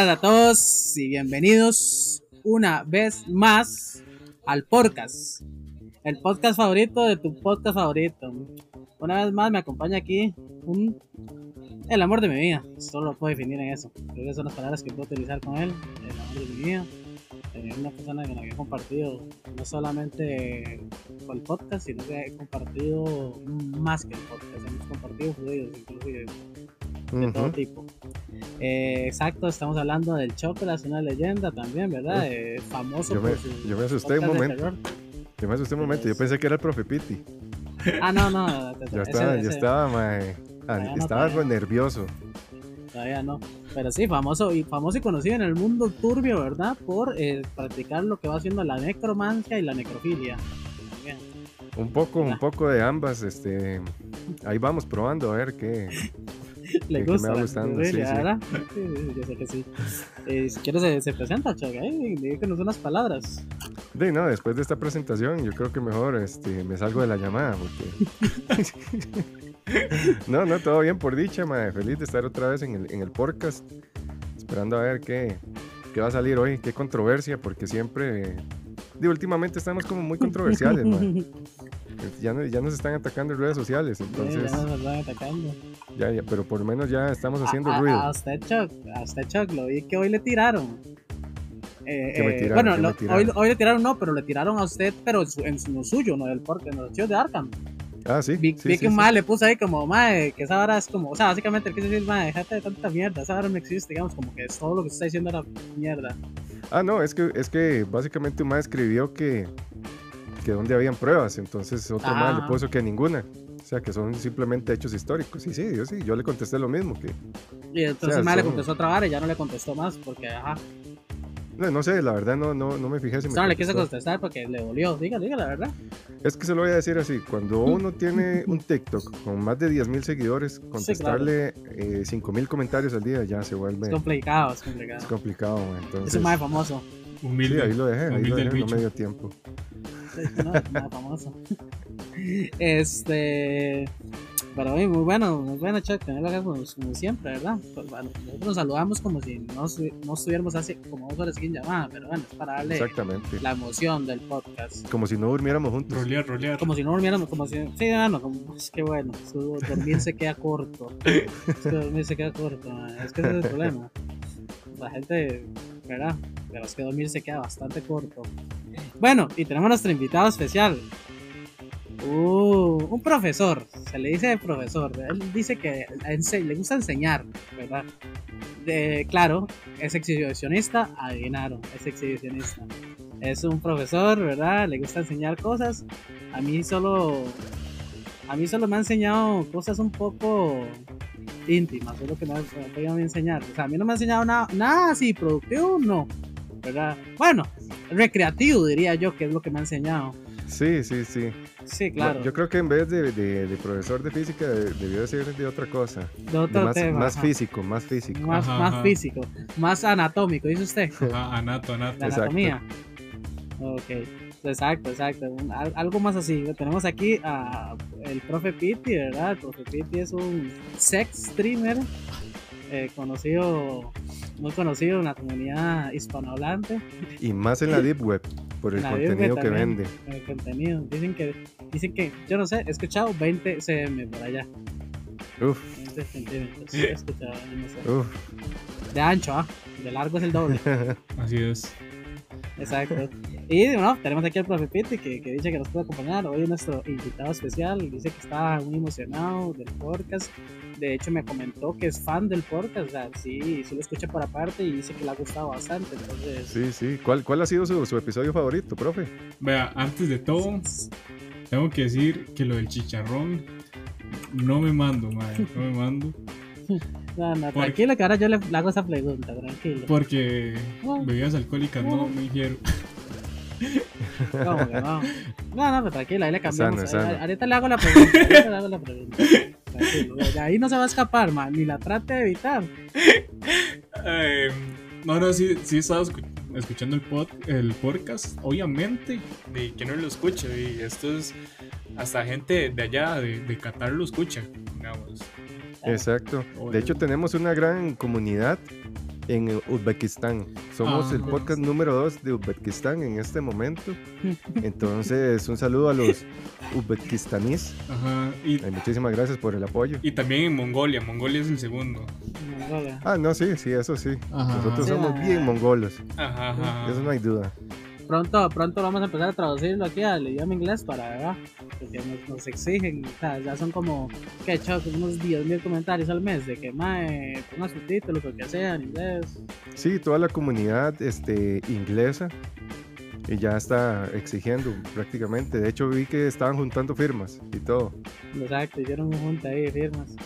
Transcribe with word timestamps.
Buenas 0.00 0.16
a 0.16 0.20
todos 0.22 0.96
y 0.96 1.08
bienvenidos 1.08 2.22
una 2.42 2.84
vez 2.84 3.28
más 3.28 4.02
al 4.46 4.64
podcast. 4.64 5.42
El 6.04 6.18
podcast 6.20 6.56
favorito 6.56 7.04
de 7.04 7.18
tu 7.18 7.34
podcast 7.34 7.74
favorito. 7.74 8.32
Una 8.98 9.22
vez 9.22 9.34
más 9.34 9.50
me 9.50 9.58
acompaña 9.58 9.98
aquí 9.98 10.32
un 10.64 10.98
el 11.90 12.00
amor 12.00 12.22
de 12.22 12.30
mi 12.30 12.40
vida. 12.40 12.64
Solo 12.78 13.12
lo 13.12 13.18
puedo 13.18 13.36
definir 13.36 13.60
en 13.60 13.74
eso. 13.74 13.92
Creo 14.14 14.24
que 14.24 14.32
son 14.32 14.46
las 14.46 14.54
palabras 14.54 14.82
que 14.82 14.88
puedo 14.88 15.02
utilizar 15.02 15.38
con 15.38 15.58
él. 15.58 15.70
El 16.02 16.10
amor 16.18 16.34
de 16.34 16.54
mi 16.54 16.64
vida. 16.64 16.86
Es 17.52 17.76
una 17.76 17.90
persona 17.90 18.22
con 18.26 18.36
la 18.36 18.42
que 18.42 18.56
compartido 18.56 19.28
no 19.54 19.64
solamente 19.66 20.80
con 21.26 21.36
el 21.36 21.42
podcast, 21.42 21.84
sino 21.84 22.02
que 22.06 22.22
he 22.22 22.36
compartido 22.38 23.38
más 23.44 24.06
que 24.06 24.14
el 24.14 24.20
podcast. 24.20 24.66
Hemos 24.66 24.86
compartido 24.86 25.34
fluidos, 25.34 25.78
inclusive 25.78 26.24
de 27.12 27.32
todo 27.32 27.50
tipo. 27.50 27.84
Eh, 28.60 29.04
exacto, 29.06 29.48
estamos 29.48 29.76
hablando 29.76 30.14
del 30.14 30.34
Chocolate, 30.34 30.88
una 30.88 31.00
leyenda 31.02 31.50
también, 31.50 31.90
¿verdad? 31.90 32.26
Eh, 32.26 32.60
famoso 32.68 33.14
yo 33.14 33.22
me, 33.22 33.30
por 33.30 33.38
su 33.38 33.68
yo 33.68 33.76
me 33.76 33.84
asusté 33.84 34.18
un 34.18 34.26
momento. 34.26 34.72
Yo 35.38 35.48
me 35.48 35.54
asusté 35.54 35.74
un 35.74 35.80
momento. 35.82 36.06
Yo 36.08 36.14
pensé 36.16 36.38
que 36.38 36.46
era 36.46 36.54
el 36.56 36.60
profe 36.60 36.84
Piti. 36.84 37.22
Ah, 38.02 38.12
no, 38.12 38.30
no. 38.30 38.72
Yo 38.78 38.84
ese- 39.02 39.10
estaba, 39.10 39.34
yo 39.36 39.40
ese 39.40 39.48
estaba, 39.50 39.88
mae, 39.88 40.36
ah, 40.68 40.78
no, 40.78 40.94
estaba 40.96 41.24
algo 41.24 41.42
nervioso. 41.44 42.06
Todavía 42.92 43.22
no. 43.22 43.38
Pero 43.72 43.90
sí, 43.92 44.06
famoso 44.08 44.52
y 44.52 44.64
famoso 44.64 44.98
y 44.98 45.00
conocido 45.00 45.36
en 45.36 45.42
el 45.42 45.54
mundo 45.54 45.88
turbio, 45.90 46.42
¿verdad? 46.42 46.76
Por 46.84 47.14
eh, 47.18 47.40
practicar 47.54 48.02
lo 48.04 48.18
que 48.18 48.28
va 48.28 48.36
haciendo 48.36 48.64
la 48.64 48.76
necromancia 48.78 49.58
y 49.58 49.62
la 49.62 49.72
necrofilia. 49.74 50.36
También. 50.90 51.16
Un 51.76 51.88
poco, 51.92 52.20
un 52.20 52.36
poco 52.38 52.68
de 52.68 52.82
ambas. 52.82 53.22
Este, 53.22 53.80
ahí 54.44 54.58
vamos 54.58 54.84
probando 54.86 55.32
a 55.32 55.36
ver 55.36 55.56
qué. 55.56 55.88
Le 56.88 57.00
me 57.00 57.06
gusta. 57.06 57.28
va 57.28 57.34
la 57.34 57.42
gustando, 57.42 57.84
sí, 57.84 57.92
sí. 57.92 57.98
yo 59.16 59.22
sé 59.24 59.36
que 59.36 59.46
sí. 59.46 59.64
Eh, 60.26 60.48
si 60.48 60.60
quieres, 60.60 60.82
se, 60.82 61.00
se 61.00 61.12
presenta, 61.12 61.54
Chaga. 61.54 61.80
Eh, 61.84 62.14
díganos 62.18 62.58
unas 62.58 62.78
palabras. 62.78 63.44
De 63.94 64.12
no, 64.12 64.26
después 64.26 64.56
de 64.56 64.62
esta 64.62 64.76
presentación, 64.76 65.44
yo 65.44 65.52
creo 65.52 65.72
que 65.72 65.80
mejor 65.80 66.16
este, 66.16 66.64
me 66.64 66.76
salgo 66.76 67.00
de 67.00 67.06
la 67.06 67.16
llamada. 67.16 67.56
Porque... 67.56 68.74
no, 70.26 70.44
no, 70.44 70.58
todo 70.58 70.80
bien 70.80 70.98
por 70.98 71.16
dicha, 71.16 71.46
mae. 71.46 71.72
Feliz 71.72 71.98
de 71.98 72.04
estar 72.04 72.24
otra 72.24 72.48
vez 72.48 72.62
en 72.62 72.74
el, 72.74 72.92
en 72.92 73.02
el 73.02 73.10
podcast. 73.10 73.64
Esperando 74.36 74.78
a 74.78 74.82
ver 74.82 75.00
qué, 75.00 75.38
qué 75.94 76.00
va 76.00 76.08
a 76.08 76.12
salir 76.12 76.38
hoy, 76.38 76.58
qué 76.58 76.72
controversia, 76.72 77.38
porque 77.38 77.66
siempre. 77.66 78.36
Últimamente 79.08 79.58
estamos 79.58 79.84
como 79.84 80.02
muy 80.02 80.18
controversiales. 80.18 80.84
Ya, 82.22 82.32
no- 82.32 82.44
ya 82.46 82.62
nos 82.62 82.72
están 82.72 82.94
atacando 82.94 83.34
en 83.34 83.40
redes 83.40 83.56
sociales, 83.58 84.00
entonces, 84.00 84.50
ya 84.50 84.56
nos 84.56 84.78
están 84.78 85.00
atacando. 85.00 85.54
ya, 85.98 86.10
ya, 86.10 86.22
pero 86.22 86.44
por 86.44 86.60
lo 86.60 86.64
menos 86.64 86.88
ya 86.88 87.08
estamos 87.08 87.42
haciendo 87.42 87.70
a, 87.70 87.76
a- 87.76 87.80
ruido. 87.80 87.98
A 87.98 88.10
usted, 88.10 88.40
Chuck, 88.40 88.72
a 88.94 89.02
usted, 89.02 89.50
lo 89.50 89.66
vi 89.66 89.82
que 89.82 89.98
hoy 89.98 90.08
le 90.08 90.18
tiraron. 90.18 90.78
Eh, 91.84 92.12
¿Qué 92.16 92.22
me 92.22 92.36
eh, 92.36 92.40
tiraron? 92.40 92.80
bueno. 92.80 92.94
Hoy, 93.14 93.30
hoy 93.34 93.48
le 93.48 93.56
tiraron 93.56 93.82
no, 93.82 93.98
pero 93.98 94.14
le 94.14 94.22
tiraron 94.22 94.58
a 94.58 94.64
usted, 94.64 94.94
pero 95.04 95.20
en, 95.22 95.30
su- 95.30 95.42
en 95.42 95.58
su- 95.60 95.72
lo 95.72 95.84
suyo, 95.84 96.16
no 96.16 96.24
del 96.24 96.40
porque 96.40 96.70
en 96.70 96.76
los 96.76 96.88
archivos 96.88 97.10
de 97.10 97.16
Arkham. 97.16 97.50
Ah, 98.04 98.22
sí. 98.22 98.36
Vi, 98.36 98.56
sí, 98.58 98.68
vi 98.68 98.74
sí, 98.74 98.80
que 98.80 98.86
un 98.86 98.92
sí. 98.92 98.96
mae 98.96 99.12
le 99.12 99.22
puso 99.22 99.44
ahí 99.44 99.56
como, 99.56 99.86
mae, 99.86 100.32
que 100.32 100.44
esa 100.44 100.56
vara 100.56 100.78
es 100.78 100.86
como, 100.86 101.10
o 101.10 101.16
sea, 101.16 101.26
básicamente 101.26 101.68
él 101.68 101.74
quiso 101.74 101.88
decir, 101.88 102.06
mae, 102.06 102.26
déjate 102.26 102.54
de 102.56 102.60
tanta 102.62 102.88
mierda, 102.90 103.22
esa 103.22 103.34
vara 103.34 103.48
no 103.48 103.56
existe, 103.58 103.92
digamos, 103.94 104.14
como 104.14 104.34
que 104.34 104.44
es 104.44 104.58
todo 104.58 104.74
lo 104.76 104.82
que 104.82 104.88
se 104.90 104.94
está 104.94 105.04
diciendo 105.06 105.30
era 105.30 105.42
mierda. 105.76 106.16
Ah, 106.70 106.82
no, 106.82 107.02
es 107.02 107.14
que, 107.14 107.30
es 107.34 107.48
que 107.50 107.84
básicamente 107.88 108.42
un 108.42 108.48
mae 108.50 108.60
escribió 108.60 109.12
que, 109.12 109.46
que 110.44 110.52
donde 110.52 110.74
habían 110.74 110.94
pruebas, 110.94 111.36
entonces 111.38 111.90
otro 111.90 112.14
mae 112.14 112.34
le 112.34 112.40
Ah. 112.42 112.46
puso 112.48 112.68
que 112.70 112.82
ninguna. 112.82 113.24
O 113.62 113.66
sea, 113.70 113.80
que 113.80 113.92
son 113.92 114.12
simplemente 114.14 114.72
hechos 114.72 114.92
históricos. 114.94 115.42
Sí, 115.44 115.54
sí, 115.54 115.76
yo 115.76 115.84
sí, 115.86 116.02
yo 116.02 116.16
le 116.16 116.24
contesté 116.24 116.58
lo 116.58 116.68
mismo. 116.68 116.98
que 116.98 117.12
Y 117.72 117.84
entonces 117.84 118.08
O 118.08 118.12
sea, 118.14 118.22
mae 118.24 118.36
le 118.36 118.42
son- 118.42 118.50
contestó 118.52 118.72
otra 118.72 118.88
vara 118.88 119.06
y 119.06 119.10
ya 119.10 119.20
no 119.20 119.26
le 119.28 119.36
contestó 119.36 119.74
más, 119.76 119.96
porque, 119.98 120.26
ajá, 120.28 120.56
No, 121.60 121.70
no 121.70 121.82
sé, 121.82 122.00
la 122.00 122.12
verdad 122.12 122.36
no, 122.38 122.54
no, 122.54 122.78
no 122.78 122.88
me 122.88 123.00
fijé 123.00 123.20
si 123.20 123.28
me 123.28 123.34
no 123.34 123.46
le 123.46 123.54
quiso 123.54 123.74
contestar 123.74 124.18
porque 124.18 124.48
le 124.48 124.62
dolió, 124.62 124.96
diga, 124.96 125.18
diga 125.18 125.36
la 125.36 125.46
verdad. 125.46 125.70
Es 126.24 126.34
que 126.34 126.46
se 126.46 126.54
lo 126.54 126.62
voy 126.62 126.70
a 126.70 126.76
decir 126.76 126.96
así, 126.96 127.18
cuando 127.18 127.60
uno 127.64 127.92
tiene 127.92 128.44
un 128.46 128.60
TikTok 128.60 129.24
con 129.24 129.44
más 129.44 129.58
de 129.58 129.70
10.000 129.70 130.02
seguidores, 130.02 130.58
contestarle 130.58 131.48
eh, 131.48 132.02
5.000 132.06 132.48
comentarios 132.48 132.94
al 132.94 133.02
día 133.02 133.24
ya 133.24 133.42
se 133.42 133.54
vuelve 133.54 133.88
Es 133.88 133.92
complicado, 133.92 134.54
es 134.54 134.62
complicado. 134.62 135.00
es 135.00 135.06
complicado. 135.06 135.56
mae. 135.58 135.78
Es 135.78 135.84
Entonces, 135.84 136.14
un 136.14 136.22
mae 136.22 136.38
famoso. 136.38 136.82
Humilde. 137.22 137.56
sí, 137.56 137.60
ahí 137.60 137.74
lo 137.74 137.86
dejé, 137.86 138.14
ahí 138.14 138.24
lo 138.24 138.36
dejé, 138.36 138.58
no 138.58 138.66
me 138.66 138.76
dio 138.78 138.90
tiempo. 138.90 139.30
Sí, 140.14 140.22
no, 140.42 140.90
famoso. 140.90 141.34
Este. 142.58 143.86
Pero 144.56 144.70
muy 144.72 144.86
bueno, 144.86 145.38
muy 145.40 145.56
bueno, 145.58 145.78
Chuck, 145.80 146.04
tenerlo 146.04 146.28
acá 146.28 146.42
como, 146.42 146.62
como 146.74 146.94
siempre, 146.94 147.32
¿verdad? 147.32 147.56
Pues, 147.74 147.88
bueno, 147.88 148.10
nosotros 148.24 148.46
nos 148.46 148.54
saludamos 148.56 149.00
como 149.00 149.20
si 149.22 149.38
no, 149.38 149.66
no 150.04 150.14
estuviéramos 150.14 150.54
hace 150.56 150.76
como 150.90 151.08
dos 151.08 151.18
horas 151.20 151.36
sin 151.36 151.52
llamada, 151.52 151.88
pero 151.90 152.08
bueno, 152.08 152.24
es 152.28 152.36
para 152.36 152.54
darle 152.54 152.74
Exactamente. 152.74 153.40
la 153.40 153.52
emoción 153.52 154.06
del 154.06 154.20
podcast. 154.20 154.88
Como 154.90 155.06
si 155.06 155.16
no 155.16 155.28
durmiéramos 155.28 155.70
juntos. 155.70 155.96
Rolear, 155.98 156.26
rolear. 156.26 156.58
Como 156.58 156.74
si 156.74 156.82
no 156.82 156.90
durmiéramos, 156.90 157.28
como 157.28 157.46
si. 157.46 157.54
Sí, 157.78 157.90
bueno, 157.92 158.20
como, 158.20 158.54
es 158.56 158.70
que 158.72 158.82
bueno, 158.82 159.12
su- 159.30 159.58
dormir 159.68 160.00
se 160.00 160.14
queda 160.14 160.34
corto. 160.34 160.92
Es 161.04 161.56
que 161.62 161.70
dormir 161.70 162.04
se 162.04 162.16
queda 162.16 162.32
corto, 162.32 162.68
man, 162.70 162.90
es 163.04 163.12
que 163.12 163.20
ese 163.20 163.30
es 163.30 163.36
el 163.44 163.50
problema. 163.50 163.90
La 164.78 164.90
gente, 164.90 165.44
¿verdad? 165.86 166.16
Pero 166.50 166.64
es 166.64 166.74
que 166.74 166.82
dormir 166.82 167.08
se 167.08 167.20
queda 167.22 167.38
bastante 167.38 167.82
corto. 167.82 168.22
Bueno, 168.98 169.28
y 169.36 169.44
tenemos 169.44 169.68
nuestro 169.68 169.92
invitado 169.92 170.28
especial. 170.28 170.78
Un 172.90 173.02
profesor, 173.02 173.68
se 173.88 174.00
le 174.00 174.08
dice 174.08 174.36
profesor. 174.36 174.90
Él 175.08 175.32
dice 175.32 175.54
que 175.54 175.86
le 176.42 176.54
gusta 176.56 176.74
enseñar, 176.74 177.24
¿verdad? 177.56 177.84
Claro, 179.08 179.46
es 179.78 179.94
exhibicionista, 179.94 180.90
adivinaron, 180.98 181.60
es 181.76 181.86
exhibicionista. 181.86 182.66
Es 183.20 183.44
un 183.44 183.60
profesor, 183.60 184.18
¿verdad? 184.18 184.68
Le 184.68 184.78
gusta 184.78 185.00
enseñar 185.00 185.40
cosas. 185.40 185.84
A 186.32 186.40
mí 186.40 186.64
solo, 186.64 187.22
a 188.28 188.34
mí 188.34 188.48
solo 188.48 188.66
me 188.66 188.74
ha 188.74 188.80
enseñado 188.80 189.46
cosas 189.52 189.78
un 189.78 189.92
poco 189.92 190.66
íntimas, 191.46 192.00
es 192.00 192.08
lo 192.08 192.16
que 192.16 192.26
me 192.26 192.34
ha 192.34 192.42
podido 192.74 192.98
enseñar. 192.98 193.40
O 193.44 193.54
sea, 193.54 193.64
a 193.64 193.68
mí 193.68 193.78
no 193.78 193.84
me 193.84 193.92
ha 193.92 193.94
enseñado 193.94 194.24
nada, 194.24 194.48
nada 194.52 194.90
así 194.90 195.14
productivo, 195.14 195.78
no, 195.78 196.08
¿verdad? 196.60 196.96
Bueno, 197.16 197.44
recreativo 197.88 198.66
diría 198.66 198.96
yo 198.96 199.16
que 199.16 199.26
es 199.26 199.32
lo 199.32 199.40
que 199.40 199.50
me 199.50 199.60
ha 199.60 199.62
enseñado. 199.62 200.12
Sí, 200.48 200.82
sí, 200.82 201.04
sí. 201.04 201.30
Sí, 201.64 201.90
claro. 201.90 202.22
Yo 202.22 202.32
creo 202.32 202.48
que 202.48 202.58
en 202.58 202.68
vez 202.68 202.88
de, 202.88 203.12
de- 203.12 203.46
de 203.46 203.56
profesor 203.56 204.02
de 204.02 204.10
física 204.10 204.46
de- 204.48 204.70
debió 204.74 205.06
ser 205.06 205.34
de 205.36 205.46
otra 205.46 205.66
cosa. 205.66 206.08
de 206.18 206.32
De 206.32 206.38
otro 206.38 206.64
más, 206.64 206.74
tema. 206.74 206.98
más 206.98 207.16
ajá. 207.16 207.26
físico, 207.26 207.62
más 207.62 207.84
físico. 207.84 208.20
Más, 208.20 208.48
Ajá, 208.48 208.58
más 208.58 208.72
ajá. 208.74 208.82
físico, 208.82 209.20
más 209.56 209.84
anatómico, 209.84 210.48
dice 210.48 210.62
usted. 210.62 210.90
Ah, 211.14 211.36
anato, 211.38 211.74
anato. 211.74 211.98
La 211.98 212.06
anatomía. 212.06 212.62
Ok, 213.60 213.90
exacto, 214.44 214.90
exacto. 214.90 215.26
Un- 215.30 215.52
algo 215.52 216.00
más 216.00 216.16
así. 216.16 216.44
Tenemos 216.56 216.84
aquí 216.84 217.20
a 217.22 217.76
el 218.04 218.20
profe 218.22 218.52
Piti, 218.52 218.96
¿verdad? 218.96 219.32
El 219.32 219.38
profe 219.38 219.62
Piti 219.64 220.00
es 220.00 220.12
un 220.12 220.50
sex 220.78 221.26
streamer 221.32 221.76
eh, 222.72 222.88
conocido, 222.96 223.92
muy 224.40 224.52
conocido 224.52 224.98
en 224.98 225.04
la 225.04 225.14
comunidad 225.14 225.92
hispanohablante. 225.92 226.80
Y 227.20 227.32
más 227.32 227.62
en 227.62 227.70
la 227.72 227.80
Deep 227.82 228.02
Web, 228.02 228.22
por 228.60 228.74
el 228.74 228.82
La 228.82 228.90
contenido 228.90 229.34
Web 229.36 229.44
que 229.44 229.48
también. 229.50 229.76
vende. 229.76 229.90
El 230.06 230.22
contenido. 230.24 230.80
Dicen 230.90 231.14
que, 231.14 231.34
dicen 231.72 231.94
que, 231.94 232.10
yo 232.28 232.38
no 232.38 232.46
sé, 232.46 232.64
he 232.66 232.70
escuchado 232.70 233.14
20 233.18 233.60
cm 233.60 234.08
por 234.10 234.22
allá. 234.22 234.46
Uf, 235.40 235.58
20 235.76 236.02
centímetros. 236.04 236.74
He 236.74 236.92
escuchado, 236.92 237.32
no 237.32 237.68
sé. 237.68 237.90
uf. 237.90 238.92
De 238.94 239.00
ancho, 239.00 239.32
¿ah? 239.34 239.46
De 239.84 239.90
largo 239.90 240.18
es 240.18 240.24
el 240.24 240.32
doble. 240.32 240.58
Así 241.18 241.36
es. 241.36 241.72
Exacto. 242.58 243.08
Y 243.52 243.66
bueno, 243.74 243.98
tenemos 244.00 244.24
aquí 244.24 244.38
al 244.38 244.44
profe 244.44 244.68
Piti 244.68 244.96
que, 244.96 245.20
que 245.20 245.32
dice 245.32 245.50
que 245.50 245.58
nos 245.58 245.68
puede 245.70 245.82
acompañar. 245.82 246.24
Hoy 246.24 246.42
es 246.42 246.48
nuestro 246.48 246.84
invitado 246.86 247.32
especial. 247.32 247.90
Dice 247.90 248.10
que 248.10 248.20
está 248.20 248.60
muy 248.60 248.76
emocionado 248.76 249.52
del 249.54 249.66
podcast. 249.72 250.30
De 250.78 250.94
hecho, 250.94 251.10
me 251.10 251.24
comentó 251.24 251.76
que 251.76 251.88
es 251.88 252.00
fan 252.00 252.28
del 252.28 252.42
podcast. 252.42 252.86
O 252.86 252.90
sea, 252.90 253.10
sí, 253.20 253.64
sí 253.64 253.74
lo 253.74 253.80
escucha 253.80 254.06
por 254.06 254.22
aparte 254.22 254.62
y 254.62 254.70
dice 254.70 254.94
que 254.94 255.02
le 255.04 255.10
ha 255.10 255.14
gustado 255.14 255.48
bastante. 255.48 255.96
Entonces, 255.96 256.46
Sí, 256.46 256.70
sí. 256.72 256.98
¿Cuál, 257.04 257.24
cuál 257.24 257.42
ha 257.42 257.46
sido 257.46 257.66
su, 257.66 257.84
su 257.86 257.98
episodio 257.98 258.32
favorito, 258.32 258.76
profe? 258.76 259.04
Vea, 259.40 259.72
antes 259.74 260.08
de 260.08 260.20
todo, 260.20 260.60
tengo 261.50 261.70
que 261.70 261.82
decir 261.82 262.26
que 262.36 262.44
lo 262.44 262.54
del 262.54 262.68
chicharrón 262.68 263.42
no 264.32 264.60
me 264.60 264.72
mando, 264.72 265.10
madre. 265.10 265.44
No 265.56 265.60
me 265.62 265.70
mando. 265.72 266.12
no, 267.20 267.34
no, 267.36 267.50
Por- 267.52 267.64
tranquilo, 267.64 267.96
que 267.96 268.02
ahora 268.02 268.16
yo 268.16 268.28
le, 268.28 268.38
le 268.38 268.56
hago 268.58 268.70
esa 268.70 268.86
pregunta. 268.86 269.34
Tranquilo. 269.38 269.84
Porque 269.86 270.54
No, 270.82 271.04
bebidas 271.04 271.34
alcohólicas 271.34 271.84
no 271.84 272.08
me 272.08 272.22
dijeron. 272.22 272.58
¿Cómo 274.32 274.68
que 274.68 274.74
no? 274.80 275.02
No, 275.54 275.70
no, 275.72 275.78
pero 275.82 275.90
tranquilo, 275.90 276.24
ahí 276.24 276.32
le 276.32 276.40
cambiamos. 276.40 276.76
Sano, 276.90 277.02
sano. 277.04 277.08
Ahí- 277.16 277.20
Ahorita 277.20 277.46
le 277.46 277.54
hago 277.54 277.68
la 277.68 277.76
pregunta. 277.76 278.18
Ahorita 278.18 278.50
le 278.50 278.56
hago 278.56 278.68
la 278.68 278.78
pregunta. 278.78 279.16
Tranquilo. 279.72 280.16
De 280.16 280.40
ahí 280.40 280.58
no 280.58 280.68
se 280.68 280.76
va 280.76 280.82
a 280.84 280.86
escapar, 280.86 281.30
man. 281.32 281.52
Ni 281.52 281.64
la 281.64 281.78
trate 281.78 282.14
de 282.14 282.20
evitar. 282.22 282.62
Eh, 284.04 284.48
no, 285.04 285.20
no, 285.20 285.32
sí, 285.32 285.56
sí 285.62 285.76
he 285.76 285.78
estado 285.80 286.04
escu- 286.04 286.24
escuchando 286.56 286.96
el, 286.96 287.02
pod, 287.02 287.28
el 287.46 287.72
podcast. 287.74 288.38
Obviamente, 288.42 289.20
de 289.52 289.72
que 289.74 289.84
no 289.84 289.94
lo 289.96 290.06
escucha. 290.08 290.48
Y 290.48 290.80
esto 290.80 291.16
es 291.18 291.34
hasta 291.96 292.24
gente 292.24 292.70
de 292.70 292.82
allá, 292.82 293.20
de, 293.20 293.40
de 293.40 293.58
Qatar, 293.58 293.92
lo 293.92 294.04
escucha. 294.04 294.42
Digamos. 294.76 295.20
Exacto. 295.84 296.44
Oye. 296.58 296.72
De 296.72 296.78
hecho, 296.80 296.94
tenemos 296.94 297.34
una 297.34 297.54
gran 297.54 297.94
comunidad 297.94 298.58
en 299.28 299.60
Uzbekistán. 299.68 300.46
Somos 300.76 301.12
Ah. 301.12 301.14
el 301.14 301.20
podcast 301.22 301.60
número 301.60 301.94
2 301.94 302.22
de 302.24 302.32
Uzbekistán 302.32 303.02
en 303.02 303.18
este 303.20 303.40
momento. 303.40 303.92
Entonces, 304.62 305.48
un 305.48 305.56
saludo 305.56 305.88
a 305.90 305.94
los 305.94 306.24
uzbekistaníes. 306.74 307.74
Ajá. 307.88 308.30
Y, 308.44 308.58
muchísimas 308.70 309.12
gracias 309.12 309.38
por 309.38 309.54
el 309.54 309.62
apoyo. 309.62 309.98
y 310.02 310.12
también 310.12 310.44
en 310.44 310.56
Mongolia. 310.56 311.00
Mongolia 311.00 311.40
es 311.40 311.48
el 311.48 311.58
segundo. 311.58 312.04
Mongolia. 312.58 312.98
Ah, 313.04 313.16
no, 313.16 313.32
sí, 313.34 313.56
sí, 313.56 313.70
eso 313.70 313.96
sí. 313.96 314.10
Ajá. 314.32 314.56
Nosotros 314.56 314.86
Sí, 314.86 314.92
somos 314.92 315.12
ah. 315.16 315.20
bien 315.20 315.44
mongolos. 315.44 316.02
Ajá, 316.16 316.50
ajá. 316.50 316.90
Eso 316.90 317.00
no 317.02 317.10
hay 317.10 317.18
duda. 317.18 317.52
Pronto, 318.10 318.48
pronto 318.48 318.82
vamos 318.82 319.02
a 319.02 319.04
empezar 319.04 319.28
a 319.28 319.32
traducirlo 319.32 319.84
aquí 319.84 320.02
al 320.02 320.26
idioma 320.26 320.54
inglés 320.54 320.82
para, 320.82 321.10
¿verdad? 321.10 321.36
Porque 321.78 321.98
nos, 321.98 322.28
nos 322.28 322.46
exigen, 322.48 323.04
o 323.06 323.20
sea, 323.20 323.38
ya 323.38 323.56
son 323.56 323.70
como, 323.70 324.08
que 324.44 324.54
hecho 324.54 324.82
unos 324.96 325.20
10.000 325.20 325.62
comentarios 325.62 326.10
al 326.10 326.20
mes 326.20 326.44
de 326.44 326.56
que, 326.56 326.72
mae, 326.72 327.40
ponga 327.52 327.68
subtítulos 327.68 328.24
o 328.24 328.36
que 328.36 328.48
sea 328.48 328.74
en 328.74 328.82
inglés. 328.82 329.40
Sí, 329.76 330.00
toda 330.00 330.18
la 330.18 330.26
comunidad 330.26 331.00
este, 331.00 331.62
inglesa 331.68 332.26
y 333.28 333.36
ya 333.36 333.56
está 333.56 334.10
exigiendo 334.12 334.74
prácticamente. 334.92 335.60
De 335.60 335.68
hecho, 335.68 335.88
vi 335.88 336.04
que 336.04 336.26
estaban 336.26 336.56
juntando 336.56 336.96
firmas 336.96 337.40
y 337.52 337.60
todo. 337.60 337.92
Exacto, 338.36 338.80
hicieron 338.80 339.06
un 339.06 339.20
junta 339.20 339.50
ahí 339.50 339.62
de 339.62 339.70
firmas. 339.70 340.16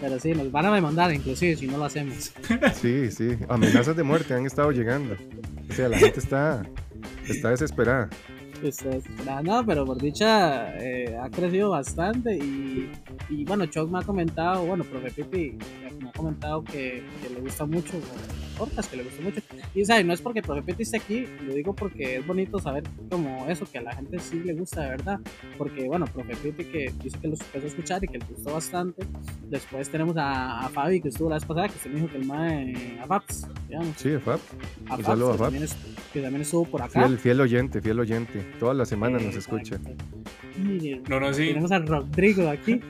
Pero 0.00 0.18
sí, 0.18 0.32
nos 0.32 0.50
van 0.50 0.64
a 0.64 0.74
demandar 0.74 1.12
inclusive 1.12 1.56
si 1.56 1.66
no 1.66 1.76
lo 1.76 1.84
hacemos. 1.84 2.32
Sí, 2.80 3.10
sí. 3.10 3.36
Amenazas 3.50 3.96
de 3.96 4.02
muerte 4.02 4.32
han 4.32 4.46
estado 4.46 4.72
llegando. 4.72 5.14
O 5.68 5.72
sea, 5.74 5.90
la 5.90 5.98
gente 5.98 6.20
está, 6.20 6.64
está 7.28 7.50
desesperada. 7.50 8.08
Este, 8.62 9.02
nada, 9.26 9.42
no, 9.42 9.66
pero 9.66 9.84
por 9.84 10.00
dicha 10.00 10.74
eh, 10.78 11.18
ha 11.20 11.28
crecido 11.28 11.70
bastante 11.70 12.36
y, 12.36 12.90
y 13.28 13.44
bueno, 13.44 13.66
Choc 13.66 13.90
me 13.90 13.98
ha 13.98 14.02
comentado, 14.02 14.64
bueno, 14.64 14.84
profe 14.84 15.10
Pipi 15.10 15.58
me 16.00 16.08
ha 16.08 16.12
comentado 16.12 16.64
que, 16.64 17.02
le 17.32 17.40
gusta 17.40 17.66
mucho, 17.66 17.92
podcast 18.56 18.90
que 18.90 18.96
le 18.98 19.04
gusta 19.04 19.22
mucho. 19.22 19.40
Y 19.74 19.84
¿sabes? 19.84 20.04
no 20.06 20.12
es 20.12 20.20
porque 20.20 20.42
profe 20.42 20.62
Pipi 20.62 20.82
esté 20.82 20.96
aquí, 20.98 21.26
lo 21.46 21.54
digo 21.54 21.74
porque 21.74 22.16
es 22.16 22.26
bonito 22.26 22.58
saber 22.58 22.84
como 23.10 23.46
eso, 23.48 23.66
que 23.70 23.78
a 23.78 23.82
la 23.82 23.94
gente 23.94 24.18
sí 24.18 24.40
le 24.44 24.54
gusta 24.54 24.82
de 24.82 24.88
verdad. 24.90 25.20
Porque 25.58 25.84
bueno, 25.86 26.06
profe 26.06 26.34
Pipi 26.36 26.64
que 26.64 26.92
dice 27.02 27.18
que 27.20 27.28
lo 27.28 27.34
empezó 27.34 27.64
a 27.64 27.68
escuchar 27.68 28.04
y 28.04 28.08
que 28.08 28.18
le 28.18 28.24
gustó 28.26 28.52
bastante. 28.52 29.06
Después 29.48 29.88
tenemos 29.90 30.16
a, 30.16 30.60
a 30.60 30.68
Fabi 30.68 31.00
que 31.00 31.08
estuvo 31.08 31.28
la 31.28 31.36
vez 31.36 31.44
pasada, 31.44 31.68
que 31.68 31.74
usted 31.76 31.90
me 31.90 31.96
dijo 31.96 32.08
que 32.10 32.18
el 32.18 32.26
mae 32.26 32.98
a 33.02 33.06
Fabs, 33.06 33.46
digamos. 33.68 33.94
Sí, 33.96 34.10
Fab. 34.24 34.38
A 34.88 34.96
Un 34.96 35.02
Fabs, 35.02 35.04
saludo 35.04 35.28
a 35.28 35.32
que 35.32 35.38
Fab. 35.38 35.46
también 35.46 35.64
es- 35.64 35.76
que 36.12 36.20
también 36.22 36.42
estuvo 36.42 36.64
por 36.64 36.80
acá. 36.80 37.00
Fiel, 37.06 37.18
fiel 37.18 37.40
oyente, 37.40 37.82
fiel 37.82 37.98
oyente. 37.98 38.40
Toda 38.60 38.72
la 38.72 38.86
semana 38.86 39.18
nos 39.18 39.34
Exacto. 39.34 39.56
escucha. 39.56 39.80
Y 40.56 41.00
No, 41.08 41.18
no, 41.18 41.32
sí. 41.34 41.48
Tenemos 41.48 41.72
a 41.72 41.80
Rodrigo 41.80 42.48
aquí. 42.48 42.80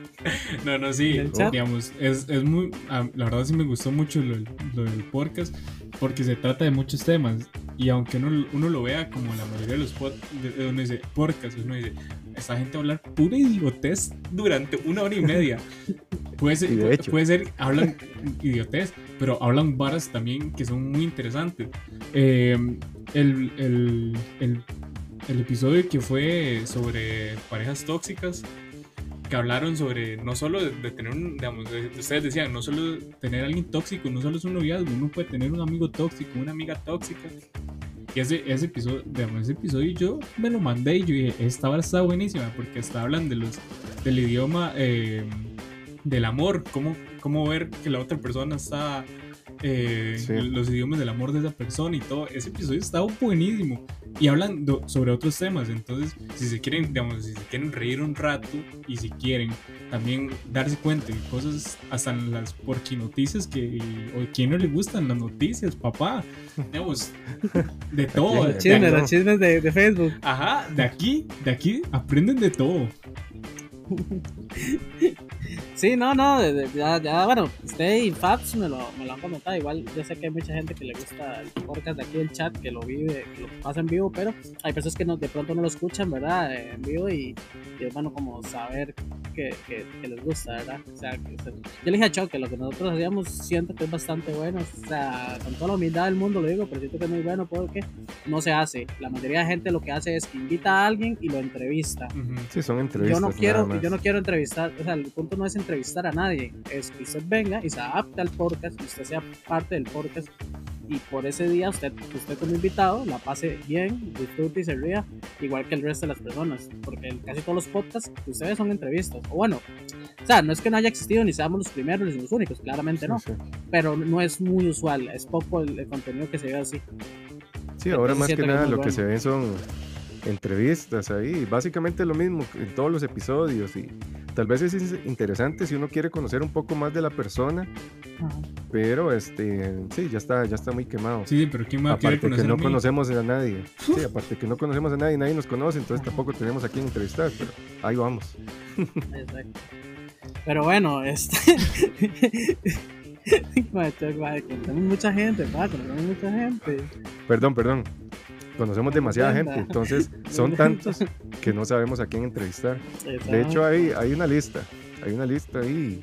No, 0.65 0.77
no, 0.77 0.91
sí. 0.93 1.21
Digamos, 1.51 1.91
es, 1.99 2.27
es 2.29 2.43
muy. 2.43 2.71
ah, 2.89 3.07
La 3.15 3.25
verdad, 3.25 3.45
sí 3.45 3.53
me 3.53 3.63
gustó 3.63 3.91
mucho 3.91 4.21
lo, 4.21 4.35
lo 4.73 4.83
del 4.83 5.03
podcast 5.05 5.55
porque 5.99 6.23
se 6.23 6.35
trata 6.35 6.65
de 6.65 6.71
muchos 6.71 7.03
temas. 7.03 7.49
Y 7.77 7.89
aunque 7.89 8.17
uno, 8.17 8.45
uno 8.53 8.69
lo 8.69 8.83
vea 8.83 9.09
como 9.09 9.33
la 9.35 9.45
mayoría 9.45 9.73
de 9.75 9.77
los 9.79 9.91
podcasts, 9.91 10.27
uno 10.57 10.79
dice 10.81 11.01
podcast, 11.13 11.57
uno 11.63 11.75
dice, 11.75 11.93
esta 12.35 12.55
gente 12.57 12.71
va 12.73 12.77
a 12.77 12.81
hablar 12.81 13.01
pura 13.01 13.37
idiotez 13.37 14.13
durante 14.31 14.77
una 14.85 15.03
hora 15.03 15.15
y 15.15 15.21
media. 15.21 15.57
Puede 16.37 16.57
ser, 16.57 16.69
de 16.75 16.93
hecho. 16.93 17.11
puede 17.11 17.25
ser 17.27 17.47
hablan 17.57 17.95
idiotez, 18.41 18.91
pero 19.19 19.41
hablan 19.41 19.77
varas 19.77 20.09
también 20.09 20.51
que 20.51 20.65
son 20.65 20.91
muy 20.91 21.03
interesantes. 21.05 21.69
Eh, 22.13 22.57
el, 23.13 23.51
el, 23.57 24.17
el, 24.41 24.63
el 25.29 25.39
episodio 25.39 25.87
que 25.87 26.01
fue 26.01 26.63
sobre 26.65 27.35
parejas 27.49 27.85
tóxicas, 27.85 28.43
que 29.35 29.39
hablaron 29.39 29.75
sobre 29.75 30.15
no 30.15 30.33
solo 30.33 30.63
de, 30.63 30.71
de 30.71 30.91
tener 30.91 31.11
un, 31.11 31.33
digamos, 31.35 31.69
de- 31.69 31.87
ustedes 31.99 32.23
decían, 32.23 32.53
no 32.53 32.61
solo 32.61 32.97
tener 33.19 33.43
a 33.43 33.47
alguien 33.47 33.65
tóxico, 33.65 34.09
no 34.09 34.21
solo 34.21 34.37
es 34.37 34.45
un 34.45 34.53
noviazgo, 34.53 34.87
uno 34.95 35.09
puede 35.09 35.27
tener 35.27 35.51
un 35.51 35.59
amigo 35.59 35.89
tóxico, 35.91 36.39
una 36.39 36.51
amiga 36.51 36.75
tóxica. 36.75 37.27
Y 38.15 38.19
ese, 38.21 38.43
ese 38.47 38.67
episodio, 38.67 39.03
digamos, 39.05 39.41
ese 39.41 39.51
episodio 39.51 39.91
yo 39.91 40.19
me 40.37 40.49
lo 40.49 40.59
mandé 40.61 40.95
y 40.95 40.99
yo 41.01 41.07
dije, 41.07 41.33
esta 41.45 41.69
hora 41.69 41.81
está 41.81 42.01
buenísima 42.01 42.49
porque 42.55 42.79
está 42.79 43.01
hablan 43.01 43.27
de 43.27 43.35
los, 43.35 43.59
del 44.05 44.19
idioma 44.19 44.71
eh, 44.77 45.25
del 46.05 46.23
amor, 46.23 46.63
cómo, 46.71 46.95
cómo 47.19 47.45
ver 47.45 47.69
que 47.83 47.89
la 47.89 47.99
otra 47.99 48.17
persona 48.17 48.55
está, 48.55 49.03
eh, 49.63 50.15
Sí. 50.17 50.31
los 50.49 50.69
idiomas 50.69 50.97
del 50.99 51.09
amor 51.09 51.33
de 51.33 51.39
esa 51.39 51.51
persona 51.51 51.97
y 51.97 51.99
todo. 51.99 52.27
Ese 52.29 52.49
episodio 52.49 52.79
está 52.79 53.01
buenísimo 53.01 53.85
y 54.19 54.27
hablan 54.27 54.65
do- 54.65 54.81
sobre 54.87 55.11
otros 55.11 55.37
temas. 55.37 55.69
Entonces, 55.69 56.15
si 56.35 56.47
se 56.47 56.59
quieren, 56.61 56.87
digamos, 56.93 57.25
si 57.25 57.33
se 57.33 57.41
quieren 57.49 57.71
reír 57.71 58.01
un 58.01 58.15
rato 58.15 58.47
y 58.87 58.97
si 58.97 59.09
quieren 59.09 59.51
también 59.91 60.29
darse 60.51 60.77
cuenta 60.77 61.07
de 61.07 61.19
cosas, 61.29 61.77
hasta 61.89 62.13
las 62.13 62.53
porquinoticias 62.53 63.47
que 63.47 63.77
o 64.17 64.25
quién 64.33 64.51
no 64.51 64.57
le 64.57 64.67
gustan 64.67 65.07
las 65.07 65.17
noticias, 65.17 65.75
papá. 65.75 66.23
Digamos, 66.71 67.11
de 67.91 68.05
todo. 68.07 68.45
Los 68.47 68.57
chismes, 68.57 68.91
los 68.91 69.09
chismes 69.09 69.39
de, 69.39 69.61
de 69.61 69.71
Facebook. 69.71 70.13
Ajá, 70.21 70.67
de 70.73 70.83
aquí, 70.83 71.27
de 71.43 71.51
aquí 71.51 71.81
aprenden 71.91 72.39
de 72.39 72.51
todo. 72.51 72.87
Sí, 75.75 75.95
no, 75.97 76.13
no, 76.13 76.39
ya, 76.73 77.01
ya, 77.01 77.25
bueno, 77.25 77.49
usted 77.63 77.97
y 78.03 78.11
Fabs 78.11 78.55
me 78.55 78.69
lo, 78.69 78.79
me 78.97 79.05
lo 79.05 79.13
han 79.13 79.19
comentado. 79.19 79.55
Igual 79.57 79.83
yo 79.95 80.03
sé 80.03 80.15
que 80.15 80.27
hay 80.27 80.31
mucha 80.31 80.53
gente 80.53 80.73
que 80.73 80.85
le 80.85 80.93
gusta 80.93 81.41
el 81.41 81.49
podcast 81.63 81.97
de 81.97 82.03
aquí 82.03 82.17
del 82.17 82.31
chat, 82.31 82.57
que 82.57 82.71
lo 82.71 82.79
vive, 82.81 83.25
que 83.35 83.41
lo 83.41 83.47
pasa 83.61 83.81
en 83.81 83.87
vivo, 83.87 84.11
pero 84.11 84.33
hay 84.63 84.73
personas 84.73 84.95
que 84.95 85.05
no, 85.05 85.17
de 85.17 85.27
pronto 85.27 85.53
no 85.53 85.61
lo 85.61 85.67
escuchan, 85.67 86.09
¿verdad? 86.09 86.53
Eh, 86.53 86.71
En 86.75 86.81
vivo 86.81 87.09
y, 87.09 87.35
y 87.79 87.83
es 87.83 87.93
bueno 87.93 88.11
como 88.13 88.41
saber 88.43 88.95
que, 89.35 89.53
que, 89.67 89.85
que 90.01 90.07
les 90.07 90.23
gusta, 90.23 90.53
¿verdad? 90.53 90.79
O 90.91 90.95
sea, 90.97 91.11
que, 91.11 91.35
se- 91.43 91.51
yo 91.51 91.59
le 91.85 91.91
dije 91.91 92.05
a 92.05 92.11
Chuck 92.11 92.29
que 92.31 92.39
lo 92.39 92.49
que 92.49 92.57
nosotros 92.57 92.93
hacíamos 92.93 93.27
siento 93.29 93.75
que 93.75 93.83
es 93.83 93.91
bastante 93.91 94.31
bueno, 94.33 94.59
o 94.61 94.87
sea, 94.87 95.37
con 95.43 95.53
toda 95.55 95.67
la 95.69 95.73
humildad 95.75 96.05
del 96.05 96.15
mundo 96.15 96.41
lo 96.41 96.47
digo, 96.47 96.65
pero 96.67 96.79
siento 96.79 96.97
que 96.97 97.05
es 97.05 97.09
muy 97.11 97.21
bueno 97.21 97.45
porque 97.45 97.81
no 98.25 98.41
se 98.41 98.51
hace. 98.53 98.87
La 98.99 99.09
mayoría 99.09 99.39
de 99.41 99.45
gente 99.47 99.71
lo 99.71 99.81
que 99.81 99.91
hace 99.91 100.15
es 100.15 100.25
que 100.25 100.37
invita 100.37 100.71
a 100.83 100.87
alguien 100.87 101.17
y 101.21 101.29
lo 101.29 101.37
entrevista. 101.37 102.07
Ujú. 102.15 102.35
Sí, 102.49 102.61
son 102.63 102.79
entrevistas. 102.79 103.19
Yo 103.19 103.27
no 103.27 103.33
quiero, 103.33 103.81
yo 103.81 103.89
no 103.89 103.97
quiero 103.99 104.17
entrevistar, 104.17 104.71
o 104.79 104.83
sea, 104.83 104.93
el 104.93 105.03
punto 105.11 105.35
no 105.37 105.45
es 105.45 105.55
entrevistar 105.55 106.07
a 106.07 106.11
nadie, 106.11 106.53
es 106.71 106.91
que 106.91 107.03
usted 107.03 107.23
venga 107.27 107.59
y 107.63 107.69
se 107.69 107.79
adapte 107.79 108.21
al 108.21 108.29
podcast, 108.29 108.77
que 108.77 108.85
usted 108.85 109.03
sea 109.03 109.21
parte 109.47 109.75
del 109.75 109.83
podcast 109.83 110.27
y 110.87 110.97
por 110.97 111.25
ese 111.25 111.49
día 111.49 111.69
usted, 111.71 111.91
usted 112.13 112.37
como 112.37 112.53
invitado 112.53 113.03
la 113.05 113.17
pase 113.17 113.57
bien, 113.67 114.13
disfrute 114.13 114.59
y 114.59 114.63
se 114.65 114.75
ría, 114.75 115.03
igual 115.41 115.67
que 115.67 115.73
el 115.73 115.81
resto 115.81 116.05
de 116.05 116.13
las 116.13 116.21
personas, 116.21 116.69
porque 116.83 117.09
casi 117.25 117.41
todos 117.41 117.55
los 117.55 117.67
podcasts 117.67 118.11
que 118.23 118.29
ustedes 118.29 118.55
son 118.55 118.69
entrevistas, 118.69 119.24
o 119.29 119.35
bueno, 119.35 119.61
o 120.23 120.25
sea, 120.25 120.41
no 120.41 120.53
es 120.53 120.61
que 120.61 120.69
no 120.69 120.77
haya 120.77 120.89
existido 120.89 121.23
ni 121.23 121.33
seamos 121.33 121.59
los 121.59 121.69
primeros 121.69 122.07
ni 122.07 122.21
los 122.21 122.31
únicos, 122.31 122.59
claramente 122.59 123.07
no, 123.07 123.19
sí. 123.19 123.33
pero 123.69 123.95
no 123.95 124.21
es 124.21 124.41
muy 124.41 124.69
usual, 124.69 125.07
es 125.09 125.25
poco 125.25 125.61
el, 125.61 125.79
el 125.79 125.87
contenido 125.87 126.29
que 126.29 126.37
se 126.37 126.47
ve 126.47 126.57
así. 126.57 126.81
Sí, 127.77 127.91
ahora 127.91 128.13
Entonces 128.13 128.37
más 128.37 128.45
que 128.45 128.47
nada 128.47 128.67
lo 128.67 128.81
que 128.81 128.91
se 128.91 129.03
ven 129.03 129.19
son 129.19 129.53
entrevistas 130.25 131.11
ahí, 131.11 131.45
básicamente 131.45 132.05
lo 132.05 132.15
mismo 132.15 132.45
en 132.55 132.73
todos 132.75 132.91
los 132.91 133.03
episodios 133.03 133.75
y 133.75 133.87
tal 134.33 134.47
vez 134.47 134.61
es 134.63 134.73
in- 134.73 135.01
interesante 135.05 135.67
si 135.67 135.75
uno 135.75 135.87
quiere 135.87 136.09
conocer 136.09 136.41
un 136.41 136.49
poco 136.49 136.75
más 136.75 136.93
de 136.93 137.01
la 137.01 137.09
persona, 137.09 137.67
pero 138.71 139.13
este, 139.13 139.75
sí, 139.95 140.09
ya 140.11 140.17
está, 140.17 140.43
ya 140.45 140.55
está 140.55 140.71
muy 140.71 140.85
quemado. 140.85 141.23
Sí, 141.25 141.47
pero 141.51 141.65
¿quién 141.67 141.83
me 141.83 141.89
va 141.89 141.95
a 141.95 141.99
querer 141.99 142.15
Aparte 142.17 142.19
que 142.21 142.25
conocer 142.29 142.47
no 142.47 142.53
a 142.53 142.57
mí? 142.57 142.63
conocemos 142.63 143.09
a 143.11 143.23
nadie. 143.23 143.63
Sí, 143.79 144.03
aparte 144.03 144.35
que 144.35 144.47
no 144.47 144.57
conocemos 144.57 144.91
a 144.93 144.97
nadie, 144.97 145.17
nadie 145.17 145.33
nos 145.35 145.45
conoce, 145.47 145.77
entonces 145.79 146.03
tampoco 146.05 146.33
tenemos 146.33 146.63
a 146.63 146.69
quién 146.69 146.85
entrevistar, 146.85 147.31
pero 147.37 147.51
ahí 147.83 147.95
vamos. 147.95 148.35
Exacto. 148.77 149.59
Pero 150.43 150.63
bueno, 150.63 151.03
este. 151.03 151.37
Madre, 153.71 154.43
mucha 154.73 155.11
gente, 155.13 155.45
pa, 155.45 155.67
conocemos 155.67 156.01
mucha 156.03 156.31
gente. 156.31 156.77
Perdón, 157.27 157.55
perdón. 157.55 157.83
Conocemos 158.57 158.93
demasiada 158.93 159.33
gente, 159.33 159.53
entonces 159.53 160.09
son 160.29 160.53
tantos 160.57 160.99
que 161.41 161.53
no 161.53 161.65
sabemos 161.65 161.99
a 161.99 162.07
quién 162.07 162.23
entrevistar. 162.23 162.77
De 163.29 163.41
hecho, 163.41 163.65
hay, 163.65 163.91
hay 163.91 164.13
una 164.13 164.27
lista, 164.27 164.61
hay 165.03 165.13
una 165.13 165.25
lista 165.25 165.59
ahí 165.59 166.01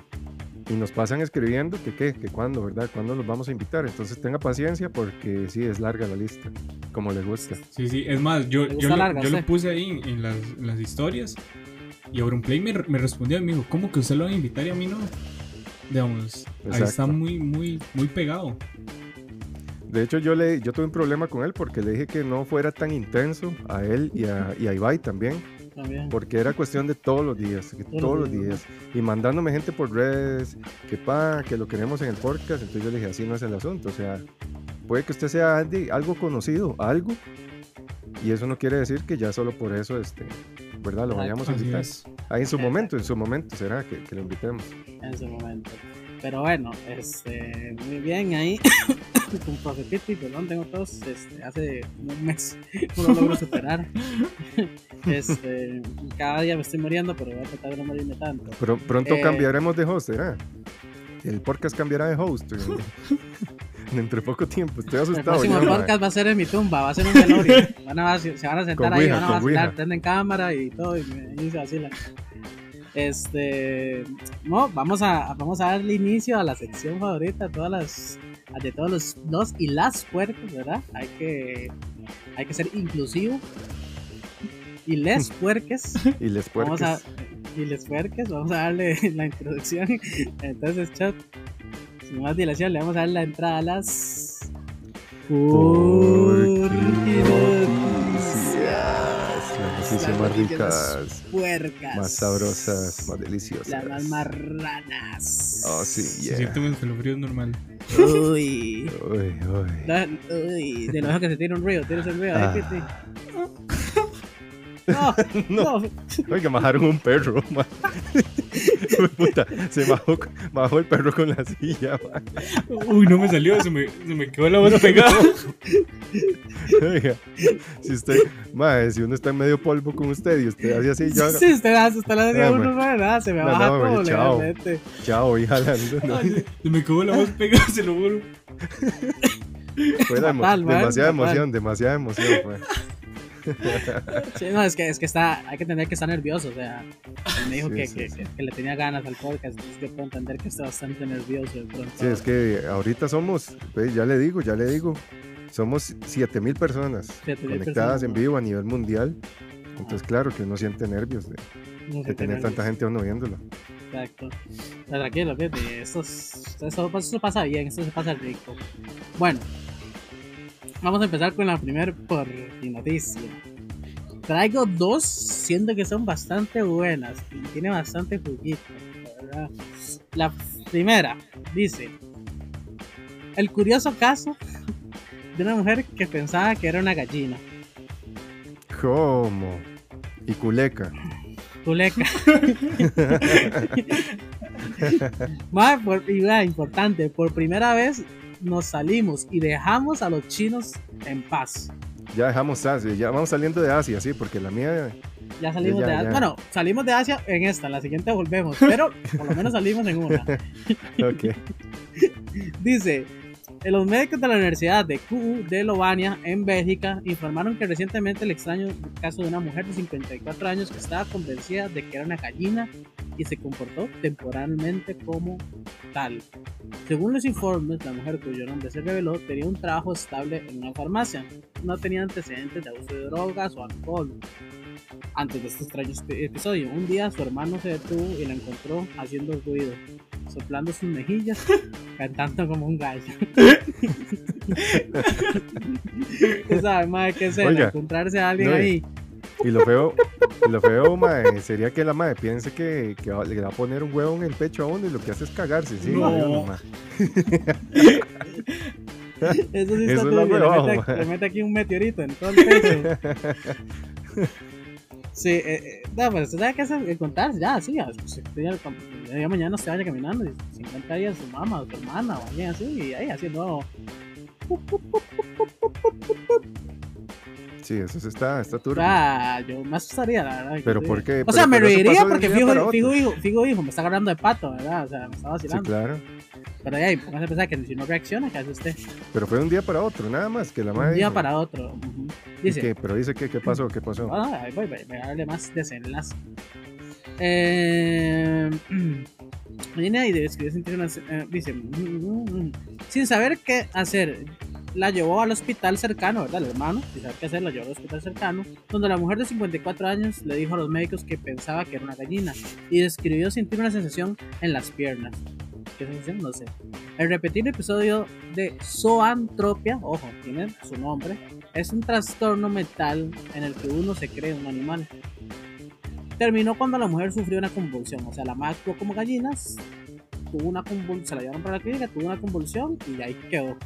y 0.68 0.74
nos 0.74 0.92
pasan 0.92 1.20
escribiendo 1.20 1.78
que 1.82 1.94
qué, 1.94 2.12
que 2.12 2.28
cuándo, 2.28 2.64
¿verdad? 2.64 2.88
¿Cuándo 2.92 3.14
los 3.14 3.26
vamos 3.26 3.48
a 3.48 3.52
invitar? 3.52 3.86
Entonces 3.86 4.20
tenga 4.20 4.38
paciencia 4.38 4.88
porque 4.88 5.46
sí, 5.48 5.64
es 5.64 5.80
larga 5.80 6.06
la 6.06 6.16
lista, 6.16 6.50
como 6.92 7.12
les 7.12 7.24
gusta. 7.24 7.56
Sí, 7.70 7.88
sí, 7.88 8.04
es 8.06 8.20
más, 8.20 8.48
yo, 8.48 8.66
yo, 8.68 8.90
lo, 8.90 8.96
larga, 8.96 9.22
yo 9.22 9.30
lo 9.30 9.38
sí. 9.38 9.44
puse 9.44 9.70
ahí 9.70 9.90
en, 9.90 10.08
en 10.08 10.22
las, 10.22 10.36
en 10.36 10.66
las 10.66 10.80
historias 10.80 11.34
y 12.12 12.20
Auronplay 12.20 12.60
me, 12.60 12.72
me 12.72 12.98
respondió 12.98 13.38
y 13.38 13.40
me 13.40 13.52
dijo, 13.52 13.64
¿cómo 13.68 13.90
que 13.90 14.00
usted 14.00 14.16
lo 14.16 14.24
va 14.24 14.30
a 14.30 14.34
invitar 14.34 14.66
y 14.66 14.70
a 14.70 14.74
mí 14.74 14.86
no? 14.86 14.98
Digamos, 15.90 16.46
ahí 16.64 16.70
está 16.70 16.78
Exacto. 16.84 17.12
muy, 17.12 17.38
muy, 17.38 17.78
muy 17.94 18.06
pegado. 18.06 18.56
De 19.92 20.02
hecho, 20.02 20.16
yo, 20.16 20.34
le, 20.34 20.58
yo 20.60 20.72
tuve 20.72 20.86
un 20.86 20.90
problema 20.90 21.26
con 21.26 21.44
él 21.44 21.52
porque 21.52 21.82
le 21.82 21.90
dije 21.92 22.06
que 22.06 22.24
no 22.24 22.46
fuera 22.46 22.72
tan 22.72 22.90
intenso 22.92 23.54
a 23.68 23.84
él 23.84 24.10
y 24.14 24.24
a, 24.24 24.54
y 24.58 24.66
a 24.66 24.72
Ibai 24.72 24.98
también, 24.98 25.34
También. 25.74 26.08
porque 26.08 26.38
era 26.38 26.54
cuestión 26.54 26.86
de 26.86 26.94
todos 26.94 27.22
los 27.22 27.36
días, 27.36 27.74
que 27.76 27.84
todos 27.84 28.18
los 28.18 28.32
días, 28.32 28.64
y 28.94 29.02
mandándome 29.02 29.52
gente 29.52 29.70
por 29.70 29.92
redes, 29.92 30.56
que 30.88 30.96
pa, 30.96 31.42
que 31.46 31.58
lo 31.58 31.68
queremos 31.68 32.00
en 32.00 32.08
el 32.08 32.14
podcast, 32.16 32.62
entonces 32.62 32.82
yo 32.84 32.90
le 32.90 32.96
dije, 33.00 33.10
así 33.10 33.26
no 33.26 33.34
es 33.34 33.42
el 33.42 33.52
asunto, 33.54 33.90
o 33.90 33.92
sea, 33.92 34.18
puede 34.88 35.02
que 35.02 35.12
usted 35.12 35.28
sea 35.28 35.58
Andy, 35.58 35.90
algo 35.90 36.14
conocido, 36.14 36.74
algo, 36.78 37.12
y 38.24 38.30
eso 38.30 38.46
no 38.46 38.56
quiere 38.56 38.76
decir 38.78 39.02
que 39.02 39.18
ya 39.18 39.30
solo 39.30 39.52
por 39.52 39.74
eso, 39.74 40.00
este, 40.00 40.24
¿verdad? 40.80 41.06
Lo 41.06 41.16
vayamos 41.16 41.50
a 41.50 41.52
invitar. 41.52 41.84
Ahí 42.30 42.40
en 42.40 42.46
su 42.46 42.58
momento, 42.58 42.96
en 42.96 43.04
su 43.04 43.14
momento 43.14 43.56
será 43.56 43.84
que, 43.84 44.02
que 44.04 44.14
lo 44.14 44.22
invitemos. 44.22 44.64
en 44.86 45.18
su 45.18 45.26
momento. 45.26 45.70
Pero 46.22 46.40
bueno, 46.40 46.70
este, 46.88 47.76
muy 47.86 47.98
bien 47.98 48.32
ahí. 48.32 48.58
con 49.38 49.56
profe 49.56 49.82
Piti, 49.84 50.14
perdón, 50.16 50.46
tengo 50.48 50.64
tos, 50.66 51.00
este, 51.02 51.42
hace 51.42 51.80
un 51.98 52.24
mes 52.24 52.56
no 52.96 53.02
lo 53.04 53.14
logro 53.14 53.36
superar. 53.36 53.86
este, 55.06 55.82
cada 56.16 56.42
día 56.42 56.54
me 56.56 56.62
estoy 56.62 56.80
muriendo, 56.80 57.14
pero 57.16 57.32
voy 57.32 57.40
a 57.44 57.48
tratar 57.48 57.70
de 57.72 57.76
no 57.78 57.84
morirme 57.84 58.14
tanto. 58.16 58.50
Pero 58.60 58.76
pronto 58.78 59.14
Eh, 59.14 59.20
cambiaremos 59.20 59.76
de 59.76 59.84
host, 59.84 60.08
¿verdad? 60.10 60.36
El 61.24 61.40
podcast 61.40 61.76
cambiará 61.76 62.06
de 62.08 62.16
host. 62.16 62.52
en- 62.52 63.18
Entre 63.98 64.22
poco 64.22 64.46
tiempo, 64.48 64.80
estoy 64.80 64.96
El 64.96 65.02
asustado. 65.02 65.24
próximo 65.38 65.60
ya, 65.60 65.68
podcast 65.68 66.02
va 66.02 66.06
a 66.06 66.10
ser 66.10 66.26
en 66.28 66.36
mi 66.38 66.46
tumba, 66.46 66.80
va 66.80 66.90
a 66.90 66.94
ser 66.94 67.06
un 67.06 67.12
velorio. 67.12 67.54
Van 67.84 67.98
a, 67.98 68.18
se 68.18 68.30
van 68.46 68.58
a 68.60 68.64
sentar 68.64 68.90
ahí, 68.94 69.00
Ouija, 69.02 69.14
van 69.20 69.24
a 69.24 69.30
vacilar, 69.32 69.74
prenden 69.74 70.00
cámara 70.00 70.54
y 70.54 70.70
todo, 70.70 70.96
y, 70.96 71.02
me, 71.04 71.42
y 71.42 71.50
se 71.50 71.58
vacilan. 71.58 71.90
Este, 72.94 74.04
no, 74.44 74.68
vamos 74.70 75.02
a, 75.02 75.34
vamos 75.34 75.60
a 75.60 75.66
darle 75.72 75.94
inicio 75.94 76.38
a 76.38 76.42
la 76.44 76.54
sección 76.54 76.98
favorita 77.00 77.48
todas 77.50 77.70
las, 77.70 78.18
de 78.62 78.72
todos 78.72 78.90
los, 78.90 79.16
los 79.30 79.54
y 79.58 79.68
las 79.68 80.04
puercos, 80.04 80.52
¿verdad? 80.52 80.82
Hay 80.94 81.08
que, 81.18 81.72
hay 82.36 82.46
que 82.46 82.54
ser 82.54 82.68
inclusivo. 82.74 83.40
Y 84.86 84.96
les 84.96 85.30
puerques, 85.40 85.94
Y 86.20 86.28
les 86.28 86.52
vamos 86.52 86.82
a, 86.82 86.98
puerques. 86.98 87.56
y 87.56 87.64
les 87.64 87.84
puerques, 87.84 88.28
vamos 88.28 88.52
a 88.52 88.56
darle 88.56 88.98
la 89.14 89.26
introducción. 89.26 89.88
Entonces, 90.42 90.92
chat, 90.92 91.14
sin 92.06 92.22
más 92.22 92.36
dilación, 92.36 92.72
le 92.72 92.80
vamos 92.80 92.96
a 92.96 93.00
dar 93.00 93.08
la 93.08 93.22
entrada 93.22 93.58
a 93.58 93.62
las 93.62 94.50
Noticias, 95.28 96.62
Las 100.00 100.18
más 100.20 100.36
ricas, 100.36 101.22
puercas. 101.30 101.96
más 101.96 102.12
sabrosas, 102.12 103.08
más 103.08 103.18
deliciosas. 103.20 103.68
Las 103.68 103.84
más 103.84 104.04
marranas. 104.04 105.62
Oh, 105.66 105.84
sí, 105.84 106.02
yeah. 106.22 106.36
siente 106.36 106.60
un 106.60 106.72
escalofrío 106.72 107.16
normal. 107.16 107.52
Uy. 107.98 108.90
Uy, 109.10 109.18
uy. 109.18 109.86
Da- 109.86 110.08
Uy. 110.30 110.86
De 110.88 111.00
lo 111.02 111.20
que 111.20 111.28
se 111.28 111.36
tira 111.36 111.54
un 111.56 111.62
ruido, 111.62 111.84
tienes 111.84 112.06
el 112.06 112.18
ruido. 112.18 112.34
Ah. 112.36 112.54
No, 114.86 115.14
No. 115.48 115.80
no. 115.80 115.90
Oiga, 116.34 116.50
bajaron 116.50 116.84
un 116.84 116.98
perro, 116.98 117.42
man. 117.50 117.66
Puta, 119.16 119.46
se 119.70 119.84
bajó, 119.84 120.18
bajó 120.52 120.78
el 120.78 120.84
perro 120.84 121.12
con 121.12 121.28
la 121.30 121.44
silla, 121.44 121.98
man. 122.12 122.22
Uy, 122.86 123.06
no 123.06 123.18
me 123.18 123.28
salió, 123.28 123.60
se 123.62 123.70
me, 123.70 123.86
se 123.88 124.14
me 124.14 124.30
quedó 124.30 124.48
la 124.50 124.58
voz 124.58 124.80
pegada. 124.80 125.12
Oiga, 126.82 127.14
si 127.80 127.92
usted, 127.92 128.16
mae, 128.52 128.90
si 128.90 129.02
uno 129.02 129.14
está 129.14 129.30
en 129.30 129.38
medio 129.38 129.60
polvo 129.60 129.94
con 129.94 130.10
usted 130.10 130.40
y 130.40 130.48
usted 130.48 130.78
hace 130.78 130.90
así, 130.90 131.12
ya, 131.14 131.28
Sí, 131.30 131.52
usted 131.54 131.74
hace, 131.74 131.98
usted 131.98 132.14
le 132.14 132.22
decía 132.24 132.44
Ah, 132.44 132.48
a 132.48 132.52
uno, 132.52 132.74
bueno. 132.74 132.76
¿verdad? 132.92 133.20
Se 133.20 133.32
me 133.32 133.42
baja 133.42 133.68
todo, 133.68 133.82
hombre, 133.82 134.04
chao. 134.04 134.38
legalmente. 134.40 134.80
chao, 135.04 135.38
y 135.38 135.46
jalando. 135.46 136.00
¿no? 136.06 136.16
Ay, 136.16 136.44
Se 136.62 136.70
me 136.70 136.84
quedó 136.84 137.04
la 137.04 137.16
voz 137.16 137.28
pegada, 137.30 137.66
se 137.66 137.82
lo 137.82 137.94
juro. 137.94 138.20
Fue 140.06 140.20
la 140.20 140.30
emo- 140.30 140.40
Fatal, 140.42 140.64
man, 140.64 140.78
demasiada 140.78 141.08
emoción, 141.10 141.52
demasiada 141.52 141.94
emoción, 141.94 142.26
fue. 142.44 142.56
Sí, 144.38 144.46
no, 144.52 144.62
es 144.62 144.76
que, 144.76 144.88
es 144.88 144.98
que 144.98 145.06
está, 145.06 145.48
hay 145.48 145.58
que 145.58 145.66
tener 145.66 145.88
que 145.88 145.94
estar 145.94 146.08
nervioso, 146.08 146.48
o 146.48 146.52
sea, 146.54 146.84
me 147.48 147.56
dijo 147.56 147.68
Sí, 147.68 147.74
que, 147.74 147.86
sí, 147.86 147.94
que, 147.96 148.08
que- 148.08 148.24
que 148.36 148.42
le 148.42 148.52
tenía 148.52 148.74
ganas 148.76 149.04
al 149.06 149.14
podcast, 149.16 149.58
yo 149.80 149.88
puedo 149.90 150.04
entender 150.04 150.36
que 150.38 150.48
está 150.48 150.64
bastante 150.64 151.06
nervioso 151.06 151.52
pronto. 151.68 151.90
Sí, 151.96 152.06
es 152.06 152.22
que 152.22 152.60
ahorita 152.68 153.08
somos, 153.08 153.56
pues, 153.74 153.94
ya 153.94 154.04
le 154.06 154.18
digo, 154.18 154.40
ya 154.40 154.54
le 154.56 154.66
digo, 154.66 154.94
somos 155.50 155.94
7000 156.06 156.54
personas 156.54 157.06
7,000 157.24 157.58
conectadas 157.58 158.00
personas. 158.00 158.02
en 158.04 158.12
vivo 158.14 158.36
a 158.36 158.40
nivel 158.40 158.64
mundial. 158.64 159.16
Entonces, 159.78 160.02
claro 160.06 160.30
que 160.30 160.42
uno 160.44 160.56
siente 160.56 160.86
nervios 160.86 161.28
de, 161.28 161.36
No 161.88 162.02
de 162.02 162.14
tener 162.14 162.36
nervios. 162.36 162.42
tanta 162.42 162.64
gente 162.64 162.84
uno 162.84 163.00
viéndolo. 163.02 163.38
Exacto. 163.86 164.28
Pero 164.86 165.00
tranquilo, 165.00 165.36
fíjate, 165.36 165.82
esto, 165.82 166.00
es- 166.00 166.56
esto, 166.60 166.88
pues, 166.90 167.06
esto 167.06 167.18
pasa 167.20 167.42
bien, 167.44 167.66
esto 167.68 167.82
se 167.82 167.90
pasa 167.90 168.14
rico. 168.14 168.54
Bueno, 169.18 169.40
vamos 170.82 171.00
a 171.00 171.04
empezar 171.04 171.32
con 171.34 171.46
la 171.46 171.56
primera 171.56 171.92
por 171.92 172.26
noticia. 172.62 173.22
Traigo 174.26 174.66
dos, 174.66 175.04
siento 175.04 175.74
que 175.74 175.84
son 175.84 176.04
bastante 176.04 176.62
buenas 176.62 177.18
y 177.30 177.38
tiene 177.48 177.70
bastante 177.70 178.18
juguito. 178.18 178.60
la 179.04 179.22
verdad. 179.22 179.50
La 180.14 180.32
primera 180.70 181.16
dice: 181.54 181.90
El 183.36 183.50
curioso 183.50 183.94
caso 183.98 184.36
de 185.36 185.42
una 185.42 185.56
mujer 185.56 185.84
que 185.84 186.06
pensaba 186.06 186.54
que 186.54 186.68
era 186.68 186.80
una 186.80 186.94
gallina. 186.94 187.36
¿Cómo? 188.80 189.58
Y 190.26 190.32
culeca. 190.34 190.92
Culeca. 191.64 192.04
Mae, 195.50 195.78
por, 195.78 196.08
y 196.08 196.24
importante, 196.44 197.10
por 197.10 197.32
primera 197.32 197.74
vez 197.74 198.04
nos 198.42 198.66
salimos 198.66 199.26
y 199.30 199.40
dejamos 199.40 200.02
a 200.02 200.10
los 200.10 200.26
chinos 200.28 200.72
en 201.06 201.22
paz. 201.22 201.70
Ya 202.16 202.26
dejamos 202.26 202.66
Asia, 202.66 202.92
ya 202.94 203.10
vamos 203.10 203.30
saliendo 203.30 203.62
de 203.62 203.72
Asia, 203.72 204.00
sí, 204.00 204.12
porque 204.12 204.38
la 204.40 204.50
mía, 204.50 204.94
Ya 205.40 205.52
salimos 205.52 205.80
Ya, 205.80 205.86
de 205.86 205.92
ya. 205.92 205.98
Asia. 206.00 206.10
Bueno, 206.10 206.36
salimos 206.50 206.84
de 206.84 206.92
Asia 206.92 207.22
en 207.26 207.44
esta, 207.44 207.68
la 207.68 207.80
siguiente 207.80 208.12
volvemos, 208.12 208.56
pero 208.60 208.90
por 209.16 209.26
lo 209.26 209.34
menos 209.34 209.52
salimos 209.52 209.86
en 209.86 209.96
una. 209.98 210.22
ok. 210.98 211.34
Dice, 212.60 213.06
los 213.64 213.86
médicos 213.86 214.20
de 214.20 214.28
la 214.28 214.34
Universidad 214.34 214.84
de 214.84 214.98
QU 214.98 215.44
de 215.48 215.64
Lovania, 215.64 216.18
en 216.24 216.44
Bélgica, 216.44 217.00
informaron 217.04 217.56
que 217.56 217.66
recientemente 217.66 218.24
el 218.24 218.30
extraño 218.32 218.68
caso 219.00 219.22
de 219.22 219.28
una 219.28 219.40
mujer 219.40 219.64
de 219.66 219.72
54 219.72 220.48
años 220.48 220.70
que 220.70 220.78
estaba 220.78 221.04
convencida 221.06 221.68
de 221.68 221.88
que 221.88 221.96
era 221.96 222.04
una 222.06 222.16
gallina 222.16 222.68
y 223.22 223.24
se 223.24 223.36
comportó 223.36 223.88
temporalmente 224.00 224.96
como 224.96 225.38
tal. 225.92 226.20
Según 226.88 227.12
los 227.12 227.24
informes, 227.24 227.84
la 227.84 227.92
mujer 227.92 228.18
cuyo 228.18 228.44
nombre 228.46 228.68
se 228.68 228.80
reveló 228.80 229.12
tenía 229.20 229.46
un 229.46 229.54
trabajo 229.54 229.92
estable 229.92 230.44
en 230.48 230.58
una 230.58 230.72
farmacia. 230.72 231.24
No 231.62 231.78
tenía 231.78 232.02
antecedentes 232.02 232.64
de 232.64 232.70
abuso 232.70 232.94
de 232.94 233.04
drogas 233.04 233.54
o 233.56 233.64
alcohol. 233.64 234.12
Antes 235.14 235.42
de 235.42 235.48
este 235.48 235.62
extraño 235.64 235.92
episodio, 236.08 236.68
un 236.72 236.88
día 236.88 237.10
su 237.12 237.22
hermano 237.22 237.60
se 237.60 237.68
detuvo 237.70 238.04
y 238.18 238.24
la 238.24 238.34
encontró 238.34 238.88
haciendo 238.98 239.40
ruido, 239.46 239.72
soplando 240.26 240.72
sus 240.72 240.88
mejillas, 240.88 241.46
cantando 241.98 242.48
como 242.48 242.66
un 242.66 242.76
gallo. 242.76 243.12
Usted 246.42 246.60
sabe, 246.60 246.86
madre, 246.88 247.12
qué 247.12 247.26
es 247.26 247.38
encontrarse 247.38 248.18
a 248.18 248.30
alguien 248.30 248.50
no, 248.50 248.56
ahí. 248.56 248.82
Y 249.44 249.50
lo 249.50 249.60
feo, 249.64 249.94
y 250.46 250.50
lo 250.50 250.60
feo, 250.60 250.96
mae, 250.96 251.40
sería 251.40 251.70
que 251.72 251.84
la 251.84 251.92
madre 251.92 252.14
piense 252.20 252.52
que, 252.52 252.94
que 253.02 253.10
va- 253.10 253.24
le 253.24 253.40
va 253.40 253.48
a 253.48 253.50
poner 253.52 253.82
un 253.82 253.92
huevo 253.94 254.14
en 254.16 254.22
el 254.24 254.34
pecho 254.34 254.64
a 254.64 254.66
uno 254.66 254.86
y 254.86 254.90
lo 254.90 255.00
que 255.00 255.10
hace 255.10 255.24
es 255.24 255.30
cagarse, 255.30 255.76
sí. 255.78 255.90
No. 255.90 256.44
mae. 256.44 256.58
Eso 259.20 259.36
sí 259.36 259.48
Eso 259.52 259.76
está 259.76 259.92
es 259.92 260.04
lo 260.04 260.26
turbio, 260.26 260.38
le, 260.38 260.50
mete, 260.50 260.76
madre. 260.78 260.96
le 260.96 261.04
mete 261.10 261.24
aquí 261.26 261.42
un 261.42 261.52
meteorito 261.52 262.02
en 262.02 262.14
todo 262.14 262.30
el 262.30 262.36
pecho. 262.36 262.98
Sí, 265.12 265.28
eh, 265.28 265.42
eh, 265.46 265.82
no, 265.96 266.10
pero 266.10 266.24
usted 266.24 266.38
sabe 266.38 266.54
que 266.54 266.62
es 266.62 266.70
encontrarse, 266.70 267.38
ya, 267.38 267.60
sí, 267.60 267.74
ya, 267.74 267.86
pues, 267.86 268.22
ya, 269.12 269.28
mañana 269.28 269.58
se 269.58 269.68
vaya 269.70 269.84
caminando 269.84 270.24
y 270.24 270.32
se 270.54 270.62
encuentra 270.62 270.96
ahí 270.96 271.04
a 271.06 271.14
su 271.14 271.26
mamá 271.26 271.60
o 271.60 271.66
su 271.66 271.76
hermana 271.76 272.18
o 272.18 272.26
alguien 272.28 272.48
así, 272.50 272.64
y 272.64 272.94
ahí 272.94 273.10
haciendo 273.10 273.60
Sí, 277.62 277.74
eso 277.78 278.00
sí 278.00 278.08
está, 278.08 278.40
está 278.40 278.58
turbio. 278.58 278.82
Ah, 278.84 279.40
yo 279.46 279.62
me 279.64 279.76
asustaría, 279.76 280.22
la 280.24 280.36
verdad. 280.42 280.60
Pero 280.64 280.80
sí. 280.80 280.86
¿por 280.86 281.02
qué? 281.04 281.24
O 281.26 281.32
sea, 281.32 281.46
me 281.46 281.60
reiría 281.60 282.02
un 282.04 282.10
porque 282.10 282.28
día 282.28 282.36
fijo, 282.38 282.70
fijo, 282.70 282.94
hijo, 282.94 283.12
fijo, 283.20 283.46
hijo, 283.46 283.62
me 283.62 283.68
está 283.70 283.82
agarrando 283.82 284.10
de 284.10 284.16
pato, 284.16 284.50
¿verdad? 284.52 284.84
O 284.84 284.88
sea, 284.88 285.08
me 285.08 285.14
estaba 285.16 285.38
Sí, 285.38 285.46
vacilando. 285.46 285.68
claro. 285.70 286.00
Pero 286.64 286.76
ahí, 286.76 286.96
póngase 286.96 287.24
a 287.24 287.28
pensar 287.28 287.48
que 287.48 287.64
si 287.64 287.74
no 287.74 287.86
reacciona, 287.86 288.30
¿qué 288.30 288.38
hace 288.38 288.50
usted? 288.50 288.76
Pero 289.12 289.26
fue 289.26 289.38
de 289.38 289.44
un 289.44 289.50
día 289.50 289.62
para 289.62 289.82
otro, 289.82 290.08
nada 290.10 290.28
más 290.28 290.50
que 290.52 290.62
la 290.64 290.72
Un 290.72 290.78
madre. 290.78 290.94
día 290.96 291.06
dijo. 291.06 291.14
para 291.14 291.36
otro. 291.38 291.72
ujú. 291.74 292.06
¿Y 292.40 292.46
Dice, 292.46 292.60
qué? 292.60 292.74
Pero 292.74 292.94
dice 292.96 293.14
que, 293.14 293.28
¿qué 293.30 293.40
pasó? 293.40 293.68
¿Qué 293.68 293.80
pasó? 293.80 294.08
Ah, 294.12 294.42
ahí 294.44 294.52
voy, 294.52 294.66
voy, 294.66 294.78
voy 294.88 294.96
a 294.98 295.06
darle 295.08 295.26
más 295.26 295.54
desenlace. 295.54 296.14
Eh, 297.18 298.50
viene 299.76 299.98
ahí 299.98 300.12
de 300.12 300.28
sentir 300.28 300.74
una- 300.74 300.86
eh, 300.86 301.26
dice, 301.28 301.52
mm, 301.52 301.70
mm, 301.76 302.24
mm. 302.46 302.52
sin 302.88 303.06
saber 303.06 303.38
qué 303.38 303.68
hacer, 303.72 304.24
la 304.74 304.90
llevó 304.90 305.20
al 305.20 305.30
hospital 305.30 305.78
cercano, 305.78 306.22
¿verdad? 306.22 306.42
El 306.42 306.50
hermano, 306.50 306.82
sin 306.92 307.02
saber 307.02 307.16
qué 307.18 307.26
hacer, 307.26 307.42
la 307.42 307.50
llevó 307.50 307.66
al 307.66 307.72
hospital 307.72 308.02
cercano, 308.02 308.44
donde 308.68 308.88
la 308.88 308.96
mujer 308.96 309.18
de 309.18 309.24
54 309.24 309.88
años 309.88 310.22
le 310.22 310.36
dijo 310.36 310.54
a 310.54 310.58
los 310.58 310.68
médicos 310.68 311.04
que 311.04 311.18
pensaba 311.18 311.64
que 311.64 311.76
era 311.76 311.84
una 311.84 311.94
gallina 311.94 312.32
y 312.70 312.80
describió 312.80 313.30
sentir 313.30 313.60
una 313.60 313.70
sensación 313.70 314.16
en 314.40 314.52
las 314.52 314.70
piernas. 314.70 315.14
¿Qué 315.78 315.86
sensación? 315.86 316.18
No 316.18 316.32
sé. 316.32 316.44
El 316.98 317.08
repetido 317.08 317.48
episodio 317.48 318.06
de 318.34 318.56
zoantropia, 318.62 319.78
ojo, 319.82 320.08
tiene 320.22 320.54
su 320.62 320.76
nombre, 320.76 321.18
es 321.54 321.72
un 321.72 321.80
trastorno 321.80 322.48
mental 322.48 323.10
en 323.34 323.44
el 323.44 323.54
que 323.54 323.68
uno 323.68 323.94
se 323.94 324.08
cree 324.08 324.34
un 324.34 324.46
animal. 324.46 324.86
Terminó 326.18 326.56
cuando 326.56 326.78
la 326.78 326.86
mujer 326.86 327.12
sufrió 327.12 327.38
una 327.38 327.48
convulsión, 327.48 328.06
o 328.06 328.12
sea, 328.12 328.24
la 328.24 328.34
madre 328.34 328.56
actuó 328.58 328.76
como 328.76 328.94
gallinas, 328.94 329.56
tuvo 330.32 330.48
una 330.48 330.64
convulsión, 330.64 331.06
se 331.06 331.14
la 331.14 331.20
llevaron 331.20 331.42
para 331.42 331.58
la 331.58 331.62
clínica, 331.62 331.88
tuvo 331.88 332.06
una 332.06 332.20
convulsión 332.20 332.78
y 332.88 333.00
ahí 333.02 333.14
quedó. 333.30 333.56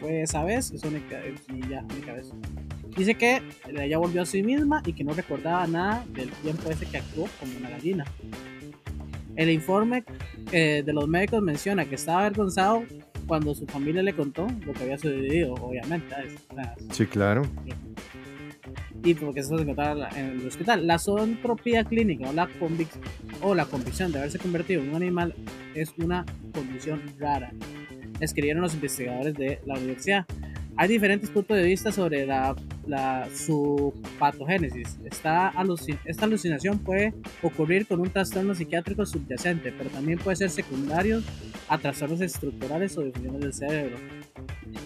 Fue 0.00 0.22
esa 0.22 0.44
vez, 0.44 0.70
es 0.70 0.84
única, 0.84 1.20
y 1.26 1.68
ya, 1.68 1.84
única 1.90 2.12
vez. 2.12 2.30
Dice 2.96 3.14
que 3.14 3.42
ella 3.68 3.98
volvió 3.98 4.22
a 4.22 4.26
sí 4.26 4.42
misma 4.42 4.82
y 4.84 4.92
que 4.92 5.04
no 5.04 5.12
recordaba 5.12 5.66
nada 5.66 6.04
del 6.12 6.30
tiempo 6.30 6.70
ese 6.70 6.86
que 6.86 6.98
actuó 6.98 7.26
como 7.38 7.56
una 7.58 7.70
gallina. 7.70 8.04
El 9.36 9.50
informe 9.50 10.04
eh, 10.52 10.82
de 10.84 10.92
los 10.92 11.08
médicos 11.08 11.42
menciona 11.42 11.84
que 11.86 11.94
estaba 11.94 12.20
avergonzado 12.20 12.82
cuando 13.26 13.54
su 13.54 13.64
familia 13.66 14.02
le 14.02 14.12
contó 14.12 14.46
lo 14.66 14.72
que 14.72 14.82
había 14.82 14.98
sucedido, 14.98 15.54
obviamente. 15.54 16.14
O 16.50 16.54
sea, 16.54 16.74
Sí, 16.90 17.06
claro. 17.06 17.42
Porque 19.20 19.40
eso 19.40 19.56
se 19.56 19.62
encontraba 19.62 20.08
en 20.16 20.40
el 20.40 20.46
hospital. 20.46 20.86
La 20.86 20.98
zoantropía 20.98 21.84
clínica 21.84 22.28
o 22.28 22.32
la, 22.32 22.48
o 23.42 23.54
la 23.54 23.64
convicción 23.64 24.12
de 24.12 24.18
haberse 24.18 24.38
convertido 24.38 24.82
en 24.82 24.90
un 24.90 24.96
animal 24.96 25.34
es 25.74 25.92
una 25.98 26.24
condición 26.52 27.00
rara, 27.18 27.52
escribieron 28.20 28.62
los 28.62 28.74
investigadores 28.74 29.34
de 29.34 29.60
la 29.66 29.74
universidad. 29.74 30.26
Hay 30.76 30.88
diferentes 30.88 31.28
puntos 31.30 31.56
de 31.56 31.64
vista 31.64 31.92
sobre 31.92 32.26
la, 32.26 32.56
la, 32.86 33.28
su 33.34 33.92
patogénesis. 34.18 34.98
Esta, 35.04 35.48
alucin 35.48 35.98
esta 36.04 36.24
alucinación 36.24 36.78
puede 36.78 37.12
ocurrir 37.42 37.86
con 37.86 38.00
un 38.00 38.08
trastorno 38.08 38.54
psiquiátrico 38.54 39.04
subyacente, 39.04 39.72
pero 39.76 39.90
también 39.90 40.18
puede 40.18 40.36
ser 40.36 40.50
secundario 40.50 41.22
a 41.68 41.76
trastornos 41.76 42.20
estructurales 42.20 42.96
o 42.96 43.02
disfunciones 43.02 43.40
del 43.40 43.52
cerebro. 43.52 43.96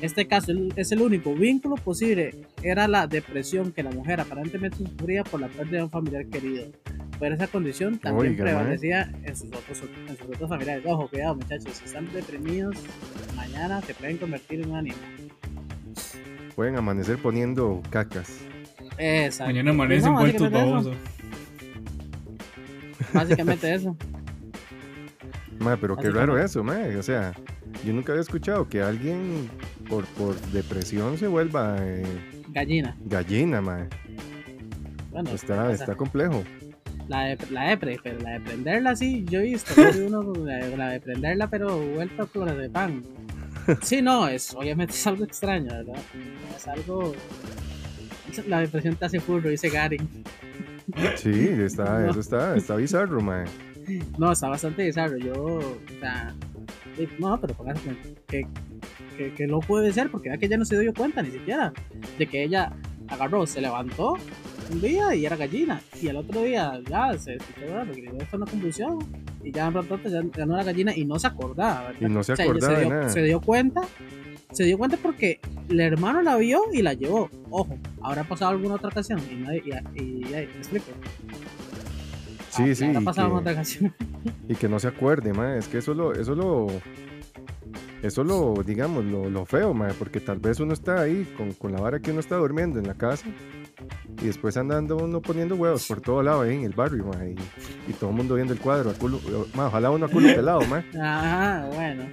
Este 0.00 0.26
caso 0.26 0.52
es 0.76 0.92
el 0.92 1.00
único 1.00 1.34
vínculo 1.34 1.76
posible. 1.76 2.34
Era 2.62 2.88
la 2.88 3.06
depresión 3.06 3.72
que 3.72 3.82
la 3.82 3.90
mujer 3.90 4.20
aparentemente 4.20 4.78
sufría 4.78 5.24
por 5.24 5.40
la 5.40 5.48
pérdida 5.48 5.78
de 5.78 5.82
un 5.84 5.90
familiar 5.90 6.26
querido. 6.26 6.66
Pero 7.20 7.34
esa 7.34 7.46
condición 7.46 7.98
también 7.98 8.32
Oiga, 8.32 8.44
prevalecía 8.44 9.12
en 9.22 9.36
sus, 9.36 9.48
otros, 9.48 9.82
en 10.08 10.16
sus 10.16 10.26
otros 10.26 10.48
familiares. 10.48 10.84
Ojo, 10.86 11.08
cuidado 11.08 11.36
muchachos, 11.36 11.74
si 11.74 11.84
están 11.84 12.12
deprimidos, 12.12 12.76
mañana 13.36 13.80
se 13.82 13.94
pueden 13.94 14.16
convertir 14.18 14.60
en 14.62 14.70
un 14.70 14.76
animal. 14.76 14.98
Pueden 16.56 16.76
amanecer 16.76 17.18
poniendo 17.18 17.82
cacas. 17.90 18.38
Exacto. 18.98 19.50
Mañana 19.52 19.70
amanece 19.70 20.06
No, 20.06 20.12
envueltos 20.20 20.50
básicamente 20.50 20.58
eso. 20.58 20.70
baboso. 20.70 20.94
Básicamente 23.12 23.74
eso. 23.74 23.96
Ma, 25.60 25.76
pero 25.76 25.96
qué 25.96 26.08
Así 26.08 26.16
raro 26.16 26.32
como- 26.32 26.44
eso, 26.44 26.64
ma. 26.64 26.78
O 26.98 27.02
sea, 27.02 27.32
yo 27.84 27.92
nunca 27.92 28.12
había 28.12 28.22
escuchado 28.22 28.68
que 28.68 28.82
alguien 28.82 29.48
por, 29.88 30.04
por 30.06 30.34
depresión 30.52 31.16
se 31.18 31.26
vuelva 31.26 31.76
eh, 31.80 32.04
Gallina. 32.50 32.96
gallina, 33.04 33.60
ma. 33.60 33.86
Bueno, 35.10 35.30
Está, 35.30 35.70
está 35.72 35.94
complejo. 35.94 36.42
La 37.06 37.24
de, 37.24 37.38
la 37.50 37.76
de, 37.76 37.98
pero 38.02 38.18
la 38.20 38.30
de 38.32 38.40
prenderla 38.40 38.96
sí, 38.96 39.24
yo 39.28 39.40
he 39.40 39.44
visto 39.44 39.72
uno 40.06 40.32
la 40.44 40.56
de, 40.56 40.76
la 40.76 40.88
de 40.90 41.00
prenderla, 41.00 41.48
pero 41.48 41.78
vuelta 41.78 42.24
por 42.24 42.46
la 42.46 42.54
de 42.54 42.68
pan. 42.70 43.02
Sí, 43.82 44.02
no, 44.02 44.28
es 44.28 44.54
obviamente 44.54 44.92
es 44.94 45.06
algo 45.06 45.24
extraño, 45.24 45.70
¿verdad? 45.72 45.96
Es 46.54 46.68
algo. 46.68 47.14
La 48.48 48.60
depresión 48.60 48.96
te 48.96 49.04
hace 49.06 49.20
furro, 49.20 49.48
dice 49.48 49.70
Gary. 49.70 49.96
Sí, 51.16 51.48
está, 51.60 52.00
No. 52.00 52.10
eso 52.10 52.20
está, 52.20 52.56
está 52.56 52.76
bizarro, 52.76 53.20
ma. 53.22 53.44
No, 54.18 54.32
está 54.32 54.48
bastante. 54.48 54.90
Yo, 54.92 55.32
o 55.34 55.60
sea, 56.00 56.34
no, 57.18 57.40
pero 57.40 57.54
póngase 57.54 57.80
que, 58.28 58.46
que, 59.16 59.32
que 59.34 59.46
no 59.46 59.60
puede 59.60 59.92
ser, 59.92 60.10
porque 60.10 60.28
vea 60.28 60.38
que 60.38 60.46
ella 60.46 60.56
no 60.58 60.64
se 60.64 60.78
dio 60.78 60.92
cuenta 60.94 61.22
ni 61.22 61.30
siquiera 61.30 61.72
de 62.18 62.26
que 62.26 62.44
ella 62.44 62.72
agarró, 63.08 63.46
se 63.46 63.60
levantó 63.60 64.14
un 64.72 64.80
día 64.80 65.14
y 65.14 65.26
era 65.26 65.36
gallina, 65.36 65.80
y 66.00 66.08
el 66.08 66.16
otro 66.16 66.42
día 66.42 66.80
ya 66.88 67.12
se 67.18 67.34
escuchó 67.34 67.84
le 67.84 68.00
dio 68.00 68.12
una 68.32 68.46
convulsión, 68.46 68.98
y 69.42 69.52
ya 69.52 69.66
en 69.66 69.74
rato 69.74 69.98
ya, 70.08 70.22
ya 70.36 70.46
no 70.46 70.54
era 70.54 70.64
gallina 70.64 70.96
y 70.96 71.04
no 71.04 71.18
se 71.18 71.26
acordaba, 71.26 71.88
¿verdad? 71.88 72.00
Y 72.00 72.04
no 72.12 72.22
se 72.22 72.32
O 72.32 72.36
sea, 72.36 72.44
acordaba 72.46 72.74
de 72.74 72.80
dio, 72.80 72.88
nada. 72.90 73.08
se 73.10 73.22
dio 73.22 73.40
cuenta. 73.40 73.82
Se 74.52 74.62
dio 74.64 74.78
cuenta 74.78 74.96
porque 75.02 75.40
el 75.68 75.80
hermano 75.80 76.22
la 76.22 76.36
vio 76.36 76.60
y 76.72 76.80
la 76.80 76.92
llevó. 76.94 77.28
Ojo, 77.50 77.76
habrá 78.00 78.22
pasado 78.22 78.52
alguna 78.52 78.76
otra 78.76 78.88
ocasión 78.90 79.20
y 79.30 79.34
nadie, 79.34 79.62
y, 79.66 80.00
y, 80.00 80.04
y- 80.24 80.30
¿me 80.30 80.40
explico? 80.42 80.86
Sí, 82.56 82.62
Ah, 82.70 82.74
sí, 82.74 82.84
y 82.84 82.92
que- 82.92 82.96
en 82.98 83.08
otra 83.08 83.52
ocasión. 83.52 83.94
Y 84.48 84.54
que 84.54 84.68
no 84.68 84.78
se 84.78 84.88
acuerde, 84.88 85.32
ma. 85.32 85.56
Es 85.56 85.68
que 85.68 85.78
eso 85.78 85.94
lo, 85.94 86.12
eso 86.14 86.34
lo, 86.34 86.68
eso 88.02 88.22
lo, 88.24 88.54
digamos, 88.64 89.04
lo, 89.04 89.28
lo 89.30 89.44
feo, 89.46 89.72
ma. 89.74 89.88
Porque 89.98 90.20
tal 90.20 90.38
vez 90.38 90.60
uno 90.60 90.72
está 90.72 91.00
ahí 91.00 91.26
con, 91.36 91.52
con 91.52 91.72
la 91.72 91.80
vara 91.80 92.00
que 92.00 92.10
uno 92.10 92.20
está 92.20 92.36
durmiendo 92.36 92.78
en 92.78 92.86
la 92.86 92.94
casa. 92.94 93.26
Y 94.22 94.26
después 94.26 94.56
andando 94.56 94.96
uno 94.96 95.20
poniendo 95.20 95.56
huevos 95.56 95.86
por 95.88 96.00
todo 96.00 96.22
lado 96.22 96.42
ahí 96.42 96.54
en 96.54 96.62
el 96.64 96.72
barrio, 96.72 97.04
ma. 97.06 97.24
Y, 97.26 97.34
y 97.90 97.92
todo 97.94 98.10
el 98.10 98.16
mundo 98.16 98.34
viendo 98.36 98.52
el 98.52 98.60
cuadro. 98.60 98.90
A 98.90 98.94
culo, 98.94 99.20
ma, 99.54 99.66
ojalá 99.66 99.90
uno 99.90 100.06
a 100.06 100.08
culo 100.08 100.28
pelado, 100.34 100.60
ma. 100.66 100.84
Ajá, 101.00 101.68
bueno. 101.74 102.04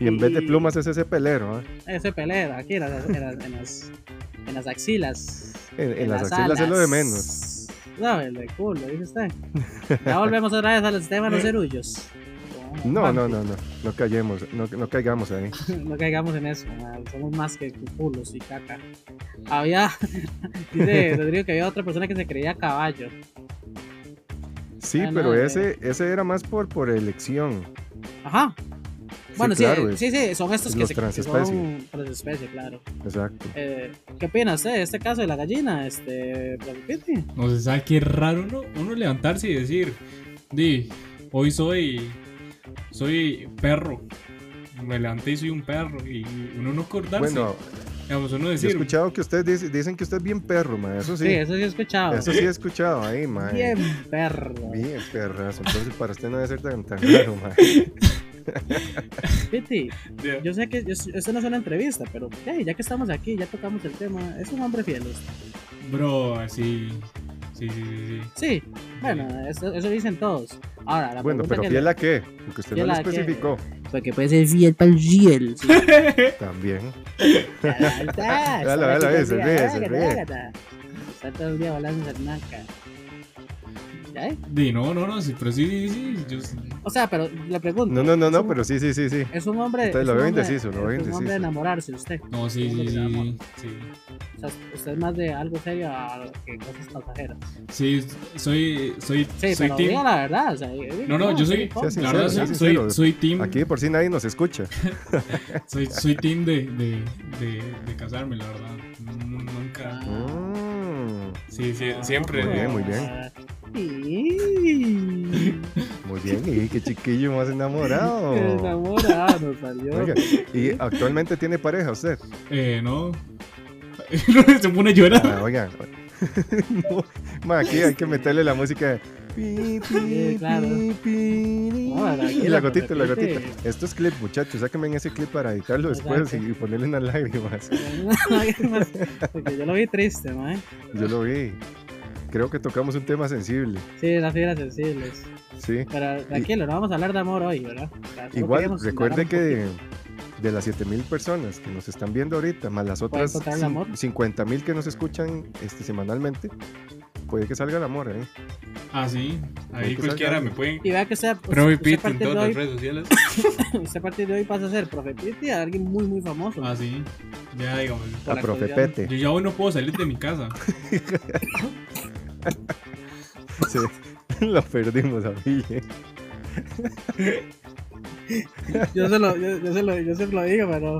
Y 0.00 0.08
en 0.08 0.18
vez 0.18 0.32
de 0.34 0.42
plumas 0.42 0.74
es 0.76 0.86
ese 0.86 1.04
pelero, 1.04 1.48
ma. 1.52 1.62
Ese 1.86 2.10
pelea 2.10 2.56
aquí 2.58 2.74
en 2.74 2.80
las, 2.80 3.08
en 3.08 3.20
las, 3.20 3.90
en 4.46 4.68
axilas. 4.68 5.52
En, 5.78 5.92
en 5.98 6.08
las 6.10 6.32
axilas 6.32 6.58
es 6.60 6.68
lo 6.68 6.78
de 6.78 6.86
menos. 6.88 7.50
No, 7.98 8.20
el 8.20 8.34
de 8.34 8.46
culo, 8.56 8.80
dice 8.86 9.02
usted. 9.04 9.32
Ya 10.04 10.18
volvemos 10.18 10.52
otra 10.52 10.74
vez 10.74 10.82
a 10.82 10.90
los 10.90 11.08
temas 11.08 11.30
de 11.30 11.36
los 11.36 11.42
cerullos. 11.46 12.08
No, 12.84 13.12
no, 13.12 13.28
no, 13.28 13.44
no. 13.44 13.54
No 13.84 13.92
callemos, 13.92 14.44
no, 14.52 14.66
no 14.66 14.88
caigamos 14.88 15.30
ahí. 15.30 15.48
No 15.84 15.96
caigamos 15.96 16.34
en 16.34 16.46
eso, 16.48 16.66
man, 16.80 17.04
somos 17.10 17.36
más 17.36 17.56
que 17.56 17.72
culos 17.96 18.34
y 18.34 18.40
caca. 18.40 18.78
Había, 19.48 19.90
dice 20.72 21.16
Rodrigo 21.16 21.44
que 21.44 21.52
había 21.52 21.68
otra 21.68 21.84
persona 21.84 22.08
que 22.08 22.16
se 22.16 22.26
creía 22.26 22.54
caballo. 22.56 23.08
Sí, 24.80 25.00
Ah, 25.00 25.06
no, 25.10 25.14
pero 25.14 25.34
eh. 25.34 25.44
ese, 25.46 25.78
ese 25.80 26.08
era 26.12 26.24
más 26.24 26.42
por, 26.42 26.68
por 26.68 26.90
elección. 26.90 27.62
Ajá. 28.24 28.54
Bueno, 29.36 29.54
sí, 29.54 29.62
claro, 29.64 29.88
eh, 29.90 29.96
sí, 29.96 30.10
sí, 30.10 30.34
son 30.34 30.52
estos 30.54 30.74
que, 30.74 30.86
se, 30.86 30.94
que 30.94 31.00
transespecie. 31.00 31.44
son 31.54 31.86
transespecie, 31.90 32.46
claro. 32.48 32.80
Exacto. 33.04 33.46
Eh, 33.54 33.92
¿Qué 34.18 34.26
opina 34.26 34.54
usted 34.54 34.72
de 34.72 34.82
este 34.82 34.98
caso 34.98 35.20
de 35.20 35.26
la 35.26 35.36
gallina, 35.36 35.86
este? 35.86 36.58
No 37.36 37.48
se 37.50 37.60
sabe 37.60 37.82
qué 37.84 38.00
raro 38.00 38.42
uno, 38.42 38.62
uno 38.76 38.94
levantarse 38.94 39.48
y 39.48 39.54
decir, 39.54 39.92
di, 40.50 40.88
hoy 41.32 41.50
soy, 41.50 42.10
soy 42.90 43.48
perro. 43.60 44.00
Me 44.82 44.98
levanté 44.98 45.32
y 45.32 45.36
soy 45.36 45.50
un 45.50 45.62
perro. 45.62 45.98
Y 46.06 46.24
uno 46.58 46.72
no 46.72 46.82
acordarse. 46.82 47.18
Bueno, 47.32 47.54
digamos, 48.02 48.32
uno 48.32 48.44
yo 48.44 48.48
he 48.48 48.52
decir, 48.52 48.70
escuchado 48.70 49.12
que 49.12 49.20
ustedes 49.22 49.44
dice- 49.46 49.68
dicen 49.70 49.96
que 49.96 50.04
usted 50.04 50.18
es 50.18 50.22
bien 50.22 50.40
perro, 50.40 50.76
ma. 50.76 50.98
Eso 50.98 51.16
sí. 51.16 51.24
Sí, 51.26 51.32
eso 51.32 51.54
sí 51.54 51.62
he 51.62 51.66
escuchado. 51.66 52.14
Eso 52.18 52.32
sí 52.32 52.38
he 52.40 52.48
escuchado 52.48 53.02
ahí, 53.02 53.26
ma. 53.26 53.50
Bien 53.50 53.78
perro. 54.10 54.52
Bien 54.72 54.98
perrazo. 55.12 55.62
Entonces 55.64 55.94
para 55.94 56.12
usted 56.12 56.28
no 56.28 56.36
debe 56.36 56.48
ser 56.48 56.60
tan, 56.60 56.84
tan 56.84 56.98
raro, 57.00 57.36
ma. 57.36 57.50
Piti, 59.50 59.88
yo 60.42 60.52
sé 60.54 60.68
que 60.68 60.78
es- 60.86 61.06
esto 61.08 61.32
no 61.32 61.38
es 61.38 61.44
una 61.44 61.56
entrevista, 61.56 62.04
pero 62.12 62.28
hey, 62.46 62.62
ya 62.64 62.74
que 62.74 62.82
estamos 62.82 63.10
aquí, 63.10 63.36
ya 63.36 63.46
tocamos 63.46 63.84
el 63.84 63.92
tema, 63.92 64.20
es 64.40 64.50
un 64.52 64.60
hombre 64.60 64.82
fiel. 64.84 65.02
usted. 65.02 65.90
bro, 65.90 66.38
así. 66.38 66.88
Sí, 67.52 67.68
sí, 67.68 67.82
sí. 67.84 67.96
sí. 68.06 68.20
Sí, 68.34 68.62
bueno, 69.00 69.28
eso, 69.48 69.72
eso 69.72 69.88
dicen 69.88 70.16
todos. 70.16 70.58
Ahora, 70.86 71.14
la 71.14 71.22
Bueno, 71.22 71.44
pero 71.44 71.62
que 71.62 71.68
fiel 71.70 71.86
a 71.86 71.94
qué? 71.94 72.20
Porque 72.46 72.60
usted 72.62 72.76
no 72.76 72.86
lo 72.86 72.92
especificó. 72.94 73.56
Porque 73.92 74.12
puede 74.12 74.28
ser 74.28 74.46
fiel 74.48 74.74
para 74.74 74.90
el 74.90 74.98
fiel. 74.98 75.54
Sí. 75.56 75.68
También. 76.40 76.80
Véalo 77.62 78.86
ahí, 78.86 79.00
se 79.26 79.36
ríe, 79.36 79.70
se 79.70 79.88
ríe. 79.88 80.08
Está 80.20 81.30
todo 81.38 81.48
el 81.48 81.58
día 81.58 81.72
volando 81.72 82.10
en 82.10 82.24
naca. 82.24 82.62
¿Ya? 84.14 84.28
eh? 84.28 84.38
Di, 84.48 84.72
no, 84.72 84.94
no, 84.94 85.06
no, 85.08 85.20
sí, 85.20 85.34
pero 85.38 85.50
sí, 85.50 85.88
sí, 85.88 86.16
sí. 86.16 86.24
Yo. 86.28 86.38
O 86.84 86.90
sea, 86.90 87.08
pero 87.08 87.28
le 87.48 87.58
pregunto. 87.58 87.92
No, 87.92 88.02
no, 88.04 88.16
no, 88.16 88.26
¿es 88.26 88.32
no, 88.32 88.40
un- 88.42 88.48
pero 88.48 88.62
sí, 88.62 88.78
sí, 88.78 88.94
sí, 88.94 89.10
sí. 89.10 89.24
Es 89.32 89.46
un 89.46 89.58
hombre. 89.60 89.86
Entonces 89.86 90.02
es 90.02 90.06
lo 90.06 90.12
un 90.12 90.18
veo 90.18 90.28
hombre- 90.28 90.42
indeciso, 90.42 90.70
lo 90.70 90.86
veo 90.86 91.00
Es 91.00 91.06
un 91.08 91.12
hombre 91.14 91.30
de 91.30 91.36
enamorarse, 91.36 91.92
usted. 91.92 92.20
No, 92.30 92.48
sí, 92.48 92.70
sí, 92.70 92.88
sí. 93.56 93.68
O 94.36 94.38
sea, 94.40 94.50
usted 94.74 94.92
es 94.92 94.98
más 94.98 95.16
de 95.16 95.32
algo 95.34 95.58
serio 95.58 95.88
a 95.90 96.24
que 96.46 96.56
cosas 96.58 96.86
pasajeras. 96.92 97.38
Sí, 97.70 98.04
soy, 98.36 98.94
soy, 98.98 99.24
Sí, 99.38 99.54
soy 99.54 99.68
pero 99.68 99.76
team. 99.76 99.88
diga 99.88 100.02
la 100.04 100.16
verdad. 100.16 100.52
O 100.54 100.56
sea, 100.56 100.68
No, 101.08 101.18
no, 101.18 101.36
yo 101.36 101.44
soy, 101.46 101.68
la 101.96 102.12
verdad, 102.12 102.28
soy, 102.46 102.54
soy, 102.54 102.90
soy 102.90 103.12
team, 103.14 103.40
Aquí 103.42 103.58
de 103.58 103.66
por 103.66 103.80
sí 103.80 103.90
nadie 103.90 104.08
nos 104.10 104.24
escucha. 104.24 104.64
soy, 105.66 105.86
soy 105.86 106.14
team 106.16 106.44
de, 106.44 106.66
de, 106.66 107.02
de, 107.40 107.62
de 107.86 107.96
casarme, 107.96 108.36
la 108.36 108.46
verdad. 108.46 108.68
Nu- 109.00 109.42
Nunca. 109.44 110.00
Mm, 110.06 110.43
Sí, 111.48 111.74
sí, 111.74 111.92
siempre. 112.02 112.44
Muy 112.44 112.54
bien, 112.54 112.70
muy 112.70 112.82
bien. 112.82 113.32
muy 116.08 116.20
bien, 116.20 116.42
y 116.46 116.68
qué 116.68 116.80
chiquillo 116.80 117.32
más 117.32 117.48
enamorado. 117.48 118.34
Enamorado 118.58 119.40
nos 119.40 119.60
salió. 119.60 119.96
Oiga, 119.96 120.14
¿y 120.52 120.70
actualmente 120.78 121.36
tiene 121.36 121.58
pareja 121.58 121.92
usted? 121.92 122.18
Eh, 122.50 122.80
no. 122.82 123.12
Se 124.60 124.68
pone 124.68 124.90
a 124.90 124.92
llorar. 124.92 125.22
Ah, 125.24 125.42
oiga. 125.42 125.68
no, 126.70 127.04
ma, 127.46 127.60
aquí 127.60 127.78
hay 127.78 127.94
que 127.94 128.06
meterle 128.06 128.44
la 128.44 128.54
música. 128.54 129.00
De 129.36 129.80
pi, 129.80 129.80
pi, 129.80 129.98
Sí, 129.98 130.36
claro. 130.38 130.66
pi, 130.68 130.94
pi, 131.02 131.92
No, 131.94 132.16
la- 132.16 132.30
y 132.32 132.48
la 132.48 132.60
gotita, 132.60 132.94
la 132.94 133.06
gotita. 133.06 133.40
Esto 133.64 133.86
es 133.86 133.94
clip, 133.94 134.14
muchachos. 134.20 134.60
Sáquenme 134.60 134.86
en 134.88 134.94
ese 134.94 135.10
clip 135.10 135.28
para 135.30 135.52
editarlo 135.52 135.88
después 135.90 136.32
y, 136.34 136.36
y 136.36 136.52
ponerle 136.52 136.86
unas 136.88 137.02
lágrimas. 137.02 137.70
Porque 139.32 139.56
yo 139.56 139.66
lo 139.66 139.74
vi 139.74 139.86
triste, 139.86 140.32
mae. 140.32 140.58
Yo 140.94 141.08
lo 141.08 141.22
vi. 141.22 141.52
Creo 142.30 142.50
que 142.50 142.58
tocamos 142.58 142.94
un 142.96 143.04
tema 143.04 143.28
sensible. 143.28 143.78
Sí, 144.00 144.14
las 144.16 144.32
fibras 144.32 144.58
sensibles. 144.58 145.22
Sí. 145.58 145.84
Pero 145.90 146.24
tranquilo, 146.24 146.66
no 146.66 146.72
vamos 146.72 146.90
a 146.90 146.94
hablar 146.94 147.12
de 147.12 147.20
amor 147.20 147.42
hoy, 147.42 147.60
¿verdad? 147.60 147.88
O 147.92 148.14
sea, 148.14 148.28
solo 148.28 148.38
Igual, 148.38 148.60
queríamos 148.60 148.82
recuerde 148.84 149.22
indagar 149.22 149.44
un 149.66 149.76
que 149.76 150.42
de 150.42 150.52
las 150.52 150.64
7000 150.64 151.02
personas 151.02 151.60
que 151.60 151.70
nos 151.70 151.88
están 151.88 152.12
viendo 152.12 152.36
ahorita, 152.36 152.70
más 152.70 152.86
las 152.86 153.02
otras 153.02 153.30
encontrar 153.30 153.56
el 153.58 153.64
amor. 153.64 153.86
50 153.96 154.44
mil 154.46 154.64
que 154.64 154.74
nos 154.74 154.86
escuchan 154.88 155.44
este, 155.62 155.84
semanalmente, 155.84 156.50
puede 157.24 157.46
que 157.46 157.54
salga 157.54 157.78
el 157.78 157.84
amor 157.84 158.08
ahí. 158.08 158.24
Ah, 158.92 159.08
sí. 159.08 159.40
Ahí 159.72 159.96
cualquiera 159.96 160.34
salga 160.34 160.50
me 160.50 160.50
puede. 160.50 160.80
Y 160.82 160.90
vea 160.90 161.06
que 161.06 161.14
usted, 161.14 161.36
Profe 161.36 161.74
usted 161.74 161.94
a 161.94 162.02
Pete 162.02 162.08
en 162.08 162.18
todas 162.18 162.34
las 162.34 162.44
hoy, 162.46 162.52
redes 162.52 162.70
sociales. 162.72 163.08
a 163.96 164.00
partir 164.00 164.28
de 164.28 164.34
hoy 164.34 164.44
pasa 164.44 164.66
a 164.66 164.70
ser 164.70 164.86
profe 164.86 165.14
Pete 165.14 165.52
a 165.52 165.62
alguien 165.62 165.84
muy, 165.84 166.04
muy 166.04 166.20
famoso. 166.20 166.64
Ah, 166.64 166.76
sí. 166.76 167.02
Ya, 167.58 167.78
digamos. 167.78 168.02
A 168.26 168.34
profe. 168.36 168.68
Pete. 168.68 169.08
Yo 169.08 169.16
ya 169.16 169.30
hoy 169.30 169.42
no 169.42 169.50
puedo 169.52 169.72
salir 169.72 169.96
de 169.96 170.06
mi 170.06 170.16
casa. 170.16 170.48
Sí, 173.68 173.78
lo 174.40 174.62
perdimos 174.62 175.24
a 175.24 175.30
Ville. 175.30 175.82
Yo 178.94 179.08
se 179.08 179.18
lo, 179.18 179.36
yo, 179.36 179.58
yo 179.58 179.72
se 179.72 179.82
lo, 179.82 179.98
yo 180.00 180.14
se 180.14 180.26
lo 180.26 180.42
digo, 180.44 180.68
pero. 180.70 180.98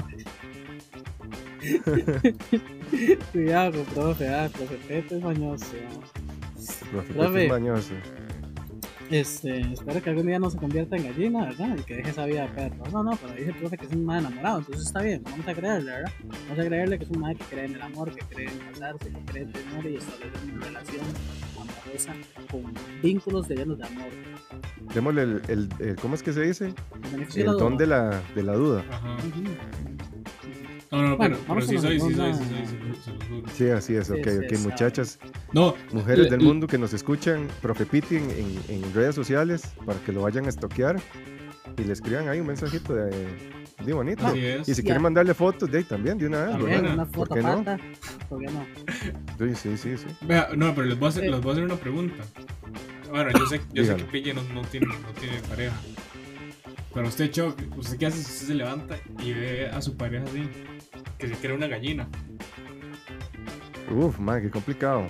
Cuidado 3.33 3.73
con 3.73 3.85
profe, 3.95 4.29
ah, 4.29 4.49
profe 4.53 4.77
Pete 4.89 5.17
es 5.17 5.23
mañoso. 5.23 5.67
Profe 6.91 7.13
Profe. 7.13 7.45
Es 7.45 7.51
mañoso. 7.51 7.95
Este, 9.11 9.61
espero 9.73 10.03
que 10.03 10.11
algún 10.11 10.27
día 10.27 10.39
no 10.39 10.49
se 10.51 10.57
convierta 10.57 10.97
en 10.97 11.05
gallina, 11.05 11.45
¿verdad? 11.45 11.77
Y 11.79 11.83
que 11.83 11.97
deje 11.97 12.11
esa 12.11 12.25
vida 12.25 12.43
de 12.43 12.49
perro. 12.49 12.85
No, 12.91 13.03
no, 13.05 13.17
pero 13.17 13.35
dice 13.35 13.51
el 13.51 13.57
profe 13.57 13.77
que 13.77 13.85
es 13.85 13.93
un 13.93 14.05
más 14.07 14.21
enamorado, 14.21 14.59
entonces 14.61 14.87
está 14.87 15.03
bien, 15.03 15.23
vamos 15.25 15.47
a 15.47 15.55
creerle, 15.55 15.91
¿verdad? 15.93 16.13
Vamos 16.49 16.59
a 16.59 16.65
creerle 16.69 16.99
que 16.99 17.05
es 17.05 17.11
un 17.11 17.21
madre 17.21 17.37
que 17.37 17.45
cree 17.45 17.65
en 17.67 17.75
el 17.75 17.83
amor, 17.83 18.15
que 18.15 18.25
cree 18.35 18.49
en 18.49 18.59
casarse, 18.73 19.11
que 19.11 19.25
cree 19.27 19.43
en 19.43 19.53
tener 19.53 19.87
y 19.91 19.97
establecer 19.97 20.41
una 20.55 20.65
relación 20.67 21.05
amorosa 21.61 22.13
con 22.51 22.75
vínculos 23.03 23.47
de 23.49 23.57
llenos 23.57 23.79
de 23.79 23.85
amor. 23.87 24.07
Démosle 24.95 25.23
el, 25.23 25.43
el- 25.49 25.69
el- 25.81 25.97
¿cómo 25.97 26.15
es 26.15 26.23
que 26.23 26.33
se 26.33 26.41
dice? 26.41 26.73
El 27.13 27.21
El 27.23 27.29
de 27.29 27.45
la 27.45 27.53
don 27.53 27.77
duda. 27.77 27.79
de 27.79 27.87
la, 27.87 28.23
de 28.35 28.43
la 28.43 28.53
duda. 28.55 28.85
Ajá. 28.91 29.17
Ujú. 29.17 29.45
No, 30.95 31.03
no, 31.03 31.17
Bueno, 31.17 31.37
pero, 31.37 31.49
vamos 31.49 31.67
pero 31.67 31.81
sí 31.81 31.87
soy, 31.87 32.01
sí 32.01 32.15
soy, 32.15 32.33
sí 32.35 32.39
soy, 32.45 32.67
se 32.67 32.79
lo- 32.79 32.95
se 32.95 33.11
lo 33.13 33.21
juro. 33.27 33.49
Sí, 33.53 33.69
así 33.69 33.97
es, 33.97 34.11
ok, 34.11 34.29
sí, 34.29 34.39
ok, 34.55 34.59
muchachas, 34.61 35.19
No, 35.53 35.75
mujeres 35.93 36.31
del 36.31 36.41
mundo 36.41 36.67
que 36.67 36.79
nos 36.79 36.93
escuchan, 36.93 37.49
Profe 37.61 37.85
Piti 37.87 38.17
en, 38.17 38.31
en- 38.31 38.63
en 38.69 38.95
redes 38.95 39.15
sociales 39.15 39.75
para 39.85 39.99
que 40.01 40.13
lo 40.13 40.23
vayan 40.23 40.47
a 40.47 40.49
estoquear 40.51 40.97
y 41.77 41.85
le 41.85 41.93
escriban 41.93 42.29
ahí 42.29 42.41
un 42.41 42.47
mensajito 42.47 42.95
de, 42.95 43.11
de 43.85 43.93
bonito. 43.93 44.25
Así 44.27 44.39
es. 44.39 44.69
Y 44.69 44.75
si 44.75 44.83
quieren 44.83 45.03
mandarle 45.03 45.35
fotos 45.35 45.71
de 45.71 45.79
ahí 45.79 45.85
también, 45.85 46.17
de 46.19 46.27
una 46.27 46.45
vez, 46.45 46.51
También, 46.53 46.87
una 46.87 47.05
¿Por 47.07 47.15
foto 47.29 47.35
qué 47.35 47.43
no? 47.43 47.65
pata, 47.65 47.79
¿por 48.29 48.41
qué 48.41 48.47
no? 48.47 48.67
Sí, 49.39 49.55
sí, 49.57 49.77
sí, 49.77 49.97
sí. 49.99 50.07
Vea, 50.23 50.49
no, 50.57 50.75
pero 50.75 50.87
les 50.87 50.99
voy 50.99 51.07
a 51.07 51.09
hacer, 51.11 51.25
les 51.29 51.41
voy 51.41 51.51
a 51.51 51.53
hacer 51.53 51.65
una 51.65 51.77
pregunta. 51.77 52.23
Bueno, 53.11 53.31
yo 53.39 53.47
sé, 53.47 53.61
yo 53.73 53.85
sé 53.85 53.97
que 53.97 54.05
Pille 54.05 54.33
no, 54.35 54.43
no 54.55 54.63
tiene, 54.63 54.87
no 54.87 55.13
tiene 55.21 55.39
pareja. 55.49 55.75
Pero 56.93 57.09
usted, 57.09 57.31
Choc, 57.33 57.61
¿usted 57.77 57.99
qué 57.99 58.07
hace 58.07 58.19
si 58.19 58.31
usted 58.33 58.47
se 58.47 58.55
levanta 58.55 58.97
y 59.19 59.33
ve 59.33 59.69
a 59.69 59.83
su 59.83 59.97
pareja 59.97 60.25
así? 60.27 60.49
Que 61.19 61.29
se 61.29 61.35
quiere 61.35 61.55
una 61.55 61.67
gallina. 61.67 62.09
Uf, 63.91 64.19
man, 64.19 64.43
qué 64.43 64.51
complicado. 64.51 65.07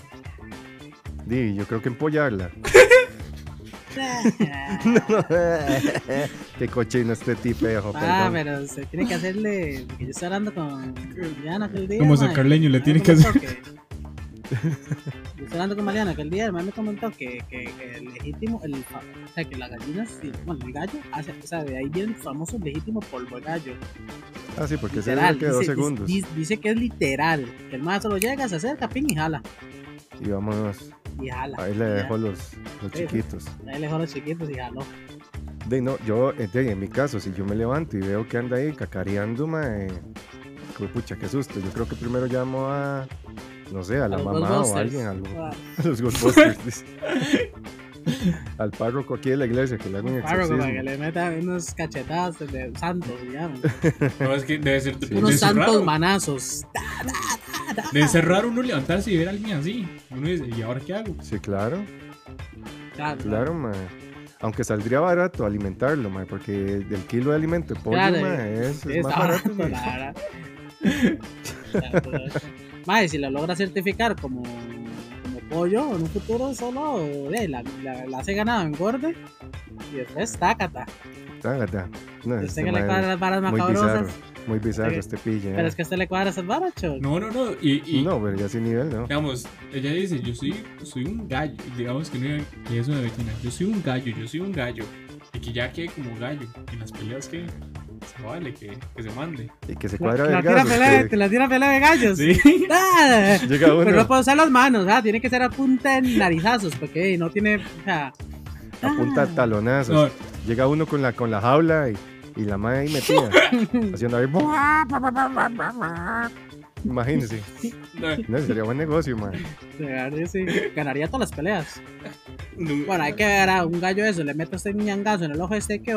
Di, 1.26 1.54
yo 1.54 1.64
creo 1.66 1.80
que 1.80 1.88
empollarla. 1.88 2.50
qué 6.58 6.68
cochino 6.68 7.12
este 7.12 7.34
tipejo, 7.36 7.92
Ah, 7.94 8.28
perdón. 8.28 8.32
pero 8.32 8.66
se 8.66 8.86
tiene 8.86 9.06
que 9.06 9.14
hacerle. 9.14 9.84
Porque 9.88 10.04
yo 10.04 10.10
estoy 10.10 10.26
hablando 10.26 10.54
con 10.54 10.94
Mariana 11.36 11.66
aquel 11.66 11.88
día. 11.88 11.98
Como 11.98 12.16
sacarleño 12.16 12.68
le 12.70 12.80
tiene 12.80 13.02
que 13.02 13.12
hacer. 13.12 13.62
Que- 14.48 14.56
Yo 15.36 15.44
estoy 15.44 15.52
hablando 15.52 15.76
con 15.76 15.84
Mariana 15.84 16.14
día. 16.14 16.46
El 16.46 16.52
mae 16.52 16.64
me 16.64 16.72
comentó 16.72 17.10
que, 17.10 17.42
que, 17.50 17.64
que 17.64 17.96
el 17.98 18.04
legítimo. 18.12 18.60
El, 18.64 18.74
o 18.74 19.34
sea, 19.34 19.44
que 19.44 19.56
las 19.56 19.70
gallinas. 19.70 20.08
sí, 20.20 20.30
Bueno, 20.46 20.64
el 20.66 20.72
gallo. 20.72 20.98
Hace, 21.12 21.32
o 21.32 21.46
sea, 21.46 21.64
de 21.64 21.76
ahí 21.78 21.88
viene 21.88 22.12
el 22.12 22.16
famoso 22.16 22.58
legítimo 22.58 23.00
polvo 23.00 23.36
de 23.36 23.42
gallo. 23.42 23.72
Ah, 24.58 24.66
sí, 24.68 24.76
porque 24.76 25.02
se 25.02 25.10
Literal. 25.10 25.38
que 25.38 25.46
dos 25.46 25.60
dice, 25.60 25.72
segundos. 25.72 26.06
dice- 26.06 26.28
dice 26.36 26.56
que 26.58 26.70
es 26.70 26.76
literal. 26.76 27.46
Que 27.70 27.76
el 27.76 27.82
mae 27.82 28.00
solo 28.00 28.18
llega, 28.18 28.48
se 28.48 28.56
acerca, 28.56 28.88
ping 28.88 29.04
y 29.08 29.14
jala. 29.14 29.42
Y 30.20 30.28
vámonos. 30.28 30.90
Y 31.20 31.28
jala. 31.28 31.56
Ahí 31.60 31.72
le 31.74 31.78
Ya. 31.86 31.94
dejo 31.94 32.16
los, 32.18 32.38
los 32.82 32.92
Sí, 32.92 32.98
chiquitos. 33.00 33.46
Ahí 33.66 33.74
le 33.74 33.80
dejó 33.86 33.98
los 33.98 34.12
chiquitos 34.12 34.48
y 34.50 34.54
jaló. 34.54 34.80
De, 35.68 35.80
no, 35.80 35.96
yo, 36.06 36.32
eh, 36.32 36.48
de, 36.52 36.70
en 36.72 36.78
mi 36.78 36.88
caso, 36.88 37.18
si 37.18 37.32
yo 37.32 37.44
me 37.44 37.54
levanto 37.54 37.96
y 37.96 38.00
veo 38.00 38.28
que 38.28 38.36
anda 38.36 38.58
ahí 38.58 38.72
cacareando, 38.74 39.46
mae, 39.46 39.88
que 40.76 40.84
pucha, 40.88 41.16
qué 41.16 41.26
susto. 41.28 41.58
Yo 41.58 41.70
creo 41.70 41.88
que 41.88 41.96
primero 41.96 42.26
llamo 42.26 42.66
a, 42.68 43.06
no 43.72 43.82
sé, 43.84 43.98
a 43.98 44.08
la 44.08 44.18
mamá 44.18 44.60
o 44.62 44.76
a 44.76 44.80
alguien, 44.80 45.06
a, 45.06 45.14
lo- 45.14 45.46
a 45.46 45.52
los 45.84 46.00
Ghostbusters. 46.02 46.84
Al 48.58 48.70
párroco 48.70 49.14
aquí 49.14 49.30
de 49.30 49.38
la 49.38 49.46
iglesia, 49.46 49.78
que 49.78 49.88
le 49.88 49.96
haga 49.96 50.10
un 50.10 50.20
Claro, 50.20 50.46
como 50.46 50.62
que 50.62 50.82
le 50.82 50.98
meta 50.98 51.32
unos 51.40 51.72
cachetadas 51.72 52.38
de 52.38 52.70
santos, 52.78 53.12
digamos. 53.22 53.60
No, 54.20 54.34
es 54.34 54.44
que 54.44 54.58
debe 54.58 54.78
ser, 54.78 54.96
Sí. 55.00 55.14
Unos 55.14 55.36
santos 55.40 55.66
raro. 55.68 55.82
manazos. 55.84 56.66
Debe 57.92 58.06
ser 58.08 58.28
raro 58.28 58.48
uno 58.48 58.60
levantarse 58.60 59.10
y 59.10 59.16
ver 59.16 59.28
a 59.28 59.30
alguien 59.30 59.56
así. 59.56 59.88
Uno 60.10 60.28
dice, 60.28 60.44
¿y 60.54 60.60
ahora 60.60 60.80
qué 60.80 60.94
hago? 60.96 61.14
Sí, 61.22 61.38
claro, 61.38 61.82
Claro, 62.94 63.18
claro, 63.22 63.54
mae. 63.54 63.72
Aunque 64.40 64.64
saldría 64.64 65.00
barato 65.00 65.46
alimentarlo, 65.46 66.10
mae, 66.10 66.26
porque 66.26 66.52
del 66.52 67.00
kilo 67.06 67.30
de 67.30 67.36
alimento 67.36 67.72
de 67.72 67.80
pollo, 67.80 67.96
Claro, 67.96 68.16
es, 68.26 68.76
Sí, 68.80 68.98
es 68.98 69.02
más 69.04 69.16
barato. 69.18 69.50
barato, 69.56 70.20
la. 72.86 72.92
Mae, 72.92 73.08
si 73.08 73.18
lo 73.18 73.30
logra 73.30 73.56
certificar 73.56 74.16
como, 74.20 74.42
como 74.42 75.38
pollo 75.50 75.94
en 75.96 76.02
un 76.02 76.08
futuro, 76.08 76.54
solo 76.54 77.00
eh, 77.00 77.48
la, 77.48 77.62
la, 77.82 78.06
la 78.06 78.18
hace 78.18 78.34
ganado 78.34 78.66
engorde 78.66 79.14
y 79.92 79.96
después 79.96 80.32
tácata. 80.32 80.86
Tágata. 81.42 81.88
No, 82.24 82.40
este 82.40 82.62
le 82.62 82.72
mae 82.72 82.86
cuadran 82.86 83.08
las 83.08 83.20
varas 83.20 83.42
muy 83.42 83.50
bizarro, 83.50 83.72
macabrosas, 83.74 84.14
muy 84.46 84.58
bizarro 84.58 84.92
este 84.92 85.18
pille. 85.18 85.50
pero 85.50 85.64
eh. 85.64 85.68
es 85.68 85.74
que 85.74 85.82
a 85.82 85.84
usted 85.84 85.98
le 85.98 86.08
cuadra 86.08 86.30
esas 86.30 86.46
varas. 86.46 86.72
No, 87.00 87.20
no, 87.20 87.30
no. 87.30 87.52
Y, 87.60 87.82
y 87.84 88.02
No, 88.02 88.22
pero 88.22 88.34
ya 88.36 88.48
sin 88.48 88.64
nivel, 88.64 88.88
¿no? 88.88 89.02
digamos, 89.02 89.46
ella 89.72 89.92
dice, 89.92 90.20
yo 90.20 90.34
soy, 90.34 90.54
soy 90.82 91.04
un 91.04 91.28
gallo. 91.28 91.56
Digamos 91.76 92.08
que, 92.08 92.18
no, 92.18 92.44
que 92.66 92.78
es 92.78 92.88
una 92.88 93.00
vecina. 93.00 93.32
Yo 93.42 93.50
soy 93.50 93.66
un 93.66 93.82
gallo, 93.82 94.16
yo 94.16 94.26
soy 94.26 94.40
un 94.40 94.52
gallo. 94.52 94.84
Y 95.34 95.38
que 95.40 95.52
ya 95.52 95.70
quede 95.70 95.88
como 95.88 96.16
gallo. 96.18 96.46
En 96.72 96.80
las 96.80 96.92
peleas 96.92 97.28
que 97.28 97.44
vale, 98.24 98.54
que, 98.54 98.76
que 98.96 99.02
se 99.02 99.10
mande. 99.10 99.50
Y 99.68 99.76
que 99.76 99.88
se 99.88 99.96
La, 99.96 99.98
cuadra 99.98 100.24
la 100.24 100.36
de 100.36 100.42
tira 100.42 100.64
pelea, 100.64 101.08
que 101.08 101.16
la 101.16 101.28
tira 101.28 101.48
pelea 101.48 101.70
de 101.70 101.80
gallos. 101.80 102.18
Sí. 102.18 102.66
Ah, 102.70 103.38
Llega 103.48 103.74
uno, 103.74 103.84
Pero 103.84 103.96
no 103.96 104.06
puede 104.06 104.20
usar 104.22 104.36
las 104.36 104.50
manos, 104.50 104.86
ah, 104.88 105.02
tiene 105.02 105.20
que 105.20 105.30
ser 105.30 105.42
a 105.42 105.50
punta 105.50 106.00
de 106.00 106.16
narizazos, 106.16 106.74
porque 106.76 107.16
no 107.18 107.30
tiene. 107.30 107.56
O 107.56 107.84
sea, 107.84 108.12
apunta 108.82 109.22
ah. 109.22 109.28
talonazos. 109.34 109.94
No, 109.94 110.08
Llega 110.46 110.66
uno 110.68 110.86
con 110.86 111.00
la, 111.02 111.12
con 111.12 111.30
la 111.30 111.40
jaula 111.40 111.88
y, 111.90 111.96
y 112.36 112.44
la 112.44 112.58
madre 112.58 112.80
ahí 112.80 112.92
metida, 112.92 113.30
haciendo 113.94 114.16
ahí. 114.18 114.26
Imagínense. 116.84 117.40
no, 117.94 118.08
No, 118.28 118.38
sería 118.38 118.62
buen 118.62 118.78
negocio, 118.78 119.16
man. 119.16 119.32
de 119.78 119.86
verdad, 119.86 120.18
sí, 120.30 120.44
ganaría 120.76 121.06
todas 121.08 121.30
las 121.30 121.36
peleas. 121.36 121.80
no, 122.56 122.84
Bueno, 122.86 123.04
hay 123.04 123.14
que 123.14 123.24
ver 123.24 123.48
a 123.50 123.64
un 123.64 123.80
gallo 123.80 124.04
eso, 124.04 124.22
le 124.22 124.34
meto 124.34 124.56
este 124.56 124.72
ñangazo 124.74 125.24
en 125.24 125.32
el 125.32 125.40
ojo 125.40 125.54
este 125.54 125.80
que 125.80 125.94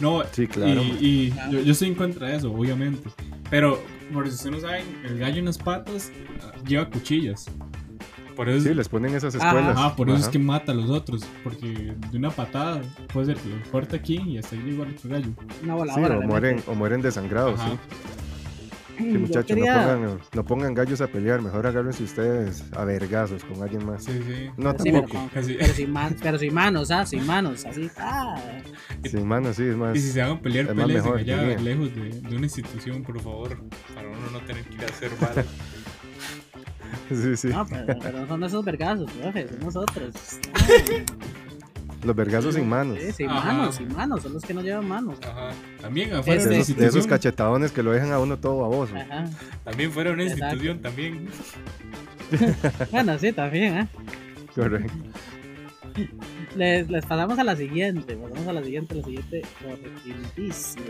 no, 0.00 0.22
Sí, 0.32 0.46
claro. 0.46 0.82
Y, 0.82 1.26
y 1.26 1.30
Claro. 1.30 1.52
yo, 1.52 1.60
yo 1.60 1.72
estoy 1.72 1.88
en 1.88 1.94
contra 1.94 2.28
de 2.28 2.36
eso, 2.36 2.52
obviamente. 2.52 3.08
Pero, 3.50 3.82
por 4.12 4.26
si 4.28 4.34
ustedes 4.34 4.56
no 4.56 4.60
saben, 4.60 4.84
el 5.04 5.18
gallo 5.18 5.38
en 5.38 5.44
las 5.46 5.58
patas 5.58 6.10
ah, 6.42 6.52
lleva 6.66 6.88
cuchillas. 6.88 7.46
Por 8.36 8.48
eso, 8.48 8.68
Sí, 8.68 8.74
les 8.74 8.88
ponen 8.88 9.14
esas 9.14 9.34
escuelas. 9.34 9.76
ajá, 9.76 9.94
por 9.96 10.08
eso 10.08 10.18
es 10.18 10.28
que 10.28 10.38
mata 10.38 10.72
a 10.72 10.74
los 10.74 10.88
otros. 10.88 11.22
Porque 11.44 11.66
de 12.10 12.16
una 12.16 12.30
patada 12.30 12.80
puede 13.12 13.26
ser 13.26 13.36
que 13.36 13.48
los 13.50 13.68
corte 13.68 13.96
aquí 13.96 14.16
y 14.24 14.38
hasta 14.38 14.56
ahí 14.56 14.62
llega 14.62 14.84
el 14.84 14.96
gallo. 15.10 15.28
una 15.62 15.72
Sí, 15.74 15.78
voladora. 15.78 16.16
o 16.16 16.20
le 16.20 16.26
mueren, 16.26 16.62
o 16.66 16.74
mueren 16.74 17.02
desangrados, 17.02 17.60
Ajá. 17.60 17.70
sí. 17.72 17.76
Sí, 19.00 19.18
muchachos, 19.18 19.46
quería- 19.46 19.76
no, 19.76 19.82
pongan, 20.00 20.20
no 20.34 20.44
pongan 20.44 20.74
gallos 20.74 21.00
a 21.00 21.06
pelear, 21.06 21.40
mejor 21.42 21.66
agárrense 21.66 22.02
ustedes 22.04 22.64
a 22.76 22.84
vergazos 22.84 23.44
con 23.44 23.62
alguien 23.62 23.84
más. 23.86 24.04
Sí, 24.04 24.12
sí. 24.26 24.50
No, 24.56 24.74
pero, 24.76 25.02
tampoco. 25.02 25.30
pero 25.32 25.72
sin 25.74 25.90
man- 25.92 26.16
pero 26.22 26.38
sin 26.38 26.54
manos, 26.54 26.90
ah, 26.90 27.06
sin 27.06 27.26
manos, 27.26 27.64
así. 27.64 27.90
Ah. 27.98 28.36
Sin 29.04 29.26
manos, 29.26 29.56
sí, 29.56 29.64
es 29.64 29.76
más. 29.76 29.96
Y 29.96 30.00
si 30.00 30.12
se 30.12 30.20
van 30.22 30.32
a 30.32 30.40
pelear, 30.40 30.74
mejor, 30.74 31.18
allá 31.18 31.42
lejos 31.58 31.94
de, 31.94 32.10
de 32.20 32.36
una 32.36 32.46
institución, 32.46 33.02
por 33.02 33.20
favor. 33.20 33.58
Para 33.94 34.08
uno 34.08 34.18
no 34.32 34.40
tener 34.40 34.64
que 34.64 34.74
ir 34.74 34.82
a 34.82 34.86
hacer 34.86 35.10
balas. 35.20 35.46
Sí, 37.08 37.36
sí. 37.36 37.48
No, 37.48 37.66
pero, 37.66 37.98
pero 38.00 38.18
no 38.20 38.26
son 38.28 38.44
esos 38.44 38.64
vergazos, 38.64 39.10
profe, 39.12 39.48
son 39.48 39.60
nosotros. 39.60 40.14
Los 42.04 42.16
vergazos 42.16 42.54
sin 42.54 42.68
manos. 42.68 42.98
sí, 43.00 43.12
sin 43.12 43.28
Ajá. 43.30 43.52
manos, 43.52 43.74
sin 43.76 43.94
manos, 43.94 44.22
son 44.22 44.32
los 44.32 44.42
que 44.42 44.54
no 44.54 44.62
llevan 44.62 44.88
manos. 44.88 45.18
Ajá. 45.22 45.50
También 45.80 46.12
afuera 46.14 46.40
Este- 46.40 46.54
de 46.54 46.64
De 46.64 46.72
una 46.80 46.86
esos, 46.88 47.02
de 47.04 47.08
cachetadones 47.10 47.72
que 47.72 47.82
lo 47.82 47.92
dejan 47.92 48.12
a 48.12 48.18
uno 48.18 48.38
todo 48.38 48.60
baboso. 48.60 48.94
Ajá. 48.96 49.24
También 49.64 49.92
fuera 49.92 50.10
de 50.10 50.14
una 50.14 50.22
Exacto. 50.24 50.44
institución, 50.46 50.80
también. 50.82 51.28
Bueno, 52.90 53.18
sí, 53.18 53.32
también, 53.32 53.76
¿eh? 53.78 53.88
Correcto. 54.54 54.92
Les, 56.56 56.88
les 56.88 57.04
pasamos 57.06 57.38
a 57.38 57.44
la 57.44 57.56
siguiente, 57.56 58.16
pasamos 58.16 58.46
a 58.48 58.52
la 58.52 58.62
siguiente, 58.62 58.94
la 58.94 59.02
siguiente 59.04 59.42
noticia. 60.22 60.82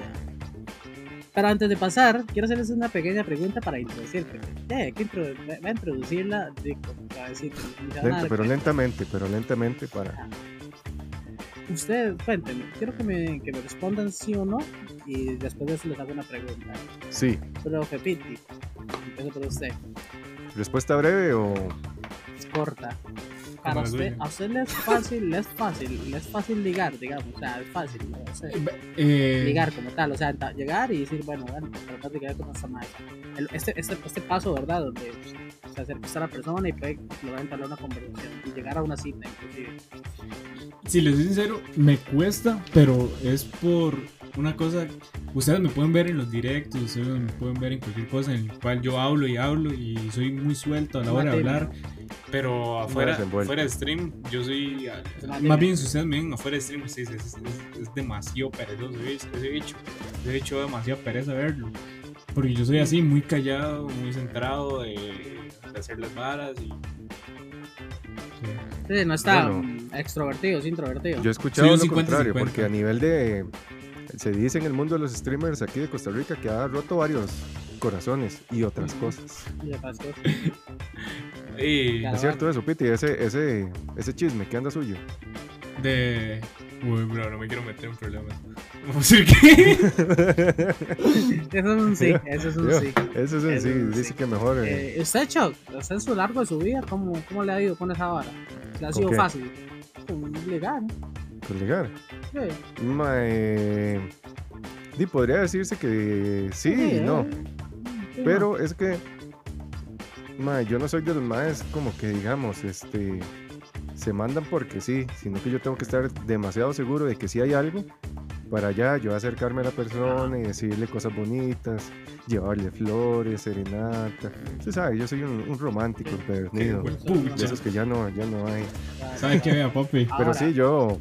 Pero 1.34 1.48
antes 1.48 1.68
de 1.68 1.76
pasar, 1.76 2.24
quiero 2.32 2.46
hacerles 2.46 2.70
una 2.70 2.88
pequeña 2.88 3.24
pregunta 3.24 3.60
para 3.60 3.78
introducir. 3.78 4.26
Ya, 4.68 4.76
hay 4.78 4.92
que 4.92 5.06
introdu- 5.06 5.64
va 5.64 5.68
a 5.68 5.70
introducirla 5.70 6.46
a 6.46 8.02
Lento, 8.02 8.26
pero 8.28 8.44
lentamente, 8.44 9.06
pero 9.10 9.28
lentamente 9.28 9.86
para. 9.88 10.28
Ustedes, 11.70 12.14
cuéntenme, 12.24 12.64
quiero 12.78 12.96
que 12.96 13.04
me, 13.04 13.40
que 13.40 13.52
me 13.52 13.60
respondan 13.60 14.10
sí 14.10 14.34
o 14.34 14.44
no, 14.44 14.58
y 15.06 15.34
después 15.36 15.68
de 15.68 15.74
eso 15.74 15.88
les 15.88 15.98
hago 16.00 16.12
una 16.12 16.22
pregunta. 16.22 16.72
Sí. 17.10 17.38
Profe 17.62 17.98
Piti, 17.98 18.38
empiezo 19.08 19.30
por 19.30 19.46
usted, 19.46 19.72
¿Respuesta 20.56 20.96
breve 20.96 21.32
o.? 21.32 21.54
es 22.38 22.46
corta. 22.46 22.96
Para 23.62 23.82
usted, 23.82 24.14
a 24.18 24.24
usted 24.26 24.50
le 24.50 24.62
es 24.62 24.72
fácil, 24.72 25.28
le 25.30 25.38
es 25.38 25.46
fácil, 25.46 26.10
le 26.10 26.16
es 26.16 26.26
fácil 26.28 26.64
ligar, 26.64 26.98
digamos, 26.98 27.26
o 27.34 27.38
sea, 27.38 27.60
es 27.60 27.68
fácil, 27.68 28.10
¿no? 28.10 28.18
O 28.18 28.34
sea, 28.34 28.48
Eh, 28.96 29.42
ligar 29.44 29.70
como 29.72 29.90
tal, 29.90 30.12
o 30.12 30.16
sea, 30.16 30.32
llegar 30.56 30.90
y 30.90 31.00
decir, 31.00 31.22
bueno, 31.24 31.44
bueno, 31.44 31.68
tratar 31.86 32.10
de 32.10 32.18
ligar 32.20 32.36
con 32.36 32.50
esta 32.56 32.66
madre. 32.66 32.88
El- 33.36 33.48
Este, 33.52 33.78
este, 33.78 33.98
este 34.04 34.20
paso, 34.22 34.54
¿verdad? 34.54 34.80
Donde 34.84 35.02
pues, 35.22 35.34
se 35.74 35.80
acerca 35.82 36.08
a 36.16 36.20
la 36.20 36.28
persona 36.28 36.68
y 36.68 36.72
puede 36.72 36.98
lograr 37.22 37.40
entablar 37.42 37.66
una 37.68 37.76
conversación 37.76 38.32
y 38.46 38.50
llegar 38.52 38.78
a 38.78 38.82
una 38.82 38.96
cita, 38.96 39.28
inclusive. 39.28 39.76
Si 40.86 41.00
les 41.00 41.14
soy 41.14 41.24
sincero, 41.24 41.60
me 41.76 41.96
cuesta, 41.98 42.64
pero 42.72 43.10
es 43.22 43.44
por 43.44 43.94
una 44.36 44.56
cosa. 44.56 44.86
Ustedes 45.34 45.60
me 45.60 45.68
pueden 45.68 45.92
ver 45.92 46.08
en 46.08 46.16
los 46.18 46.30
directos, 46.30 46.80
ustedes 46.82 47.06
me 47.06 47.32
pueden 47.34 47.54
ver 47.60 47.72
en 47.74 47.80
cualquier 47.80 48.08
cosa 48.08 48.34
en 48.34 48.48
la 48.48 48.54
cual 48.54 48.80
yo 48.80 48.98
hablo 48.98 49.26
y 49.26 49.36
hablo 49.36 49.72
y 49.72 49.96
soy 50.12 50.32
muy 50.32 50.54
suelto 50.54 50.98
a 51.00 51.04
la 51.04 51.12
hora 51.12 51.24
de 51.32 51.38
hablar. 51.38 51.70
Pero 52.30 52.80
afuera, 52.80 53.12
desenvuelto. 53.12 53.46
fuera 53.48 53.62
de 53.62 53.68
stream, 53.68 54.12
yo 54.30 54.42
soy. 54.42 54.88
Más 55.42 55.58
bien, 55.58 55.76
si 55.76 55.84
ustedes 55.84 56.06
me 56.06 56.16
ven 56.20 56.32
afuera 56.32 56.56
de 56.56 56.60
stream, 56.62 56.88
sí, 56.88 57.02
es, 57.02 57.10
es, 57.10 57.24
es- 57.26 57.36
es 57.82 57.94
demasiado 57.94 58.50
perezoso 58.50 58.98
ese 59.00 59.48
bicho. 59.48 59.76
Ese 60.22 60.32
bicho 60.32 60.56
da 60.58 60.64
demasiada 60.66 61.00
pereza 61.02 61.32
verlo. 61.34 61.70
Porque 62.34 62.54
yo 62.54 62.64
soy 62.64 62.78
así, 62.78 63.02
muy 63.02 63.22
callado, 63.22 63.88
muy 63.88 64.12
centrado 64.12 64.82
de, 64.82 64.94
de 65.72 65.80
hacer 65.80 65.98
las 65.98 66.14
varas 66.14 66.52
y. 66.60 66.68
sí. 68.88 69.04
No 69.06 69.14
está 69.14 69.48
Bueno. 69.48 69.88
extrovertido, 69.94 70.58
es 70.58 70.66
introvertido. 70.66 71.22
Yo 71.22 71.30
he 71.30 71.32
escuchado 71.32 71.76
Sí, 71.76 71.86
lo 71.88 71.94
50-50. 71.94 71.94
contrario, 71.94 72.34
porque 72.34 72.64
a 72.64 72.68
nivel 72.68 72.98
de. 73.00 73.46
Se 74.16 74.32
dice 74.32 74.58
en 74.58 74.64
el 74.64 74.72
mundo 74.72 74.94
de 74.96 75.00
los 75.00 75.12
streamers 75.12 75.62
aquí 75.62 75.78
de 75.80 75.88
Costa 75.88 76.10
Rica 76.10 76.34
que 76.34 76.48
ha 76.48 76.66
roto 76.66 76.96
varios 76.96 77.30
corazones 77.78 78.42
y 78.50 78.64
otras 78.64 78.92
cosas. 78.94 79.44
Y 79.62 79.72
otras 79.72 79.98
cosas. 79.98 80.14
Y. 81.58 82.04
¿Es 82.06 82.20
cierto 82.20 82.48
eso, 82.48 82.62
Piti? 82.64 82.86
Ese, 82.86 83.22
ese, 83.24 83.70
ese 83.96 84.14
chisme 84.14 84.46
que 84.48 84.56
anda 84.56 84.70
suyo. 84.70 84.96
de. 85.82 86.40
Uy, 86.82 87.04
bro, 87.04 87.30
no 87.30 87.38
me 87.38 87.46
quiero 87.46 87.62
meter 87.62 87.90
en 87.90 87.96
problemas. 87.96 88.34
Decir 88.94 89.26
que. 89.26 89.80
Eso 91.52 91.72
es 91.74 91.82
un 91.82 91.96
sí, 91.96 92.14
eso 92.26 92.48
es 92.48 92.56
un 92.56 92.72
sí. 92.72 92.92
Eso 93.14 93.36
es 93.38 93.44
Eso 93.44 93.60
sí, 93.60 93.68
un 93.68 93.90
dice 93.90 94.04
sí. 94.04 94.14
que 94.14 94.26
mejor. 94.26 94.58
eh, 94.58 94.96
Eh, 94.96 95.00
¿Usted, 95.02 95.28
Chuck, 95.28 95.54
usted 95.76 95.94
en 95.96 96.00
su 96.00 96.14
largo 96.14 96.40
de 96.40 96.46
su 96.46 96.58
vida, 96.58 96.80
cómo, 96.88 97.12
cómo 97.28 97.44
le 97.44 97.52
ha 97.52 97.60
ido 97.62 97.76
con 97.76 97.90
esa 97.90 98.06
vara? 98.08 98.30
¿Le 98.80 98.86
ha 98.86 98.90
¿Con 98.90 98.94
sido 98.94 99.10
qué? 99.10 99.16
fácil? 99.16 99.50
Con 100.06 100.32
ligar, 100.48 100.82
con 101.46 101.58
ligar. 101.58 101.88
Sí. 102.32 102.82
Ma, 102.84 103.12
eh, 103.16 104.00
podría 105.12 105.38
decirse 105.38 105.76
que 105.76 106.50
sí 106.52 106.70
y 106.72 106.96
¿eh? 106.98 107.02
no. 107.04 107.26
Sí, 108.14 108.22
Pero 108.24 108.58
es 108.58 108.74
que. 108.74 108.96
Ma, 110.38 110.62
yo 110.62 110.78
no 110.78 110.88
soy 110.88 111.02
de 111.02 111.14
los 111.14 111.22
más 111.22 111.62
como 111.72 111.94
que 111.96 112.08
digamos, 112.08 112.64
este. 112.64 113.20
Se 113.94 114.12
mandan 114.14 114.44
porque 114.44 114.80
sí, 114.80 115.06
sino 115.20 115.42
que 115.42 115.50
yo 115.50 115.60
tengo 115.60 115.76
que 115.76 115.84
estar 115.84 116.10
demasiado 116.24 116.72
seguro 116.72 117.04
de 117.04 117.16
que 117.16 117.28
si 117.28 117.40
hay 117.42 117.52
algo 117.52 117.84
para 118.50 118.72
ya 118.72 118.96
yo 118.96 119.14
acercarme 119.14 119.60
a 119.60 119.64
la 119.64 119.70
persona 119.70 120.38
y 120.38 120.42
decirle 120.42 120.86
cosas 120.88 121.14
bonitas, 121.14 121.92
llevarle 122.26 122.70
flores, 122.70 123.42
serenata. 123.42 124.32
Usted 124.58 124.72
sabe, 124.72 124.98
yo 124.98 125.06
soy 125.06 125.22
un, 125.22 125.44
un 125.48 125.58
romántico 125.58 126.10
empedernido. 126.10 126.82
De 126.82 127.44
esos 127.44 127.60
que 127.60 127.70
ya 127.70 127.84
no, 127.84 128.08
ya 128.08 128.26
no 128.26 128.46
hay. 128.48 128.62
no. 128.62 129.18
¿Sabe 129.18 129.40
qué, 129.40 129.52
vea, 129.52 129.72
papi? 129.72 130.06
Pero 130.18 130.34
sí, 130.34 130.52
yo, 130.52 130.98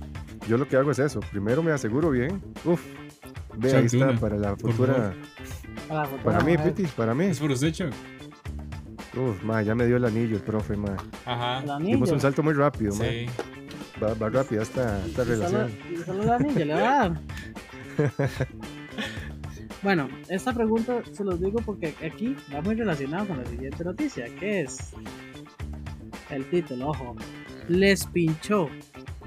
yo 0.48 0.58
lo 0.58 0.68
que 0.68 0.78
hago 0.78 0.92
es 0.92 1.00
eso. 1.00 1.20
Primero 1.32 1.64
me 1.64 1.72
aseguro 1.72 2.12
bien. 2.12 2.42
Uf, 2.64 2.82
ve, 3.58 3.76
ahí 3.76 3.86
está 3.86 4.14
para 4.14 4.38
la 4.38 4.56
futura. 4.56 5.14
para, 6.24 6.42
mí, 6.42 6.56
Piti, 6.58 6.84
para 6.96 7.16
mí. 7.16 7.26
Es 7.26 7.40
por 7.40 7.52
usted, 7.52 7.72
Chuck. 7.72 7.94
Uf, 9.18 9.44
ma, 9.44 9.64
ya 9.64 9.74
me 9.74 9.88
dio 9.88 9.98
el 9.98 10.06
anillo 10.06 10.36
el 10.36 10.44
profe, 10.44 10.78
ma. 10.78 10.96
Ajá. 11.26 11.80
Dimos 11.80 12.12
un 12.12 12.20
salto 12.20 12.44
muy 12.44 12.54
rápido, 12.54 12.94
ma. 12.96 13.06
Sí. 13.06 13.26
Va, 14.02 14.14
va 14.14 14.30
rápida 14.30 14.62
esta, 14.64 15.06
esta 15.06 15.24
solo, 15.26 15.36
relación. 15.36 15.72
y 15.92 15.98
solo 15.98 16.34
anillo 16.34 16.66
le 16.66 16.74
va. 16.74 17.22
Bueno, 19.82 20.10
esta 20.28 20.54
pregunta 20.54 21.02
se 21.14 21.24
los 21.24 21.40
digo 21.40 21.62
porque 21.66 21.96
aquí 22.06 22.36
va 22.54 22.62
muy 22.62 22.76
relacionado 22.76 23.28
con 23.28 23.38
la 23.38 23.46
siguiente 23.46 23.82
noticia, 23.84 24.26
que 24.36 24.62
es 24.62 24.92
el 26.30 26.50
título, 26.50 26.90
ojo, 26.90 27.16
les 27.70 28.06
pinchó 28.08 28.70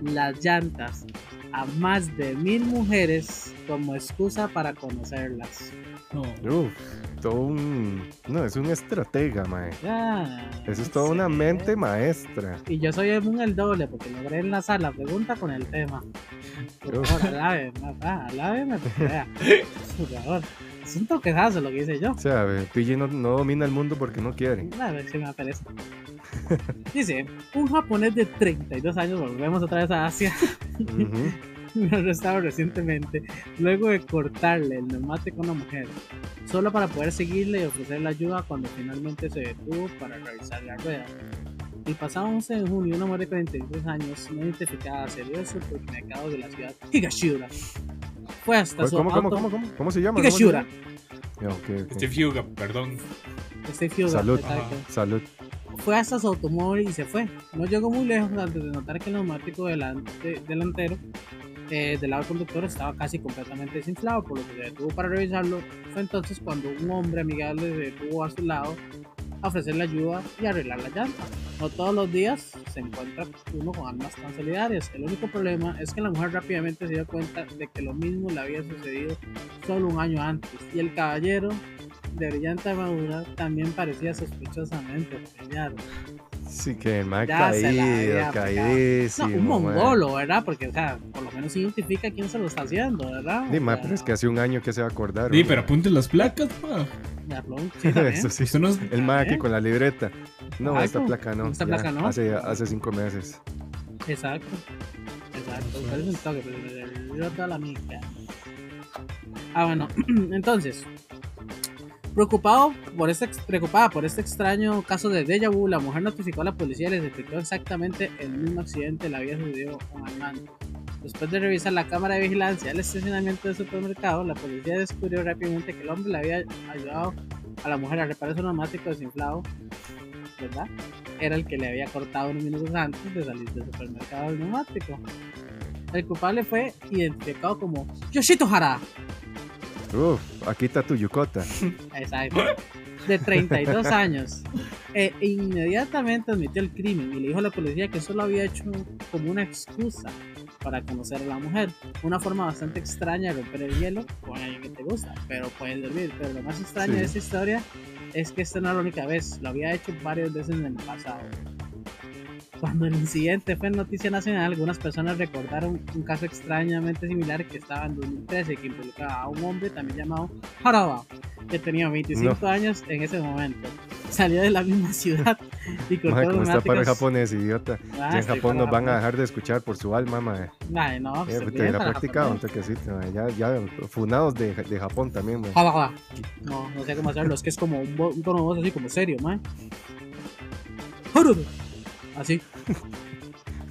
las 0.01 0.43
llantas 0.45 1.07
a 1.53 1.65
más 1.79 2.17
de 2.17 2.35
mil 2.35 2.65
mujeres 2.65 3.55
como 3.69 3.95
excusa 3.95 4.49
para 4.49 4.73
conocerlas. 4.75 5.73
No. 6.13 6.23
Uf, 6.23 6.73
todo 7.21 7.35
un. 7.41 8.03
No, 8.29 8.45
es 8.45 8.57
un 8.57 8.67
estratega, 8.67 9.45
ma. 9.45 9.71
Ah, 9.85 10.51
Eso 10.67 10.83
es 10.83 10.91
toda 10.91 11.11
una 11.11 11.27
sí. 11.27 11.33
mente 11.33 11.77
maestra. 11.77 12.59
Y 12.69 12.79
yo 12.79 12.93
soy 12.93 13.11
un 13.13 13.41
el 13.41 13.55
doble 13.57 13.87
porque 13.87 14.11
logré 14.11 14.41
enlazar 14.41 14.81
la 14.81 14.93
pregunta 14.93 15.37
con 15.37 15.51
el 15.51 15.65
tema. 15.67 16.03
Por 16.85 17.07
favor, 17.07 17.27
alábeme, 17.29 17.73
papá, 17.73 18.27
alábeme. 18.27 18.79
Por 19.99 20.09
favor. 20.09 20.43
Es 20.85 20.97
un 20.97 21.07
toquezazo 21.07 21.61
lo 21.61 21.71
que 21.71 21.79
hice 21.79 22.01
yo. 22.01 22.11
O 22.11 22.19
sea, 22.19 22.45
PJ 22.75 22.97
no, 22.97 23.07
no 23.07 23.39
domina 23.39 23.65
el 23.65 23.71
mundo 23.71 23.97
porque 23.97 24.21
no 24.21 24.35
quiere. 24.35 24.69
A 24.81 24.91
ver 24.91 25.09
si 25.09 25.17
me 25.17 25.25
da 25.25 25.33
pereza. 25.33 25.65
Dice, 26.95 27.27
un 27.55 27.67
japonés 27.69 28.15
de 28.15 28.27
32 28.27 28.97
años, 28.97 29.21
volvemos 29.21 29.63
otra 29.63 29.83
vez 29.83 29.91
a 29.91 30.07
Asia, 30.07 30.33
Ujú. 30.79 31.33
me 31.75 31.97
arrestado 31.97 32.41
recientemente 32.41 33.23
luego 33.59 33.89
de 33.89 34.01
cortarle 34.01 34.79
el 34.79 34.89
neumático 34.89 35.39
a 35.41 35.45
una 35.45 35.55
mujer, 35.55 35.87
solo 36.47 36.71
para 36.71 36.87
poder 36.89 37.13
seguirle 37.13 37.63
y 37.63 37.65
ofrecerle 37.65 38.09
ayuda 38.09 38.43
cuando 38.43 38.69
finalmente 38.77 39.31
se 39.31 39.41
detuvo 39.41 39.89
para 39.99 40.19
revisar 40.19 40.63
la 40.65 40.77
rueda. 40.77 41.07
El 41.85 41.95
pasado 41.97 42.27
11 42.27 42.55
de 42.61 42.69
junio, 42.69 42.97
una 42.97 43.07
mujer 43.07 43.21
de 43.21 43.27
42 43.29 43.87
años, 43.87 44.29
no 44.31 44.43
identificada, 44.45 45.09
salió 45.09 45.37
del 45.37 45.47
supermercado 45.47 46.31
de 46.31 46.39
la 46.39 46.51
ciudad 46.51 46.73
Higashura. 46.93 47.49
Fue 48.45 48.57
hasta 48.57 48.77
¿Cómo, 48.77 48.89
su 48.89 48.97
cómo, 48.97 49.11
auto... 49.11 49.31
cómo, 49.31 49.51
cómo, 49.51 49.67
cómo 49.77 49.91
se 49.91 50.01
llama? 50.01 50.19
¿Cómo 50.21 50.31
se 50.31 50.37
Higashura. 50.45 50.63
llama? 50.63 50.93
Ya, 51.41 51.49
ok, 51.49 51.85
ok. 51.87 51.93
Steve 51.95 52.27
Huga, 52.27 52.45
perdón. 52.55 52.99
Steve 53.75 53.95
Huga, 54.05 54.09
Salud. 54.11 54.41
Salud. 54.89 55.23
Fue 55.79 55.97
hasta 55.97 56.19
su 56.19 56.29
automóvil 56.29 56.89
y 56.89 56.93
se 56.93 57.05
fue. 57.05 57.29
No 57.55 57.65
llegó 57.65 57.91
muy 57.91 58.05
lejos 58.05 58.31
antes 58.33 58.63
de 58.63 58.71
notar 58.71 58.99
que 59.01 59.11
el 59.11 59.17
neumático 59.17 59.67
delante- 59.67 60.41
delantero 60.47 60.97
eh, 61.71 61.97
del 62.01 62.11
lado 62.11 62.25
conductor 62.29 62.65
estaba 62.65 62.95
casi 62.95 63.19
completamente 63.19 63.79
desinflado, 63.79 64.23
por 64.23 64.39
lo 64.39 64.47
que 64.47 64.53
se 64.55 64.61
detuvo 64.61 64.89
para 64.89 65.09
revisarlo. 65.09 65.61
Fue 65.93 66.03
entonces 66.03 66.39
cuando 66.45 66.69
un 66.69 66.91
hombre 66.91 67.23
amigable 67.23 67.63
se 67.63 67.77
detuvo 67.79 68.25
a 68.25 68.31
su 68.31 68.45
lado 68.45 68.77
a 69.41 69.49
ofrecerle 69.49 69.85
ayuda 69.85 70.23
y 70.41 70.47
arreglar 70.47 70.81
la 70.83 70.89
llanta. 70.91 71.25
No 71.59 71.69
todos 71.69 71.95
los 71.95 72.13
días 72.13 72.53
se 72.73 72.81
encuentra 72.81 73.25
uno 73.55 73.73
con 73.73 73.89
almas 73.89 74.15
tan 74.17 74.35
solidarias. 74.35 74.91
El 74.95 75.05
único 75.05 75.27
problema 75.29 75.77
es 75.81 75.95
que 75.95 76.01
la 76.01 76.11
mujer 76.11 76.33
rápidamente 76.33 76.87
se 76.87 76.95
dio 76.95 77.07
cuenta 77.07 77.45
de 77.45 77.67
que 77.69 77.83
lo 77.83 77.95
mismo 77.95 78.31
le 78.31 78.41
había 78.41 78.63
sucedido 78.63 79.17
solo 79.67 79.89
un 79.89 79.99
año 80.01 80.21
antes. 80.23 80.51
Y 80.75 80.79
el 80.81 80.95
caballero 80.95 81.49
de 82.15 82.31
brillante 82.31 82.71
armadura 82.71 83.25
también 83.37 83.73
parecía 83.73 84.15
sospechosamente 84.15 85.19
familiar. 85.37 85.73
Sí, 86.49 86.75
que 86.75 87.01
el 87.01 87.09
había 87.13 87.27
caído, 88.31 88.33
caídísimo. 88.33 89.29
No, 89.29 89.37
un 89.37 89.47
mongolo, 89.47 90.15
¿verdad? 90.15 90.45
Porque, 90.45 90.69
o 90.69 90.73
sea, 90.73 90.99
por 91.13 91.23
lo 91.23 91.31
menos 91.33 91.57
identifica 91.57 92.11
quién 92.11 92.29
se 92.29 92.39
lo 92.39 92.47
está 92.47 92.63
haciendo, 92.63 93.11
¿verdad? 93.11 93.45
O 93.49 93.51
sea, 93.51 93.83
pero 93.83 93.95
es 93.95 94.03
que 94.03 94.13
hace 94.13 94.29
un 94.29 94.39
año 94.39 94.61
que 94.61 94.73
se 94.73 94.83
va 94.83 94.89
a 94.89 94.91
acordar. 94.91 95.31
Sí, 95.33 95.45
pero 95.45 95.63
apunte 95.63 95.89
las 95.89 96.09
placas, 96.09 96.49
pa. 96.55 96.87
sí. 97.81 97.89
Eso 97.89 98.29
sí. 98.29 98.43
Usted 98.45 98.59
no 98.61 98.69
es- 98.69 98.79
El 98.91 99.03
ma 99.03 99.21
aquí 99.21 99.39
con 99.39 99.51
la 99.51 99.61
libreta. 99.61 100.11
No, 100.59 100.77
Ay, 100.77 100.85
esta 100.85 101.05
placa 101.05 101.35
no. 101.35 101.49
Esta 101.49 101.65
ya, 101.65 101.69
placa 101.69 101.91
no. 101.93 102.07
Hace, 102.07 102.35
hace 102.35 102.67
cinco 102.67 102.93
meses. 102.93 103.41
Exacto. 104.07 104.47
Exacto. 105.35 105.79
Eso 105.79 105.89
¿Cuál 105.89 106.01
es 106.03 106.07
es. 106.09 106.15
el 106.15 106.21
toque? 106.21 106.43
Pero 106.45 107.15
le 107.17 107.25
rota 107.25 107.47
la 107.47 107.59
mica. 107.59 108.01
Ah, 109.55 109.65
bueno. 109.67 109.89
Entonces, 110.33 110.85
preocupado 112.15 112.73
por 112.97 113.11
este, 113.11 113.29
preocupada 113.47 113.89
por 113.91 114.05
este 114.05 114.21
extraño 114.21 114.83
caso 114.83 115.09
de 115.09 115.25
déjà 115.25 115.51
vu, 115.51 115.67
la 115.67 115.79
mujer 115.79 116.03
notificó 116.03 116.43
a 116.43 116.45
la 116.45 116.55
policía 116.55 116.89
y 116.89 116.93
les 116.93 117.05
explicó 117.05 117.39
exactamente 117.39 118.11
el 118.19 118.31
mismo 118.31 118.61
accidente 118.61 119.09
le 119.09 119.17
había 119.17 119.39
sucedido 119.39 119.79
con 119.93 120.07
Armando. 120.07 120.57
Después 121.03 121.31
de 121.31 121.41
revisar 121.41 121.73
la 121.73 121.87
cámara 121.87 122.15
de 122.15 122.21
vigilancia 122.21 122.69
del 122.69 122.81
estacionamiento 122.81 123.49
del 123.49 123.57
supermercado, 123.57 124.23
la 124.25 124.35
policía 124.35 124.79
descubrió 124.79 125.25
rápidamente 125.25 125.73
que 125.73 125.83
el 125.83 125.89
hombre 125.89 126.13
le 126.13 126.19
había 126.19 126.45
ayudado 126.71 127.15
a 127.65 127.69
la 127.69 127.77
mujer 127.77 128.01
a 128.01 128.07
reparar 128.07 128.37
su 128.37 128.43
neumático 128.43 128.91
desinflado, 128.91 129.43
¿verdad? 130.41 130.67
Era 131.19 131.37
el 131.37 131.47
que 131.47 131.57
le 131.59 131.69
había 131.69 131.87
cortado 131.87 132.31
unos 132.31 132.45
minutos 132.45 132.75
antes 132.75 133.15
de 133.15 133.25
salir 133.25 133.51
del 133.51 133.65
supermercado 133.65 134.31
el 134.31 134.39
neumático. 134.39 134.99
El 135.93 136.07
culpable 136.07 136.45
fue 136.45 136.73
identificado 136.91 137.59
como 137.59 137.87
Yoshito 138.11 138.47
Hara, 138.47 138.79
Uf, 139.95 140.21
aquí 140.49 140.67
está 140.67 140.83
tu 140.83 140.95
yucota. 140.95 141.45
exacto, 141.95 142.41
de 143.07 143.19
32 143.19 143.87
años. 143.87 144.43
E 144.95 145.13
inmediatamente 145.21 146.33
admitió 146.33 146.63
el 146.63 146.71
crimen 146.71 147.13
y 147.13 147.21
le 147.21 147.29
dijo 147.29 147.39
a 147.39 147.43
la 147.43 147.51
policía 147.51 147.89
que 147.89 148.01
solo 148.01 148.23
había 148.23 148.45
hecho 148.45 148.65
como 149.11 149.31
una 149.31 149.43
excusa 149.43 150.11
para 150.63 150.83
conocer 150.83 151.23
a 151.23 151.27
la 151.27 151.39
mujer. 151.39 151.71
Una 152.03 152.21
forma 152.21 152.45
bastante 152.47 152.79
extraña 152.81 153.33
de 153.35 153.43
romper 153.43 153.63
el 153.63 153.79
hielo 153.81 154.05
con 154.21 154.37
alguien 154.39 154.63
que 154.63 154.69
te 154.71 154.83
gusta, 154.83 155.15
pero 155.29 155.49
puedes 155.59 155.83
dormir. 155.83 156.13
Pero 156.19 156.33
lo 156.35 156.43
más 156.43 156.61
extraño 156.61 156.93
Sí. 156.95 156.99
de 157.01 157.05
esta 157.07 157.19
historia 157.19 157.63
es 158.15 158.33
que 158.33 158.43
esta 158.43 158.61
no 158.61 158.69
es 158.69 158.75
la 158.75 158.81
única 158.81 159.07
vez, 159.07 159.39
lo 159.43 159.49
había 159.49 159.73
hecho 159.73 159.93
varias 160.03 160.33
veces 160.33 160.55
en 160.57 160.67
el 160.67 160.75
pasado. 160.75 161.21
Cuando 162.63 162.87
el 162.87 162.95
incidente 162.95 163.57
fue 163.57 163.71
noticia 163.71 164.09
nacional, 164.09 164.53
algunas 164.53 164.79
personas 164.79 165.19
recordaron 165.19 165.81
un 165.97 166.03
caso 166.05 166.27
extrañamente 166.27 167.09
similar 167.09 167.45
que 167.45 167.59
estaba 167.59 167.87
en 167.87 167.97
2013 167.97 168.57
que 168.57 168.69
involucraba 168.69 169.23
a 169.23 169.29
un 169.29 169.43
hombre 169.43 169.69
también 169.69 169.99
llamado 169.99 170.31
Haraba, 170.63 171.03
que 171.49 171.59
tenía 171.59 171.89
25 171.89 172.39
No. 172.41 172.49
años 172.49 172.85
en 172.87 173.03
ese 173.03 173.19
momento. 173.19 173.69
Salió 174.11 174.41
de 174.43 174.51
la 174.51 174.63
misma 174.63 174.93
ciudad 174.93 175.37
y 175.91 175.97
cortó 175.97 176.15
Mae, 176.15 176.27
¿cómo 176.27 176.43
está 176.45 176.61
para 176.61 176.79
el 176.81 176.87
japonés, 176.87 177.33
idiota? 177.33 177.81
Ah, 177.95 178.11
Ya 178.13 178.19
en 178.21 178.27
Japón 178.29 178.57
nos 178.59 178.71
van 178.71 178.89
a 178.89 178.95
dejar 178.95 179.17
de 179.17 179.25
escuchar 179.25 179.61
por 179.63 179.77
su 179.77 179.97
alma, 179.97 180.21
mae. 180.21 180.49
Ay, 180.73 181.01
no, 181.01 181.15
Eh, 181.29 181.41
pues, 181.43 181.55
te 181.55 181.73
para 181.73 181.91
practicado 181.91 182.31
un 182.31 182.39
toquecito. 182.39 183.01
Ya, 183.13 183.29
ya, 183.31 183.61
funados 183.89 184.35
de, 184.35 184.55
de 184.55 184.79
Japón 184.79 185.11
también, 185.11 185.41
mae. 185.41 185.51
Haraba. 185.57 185.93
No, 186.43 186.71
no 186.71 186.85
sé 186.85 186.95
cómo 186.95 187.11
hacerlo, 187.11 187.35
es 187.35 187.43
que 187.43 187.51
es 187.51 187.57
como 187.57 187.81
un, 187.81 188.01
un 188.01 188.23
tono 188.23 188.39
de 188.39 188.45
voz 188.45 188.59
así 188.61 188.71
como 188.71 188.89
serio, 188.89 189.17
man. 189.21 189.41
Harada. 191.13 191.35
Así. 192.17 192.41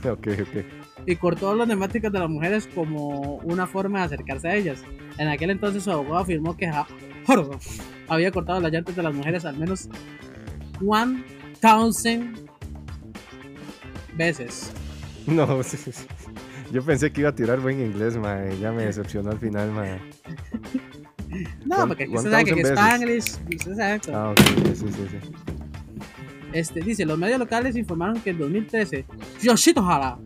Ok, 0.04 0.30
ok. 0.42 0.66
y 1.06 1.16
cortó 1.16 1.54
las 1.54 1.68
neumáticas 1.68 2.12
de 2.12 2.18
las 2.18 2.28
mujeres 2.28 2.68
como 2.74 3.36
una 3.44 3.68
forma 3.68 4.00
de 4.00 4.06
acercarse 4.06 4.48
a 4.48 4.56
ellas. 4.56 4.82
En 5.20 5.28
aquel 5.28 5.52
entonces 5.52 5.84
su 5.84 5.92
abogado 5.92 6.18
afirmó 6.18 6.58
que 6.58 6.72
había 8.08 8.32
cortado 8.32 8.60
las 8.60 8.72
llantas 8.72 8.96
de 8.96 9.04
las 9.04 9.14
mujeres 9.14 9.46
al 9.46 9.58
menos 9.60 9.90
1000 10.80 11.24
veces. 14.16 14.72
No, 15.28 15.62
sí, 15.62 15.78
sí, 15.78 15.92
yo 16.72 16.82
pensé 16.84 17.12
que 17.12 17.22
iba 17.22 17.30
a 17.30 17.36
tirar 17.36 17.60
buen 17.60 17.80
inglés, 17.80 18.18
mae. 18.18 18.58
Ya 18.58 18.72
me 18.72 18.86
decepcionó 18.86 19.30
al 19.30 19.38
final, 19.38 19.72
mae. 19.72 20.00
No, 21.66 21.88
porque 21.88 22.06
aquí 22.06 22.16
usted 22.16 22.32
sabe 22.32 22.44
que 22.44 22.50
en 22.50 22.56
1000 22.58 22.66
Spanglish. 22.66 23.38
Ah, 24.12 24.32
ok, 24.32 24.40
sí, 24.74 24.76
sí, 24.76 25.08
sí. 25.12 25.32
Este, 26.54 26.82
dice, 26.82 27.06
los 27.06 27.18
medios 27.18 27.40
locales 27.40 27.76
informaron 27.76 28.20
que 28.22 28.32
en 28.32 28.40
2013 28.40 29.06
Yoshito 29.42 29.86
Hara 29.88 30.18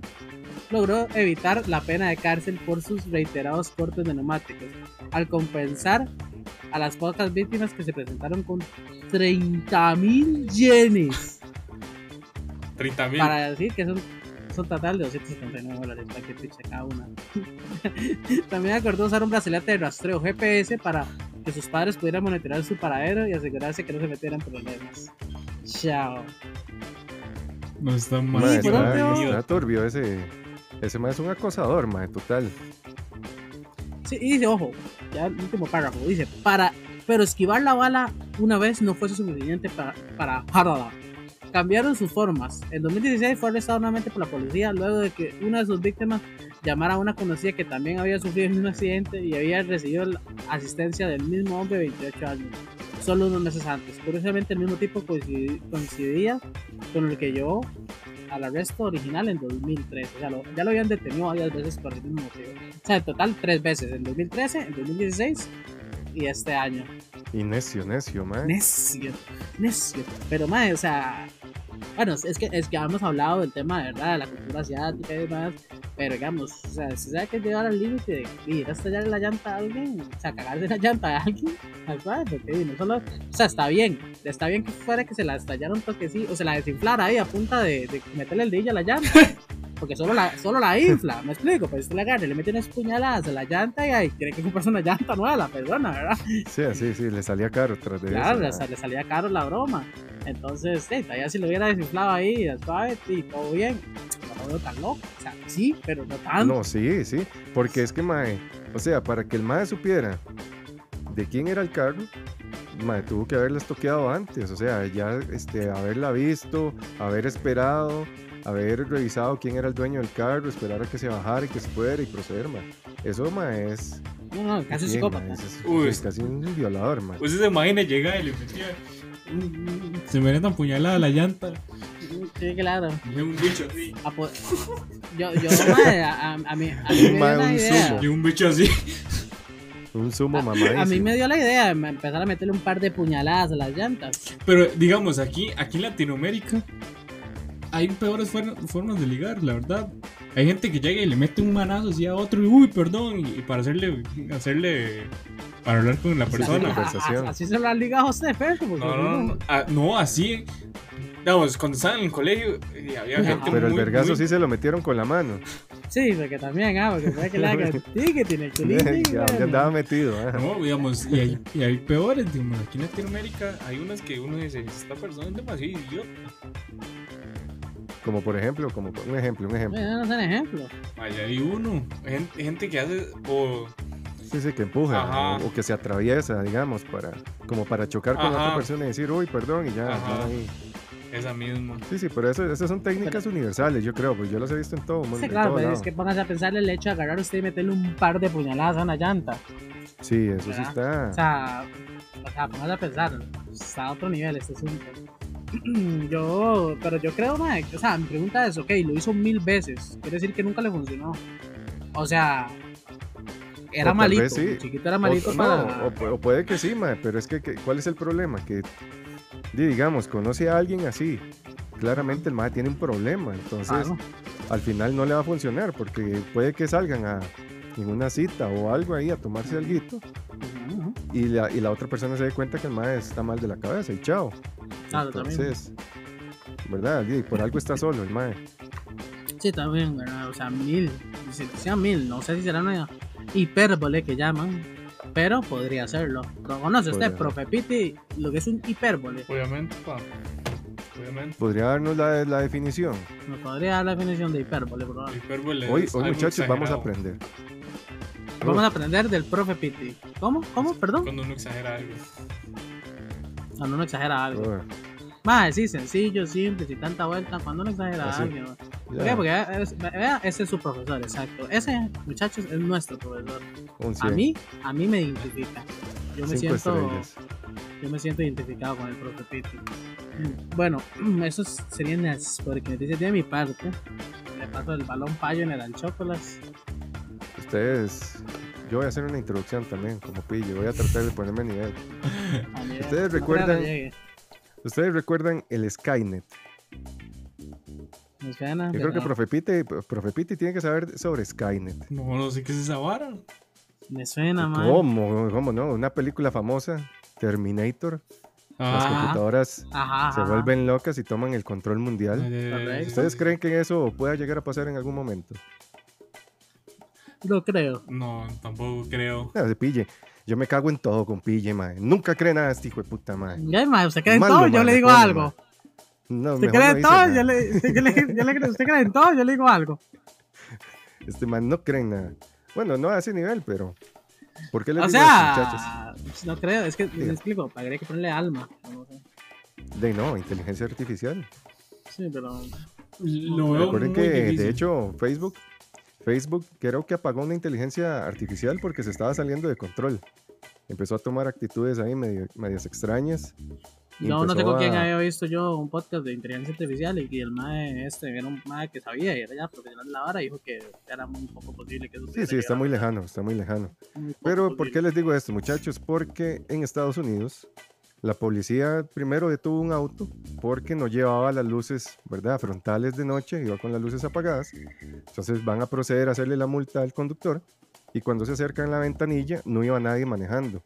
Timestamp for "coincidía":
55.05-56.41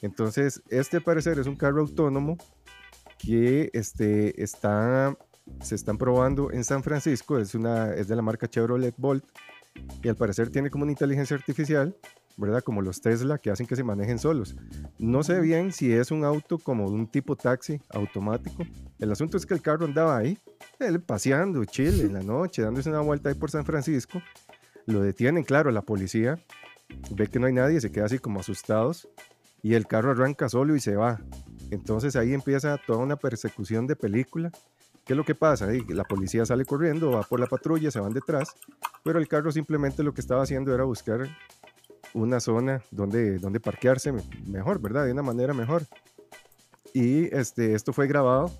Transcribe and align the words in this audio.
Entonces, 0.00 0.62
este 0.70 1.02
parecer 1.02 1.38
es 1.38 1.46
un 1.46 1.56
carro 1.56 1.82
autónomo 1.82 2.38
que 3.18 3.68
este, 3.74 4.42
está, 4.42 5.14
se 5.60 5.74
están 5.74 5.98
probando 5.98 6.50
en 6.50 6.64
San 6.64 6.82
Francisco, 6.82 7.38
es, 7.38 7.54
una, 7.54 7.92
es 7.92 8.08
de 8.08 8.16
la 8.16 8.22
marca 8.22 8.48
Chevrolet 8.48 8.94
Bolt 8.96 9.24
y 10.02 10.08
al 10.08 10.16
parecer 10.16 10.48
tiene 10.48 10.70
como 10.70 10.84
una 10.84 10.92
inteligencia 10.92 11.36
artificial, 11.36 11.94
¿verdad? 12.40 12.62
Como 12.62 12.82
los 12.82 13.00
Tesla 13.00 13.38
que 13.38 13.50
hacen 13.50 13.66
que 13.66 13.76
se 13.76 13.84
manejen 13.84 14.18
solos. 14.18 14.56
No 14.98 15.22
sé 15.22 15.40
bien 15.40 15.72
si 15.72 15.92
es 15.92 16.10
un 16.10 16.24
auto 16.24 16.58
como 16.58 16.86
un 16.86 17.06
tipo 17.06 17.36
taxi 17.36 17.80
automático. 17.90 18.64
El 18.98 19.12
asunto 19.12 19.36
es 19.36 19.46
que 19.46 19.54
el 19.54 19.62
carro 19.62 19.84
andaba 19.84 20.16
ahí, 20.16 20.38
él 20.78 21.00
paseando, 21.00 21.64
chill, 21.64 22.00
en 22.00 22.14
la 22.14 22.22
noche, 22.22 22.62
dándose 22.62 22.88
una 22.88 23.00
vuelta 23.00 23.28
ahí 23.28 23.34
por 23.34 23.50
San 23.50 23.64
Francisco. 23.64 24.22
Lo 24.86 25.02
detienen, 25.02 25.44
claro, 25.44 25.70
la 25.70 25.82
policía 25.82 26.38
ve 27.10 27.28
que 27.28 27.38
no 27.38 27.46
hay 27.46 27.52
nadie, 27.52 27.80
se 27.80 27.92
queda 27.92 28.06
así 28.06 28.18
como 28.18 28.40
asustados 28.40 29.08
y 29.62 29.74
el 29.74 29.86
carro 29.86 30.10
arranca 30.10 30.48
solo 30.48 30.74
y 30.74 30.80
se 30.80 30.96
va. 30.96 31.20
Entonces 31.70 32.16
ahí 32.16 32.32
empieza 32.32 32.78
toda 32.78 32.98
una 32.98 33.16
persecución 33.16 33.86
de 33.86 33.96
película. 33.96 34.50
¿Qué 35.04 35.14
es 35.14 35.16
lo 35.16 35.24
que 35.24 35.34
pasa? 35.34 35.68
La 35.88 36.04
policía 36.04 36.44
sale 36.44 36.64
corriendo, 36.64 37.10
va 37.10 37.22
por 37.22 37.40
la 37.40 37.46
patrulla, 37.46 37.90
se 37.90 38.00
van 38.00 38.12
detrás, 38.12 38.54
pero 39.02 39.18
el 39.18 39.28
carro 39.28 39.50
simplemente 39.50 40.02
lo 40.02 40.12
que 40.14 40.20
estaba 40.20 40.42
haciendo 40.42 40.74
era 40.74 40.84
buscar 40.84 41.28
una 42.14 42.40
zona 42.40 42.82
donde, 42.90 43.38
donde 43.38 43.60
parquearse 43.60 44.12
me- 44.12 44.22
mejor, 44.46 44.80
¿verdad? 44.80 45.06
De 45.06 45.12
una 45.12 45.22
manera 45.22 45.54
mejor. 45.54 45.84
Y 46.92 47.34
este, 47.34 47.74
esto 47.74 47.92
fue 47.92 48.06
grabado, 48.08 48.50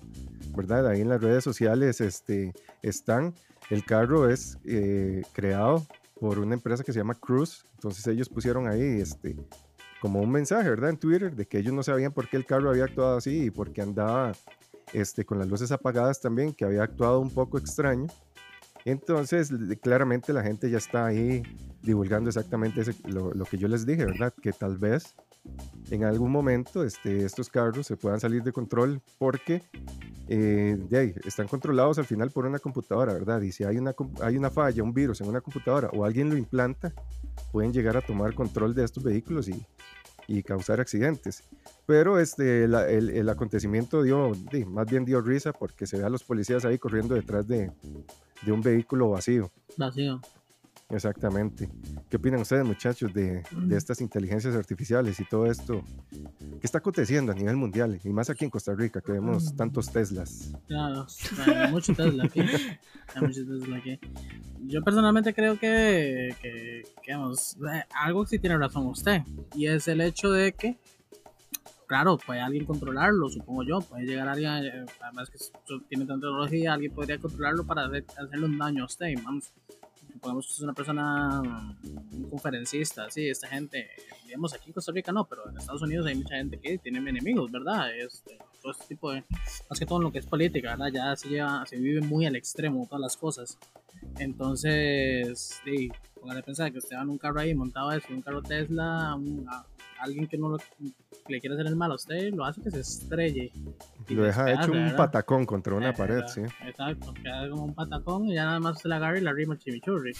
¿verdad? 0.55 0.87
Ahí 0.87 1.01
en 1.01 1.09
las 1.09 1.21
redes 1.21 1.43
sociales 1.43 1.99
este, 2.01 2.53
están. 2.81 3.33
El 3.69 3.83
carro 3.85 4.29
es 4.29 4.57
eh, 4.65 5.23
creado 5.33 5.85
por 6.19 6.39
una 6.39 6.53
empresa 6.53 6.83
que 6.83 6.93
se 6.93 6.99
llama 6.99 7.15
Cruise. 7.15 7.63
Entonces 7.75 8.05
ellos 8.07 8.29
pusieron 8.29 8.67
ahí 8.67 9.01
este, 9.01 9.35
como 10.01 10.21
un 10.21 10.31
mensaje, 10.31 10.69
¿verdad? 10.69 10.91
En 10.91 10.97
Twitter 10.97 11.35
de 11.35 11.45
que 11.45 11.57
ellos 11.59 11.73
no 11.73 11.83
sabían 11.83 12.11
por 12.13 12.29
qué 12.29 12.37
el 12.37 12.45
carro 12.45 12.69
había 12.69 12.85
actuado 12.85 13.17
así 13.17 13.45
y 13.45 13.51
por 13.51 13.71
qué 13.73 13.81
andaba 13.81 14.31
este, 14.93 15.25
con 15.25 15.39
las 15.39 15.47
luces 15.47 15.71
apagadas 15.71 16.21
también, 16.21 16.53
que 16.53 16.63
había 16.65 16.83
actuado 16.83 17.19
un 17.19 17.29
poco 17.29 17.57
extraño. 17.57 18.07
Entonces, 18.85 19.51
claramente 19.81 20.33
la 20.33 20.43
gente 20.43 20.69
ya 20.69 20.77
está 20.77 21.05
ahí 21.05 21.43
divulgando 21.83 22.29
exactamente 22.29 22.81
ese- 22.81 22.95
lo, 23.07 23.33
lo 23.33 23.45
que 23.45 23.57
yo 23.57 23.67
les 23.67 23.85
dije, 23.85 24.05
¿verdad? 24.05 24.33
Que 24.41 24.51
tal 24.53 24.77
vez 24.77 25.15
en 25.89 26.03
algún 26.03 26.31
momento 26.31 26.83
este, 26.83 27.25
estos 27.25 27.49
carros 27.49 27.87
se 27.87 27.97
puedan 27.97 28.19
salir 28.19 28.43
de 28.43 28.51
control 28.51 29.01
porque 29.17 29.61
eh, 30.27 30.77
están 31.25 31.47
controlados 31.47 31.97
al 31.99 32.05
final 32.05 32.31
por 32.31 32.45
una 32.45 32.59
computadora, 32.59 33.13
¿verdad? 33.13 33.41
Y 33.41 33.51
si 33.51 33.63
hay 33.63 33.77
una, 33.77 33.93
hay 34.21 34.37
una 34.37 34.49
falla, 34.49 34.83
un 34.83 34.93
virus 34.93 35.21
en 35.21 35.27
una 35.27 35.41
computadora 35.41 35.89
o 35.93 36.05
alguien 36.05 36.29
lo 36.29 36.37
implanta, 36.37 36.93
pueden 37.51 37.73
llegar 37.73 37.97
a 37.97 38.01
tomar 38.01 38.33
control 38.33 38.73
de 38.73 38.83
estos 38.85 39.03
vehículos 39.03 39.49
y, 39.49 39.65
y 40.27 40.41
causar 40.43 40.79
accidentes. 40.79 41.43
Pero 41.85 42.19
este, 42.19 42.67
la- 42.67 42.87
el, 42.89 43.09
el 43.09 43.27
acontecimiento 43.29 44.03
dio, 44.03 44.31
di, 44.51 44.63
más 44.65 44.85
bien 44.87 45.03
dio 45.03 45.19
risa 45.21 45.51
porque 45.51 45.85
se 45.85 45.97
ve 45.97 46.03
a 46.05 46.09
los 46.09 46.23
policías 46.23 46.63
ahí 46.63 46.77
corriendo 46.77 47.15
detrás 47.15 47.47
de, 47.47 47.71
de 48.41 48.51
un 48.51 48.61
vehículo 48.61 49.09
vacío. 49.09 49.51
Vacío. 49.77 50.21
Exactamente. 50.91 51.69
¿Qué 52.09 52.17
opinan 52.17 52.41
ustedes, 52.41 52.65
muchachos, 52.65 53.13
de, 53.13 53.43
de 53.51 53.77
estas 53.77 54.01
inteligencias 54.01 54.55
artificiales 54.55 55.19
y 55.19 55.25
todo 55.25 55.45
esto 55.45 55.81
que 56.11 56.63
está 56.63 56.79
aconteciendo 56.79 57.31
a 57.31 57.35
nivel 57.35 57.55
mundial? 57.55 57.99
Y 58.03 58.09
más 58.09 58.29
aquí 58.29 58.43
en 58.43 58.51
Costa 58.51 58.75
Rica, 58.75 58.99
que 59.01 59.13
vemos 59.13 59.55
tantos 59.55 59.89
Teslas. 59.91 60.51
Claro, 60.67 61.07
hay 61.45 61.71
mucho 61.71 61.93
Tesla 61.93 62.25
aquí. 62.25 62.41
Hay 63.13 63.21
mucho 63.21 63.45
Tesla 63.45 63.77
aquí. 63.77 63.99
Yo 64.67 64.81
personalmente 64.83 65.33
creo 65.33 65.59
que, 65.59 66.33
que, 66.41 66.83
que, 67.01 67.11
eh, 67.11 67.83
algo 67.93 68.25
sí 68.25 68.39
tiene 68.39 68.57
razón 68.57 68.85
usted. 68.85 69.21
Y 69.53 69.67
es 69.67 69.87
el 69.89 69.99
hecho 69.99 70.31
de 70.31 70.53
que, 70.53 70.77
claro, 71.91 72.17
puede 72.17 72.39
alguien 72.39 72.63
controlarlo, 72.65 73.27
supongo 73.29 73.63
yo. 73.63 73.81
Puede 73.81 74.05
llegar 74.05 74.29
alguien, 74.29 74.63
eh, 74.65 74.85
además 75.01 75.29
que 75.29 75.37
tiene 75.89 76.05
tanta 76.05 76.27
tecnología, 76.27 76.71
alguien 76.73 76.93
podría 76.93 77.17
controlarlo 77.19 77.65
para 77.65 77.85
hacer- 77.85 78.05
hacerle 78.17 78.45
un 78.45 78.57
daño 78.57 78.83
a 78.83 78.85
usted. 78.85 79.07
Vamos, 79.25 79.51
supongamos 80.13 80.45
que 80.47 80.53
es 80.53 80.59
una 80.61 80.73
persona, 80.73 81.41
un 82.13 82.29
conferencista, 82.29 83.09
sí, 83.09 83.27
esta 83.27 83.47
gente, 83.47 83.89
digamos 84.25 84.53
aquí 84.53 84.67
en 84.67 84.73
Costa 84.73 84.93
Rica 84.93 85.11
no, 85.11 85.25
pero 85.25 85.49
en 85.49 85.57
Estados 85.57 85.81
Unidos 85.81 86.05
hay 86.05 86.15
mucha 86.15 86.35
gente 86.35 86.57
que 86.61 86.77
tiene 86.77 86.99
enemigos, 86.99 87.51
¿verdad? 87.51 87.93
Este, 87.93 88.37
todo 88.61 88.71
este 88.71 88.85
tipo 88.87 89.11
de, 89.11 89.25
más 89.69 89.77
que 89.77 89.85
todo 89.85 89.97
en 89.97 90.03
lo 90.05 90.11
que 90.13 90.19
es 90.19 90.25
política, 90.27 90.69
¿verdad? 90.77 90.91
Ya 90.93 91.15
se 91.17 91.27
lleva, 91.27 91.65
se 91.65 91.75
vive 91.77 91.99
muy 92.01 92.25
al 92.25 92.37
extremo 92.37 92.85
todas 92.87 93.01
las 93.01 93.17
cosas. 93.17 93.57
Entonces, 94.17 95.59
sí, 95.65 95.89
póngale 96.19 96.39
a 96.39 96.43
pensar 96.43 96.71
que 96.71 96.77
usted 96.77 96.95
va 96.95 97.01
en 97.01 97.09
un 97.09 97.17
carro 97.17 97.39
ahí 97.41 97.53
montado 97.53 97.91
eso, 97.91 98.07
un 98.11 98.21
carro 98.21 98.41
Tesla, 98.41 99.15
un- 99.15 99.45
a- 99.49 99.65
alguien 100.01 100.27
que 100.27 100.37
no 100.37 100.49
lo, 100.49 100.57
que 100.57 100.65
le 101.29 101.39
quiere 101.39 101.55
hacer 101.55 101.67
el 101.67 101.75
mal 101.75 101.91
a 101.91 101.95
usted, 101.95 102.33
lo 102.33 102.43
hace 102.45 102.61
que 102.61 102.71
se 102.71 102.79
estrelle. 102.81 103.51
y 104.07 104.13
Lo 104.13 104.23
deja 104.23 104.51
hecho 104.51 104.71
un 104.71 104.83
¿verdad? 104.83 104.97
patacón 104.97 105.45
contra 105.45 105.75
una 105.75 105.89
Eh, 105.89 105.93
pared, 105.93 106.15
¿verdad? 106.15 106.27
sí. 106.29 106.41
Exacto, 106.65 107.13
queda 107.13 107.49
como 107.49 107.65
un 107.65 107.73
patacón 107.75 108.25
y 108.27 108.33
ya 108.35 108.45
nada 108.45 108.59
más 108.59 108.77
usted 108.77 108.89
la 108.89 108.97
agarra 108.97 109.17
y 109.17 109.21
la 109.21 109.33
rima 109.33 109.53
el 109.53 109.59
chimichurri. 109.59 110.13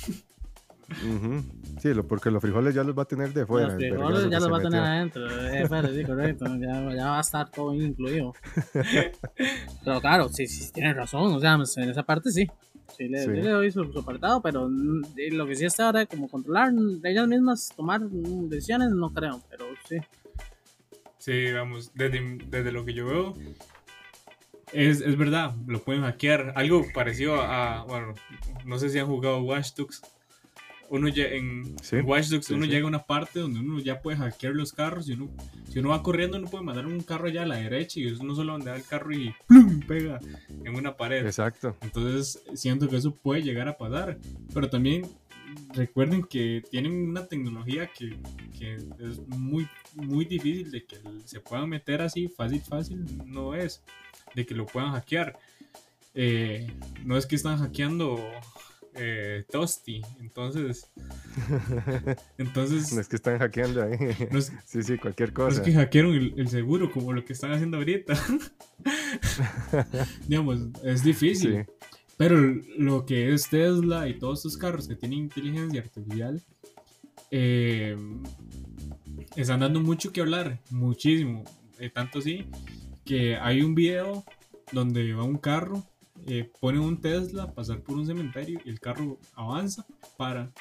Sí, 1.81 1.93
lo, 1.93 2.05
porque 2.05 2.29
los 2.29 2.41
frijoles 2.41 2.75
ya 2.75 2.83
los 2.83 2.97
va 2.97 3.03
a 3.03 3.05
tener 3.05 3.33
de 3.33 3.45
fuera. 3.45 3.67
los 3.67 3.75
frijoles 3.77 4.29
ya 4.29 4.39
los 4.39 4.43
se 4.43 4.49
va 4.51 4.57
a 4.57 4.61
tener 4.61 4.81
adentro. 4.81 5.25
Eh, 5.29 5.65
sí, 5.95 6.03
correcto. 6.03 6.45
Ya, 6.59 6.93
ya 6.93 7.05
va 7.11 7.17
a 7.17 7.21
estar 7.21 7.49
todo 7.49 7.73
incluido. 7.73 8.33
Pero 9.85 10.01
claro, 10.01 10.29
sí, 10.29 10.47
sí, 10.47 10.71
tienes 10.73 10.95
razón. 10.95 11.33
O 11.33 11.39
sea, 11.39 11.55
pues, 11.57 11.77
en 11.77 11.89
esa 11.89 12.03
parte 12.03 12.29
sí. 12.31 12.45
Sí 12.97 13.07
le, 13.07 13.23
Sí. 13.23 13.29
le 13.31 13.49
doy 13.49 13.71
su, 13.71 13.83
su 13.91 13.99
apartado, 13.99 14.41
pero 14.41 14.67
mm, 14.69 15.01
lo 15.31 15.47
que 15.47 15.55
sí 15.55 15.65
está 15.65 15.87
ahora 15.87 16.05
como 16.05 16.29
controlar 16.29 16.71
ellas 17.03 17.27
mismas, 17.27 17.73
tomar 17.75 18.01
mm, 18.01 18.49
decisiones, 18.49 18.91
no 18.91 19.13
creo. 19.13 19.41
Pero 19.49 19.65
sí. 19.87 19.97
Sí, 21.17 21.51
vamos, 21.51 21.91
desde, 21.93 22.37
desde 22.47 22.71
lo 22.71 22.83
que 22.83 22.93
yo 22.93 23.05
veo, 23.05 23.33
es, 24.73 25.01
es 25.01 25.17
verdad, 25.17 25.53
lo 25.67 25.81
pueden 25.83 26.01
hackear. 26.01 26.53
Algo 26.55 26.85
parecido 26.93 27.41
a, 27.41 27.83
bueno, 27.83 28.13
no 28.65 28.79
sé 28.79 28.89
si 28.89 28.99
han 28.99 29.07
jugado 29.07 29.41
Watch 29.43 29.73
Dogs. 29.75 30.01
Uno 30.91 31.07
en, 31.07 31.73
Sí, 31.81 32.01
Watch 32.01 32.27
Dogs 32.27 32.47
sí, 32.47 32.53
uno 32.53 32.65
sí. 32.65 32.71
llega 32.71 32.83
a 32.83 32.89
una 32.89 33.05
parte 33.05 33.39
donde 33.39 33.61
uno 33.61 33.79
ya 33.79 34.01
puede 34.01 34.17
hackear 34.17 34.53
los 34.53 34.73
carros 34.73 35.07
y 35.07 35.13
uno, 35.13 35.29
si 35.69 35.79
uno 35.79 35.89
va 35.89 36.03
corriendo 36.03 36.37
uno 36.37 36.49
puede 36.49 36.65
mandar 36.65 36.85
un 36.85 36.99
carro 36.99 37.29
allá 37.29 37.43
a 37.43 37.45
la 37.45 37.55
derecha 37.55 38.01
y 38.01 38.07
uno 38.07 38.35
solo 38.35 38.59
va 38.59 38.75
el 38.75 38.83
carro 38.83 39.13
y 39.13 39.33
¡plum! 39.47 39.79
pega 39.87 40.19
en 40.49 40.75
una 40.75 40.97
pared. 40.97 41.25
Exacto. 41.25 41.77
Entonces 41.79 42.43
siento 42.55 42.89
que 42.89 42.97
eso 42.97 43.15
puede 43.15 43.41
llegar 43.41 43.69
a 43.69 43.77
pasar. 43.77 44.19
Pero 44.53 44.69
también 44.69 45.07
recuerden 45.73 46.23
que 46.23 46.61
tienen 46.69 47.07
una 47.07 47.25
tecnología 47.25 47.87
que, 47.87 48.17
que 48.59 48.75
es 48.75 49.25
muy, 49.27 49.69
muy 49.95 50.25
difícil 50.25 50.71
de 50.71 50.83
que 50.83 50.97
se 51.23 51.39
puedan 51.39 51.69
meter 51.69 52.01
así 52.01 52.27
fácil, 52.27 52.59
fácil. 52.59 53.05
No 53.25 53.55
es 53.55 53.81
de 54.35 54.45
que 54.45 54.55
lo 54.55 54.65
puedan 54.65 54.91
hackear. 54.91 55.39
Eh, 56.15 56.67
no 57.05 57.15
es 57.15 57.25
que 57.25 57.37
están 57.37 57.59
hackeando 57.59 58.19
eh, 58.95 59.45
Toasty. 59.51 60.01
Entonces, 60.19 60.89
entonces 62.37 62.93
No 62.93 63.01
es 63.01 63.07
que 63.07 63.15
están 63.15 63.39
hackeando 63.39 63.83
ahí. 63.83 63.97
no 64.31 64.39
es, 64.39 64.51
Sí, 64.65 64.83
sí, 64.83 64.97
cualquier 64.97 65.33
no 65.33 65.47
es 65.47 65.53
cosa. 65.55 65.63
que 65.63 65.73
hackearon 65.73 66.13
el, 66.13 66.33
el 66.37 66.47
seguro 66.49 66.91
como 66.91 67.13
lo 67.13 67.23
que 67.25 67.33
están 67.33 67.51
haciendo 67.51 67.77
ahorita. 67.77 68.13
Digamos, 70.27 70.59
es 70.83 71.03
difícil. 71.03 71.65
Sí. 71.65 71.73
Pero 72.17 72.37
lo 72.77 73.05
que 73.05 73.33
es 73.33 73.49
Tesla 73.49 74.07
y 74.07 74.19
todos 74.19 74.39
estos 74.39 74.57
carros 74.57 74.87
que 74.87 74.95
tienen 74.95 75.19
inteligencia 75.19 75.81
artificial 75.81 76.39
eh, 77.31 77.97
están 79.35 79.61
dando 79.61 79.79
mucho 79.79 80.11
que 80.11 80.21
hablar, 80.21 80.59
muchísimo. 80.69 81.43
Eh, 81.79 81.89
tanto 81.89 82.19
así 82.19 82.45
que 83.05 83.37
hay 83.37 83.63
un 83.63 83.73
video 83.73 84.23
donde 84.71 85.13
va 85.13 85.23
un 85.23 85.37
carro, 85.37 85.83
eh, 86.27 86.49
pone 86.59 86.79
un 86.79 86.99
Tesla 87.01 87.43
a 87.43 87.53
pasar 87.53 87.81
por 87.81 87.95
un 87.95 88.05
cementerio 88.05 88.59
y 88.65 88.69
el 88.69 88.79
carro 88.79 89.19
avanza, 89.35 89.85
para, 90.17 90.51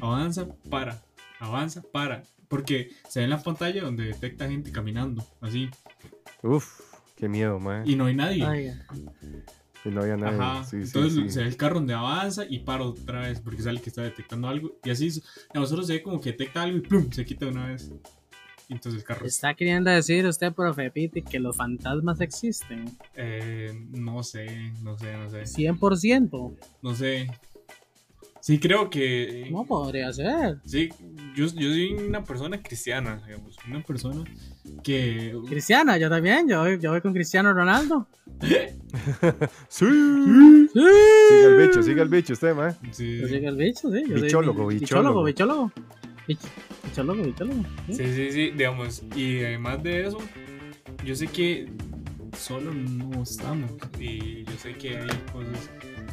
avanza, 0.00 0.46
para, 0.70 1.02
avanza, 1.40 1.82
para. 1.92 2.22
Porque 2.48 2.90
se 3.08 3.20
ve 3.20 3.24
en 3.24 3.30
la 3.30 3.42
pantalla 3.42 3.82
donde 3.82 4.04
detecta 4.04 4.48
gente 4.48 4.70
caminando, 4.70 5.24
así, 5.40 5.68
Uf, 6.42 6.80
qué 7.16 7.28
miedo, 7.28 7.58
man. 7.58 7.82
y 7.88 7.96
no 7.96 8.06
hay 8.06 8.14
nadie. 8.14 8.46
Oiga. 8.46 8.86
Y 9.84 9.90
no 9.90 10.00
había 10.00 10.16
nadie. 10.16 10.38
Ajá. 10.38 10.64
Sí, 10.64 10.76
Entonces 10.76 11.12
sí. 11.14 11.30
se 11.30 11.42
ve 11.42 11.48
el 11.48 11.56
carro 11.56 11.74
donde 11.76 11.92
avanza 11.94 12.44
y 12.48 12.60
para 12.60 12.84
otra 12.84 13.20
vez 13.20 13.40
porque 13.40 13.62
sale 13.62 13.80
que 13.80 13.90
está 13.90 14.02
detectando 14.02 14.48
algo. 14.48 14.78
Y 14.82 14.90
así 14.90 15.10
a 15.54 15.58
nosotros 15.58 15.86
se 15.86 15.94
ve 15.94 16.02
como 16.02 16.20
que 16.20 16.32
detecta 16.32 16.62
algo 16.62 16.78
y 16.78 16.80
¡plum! 16.80 17.10
se 17.10 17.24
quita 17.24 17.44
de 17.46 17.52
una 17.52 17.66
vez. 17.66 17.92
Entonces 18.70 19.00
el 19.02 19.06
carro. 19.06 19.26
Está 19.26 19.54
queriendo 19.54 19.90
decir 19.90 20.26
usted, 20.26 20.52
profe 20.52 20.90
Piti, 20.90 21.22
que 21.22 21.38
los 21.38 21.56
fantasmas 21.56 22.20
existen. 22.20 22.84
Eh, 23.14 23.72
no 23.90 24.22
sé, 24.22 24.72
no 24.82 24.96
sé, 24.98 25.12
no 25.16 25.28
sé. 25.30 25.42
100%. 25.42 26.56
No 26.82 26.94
sé. 26.94 27.26
Sí, 28.40 28.58
creo 28.58 28.90
que. 28.90 29.48
No 29.50 29.64
podría 29.64 30.12
ser. 30.12 30.58
Sí, 30.66 30.90
yo, 31.34 31.46
yo 31.46 31.68
soy 31.70 31.92
una 31.94 32.22
persona 32.24 32.62
cristiana, 32.62 33.22
digamos. 33.26 33.56
Una 33.66 33.82
persona 33.82 34.22
que. 34.82 35.34
Cristiana, 35.48 35.96
yo 35.96 36.10
también. 36.10 36.46
Yo, 36.48 36.60
voy- 36.60 36.78
yo 36.78 36.90
voy 36.90 37.00
con 37.00 37.12
Cristiano 37.14 37.52
Ronaldo. 37.54 38.06
Sí. 39.68 39.86
Sí. 40.72 40.80
Siga 41.28 41.46
el 41.48 41.56
bicho, 41.56 41.82
siga 41.82 42.02
el 42.02 42.08
bicho 42.08 42.32
usted, 42.32 42.54
man. 42.54 42.76
Sí, 42.92 43.18
Yo 43.20 43.28
soy 43.28 43.44
el 43.44 43.56
bicho, 43.56 43.90
sí. 43.90 44.02
Yo 44.08 44.12
soy 44.18 44.22
Bichólogo, 44.22 44.66
bi- 44.66 44.78
bichólogo. 44.78 45.24
bichólogo. 45.24 45.72
Bichólogo, 46.84 47.22
bichólogo. 47.22 47.62
sí. 47.88 47.94
sí, 47.94 48.04
sí, 48.14 48.30
sí, 48.32 48.50
digamos. 48.52 49.02
Y 49.16 49.42
además 49.44 49.82
de 49.82 50.06
eso, 50.06 50.18
yo 51.04 51.14
sé 51.14 51.26
que 51.28 51.68
solo 52.36 52.72
no 52.74 53.22
estamos. 53.22 53.70
Y 53.98 54.44
yo 54.44 54.52
sé 54.58 54.74
que 54.74 54.98
hay 54.98 55.06
cosas, 55.32 55.70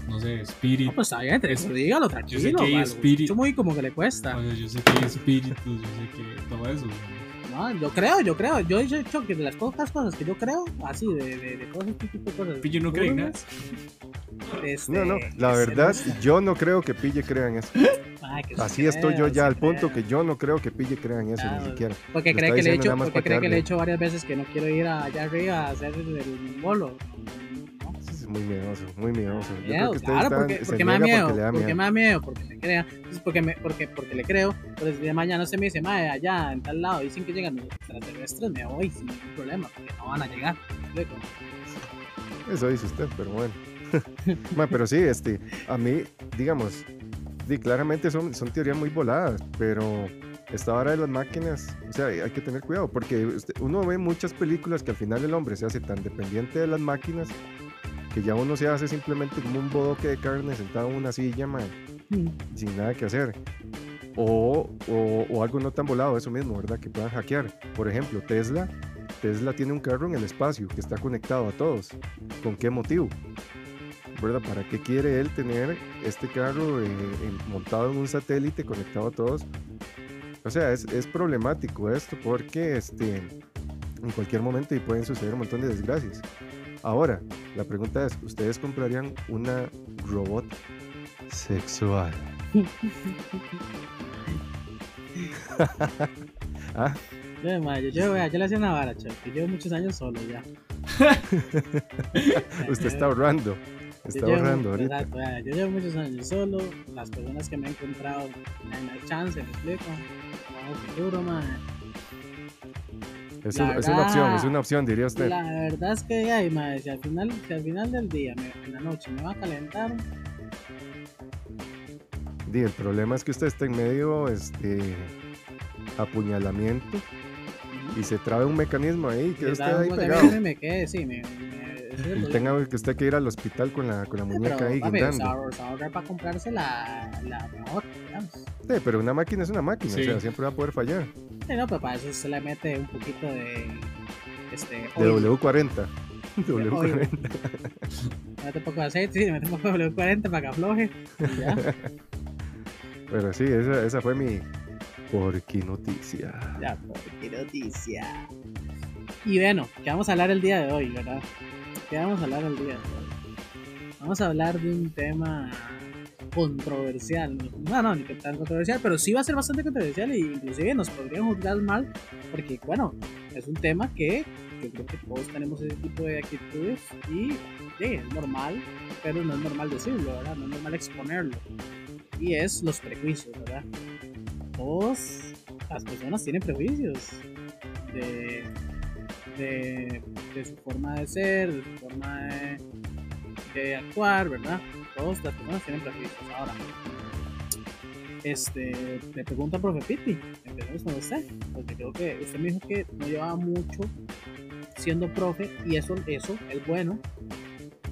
no 0.08 0.20
sé, 0.20 0.36
No, 0.38 0.42
espíritus. 0.42 0.94
pues 0.96 1.08
está 1.12 1.22
bien, 1.22 1.42
te- 1.42 1.52
Es- 1.52 1.68
dígalo 1.74 2.06
yo 2.06 2.10
sé 2.10 2.16
tranquilo. 2.16 2.58
que 2.60 2.66
hay 2.66 2.72
vale, 2.74 2.84
espíritu- 2.86 3.24
escucho 3.24 3.36
muy 3.36 3.54
como 3.54 3.76
que 3.76 3.82
le 3.82 3.92
cuesta. 3.92 4.38
O 4.38 4.42
sea, 4.44 4.54
yo 4.54 4.68
sé 4.70 4.82
que 4.82 4.92
hay 4.92 5.04
espíritus, 5.06 5.58
yo 5.66 5.74
sé 5.74 6.10
que 6.18 6.42
todo 6.50 6.70
eso. 6.70 6.86
No, 7.52 7.70
yo 7.80 7.90
creo, 7.90 8.22
yo 8.22 8.38
creo. 8.38 8.62
Yo 8.62 8.80
he 8.80 8.86
dicho 8.86 9.26
que 9.28 9.36
de 9.36 9.44
las 9.44 9.56
pocas 9.58 9.92
cosas 9.92 10.16
que 10.16 10.24
yo 10.24 10.38
creo, 10.38 10.64
así, 10.86 11.06
de, 11.14 11.36
de, 11.38 11.58
de 11.58 11.66
todo 11.66 11.84
este 11.86 12.08
tipo 12.08 12.32
de 12.32 12.38
cosas. 12.38 12.58
Pillo 12.60 12.80
no 12.80 12.94
cree 12.94 13.10
en 13.10 13.16
nada. 13.18 13.32
Este, 14.64 14.92
No, 14.92 15.04
no, 15.06 15.16
la 15.38 15.52
verdad, 15.54 15.96
yo 16.22 16.40
no 16.40 16.56
creo 16.56 16.82
que 16.82 16.94
Pille 16.94 17.24
crea 17.24 17.48
en 17.50 17.58
eso. 17.58 17.70
Ay, 18.24 18.44
que 18.44 18.56
se 18.56 18.62
Así 18.62 18.86
estoy 18.86 19.16
yo 19.16 19.28
ya 19.28 19.44
se 19.44 19.48
al 19.48 19.56
punto 19.58 19.92
que 19.92 20.04
yo 20.04 20.24
no 20.24 20.38
creo 20.38 20.60
que 20.62 20.72
Pille 20.72 20.98
crea 20.98 21.20
en 21.22 21.30
eso, 21.34 21.44
Ah, 21.46 21.60
ni 21.60 21.66
siquiera. 21.70 21.96
Porque 22.14 22.34
cree 22.34 22.54
que 22.54 22.64
le 22.64 22.72
he 22.72 22.74
hecho, 22.76 22.96
porque 22.98 23.22
cree 23.24 23.42
que 23.42 23.50
le 23.50 23.56
he 23.58 23.60
hecho 23.60 23.78
varias 23.78 24.00
veces 24.00 24.24
que 24.26 24.36
no 24.36 24.44
quiero 24.46 24.68
ir 24.70 24.88
allá 24.88 25.24
arriba 25.24 25.68
a 25.68 25.70
hacer 25.72 25.94
el, 25.96 26.18
el 26.18 26.60
bolo. 26.62 26.98
No, 27.84 27.94
Es 28.10 28.28
muy 28.28 28.42
miedoso, 28.42 28.84
muy 28.98 29.12
miedoso. 29.12 29.50
Yo 29.56 29.62
creo 29.64 29.68
Miedo, 29.80 29.92
que 29.94 30.00
claro, 30.00 30.22
está, 30.24 30.38
porque, 30.38 30.58
se 30.60 30.66
porque 30.66 30.86
me 30.86 30.92
da 30.94 31.00
miedo, 31.00 31.28
porque 31.28 31.36
le 31.38 31.42
da 31.42 31.52
porque 31.52 31.66
miedo. 31.66 31.76
me 31.78 31.84
da 31.84 31.92
miedo, 31.92 32.22
porque 32.22 32.44
me 32.46 32.60
crea, 32.60 32.86
entonces 32.94 33.22
porque, 33.24 33.42
me, 33.42 33.54
porque, 33.58 33.88
porque 33.88 34.16
le 34.16 34.24
creo, 34.24 34.56
día 34.82 34.92
de 34.94 35.14
mañana 35.14 35.44
usted 35.44 35.58
me 35.60 35.66
dice, 35.66 35.82
madre, 35.82 36.10
allá 36.10 36.52
en 36.54 36.62
tal 36.62 36.82
lado 36.82 37.00
dicen 37.02 37.26
que 37.26 37.34
llegan 37.34 37.56
los 37.56 37.66
extraterrestres, 37.66 38.52
me 38.52 38.66
voy 38.66 38.90
sin 38.90 39.08
ningún 39.08 39.36
problema, 39.36 39.70
porque 39.76 39.94
no 39.98 40.06
van 40.08 40.22
a 40.22 40.28
llegar. 40.28 40.56
Eso 42.52 42.68
dice 42.70 42.86
usted, 42.86 43.08
pero 43.18 43.30
bueno. 43.32 43.54
Ma, 44.56 44.68
pero 44.68 44.88
sí, 44.88 44.98
este, 44.98 45.40
a 45.68 45.78
mí, 45.78 46.04
digamos, 46.38 46.86
di, 47.52 47.60
claramente 47.60 48.10
son, 48.10 48.34
son 48.34 48.52
teorías 48.52 48.78
muy 48.78 48.90
voladas, 48.90 49.42
pero 49.58 50.08
esta 50.52 50.74
hora 50.74 50.92
de 50.92 50.98
las 50.98 51.10
máquinas, 51.10 51.76
o 51.88 51.94
sea, 51.94 52.08
hay 52.08 52.32
que 52.32 52.42
tener 52.42 52.62
cuidado, 52.62 52.88
porque 52.90 53.38
uno 53.60 53.86
ve 53.86 53.98
muchas 53.98 54.34
películas 54.34 54.84
que 54.84 54.92
al 54.92 54.98
final 54.98 55.24
el 55.24 55.34
hombre 55.34 55.56
se 55.56 55.66
hace 55.66 55.80
tan 55.80 56.02
dependiente 56.04 56.60
de 56.60 56.68
las 56.68 56.80
máquinas 56.80 57.30
que 58.14 58.22
ya 58.22 58.36
uno 58.36 58.58
se 58.58 58.68
hace 58.68 58.88
simplemente 58.88 59.42
como 59.42 59.60
un 59.60 59.70
bodoque 59.70 60.10
de 60.10 60.18
carne 60.18 60.56
sentado 60.56 60.90
en 60.90 60.96
una 60.96 61.12
silla, 61.12 61.48
man, 61.48 61.64
sin 62.56 62.76
nada 62.76 62.94
que 62.94 63.06
hacer. 63.06 63.34
O, 64.18 64.70
o, 64.90 65.26
o 65.30 65.44
algo 65.44 65.60
no 65.62 65.72
tan 65.72 65.86
volado, 65.86 66.18
eso 66.18 66.30
mismo, 66.30 66.58
¿verdad? 66.58 66.80
Que 66.80 66.90
puedan 66.90 67.10
hackear. 67.10 67.58
Por 67.76 67.88
ejemplo, 67.88 68.22
Tesla. 68.22 68.68
Tesla 69.22 69.54
tiene 69.54 69.72
un 69.72 69.80
carro 69.80 70.08
en 70.08 70.16
el 70.16 70.24
espacio 70.24 70.68
que 70.68 70.82
está 70.82 70.98
conectado 70.98 71.48
a 71.48 71.52
todos. 71.52 71.92
¿Con 72.44 72.58
qué 72.58 72.70
motivo? 72.70 73.08
¿Verdad? 74.22 74.42
¿Para 74.48 74.64
qué 74.68 74.80
quiere 74.80 75.20
él 75.20 75.30
tener 75.34 75.78
este 76.06 76.28
carro 76.28 76.82
eh, 76.82 76.88
montado 77.48 77.92
en 77.92 77.98
un 77.98 78.08
satélite 78.08 78.64
conectado 78.64 79.08
a 79.08 79.12
todos? 79.12 79.46
O 80.44 80.50
sea, 80.50 80.72
es, 80.72 80.86
es 80.86 81.08
problemático 81.08 81.92
esto 81.92 82.18
porque 82.24 82.78
este, 82.78 83.18
en 84.04 84.12
cualquier 84.16 84.42
momento 84.42 84.76
y 84.76 84.80
pueden 84.80 85.06
suceder 85.06 85.34
un 85.34 85.40
montón 85.40 85.62
de 85.62 85.68
desgracias. 85.70 86.22
Ahora, 86.84 87.22
la 87.56 87.64
pregunta 87.64 88.06
es, 88.06 88.18
¿ustedes 88.24 88.58
comprarían 88.58 89.14
una 89.28 89.70
robot 90.08 90.46
sexual? 91.32 92.12
¿Ah? 96.76 96.94
Yo, 97.44 97.60
madre, 97.62 97.92
yo, 97.92 98.16
yo, 98.16 98.28
yo 98.28 98.40
le 98.40 98.46
hacía 98.46 98.58
una 98.58 98.72
vara, 98.72 98.96
chaval, 98.96 99.18
que 99.24 99.32
llevo 99.32 99.48
muchos 99.48 99.72
años 99.72 99.96
solo 99.96 100.20
ya. 100.30 100.44
Usted 102.70 102.86
está 102.86 103.06
ahorrando. 103.06 103.56
Está 104.04 104.20
Yo 104.28 104.36
llevo- 104.36 104.70
ahorita. 104.72 104.96
exacto, 104.96 105.18
vea, 105.18 105.40
yo 105.42 105.52
llevo 105.54 105.72
muchos 105.72 105.96
años 105.96 106.28
solo, 106.28 106.58
las 106.94 107.10
personas 107.10 107.48
que 107.50 107.58
me 107.58 107.68
he 107.68 107.72
encontrado 107.72 108.30
dan 108.70 108.90
el 108.90 109.06
chance, 109.06 109.42
me 109.44 109.50
explico. 109.50 109.84
Vamos 110.56 110.78
futuro, 110.88 111.22
madre. 111.22 111.48
Es, 113.44 113.56
es 113.56 113.88
una 113.88 114.02
opción, 114.04 114.34
es 114.36 114.44
una 114.44 114.60
opción, 114.60 114.86
diría 114.86 115.08
usted. 115.08 115.28
La 115.30 115.44
verdad 115.44 115.94
es 115.94 116.04
que, 116.04 116.32
ay, 116.32 116.50
madre, 116.50 116.80
si 116.80 116.90
al 116.90 117.00
final, 117.00 117.32
si 117.48 117.54
al 117.54 117.62
final 117.62 117.92
del 117.92 118.10
día, 118.10 118.34
me- 118.36 118.66
en 118.66 118.74
la 118.74 118.80
noche, 118.82 119.10
me 119.12 119.24
va 119.24 119.32
a 119.32 119.36
calentar, 119.36 119.94
Di, 122.52 122.60
el 122.60 122.70
problema 122.72 123.16
es 123.16 123.24
que 123.24 123.32
usted 123.32 123.48
está 123.48 123.66
en 123.66 123.72
medio 123.72 124.28
este 124.28 124.94
apuñalamiento 125.98 126.98
y 127.98 128.04
se 128.04 128.18
trabe 128.18 128.44
un 128.46 128.58
mecanismo 128.58 129.08
ahí 129.10 129.32
que 129.40 129.48
usted 129.52 129.64
ahí 129.64 129.90
pegado. 129.90 130.36
y 130.36 130.40
me 130.42 130.56
quedé, 130.56 130.86
sí, 130.88 131.06
me, 131.06 131.22
me- 131.22 131.71
Y 131.94 132.32
tenga 132.32 132.66
que 132.68 132.76
usted 132.76 132.96
que 132.96 133.06
ir 133.06 133.16
al 133.16 133.28
hospital 133.28 133.72
con 133.72 133.88
la, 133.88 134.06
con 134.06 134.20
la 134.20 134.26
muñeca 134.26 134.56
pero, 134.58 134.70
ahí 134.70 134.80
papi, 134.80 134.98
guindando. 134.98 135.26
ahorra- 135.26 135.52
se 135.56 135.62
ahorra 135.62 135.90
para 135.90 136.08
comprarse 136.08 136.52
la, 136.52 137.12
la 137.26 137.48
mejor, 137.50 137.84
digamos. 138.08 138.32
Sí, 138.34 138.74
pero 138.84 139.00
una 139.00 139.14
máquina 139.14 139.44
es 139.44 139.50
una 139.50 139.62
máquina, 139.62 139.94
Sí. 139.94 140.02
o 140.02 140.04
sea, 140.06 140.20
siempre 140.20 140.44
va 140.44 140.50
a 140.52 140.56
poder 140.56 140.72
fallar. 140.72 141.06
Sí, 141.48 141.56
no, 141.56 141.68
pero 141.68 141.82
para 141.82 141.96
eso 141.96 142.14
se 142.14 142.30
le 142.30 142.40
mete 142.42 142.78
un 142.80 142.88
poquito 142.88 143.26
de. 143.28 143.68
Este. 144.54 144.76
De 144.98 145.08
oil. 145.10 145.26
W40. 145.26 145.70
W40. 146.48 146.94
Le 146.94 148.46
mete 148.46 148.58
un 148.60 148.64
poco 148.64 148.80
de 148.82 148.86
aceite, 148.88 149.26
sí, 149.26 149.32
mete 149.32 149.46
un 149.48 149.60
poco 149.60 149.78
de 149.78 149.90
W40 149.92 150.22
para 150.30 150.42
que 150.42 150.48
afloje. 150.48 150.90
y 151.20 151.40
ya. 151.40 151.56
Pero 153.12 153.34
sí, 153.34 153.44
esa, 153.44 153.86
esa 153.86 154.02
fue 154.02 154.16
mi 154.16 154.40
porqui 155.12 155.60
noticia. 155.60 156.34
Ya, 156.62 156.76
por 156.78 156.98
qué 157.20 157.30
noticia. 157.30 158.28
Y 159.26 159.38
bueno, 159.40 159.68
¿qué 159.84 159.90
vamos 159.90 160.08
a 160.08 160.14
hablar 160.14 160.32
el 160.32 160.40
día 160.40 160.62
de 160.66 160.72
hoy, 160.72 160.90
verdad? 160.90 161.22
¿Qué 161.92 161.98
vamos 161.98 162.22
a 162.22 162.24
hablar 162.24 162.44
el 162.46 162.56
día 162.56 162.76
de? 162.76 162.80
Vamos 164.00 164.22
a 164.22 164.28
hablar 164.28 164.58
de 164.62 164.72
un 164.72 164.90
tema 164.92 165.52
controversial. 166.34 167.38
No, 167.70 167.82
no, 167.82 167.96
ni 167.96 168.04
que 168.04 168.16
tan 168.16 168.38
controversial, 168.38 168.80
pero 168.82 168.98
sí 168.98 169.12
va 169.12 169.20
a 169.20 169.26
ser 169.26 169.36
bastante 169.36 169.62
controversial 169.62 170.10
e 170.10 170.20
inclusive 170.20 170.74
nos 170.74 170.90
podrían 170.90 171.26
juzgar 171.26 171.58
mal 171.58 171.92
porque, 172.32 172.62
bueno, 172.66 172.96
es 173.36 173.46
un 173.46 173.56
tema 173.56 173.94
que 173.94 174.24
yo 174.64 174.72
creo 174.72 174.86
que 174.86 174.98
todos 175.00 175.28
tenemos 175.28 175.62
ese 175.62 175.76
tipo 175.76 176.04
de 176.04 176.20
actitudes 176.20 176.80
y 177.10 177.32
sí, 177.78 177.96
es 177.96 178.14
normal, 178.14 178.64
pero 179.04 179.22
no 179.26 179.34
es 179.34 179.40
normal 179.42 179.70
decirlo, 179.70 180.14
¿verdad? 180.14 180.38
No 180.38 180.46
es 180.46 180.52
normal 180.52 180.74
exponerlo. 180.74 181.38
Y 182.22 182.36
es 182.36 182.64
los 182.64 182.80
prejuicios, 182.80 183.38
¿verdad? 183.38 183.66
Todos 184.56 185.34
las 185.70 185.84
personas 185.84 186.24
tienen 186.24 186.42
prejuicios 186.42 187.10
de, 187.94 188.46
de, 189.38 190.02
de 190.34 190.46
su 190.46 190.56
forma 190.58 190.96
de 190.96 191.08
ser, 191.08 191.54
de 191.54 191.64
su 191.64 191.80
forma 191.80 192.20
de, 192.26 192.58
de 193.54 193.76
actuar, 193.76 194.30
¿verdad? 194.30 194.62
Todas 194.96 195.24
las 195.24 195.34
personas 195.36 195.64
tienen 195.64 195.82
prejuicios. 195.82 196.22
Ahora, 196.38 196.54
este, 198.24 199.00
le 199.16 199.24
pregunto 199.24 199.56
al 199.56 199.62
profe 199.62 199.80
Piti, 199.82 200.18
empecemos 200.46 200.84
con 200.84 200.96
usted, 200.96 201.26
porque 201.54 201.76
creo 201.76 201.92
que 201.92 202.20
usted 202.22 202.40
me 202.40 202.52
dijo 202.52 202.68
que 202.68 202.86
no 202.94 203.08
llevaba 203.08 203.36
mucho 203.36 203.82
siendo 204.78 205.12
profe 205.14 205.50
y 205.66 205.76
eso, 205.76 205.96
eso 206.08 206.38
es 206.50 206.66
bueno, 206.68 207.00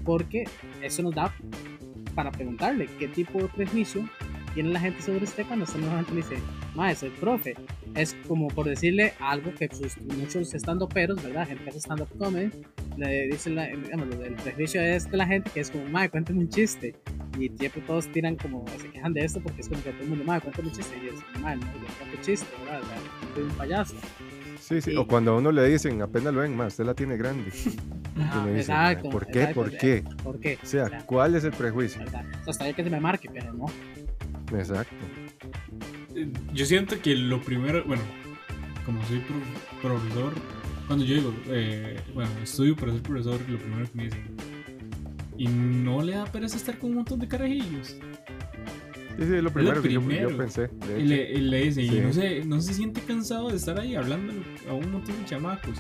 porque 0.04 0.46
eso 0.82 1.04
nos 1.04 1.16
da 1.16 1.34
para 2.16 2.32
preguntarle 2.32 2.88
qué 3.00 3.08
tipo 3.08 3.40
de 3.40 3.48
prejuicio 3.48 4.08
tiene 4.54 4.70
la 4.70 4.80
gente 4.80 5.02
sobre 5.02 5.24
usted 5.24 5.46
cuando 5.46 5.66
usted 5.66 5.80
normalmente 5.80 6.14
le 6.14 6.22
dice, 6.22 6.36
ma, 6.76 6.94
soy 6.96 7.10
profe. 7.10 7.56
Es 7.96 8.16
como 8.28 8.48
por 8.50 8.68
decirle 8.68 9.14
algo 9.20 9.54
que 9.54 9.70
sus, 9.74 9.98
muchos 10.02 10.54
estando 10.54 10.88
peros, 10.88 11.22
¿verdad? 11.24 11.48
Gente 11.48 11.64
que 11.64 11.70
hace 11.70 11.80
stand-up 11.80 12.10
comedy, 12.18 12.52
le 12.98 13.28
dicen, 13.28 13.56
la, 13.56 13.68
digamos, 13.68 14.08
el 14.24 14.36
prejuicio 14.36 14.82
es 14.82 15.10
de 15.10 15.18
la 15.18 15.26
gente 15.26 15.50
que 15.52 15.62
es 15.62 15.72
como, 15.72 15.86
ma, 15.86 16.08
cuéntame 16.10 16.40
un 16.40 16.50
chiste. 16.50 16.96
Y 17.40 17.50
siempre 17.58 17.82
todos 17.82 18.12
tiran 18.12 18.36
como, 18.36 18.66
se 18.80 18.90
quejan 18.90 19.14
de 19.14 19.22
esto 19.22 19.40
porque 19.42 19.62
es 19.62 19.70
como 19.70 19.82
que 19.84 19.92
todo 19.92 20.04
el 20.04 20.10
mundo, 20.10 20.26
ma, 20.26 20.40
cuéntame 20.40 20.68
un 20.68 20.74
chiste. 20.74 20.96
Y 21.04 21.08
es 21.08 21.24
como, 21.24 21.46
ma, 21.46 21.56
no, 21.56 21.66
no 21.66 21.72
cuento 21.98 22.22
chiste, 22.22 22.48
¿verdad? 22.64 22.82
O 22.82 22.86
sea, 22.86 22.98
soy 23.34 23.44
un 23.44 23.52
payaso. 23.52 23.96
Sí, 24.60 24.82
sí. 24.82 24.96
O 24.96 25.08
cuando 25.08 25.32
a 25.32 25.38
uno 25.38 25.52
le 25.52 25.68
dicen, 25.68 26.02
apenas 26.02 26.34
lo 26.34 26.42
ven, 26.42 26.56
más, 26.56 26.74
usted 26.74 26.86
la 26.86 26.94
tiene 26.94 27.18
grande. 27.18 27.52
Me 28.16 28.54
dicen, 28.54 28.76
exacto. 28.76 29.10
¿por 29.10 29.26
qué? 29.28 29.40
exacto, 29.40 29.62
¿Por 29.62 29.78
qué? 29.78 30.04
¿Por 30.24 30.40
qué? 30.40 30.60
O 30.62 30.66
sea, 30.66 31.06
¿cuál 31.06 31.36
es 31.36 31.46
el 31.46 31.52
prejuicio? 31.52 32.04
O 32.06 32.10
sea, 32.10 32.26
hasta 32.46 32.66
ahí 32.66 32.74
que 32.74 32.84
se 32.84 32.90
me 32.90 33.00
marque, 33.00 33.30
pero 33.32 33.54
no. 33.54 33.68
Exacto. 34.58 34.96
Yo 36.54 36.66
siento 36.66 37.00
que 37.02 37.16
lo 37.16 37.42
primero, 37.42 37.84
bueno, 37.86 38.02
como 38.86 39.04
soy 39.08 39.20
pro- 39.20 39.90
profesor, 39.90 40.34
cuando 40.88 41.06
yo 41.06 41.16
digo, 41.16 41.34
eh, 41.48 42.00
bueno, 42.14 42.30
estudio 42.44 42.76
para 42.76 42.92
ser 42.94 43.02
profesor, 43.02 43.40
lo 43.50 43.58
primero 43.60 43.86
que 43.92 43.98
me 43.98 44.04
dicen, 44.06 44.24
¿y 45.38 45.48
no 45.48 46.02
le 46.02 46.14
da 46.14 46.26
pereza 46.26 46.58
estar 46.58 46.78
con 46.80 46.90
un 46.92 46.96
montón 46.98 47.20
de 47.20 47.28
carajillos? 47.28 47.96
Sí, 49.18 49.26
sí, 49.28 49.34
es 49.36 49.44
lo 49.44 49.52
primero 49.52 49.82
que 49.82 49.92
yo, 49.92 50.02
pensé. 50.38 50.70
Y 50.98 51.04
le, 51.04 51.32
y 51.34 51.38
le 51.42 51.64
dicen, 51.66 51.88
Sí. 51.90 51.96
¿y 51.98 52.00
no 52.02 52.14
se, 52.14 52.46
no 52.46 52.62
se 52.62 52.74
siente 52.74 53.02
cansado 53.02 53.50
de 53.50 53.58
estar 53.58 53.78
ahí 53.80 53.96
hablando 53.96 54.34
a 54.70 54.74
un 54.74 54.92
montón 54.92 55.18
de 55.20 55.26
chamacos? 55.26 55.78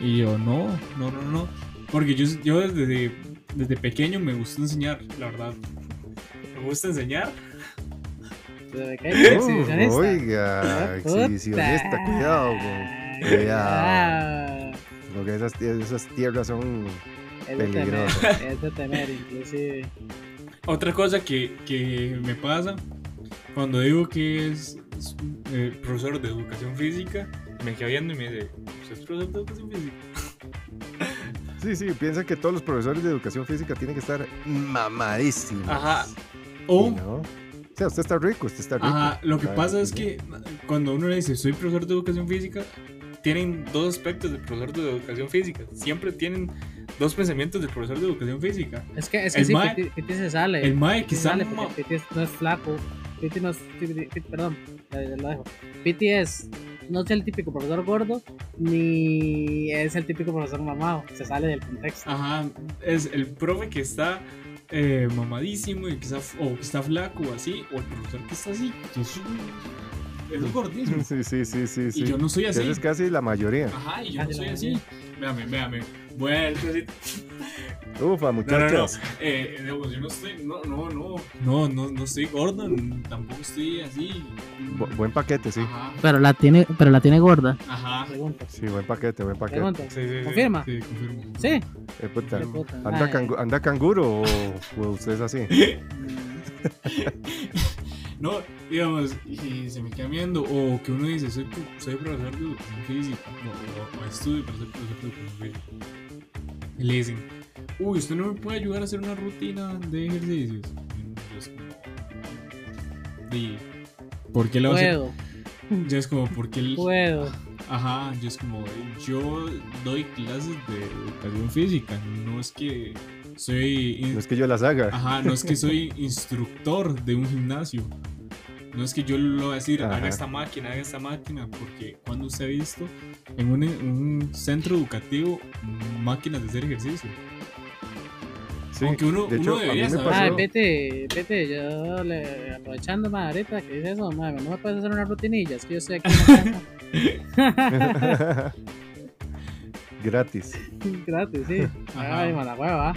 Y 0.00 0.18
yo, 0.18 0.36
no, 0.38 0.68
no, 0.98 1.10
no, 1.10 1.22
no. 1.22 1.48
Porque 1.90 2.14
yo, 2.14 2.26
yo 2.44 2.60
desde, 2.60 3.12
desde 3.54 3.76
pequeño 3.78 4.20
me 4.20 4.34
gusta 4.34 4.60
enseñar, 4.60 5.00
la 5.18 5.26
verdad. 5.30 5.54
Me 6.54 6.68
gusta 6.68 6.88
enseñar. 6.88 7.32
Oh, 8.78 8.90
Exhibicionista. 8.90 9.96
oiga, 9.96 10.96
exhibicionista, 10.98 12.04
cuidado. 12.04 12.48
con- 12.50 13.28
Cuidado. 13.28 14.72
Porque 15.14 15.34
esas, 15.36 15.52
tie- 15.54 15.80
esas 15.82 16.06
tierras 16.14 16.46
son. 16.48 16.86
Es 17.48 17.56
Peligroso. 17.56 18.28
es 18.28 18.60
de 18.60 18.70
temer, 18.72 19.08
inclusive. 19.08 19.86
Otra 20.66 20.92
cosa 20.92 21.20
que, 21.20 21.56
que 21.64 22.18
me 22.22 22.34
pasa 22.34 22.76
cuando 23.54 23.80
digo 23.80 24.08
que 24.08 24.50
es, 24.52 24.76
es, 24.98 25.16
eh, 25.52 25.72
profesor 25.82 26.20
de 26.20 26.28
educación 26.28 26.76
física, 26.76 27.26
me 27.64 27.74
queda 27.74 27.88
viendo 27.88 28.12
y 28.12 28.16
me 28.16 28.30
dice, 28.30 28.50
¿usted 28.82 28.92
es 28.92 29.00
profesor 29.06 29.32
de 29.32 29.38
educación 29.38 29.70
física? 29.70 29.94
Sí, 31.62 31.74
sí, 31.74 31.86
piensa 31.98 32.22
que 32.22 32.36
todos 32.36 32.52
los 32.52 32.62
profesores 32.62 33.02
de 33.02 33.10
educación 33.10 33.44
física 33.44 33.74
tienen 33.74 33.94
que 33.94 34.00
estar 34.00 34.24
mamadísimos. 34.44 35.66
Ajá. 35.68 36.06
Y 36.60 36.64
O, 36.68 36.90
no. 36.90 37.22
O 37.76 37.78
sea, 37.78 37.86
usted 37.88 38.00
está 38.00 38.18
rico, 38.18 38.46
usted 38.46 38.60
está 38.60 38.76
rico. 38.76 38.86
ajá, 38.88 39.20
lo 39.22 39.38
que 39.38 39.48
pasa 39.48 39.78
es 39.82 39.92
que 39.92 40.16
cuando 40.66 40.94
uno 40.94 41.08
le 41.08 41.16
dice, 41.16 41.36
soy 41.36 41.52
profesor 41.52 41.86
de 41.86 41.92
educación 41.92 42.26
física, 42.26 42.62
tienen 43.22 43.66
dos 43.70 43.96
aspectos 43.96 44.30
del 44.32 44.40
profesor 44.40 44.72
de 44.72 44.90
educación 44.92 45.28
física. 45.28 45.64
Siempre 45.74 46.12
tienen 46.12 46.50
dos 46.98 47.14
pensamientos 47.14 47.60
del 47.60 47.68
profesor 47.70 47.98
de 48.00 48.06
educación 48.06 48.40
física. 48.40 48.82
Es 48.96 49.10
que, 49.10 49.26
es 49.26 49.34
que 49.34 49.40
El 49.40 49.46
sí, 49.46 49.52
mae- 49.52 49.74
Piti, 49.74 49.90
Piti 49.90 50.14
se 50.14 50.30
sale. 50.30 50.62
El 50.64 50.74
mae 50.74 51.00
está 51.00 51.16
sale 51.16 51.46
Piti 51.76 51.94
es- 51.96 52.02
no 52.14 52.22
es 52.22 52.30
flaco. 52.30 52.76
Piti 53.20 53.40
no 53.40 53.50
es. 53.50 53.58
Piti- 53.78 54.22
perdón, 54.22 54.56
lo 55.18 55.28
dejo. 55.28 55.44
Piti 55.84 56.08
es. 56.08 56.48
No 56.88 57.02
es 57.02 57.10
el 57.10 57.24
típico 57.24 57.52
profesor 57.52 57.84
gordo, 57.84 58.22
ni 58.58 59.72
es 59.72 59.96
el 59.96 60.06
típico 60.06 60.32
profesor 60.32 60.62
mamado. 60.62 61.04
Se 61.14 61.24
sale 61.24 61.48
del 61.48 61.60
contexto. 61.60 62.08
Ajá, 62.08 62.48
es 62.80 63.10
el 63.12 63.26
profe 63.26 63.68
que 63.68 63.80
está 63.80 64.20
eh, 64.70 65.08
mamadísimo 65.14 65.88
y 65.88 65.96
que 65.96 66.04
está, 66.06 66.18
o 66.40 66.54
que 66.54 66.60
está 66.60 66.82
flaco 66.82 67.22
o 67.30 67.34
así, 67.34 67.64
o 67.72 67.78
el 67.78 67.84
profesor 67.84 68.20
que 68.26 68.34
está 68.34 68.50
así, 68.50 68.72
que 68.94 69.00
es 69.00 69.16
un 69.16 69.24
es 70.32 70.52
gordísimo. 70.52 71.02
Sí, 71.04 71.22
sí, 71.24 71.44
sí, 71.44 71.66
sí. 71.66 71.92
sí. 71.92 72.02
Y 72.02 72.06
yo 72.06 72.18
no 72.18 72.28
soy 72.28 72.46
así. 72.46 72.60
esa 72.60 72.70
es 72.70 72.80
casi 72.80 73.10
la 73.10 73.20
mayoría. 73.20 73.66
Ajá, 73.66 74.02
y 74.02 74.12
yo 74.12 74.24
no 74.24 74.32
soy 74.32 74.48
así. 74.48 74.78
Véame, 75.20 75.46
véame. 75.46 76.05
Vuelta 76.16 76.60
así. 76.70 76.86
Ufa, 78.00 78.02
No, 78.02 78.08
no, 78.18 78.20
no. 78.20 78.32
muchachos. 78.32 79.00
Eh, 79.20 79.56
yo 79.66 79.76
no 80.00 80.06
estoy. 80.08 80.44
No, 80.44 80.62
no, 80.64 80.88
no. 80.90 81.14
No, 81.44 81.68
no, 81.68 81.90
no 81.90 82.04
estoy 82.04 82.26
gordo. 82.26 82.68
Tampoco 83.08 83.40
estoy 83.40 83.80
así. 83.80 84.22
Bu- 84.78 84.94
buen 84.96 85.12
paquete, 85.12 85.50
sí. 85.50 85.62
Pero 86.02 86.18
la 86.18 86.34
tiene, 86.34 86.66
pero 86.78 86.90
la 86.90 87.00
tiene 87.00 87.20
gorda. 87.20 87.56
Ajá. 87.68 88.06
Pregunta. 88.06 88.44
Sí, 88.48 88.66
buen 88.66 88.84
paquete, 88.86 89.24
buen 89.24 89.36
paquete. 89.38 89.56
Pregunta. 89.60 89.82
Sí, 89.88 90.00
sí, 90.02 90.08
sí. 90.18 90.24
¿Confirma? 90.24 90.64
Sí, 90.64 90.78
confirmo. 90.80 91.22
Sí. 91.38 91.48
Eh, 91.48 92.08
puta, 92.12 92.38
Qué 92.40 92.46
puta, 92.46 92.74
¿Anda, 92.76 92.90
mae. 92.90 93.10
cangu- 93.12 93.38
¿Anda 93.38 93.60
canguro 93.60 94.20
o, 94.20 94.24
o 94.78 94.88
usted 94.90 95.12
es 95.12 95.20
así? 95.22 95.46
No, 98.18 98.40
digamos, 98.70 99.14
y 99.26 99.68
se 99.68 99.82
me 99.82 99.90
queda 99.90 100.08
viendo, 100.08 100.42
o 100.42 100.80
que 100.82 100.90
uno 100.90 101.06
dice, 101.06 101.30
soy, 101.30 101.46
soy 101.78 101.96
profesor 101.96 102.30
de 102.34 102.46
educación 102.46 102.82
física, 102.86 103.18
o, 103.28 103.98
o- 104.00 104.02
o 104.02 104.08
estudio 104.08 104.42
para 104.46 104.56
ser 104.58 104.68
profesor 104.70 104.96
de 105.02 105.08
educación 105.08 105.28
física. 105.38 105.60
Y 106.78 106.84
le 106.84 106.94
dicen, 106.94 107.16
uy, 107.78 107.98
usted 107.98 108.14
no 108.16 108.32
me 108.32 108.40
puede 108.40 108.58
ayudar 108.58 108.82
a 108.82 108.84
hacer 108.84 109.00
una 109.00 109.14
rutina 109.14 109.74
de 109.90 110.06
ejercicios. 110.06 110.62
Y 110.96 111.32
yo 111.32 111.38
es 111.38 111.48
como, 111.48 113.30
"Di, 113.30 113.56
¿por 114.32 114.48
qué 114.50 114.58
hacer? 114.58 114.96
Puedo, 114.98 115.12
Yo 115.88 115.98
es 115.98 116.06
como, 116.06 116.26
¿por 116.28 116.48
qué 116.50 116.60
el- 116.60 116.74
puedo. 116.76 117.30
Ajá, 117.68 118.12
yo 118.20 118.28
es 118.28 118.36
como, 118.36 118.64
yo 119.04 119.46
doy 119.84 120.04
clases 120.14 120.54
de 120.68 120.84
educación 120.84 121.50
física, 121.50 121.98
no 122.24 122.38
es 122.38 122.52
que 122.52 122.94
soy... 123.36 123.96
in- 124.00 124.12
No 124.14 124.18
es 124.20 124.26
que 124.28 124.36
yo 124.36 124.46
las 124.46 124.62
haga. 124.62 124.90
Ajá, 124.92 125.22
no 125.22 125.32
es 125.32 125.42
que 125.42 125.56
soy 125.56 125.92
instructor 125.96 127.04
de 127.04 127.14
un 127.16 127.26
gimnasio. 127.26 127.82
No 128.76 128.84
es 128.84 128.92
que 128.92 129.02
yo 129.04 129.16
le 129.16 129.42
voy 129.42 129.52
a 129.52 129.54
decir, 129.54 129.82
haga 129.82 129.96
Ajá. 129.96 130.08
esta 130.08 130.26
máquina, 130.26 130.70
haga 130.70 130.80
esta 130.82 130.98
máquina, 130.98 131.48
porque 131.48 131.96
cuando 132.06 132.26
usted 132.26 132.44
ha 132.44 132.48
visto 132.48 132.86
en 133.36 133.50
un, 133.50 133.62
un 133.64 134.34
centro 134.34 134.76
educativo 134.76 135.40
máquinas 136.02 136.42
de 136.42 136.48
hacer 136.48 136.64
ejercicio. 136.64 137.08
Sí, 138.72 138.84
Aunque 138.84 139.06
uno- 139.06 139.26
de 139.26 139.36
hecho, 139.38 139.52
uno 139.54 139.56
a 139.56 139.60
mí 139.60 139.64
debería 139.80 139.84
me 139.84 139.90
saber. 139.90 140.12
Ay, 140.12 140.22
pasó. 140.28 140.36
vete, 140.36 141.06
vete, 141.14 141.48
yo 141.48 142.04
le, 142.04 142.54
aprovechando 142.56 143.08
más 143.08 143.28
ahorita 143.28 143.62
que 143.62 143.72
dice 143.78 143.92
eso, 143.92 144.12
madre, 144.12 144.42
no 144.42 144.50
me 144.50 144.58
puedes 144.58 144.78
hacer 144.80 144.90
una 144.92 145.04
rutinilla, 145.06 145.56
es 145.56 145.64
que 145.64 145.72
yo 145.72 145.78
estoy 145.78 145.96
aquí 145.96 146.12
en 146.12 147.22
la 147.36 147.54
casa. 147.54 148.54
Gratis. 150.04 150.52
Gratis, 151.06 151.46
sí. 151.48 151.62
Ajá. 151.96 152.20
Ay, 152.20 152.32
mala 152.34 152.54
hueva. 152.54 152.90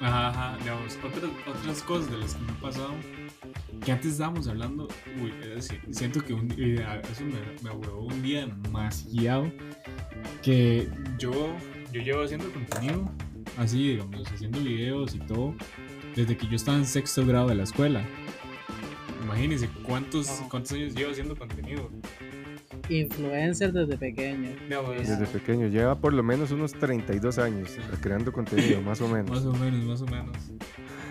Ajá, 0.00 0.28
ajá, 0.28 0.56
digamos, 0.60 0.96
otras, 1.04 1.30
otras 1.56 1.82
cosas 1.82 2.10
de 2.10 2.18
las 2.18 2.34
que 2.34 2.42
me 2.44 2.52
ha 2.52 2.60
pasado, 2.60 2.90
que 3.84 3.92
antes 3.92 4.12
estábamos 4.12 4.48
hablando, 4.48 4.88
uy, 5.22 5.32
es 5.42 5.68
decir, 5.68 5.80
siento 5.90 6.20
que 6.22 6.32
un, 6.32 6.50
eso 6.50 7.24
me, 7.24 7.62
me 7.62 7.70
ahuevó 7.70 8.06
un 8.06 8.22
día 8.22 8.46
demasiado, 8.46 9.52
que 10.42 10.88
yo, 11.18 11.54
yo 11.92 12.02
llevo 12.02 12.22
haciendo 12.22 12.50
contenido 12.52 13.10
así, 13.58 13.88
digamos, 13.88 14.30
haciendo 14.32 14.60
videos 14.60 15.14
y 15.14 15.18
todo, 15.18 15.54
desde 16.14 16.36
que 16.36 16.46
yo 16.46 16.56
estaba 16.56 16.78
en 16.78 16.86
sexto 16.86 17.24
grado 17.26 17.48
de 17.48 17.54
la 17.54 17.64
escuela. 17.64 18.04
Imagínense 19.22 19.68
cuántos, 19.82 20.28
cuántos 20.50 20.72
años 20.72 20.94
llevo 20.94 21.12
haciendo 21.12 21.36
contenido. 21.36 21.90
Influencer 22.88 23.72
desde 23.72 23.96
pequeño. 23.96 24.50
Desde 24.98 25.26
pequeño, 25.26 25.68
lleva 25.68 25.98
por 25.98 26.12
lo 26.12 26.22
menos 26.22 26.50
unos 26.50 26.72
32 26.72 27.38
años 27.38 27.78
creando 28.00 28.32
contenido, 28.32 28.82
más 28.82 29.00
o 29.00 29.08
menos. 29.08 29.30
Más 29.30 29.44
o 29.44 29.52
menos, 29.54 29.84
más 29.84 30.02
o 30.02 30.06
menos. 30.06 30.36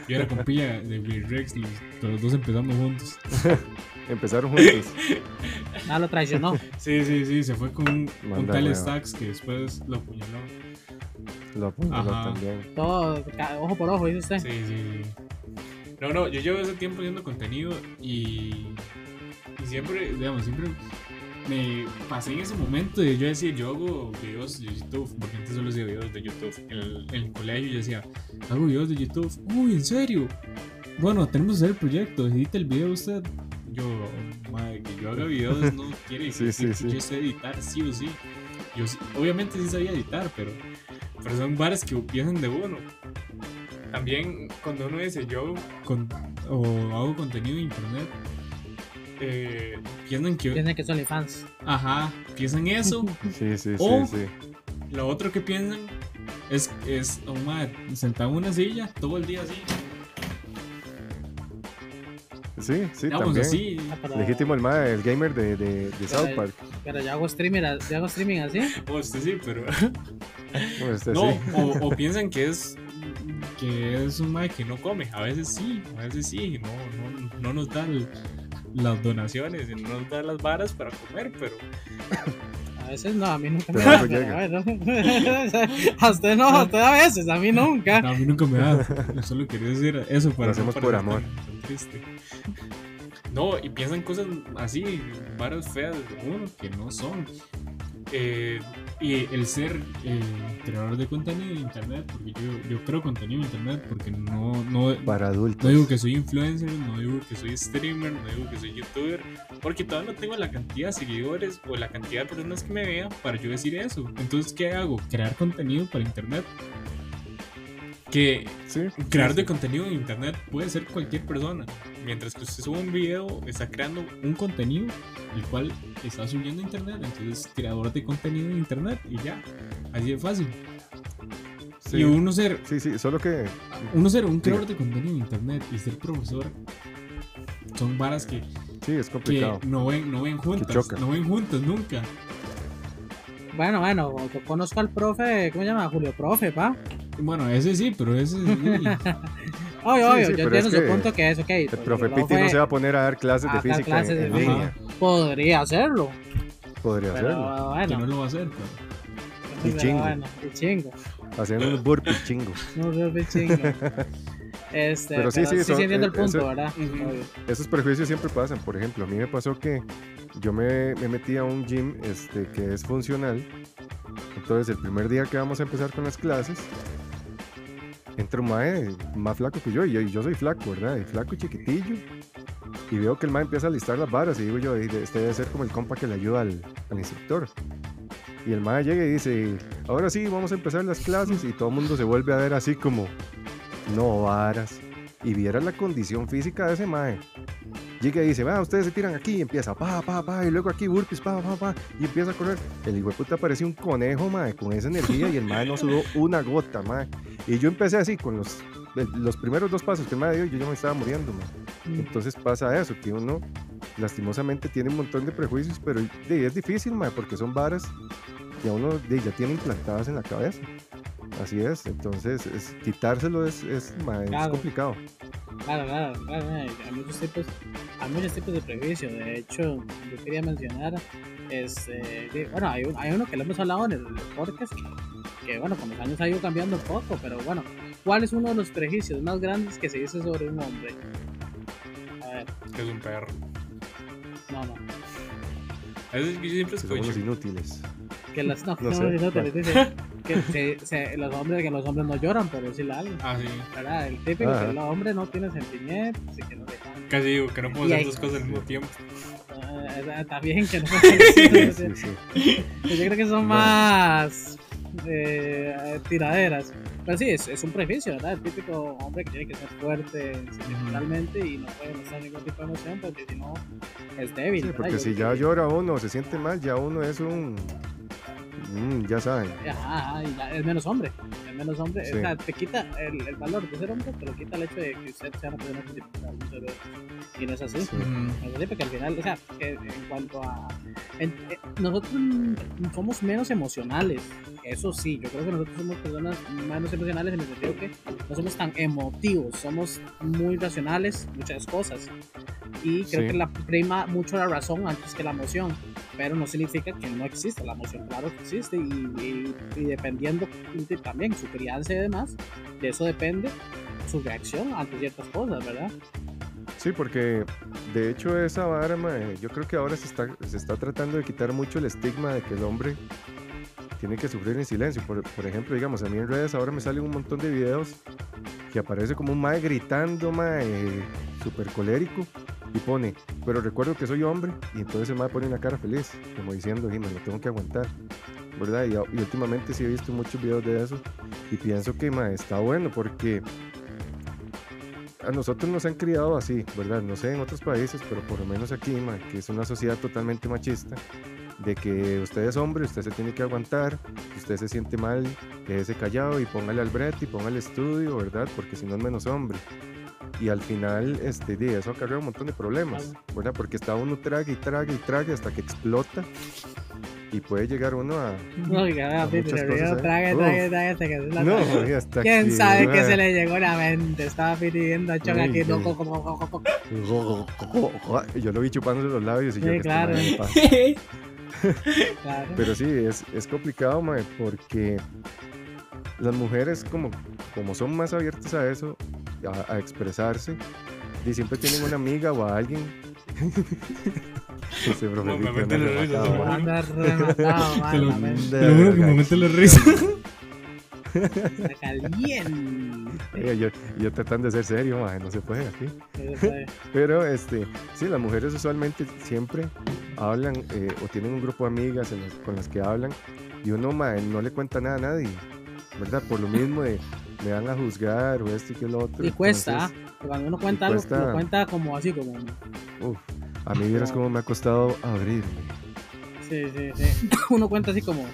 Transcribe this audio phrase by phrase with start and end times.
[0.08, 1.70] Yo era compilla de Bill Rex, los,
[2.02, 3.20] los dos empezamos juntos.
[4.10, 4.94] Empezaron juntos.
[5.90, 6.56] Ah, lo traicionó.
[6.78, 8.74] Sí, sí, sí, se fue con un, tal.
[8.74, 10.38] Stacks que después lo apuñaló.
[11.56, 12.24] Lo apuntó Ajá.
[12.26, 12.62] también.
[12.76, 13.26] Todo
[13.60, 14.40] ojo por ojo, dice usted.
[14.40, 15.96] Sí, sí, sí.
[16.00, 18.68] No, no, yo llevo ese tiempo haciendo contenido y,
[19.62, 20.70] y siempre, digamos, siempre
[21.50, 25.56] me pasé en ese momento de yo decir, yo hago videos de YouTube, porque antes
[25.56, 26.54] solo hacía videos de YouTube.
[26.70, 28.04] En el, en el colegio yo decía,
[28.50, 29.32] hago videos de YouTube.
[29.56, 30.28] Uy, ¿en serio?
[31.00, 33.24] Bueno, tenemos que hacer el proyecto, edita el video usted.
[33.72, 33.84] Yo,
[34.52, 36.90] madre, que yo haga videos no quiere decir sí, que sí.
[36.92, 38.08] yo sé editar sí o sí.
[38.76, 38.86] Yo
[39.20, 40.52] obviamente sí sabía editar, pero,
[41.24, 42.78] pero son bares que piensan de uno.
[43.92, 46.08] También cuando uno dice yo con-
[46.50, 46.66] o
[46.96, 48.08] hago contenido en internet,
[49.26, 50.52] eh, piensan que...
[50.52, 51.46] Tienen que son fans.
[51.66, 53.06] Ajá, piensan eso.
[53.38, 54.26] Sí, sí, O- sí, sí.
[54.92, 55.80] Lo otro que piensan
[56.50, 59.56] es, es oh, madre, sentado en una silla todo el día así.
[62.60, 63.46] Sí, sí, Digamos también.
[63.46, 63.78] así.
[64.18, 66.54] Legítimo el mae, el gamer de, de, de South Pero- Park.
[66.84, 68.60] Pero yo hago streamer, yo hago streaming así.
[68.90, 69.64] O este sí, pero...
[70.80, 71.38] Bueno, este No, sí.
[71.56, 72.76] o, o piensan que es
[73.60, 75.10] que es un mae que no come.
[75.14, 76.60] A veces sí, a veces sí.
[76.60, 78.08] No, no, no nos dan
[78.74, 81.54] las donaciones y no nos dan las varas para comer, pero
[82.86, 84.06] A veces no, a mí nunca me Pero da.
[84.06, 84.34] llega.
[84.36, 84.64] bueno.
[86.00, 88.02] a usted no, a usted a veces, a mí nunca.
[88.02, 89.24] no, a mí nunca me da.
[89.24, 91.22] Solo quería decir eso para Lo hacemos no por amor.
[91.66, 92.02] triste.
[93.32, 95.02] No, y piensan cosas así,
[95.38, 97.26] varas feas de uno que no son.
[98.12, 98.60] Eh,
[99.00, 100.20] y el ser eh,
[100.66, 104.96] creador de contenido en internet, porque yo, yo creo contenido en internet porque no, no,
[105.06, 105.64] Para adultos.
[105.64, 109.22] No digo que soy influencer, no digo que soy streamer, no digo que soy youtuber,
[109.62, 112.86] porque todavía no tengo la cantidad de seguidores o la cantidad de personas que me
[112.86, 114.08] vean para yo decir eso.
[114.18, 114.98] Entonces, ¿qué hago?
[115.10, 116.44] Crear contenido para internet.
[118.12, 118.82] Que Sí.
[119.10, 121.66] crear de contenido en internet puede ser cualquier persona.
[122.06, 124.88] Mientras que usted sube un video, está creando un contenido
[125.36, 125.72] el cual
[126.04, 126.98] está subiendo a internet.
[127.04, 129.42] Entonces, creador de contenido en internet y ya.
[129.94, 130.48] Así de fácil.
[131.90, 131.98] Sí.
[131.98, 133.46] Y uno ser Sí, sí, solo que
[133.94, 136.46] uno ser un creador de contenido en internet y ser profesor
[137.76, 138.42] son varas que,
[138.86, 139.60] sí, es que complicado.
[139.66, 142.02] no ven, no ven juntas, no ven juntas nunca.
[143.56, 145.88] Bueno, bueno, yo conozco al profe, ¿cómo se llama?
[145.90, 146.76] Julio Profe, pa.
[147.20, 148.44] Bueno, ese sí, pero ese sí.
[149.86, 151.50] Obvio, obvio, sí, yo pero entiendo su punto que es, ok.
[151.50, 153.62] El pues, profe yo Piti no se va a poner a dar clases a de
[153.62, 154.74] física clases en, de en línea.
[155.00, 156.10] Podría hacerlo,
[156.82, 157.44] Podría pero hacerlo.
[157.44, 158.94] que no bueno, lo va a hacer, pero.
[159.66, 160.00] Y pero chingo.
[160.00, 160.92] bueno, y chingo.
[161.38, 162.66] Haciendo unos burpees chingos.
[162.76, 163.56] No veo qué chingo.
[164.72, 166.74] Este, Pero sí, sí, sí, son- entiendo el eh, punto, eso- ¿verdad?
[167.48, 168.58] Esos prejuicios siempre pasan.
[168.58, 169.82] Por ejemplo, a mí me pasó que
[170.42, 173.46] yo me, me metí a un gym este, que es funcional.
[174.36, 176.58] Entonces, el primer día que vamos a empezar con las clases,
[178.18, 179.86] entra un mae más flaco que yo.
[179.86, 180.98] Y yo, soy flaco, ¿verdad?
[181.06, 181.96] Flaco y chiquitillo.
[182.92, 184.40] Y veo que el mae empieza a listar las varas.
[184.40, 186.98] Y digo yo, "Ey, este debe ser como el compa que le ayuda al, al
[186.98, 187.48] instructor.
[188.46, 189.58] Y el mae llega y dice,
[189.88, 191.44] ahora sí, vamos a empezar las clases.
[191.44, 193.08] Y todo el mundo se vuelve a ver así como,
[193.96, 194.80] no varas.
[195.24, 197.20] Y viera la condición física de ese mae.
[198.02, 200.70] Llega y dice, va, ustedes se tiran aquí y empieza, pa, pa, pa, y luego
[200.70, 202.58] aquí burpees, pa, pa, pa, y empieza a correr.
[202.86, 205.78] El hijo de puta parecía un conejo, mae, con esa energía y el mae no
[205.78, 207.08] sudó una gota, mae.
[207.48, 208.62] Y yo empecé así, con los,
[209.16, 211.98] los primeros dos pasos que el mae dio, yo ya me estaba muriendo, mae.
[211.98, 213.40] Entonces pasa eso, que uno
[213.98, 217.84] lastimosamente tiene un montón de prejuicios, pero es difícil, mae, porque son varas
[218.62, 220.60] que a uno ya tiene implantadas en la cabeza.
[221.42, 224.96] Así es, entonces es, quitárselo es, es, es complicado.
[225.66, 227.46] Claro, claro, claro, eh, hay muchos tipos,
[228.00, 229.10] hay muchos tipos de prejuicio.
[229.10, 230.94] De hecho, yo quería mencionar,
[231.50, 234.04] este, de- bueno, hay, un- hay uno que le hemos hablado en el
[234.36, 237.64] podcast que, que, bueno, con los años ha ido cambiando un poco, pero bueno,
[238.04, 240.96] ¿cuál es uno de los prejuicios más grandes que se dice sobre un hombre?
[242.24, 243.28] A ver, Que es un perro.
[244.52, 244.74] no, no,
[246.14, 247.20] Eso yo siempre Que somos los escucho.
[247.20, 247.82] inútiles.
[248.34, 249.94] Que las, no, No no, sé, dice
[250.26, 253.16] que se- se- los hombres, que los hombres no lloran, por decirle algo.
[253.22, 253.48] Ah, sí.
[253.76, 254.08] ¿verdad?
[254.08, 254.66] El típico Ajá.
[254.66, 256.66] que el hombre no tiene sentimientos que no
[257.10, 258.88] Casi digo que no Y hacer dos cosas al mismo tiempo.
[259.86, 260.86] Eh, también que no
[261.36, 261.86] Sí, sí,
[262.34, 262.66] sí.
[262.84, 263.56] Yo creo que son Bueno.
[263.56, 264.58] más
[265.08, 266.74] eh, tiraderas.
[267.06, 268.34] Pero sí, es, es un prejuicio, ¿verdad?
[268.34, 272.58] El típico hombre que tiene que ser fuerte sentimentalmente y no puede mostrar ningún tipo
[272.58, 273.54] de emoción porque si no
[274.18, 274.64] es débil.
[274.64, 277.56] Sí, porque Yo si ya llora uno se siente mal, ya uno es un...
[278.70, 279.52] mm, ya saben.
[279.70, 281.12] Ajá, ajá, y ya es menos hombre.
[281.50, 282.14] es menos hombre, Sí.
[282.14, 284.76] o sea, te quita el, el valor de ser hombre, te lo quita el hecho
[284.76, 286.04] de que usted sea veces.
[287.40, 287.82] Y no es así.
[287.82, 287.88] Sí.
[287.98, 289.78] No es así porque al final, o sea, en
[290.10, 290.68] cuanto a.
[291.20, 292.54] en- eh, nosotros mm,
[292.94, 294.22] somos menos emocionales.
[294.64, 296.38] Eso sí, yo creo que nosotros somos personas
[296.68, 297.92] menos emocionales en el sentido que
[298.30, 302.08] no somos tan emotivos, somos muy racionales, muchas cosas.
[302.84, 303.28] Y creo Sí.
[303.28, 305.74] que la prima mucho la razón antes que la emoción.
[306.18, 308.78] Pero no significa que no existe la emoción, claro que existe.
[308.78, 312.36] Y, dependiendo de- también su crianza y demás,
[312.82, 313.50] de eso depende
[314.10, 315.92] su reacción ante ciertas cosas, ¿verdad?
[316.78, 317.46] Sí, porque
[317.94, 318.98] de hecho esa vara,
[319.42, 322.42] yo creo que ahora se está, se está tratando de quitar mucho el estigma de
[322.42, 322.96] que el hombre
[324.04, 325.02] tiene que sufrir en silencio.
[325.08, 327.96] Por, ejemplo, digamos, a mí en redes ahora me salen un montón de videos
[328.74, 331.02] que aparece como un mae gritando, mae,
[331.42, 332.28] súper colérico,
[332.74, 333.14] y pone,
[333.46, 336.90] pero recuerdo que soy hombre, y entonces el mae pone una cara feliz, como diciendo,
[336.92, 337.88] "Sí, me lo tengo que aguantar,
[338.60, 338.84] ¿verdad?
[338.88, 341.00] Y, y últimamente sí he visto muchos videos de eso,
[341.50, 343.42] y pienso que, mae, está bueno, porque
[345.26, 347.02] a nosotros nos han criado así, ¿verdad?
[347.02, 349.96] No sé en otros países, pero por lo menos aquí, ma, que es una sociedad
[349.96, 350.98] totalmente machista,
[351.66, 353.98] de que usted es hombre, usted se tiene que aguantar,
[354.38, 355.26] usted se siente mal,
[355.66, 358.48] quédese callado y póngale al brete y póngale estudio, ¿verdad?
[358.56, 359.58] Porque si no es menos hombre.
[360.42, 363.54] Y al final, este, di, eso acarrea un montón de problemas, ¿verdad?
[363.56, 366.24] Porque está uno traga y traga y traga hasta que explota
[367.32, 368.34] y puede llegar uno a...
[368.68, 369.96] No, A vez muchas cosas, ¿eh?
[370.02, 370.40] trague, Uf.
[370.40, 371.96] trague, trague, hasta que la No, trague.
[371.96, 374.26] hasta ¿Quién que, sabe qué se le llegó a la mente?
[374.26, 375.64] Estaba pidiendo a Chon aquí.
[375.64, 375.82] No,
[378.36, 380.14] yo lo vi chupándose los labios y yo Sí, claro.
[382.24, 382.50] Claro.
[382.56, 384.98] Pero sí, es, es complicado, mae, porque
[386.20, 387.12] las mujeres como,
[387.56, 388.98] como son más abiertas a eso,
[389.68, 390.56] a, a expresarse,
[391.26, 392.80] y siempre tienen una amiga o a alguien.
[394.90, 396.24] Ese No, me mete la risa,
[397.92, 399.82] se lo- juro que me mete la risa.
[401.14, 403.12] Está caliente.
[403.34, 405.86] Oiga, yo, yo tratando de ser serio, no se puede aquí.
[406.94, 409.68] Pero este, sí, las mujeres usualmente siempre
[410.18, 413.12] hablan eh, o tienen un grupo de amigas en las- con las que hablan
[413.64, 415.30] y uno mae, no le cuenta nada a nadie,
[416.00, 416.22] ¿verdad?
[416.28, 417.00] Por lo mismo de
[417.46, 419.26] me van a juzgar o esto y que lo otro.
[419.26, 420.26] Y cuesta, entonces, ¿ah?
[420.28, 422.32] Cuando uno cuenta algo, cuesta- lo cuenta como así, como.
[423.02, 423.18] uf,
[423.66, 425.44] a mí vieras cómo me ha costado abrirme.
[426.50, 427.30] Sí, sí, sí.
[427.50, 428.26] Uno cuenta así como.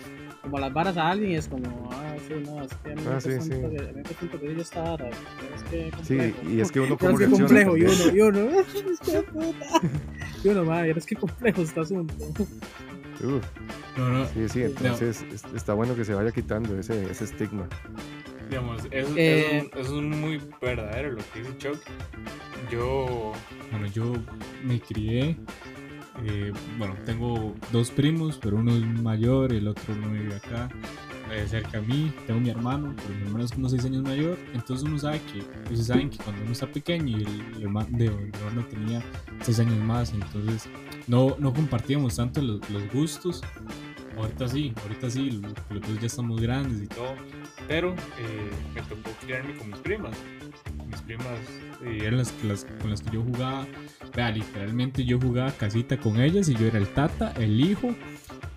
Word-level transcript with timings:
Como 0.49 0.61
las 0.61 0.73
varas 0.73 0.97
a 0.97 1.09
alguien 1.11 1.31
y 1.31 1.35
es 1.35 1.47
como, 1.47 1.89
ah, 1.93 2.15
sí, 2.27 2.33
no, 2.43 2.63
es 2.63 2.73
que 2.73 2.91
a 2.91 2.95
mí 2.95 3.01
me 3.03 3.07
Ah, 3.07 3.11
cuesta 3.21 3.41
sí, 3.41 3.51
sí. 3.51 4.53
me 4.55 4.61
esta 4.61 4.81
vara, 4.81 5.09
es 5.09 5.63
que 5.69 5.91
Sí, 6.01 6.33
y 6.49 6.59
es 6.59 6.71
que 6.71 6.79
uno 6.79 6.97
como 6.97 7.17
que 7.19 7.27
complejo, 7.29 7.77
y 7.77 7.83
uno, 7.83 8.15
y 8.15 8.21
uno, 8.21 8.39
es 8.61 8.99
que 8.99 9.21
puta. 9.21 9.81
Y 10.43 10.47
uno, 10.47 10.63
madre, 10.65 10.95
es 10.97 11.05
que 11.05 11.15
complejo 11.15 11.61
este 11.61 11.79
asunto. 11.81 12.15
Uf, 13.23 13.43
No, 13.95 14.09
no. 14.09 14.25
sí, 14.25 14.49
sí, 14.49 14.63
entonces 14.63 15.23
es- 15.31 15.43
está 15.53 15.75
bueno 15.75 15.95
que 15.95 16.03
se 16.03 16.15
vaya 16.15 16.31
quitando 16.31 16.79
ese, 16.79 17.03
ese 17.11 17.25
estigma. 17.25 17.67
Digamos, 18.49 18.81
eso, 18.89 19.13
Eh, 19.17 19.57
eso- 19.59 19.79
eso 19.79 19.95
es 19.97 20.03
muy 20.03 20.41
verdadero 20.59 21.11
lo 21.11 21.21
que 21.31 21.39
dice 21.41 21.57
Chuck. 21.59 21.79
Yo, 22.71 23.33
bueno, 23.69 23.85
yo 23.85 24.13
me 24.63 24.79
crié. 24.81 25.37
Eh, 26.25 26.51
bueno, 26.77 26.95
tengo 27.05 27.55
dos 27.71 27.91
primos, 27.91 28.39
pero 28.41 28.57
uno 28.57 28.73
es 28.73 28.85
mayor 29.01 29.53
el 29.53 29.67
otro 29.67 29.95
no 29.95 30.11
vive 30.11 30.35
acá, 30.35 30.69
eh, 31.31 31.45
cerca 31.47 31.77
a 31.77 31.81
mí. 31.81 32.11
Tengo 32.27 32.39
mi 32.39 32.49
hermano, 32.49 32.93
pero 32.95 33.15
mi 33.15 33.25
hermano 33.25 33.45
es 33.45 33.51
como 33.51 33.69
seis 33.69 33.85
años 33.85 34.03
mayor. 34.03 34.37
Entonces 34.53 34.87
uno 34.87 34.97
sabe 34.97 35.21
que, 35.31 35.39
ustedes 35.39 35.87
saben 35.87 36.09
que 36.09 36.17
cuando 36.17 36.41
uno 36.43 36.51
está 36.51 36.67
pequeño 36.67 37.17
y 37.17 37.23
el, 37.23 37.55
el 37.57 37.63
hermano, 37.63 37.87
de, 37.91 38.09
mi 38.09 38.29
hermano 38.29 38.65
tenía 38.69 39.03
seis 39.41 39.59
años 39.59 39.77
más, 39.77 40.13
entonces 40.13 40.69
no, 41.07 41.35
no 41.39 41.53
compartíamos 41.53 42.15
tanto 42.15 42.41
los, 42.41 42.69
los 42.69 42.91
gustos. 42.91 43.41
Ahorita 44.17 44.47
sí, 44.49 44.73
ahorita 44.83 45.09
sí, 45.09 45.31
los, 45.31 45.53
los 45.69 45.81
dos 45.81 45.99
ya 45.99 46.07
estamos 46.07 46.41
grandes 46.41 46.83
y 46.83 46.87
todo. 46.87 47.15
Pero 47.67 47.93
eh, 47.93 48.49
me 48.73 48.81
tocó 48.81 49.11
criarme 49.21 49.55
con 49.55 49.69
mis 49.69 49.79
primas. 49.79 50.17
Mis 50.87 51.01
primas 51.01 51.39
eh, 51.83 51.99
eran 52.01 52.17
las, 52.17 52.33
las 52.43 52.65
con 52.81 52.89
las 52.89 53.01
que 53.01 53.11
yo 53.11 53.21
jugaba. 53.23 53.65
Vea, 54.15 54.31
literalmente 54.31 55.05
yo 55.05 55.19
jugaba 55.19 55.51
casita 55.51 55.97
con 55.97 56.19
ellas 56.19 56.49
y 56.49 56.55
yo 56.55 56.67
era 56.67 56.77
el 56.77 56.87
tata, 56.87 57.33
el 57.37 57.59
hijo, 57.61 57.95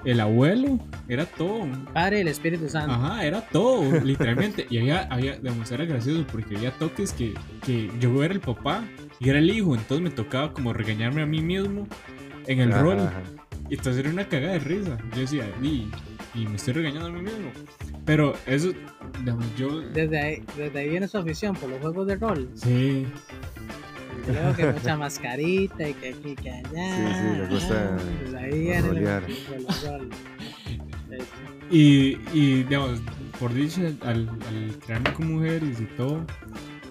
el 0.04 0.18
abuelo, 0.20 0.78
era 1.08 1.26
todo. 1.26 1.66
Padre 1.92 2.22
el 2.22 2.28
Espíritu 2.28 2.68
Santo. 2.68 2.92
Ajá, 2.92 3.24
era 3.24 3.40
todo, 3.48 4.00
literalmente. 4.04 4.66
Y 4.70 4.78
había, 4.78 5.02
había, 5.10 5.36
digamos, 5.36 5.70
era 5.70 5.84
gracioso 5.84 6.26
porque 6.30 6.56
había 6.56 6.72
toques 6.72 7.12
que, 7.12 7.34
que 7.64 7.90
yo 8.00 8.22
era 8.24 8.34
el 8.34 8.40
papá 8.40 8.84
y 9.20 9.28
era 9.28 9.38
el 9.38 9.50
hijo. 9.50 9.74
Entonces 9.74 10.02
me 10.02 10.10
tocaba 10.10 10.52
como 10.52 10.72
regañarme 10.72 11.22
a 11.22 11.26
mí 11.26 11.40
mismo 11.40 11.86
en 12.46 12.60
el 12.60 12.72
Ajá, 12.72 12.82
rol. 12.82 12.98
ajá. 13.00 13.22
Y 13.70 13.74
entonces 13.74 14.00
era 14.00 14.10
una 14.10 14.26
cagada 14.28 14.54
de 14.54 14.58
risa. 14.58 14.98
Yo 15.14 15.20
decía, 15.20 15.46
y, 15.62 15.88
y 16.34 16.46
me 16.46 16.56
estoy 16.56 16.74
regañando 16.74 17.08
a 17.08 17.12
mí 17.12 17.20
mismo. 17.22 17.50
Pero 18.04 18.34
eso, 18.46 18.72
digamos, 19.20 19.44
yo. 19.56 19.80
Desde 19.80 20.18
ahí, 20.20 20.42
desde 20.56 20.78
ahí 20.78 20.88
viene 20.88 21.06
su 21.08 21.18
afición 21.18 21.54
por 21.54 21.68
los 21.70 21.80
juegos 21.80 22.06
de 22.06 22.16
rol. 22.16 22.48
Sí, 22.54 23.06
creo 24.26 24.54
que 24.56 24.66
mucha 24.72 24.96
mascarita 24.96 25.88
y 25.88 25.94
que 25.94 26.08
aquí 26.08 26.34
que 26.34 26.50
allá. 26.50 26.96
Sí, 26.96 27.14
sí, 27.14 27.36
le 27.40 27.46
gusta 27.48 27.96
Desde 28.24 28.38
ahí 28.38 28.58
viene 28.60 28.88
el- 28.88 29.06
rol. 29.06 30.08
Y, 31.70 32.18
y 32.32 32.64
digamos, 32.64 33.00
por 33.38 33.52
dicho, 33.54 33.80
al, 34.02 34.28
al 34.48 34.78
crearme 34.84 35.12
con 35.14 35.32
mujeres 35.34 35.80
y 35.80 35.84
todo, 35.96 36.24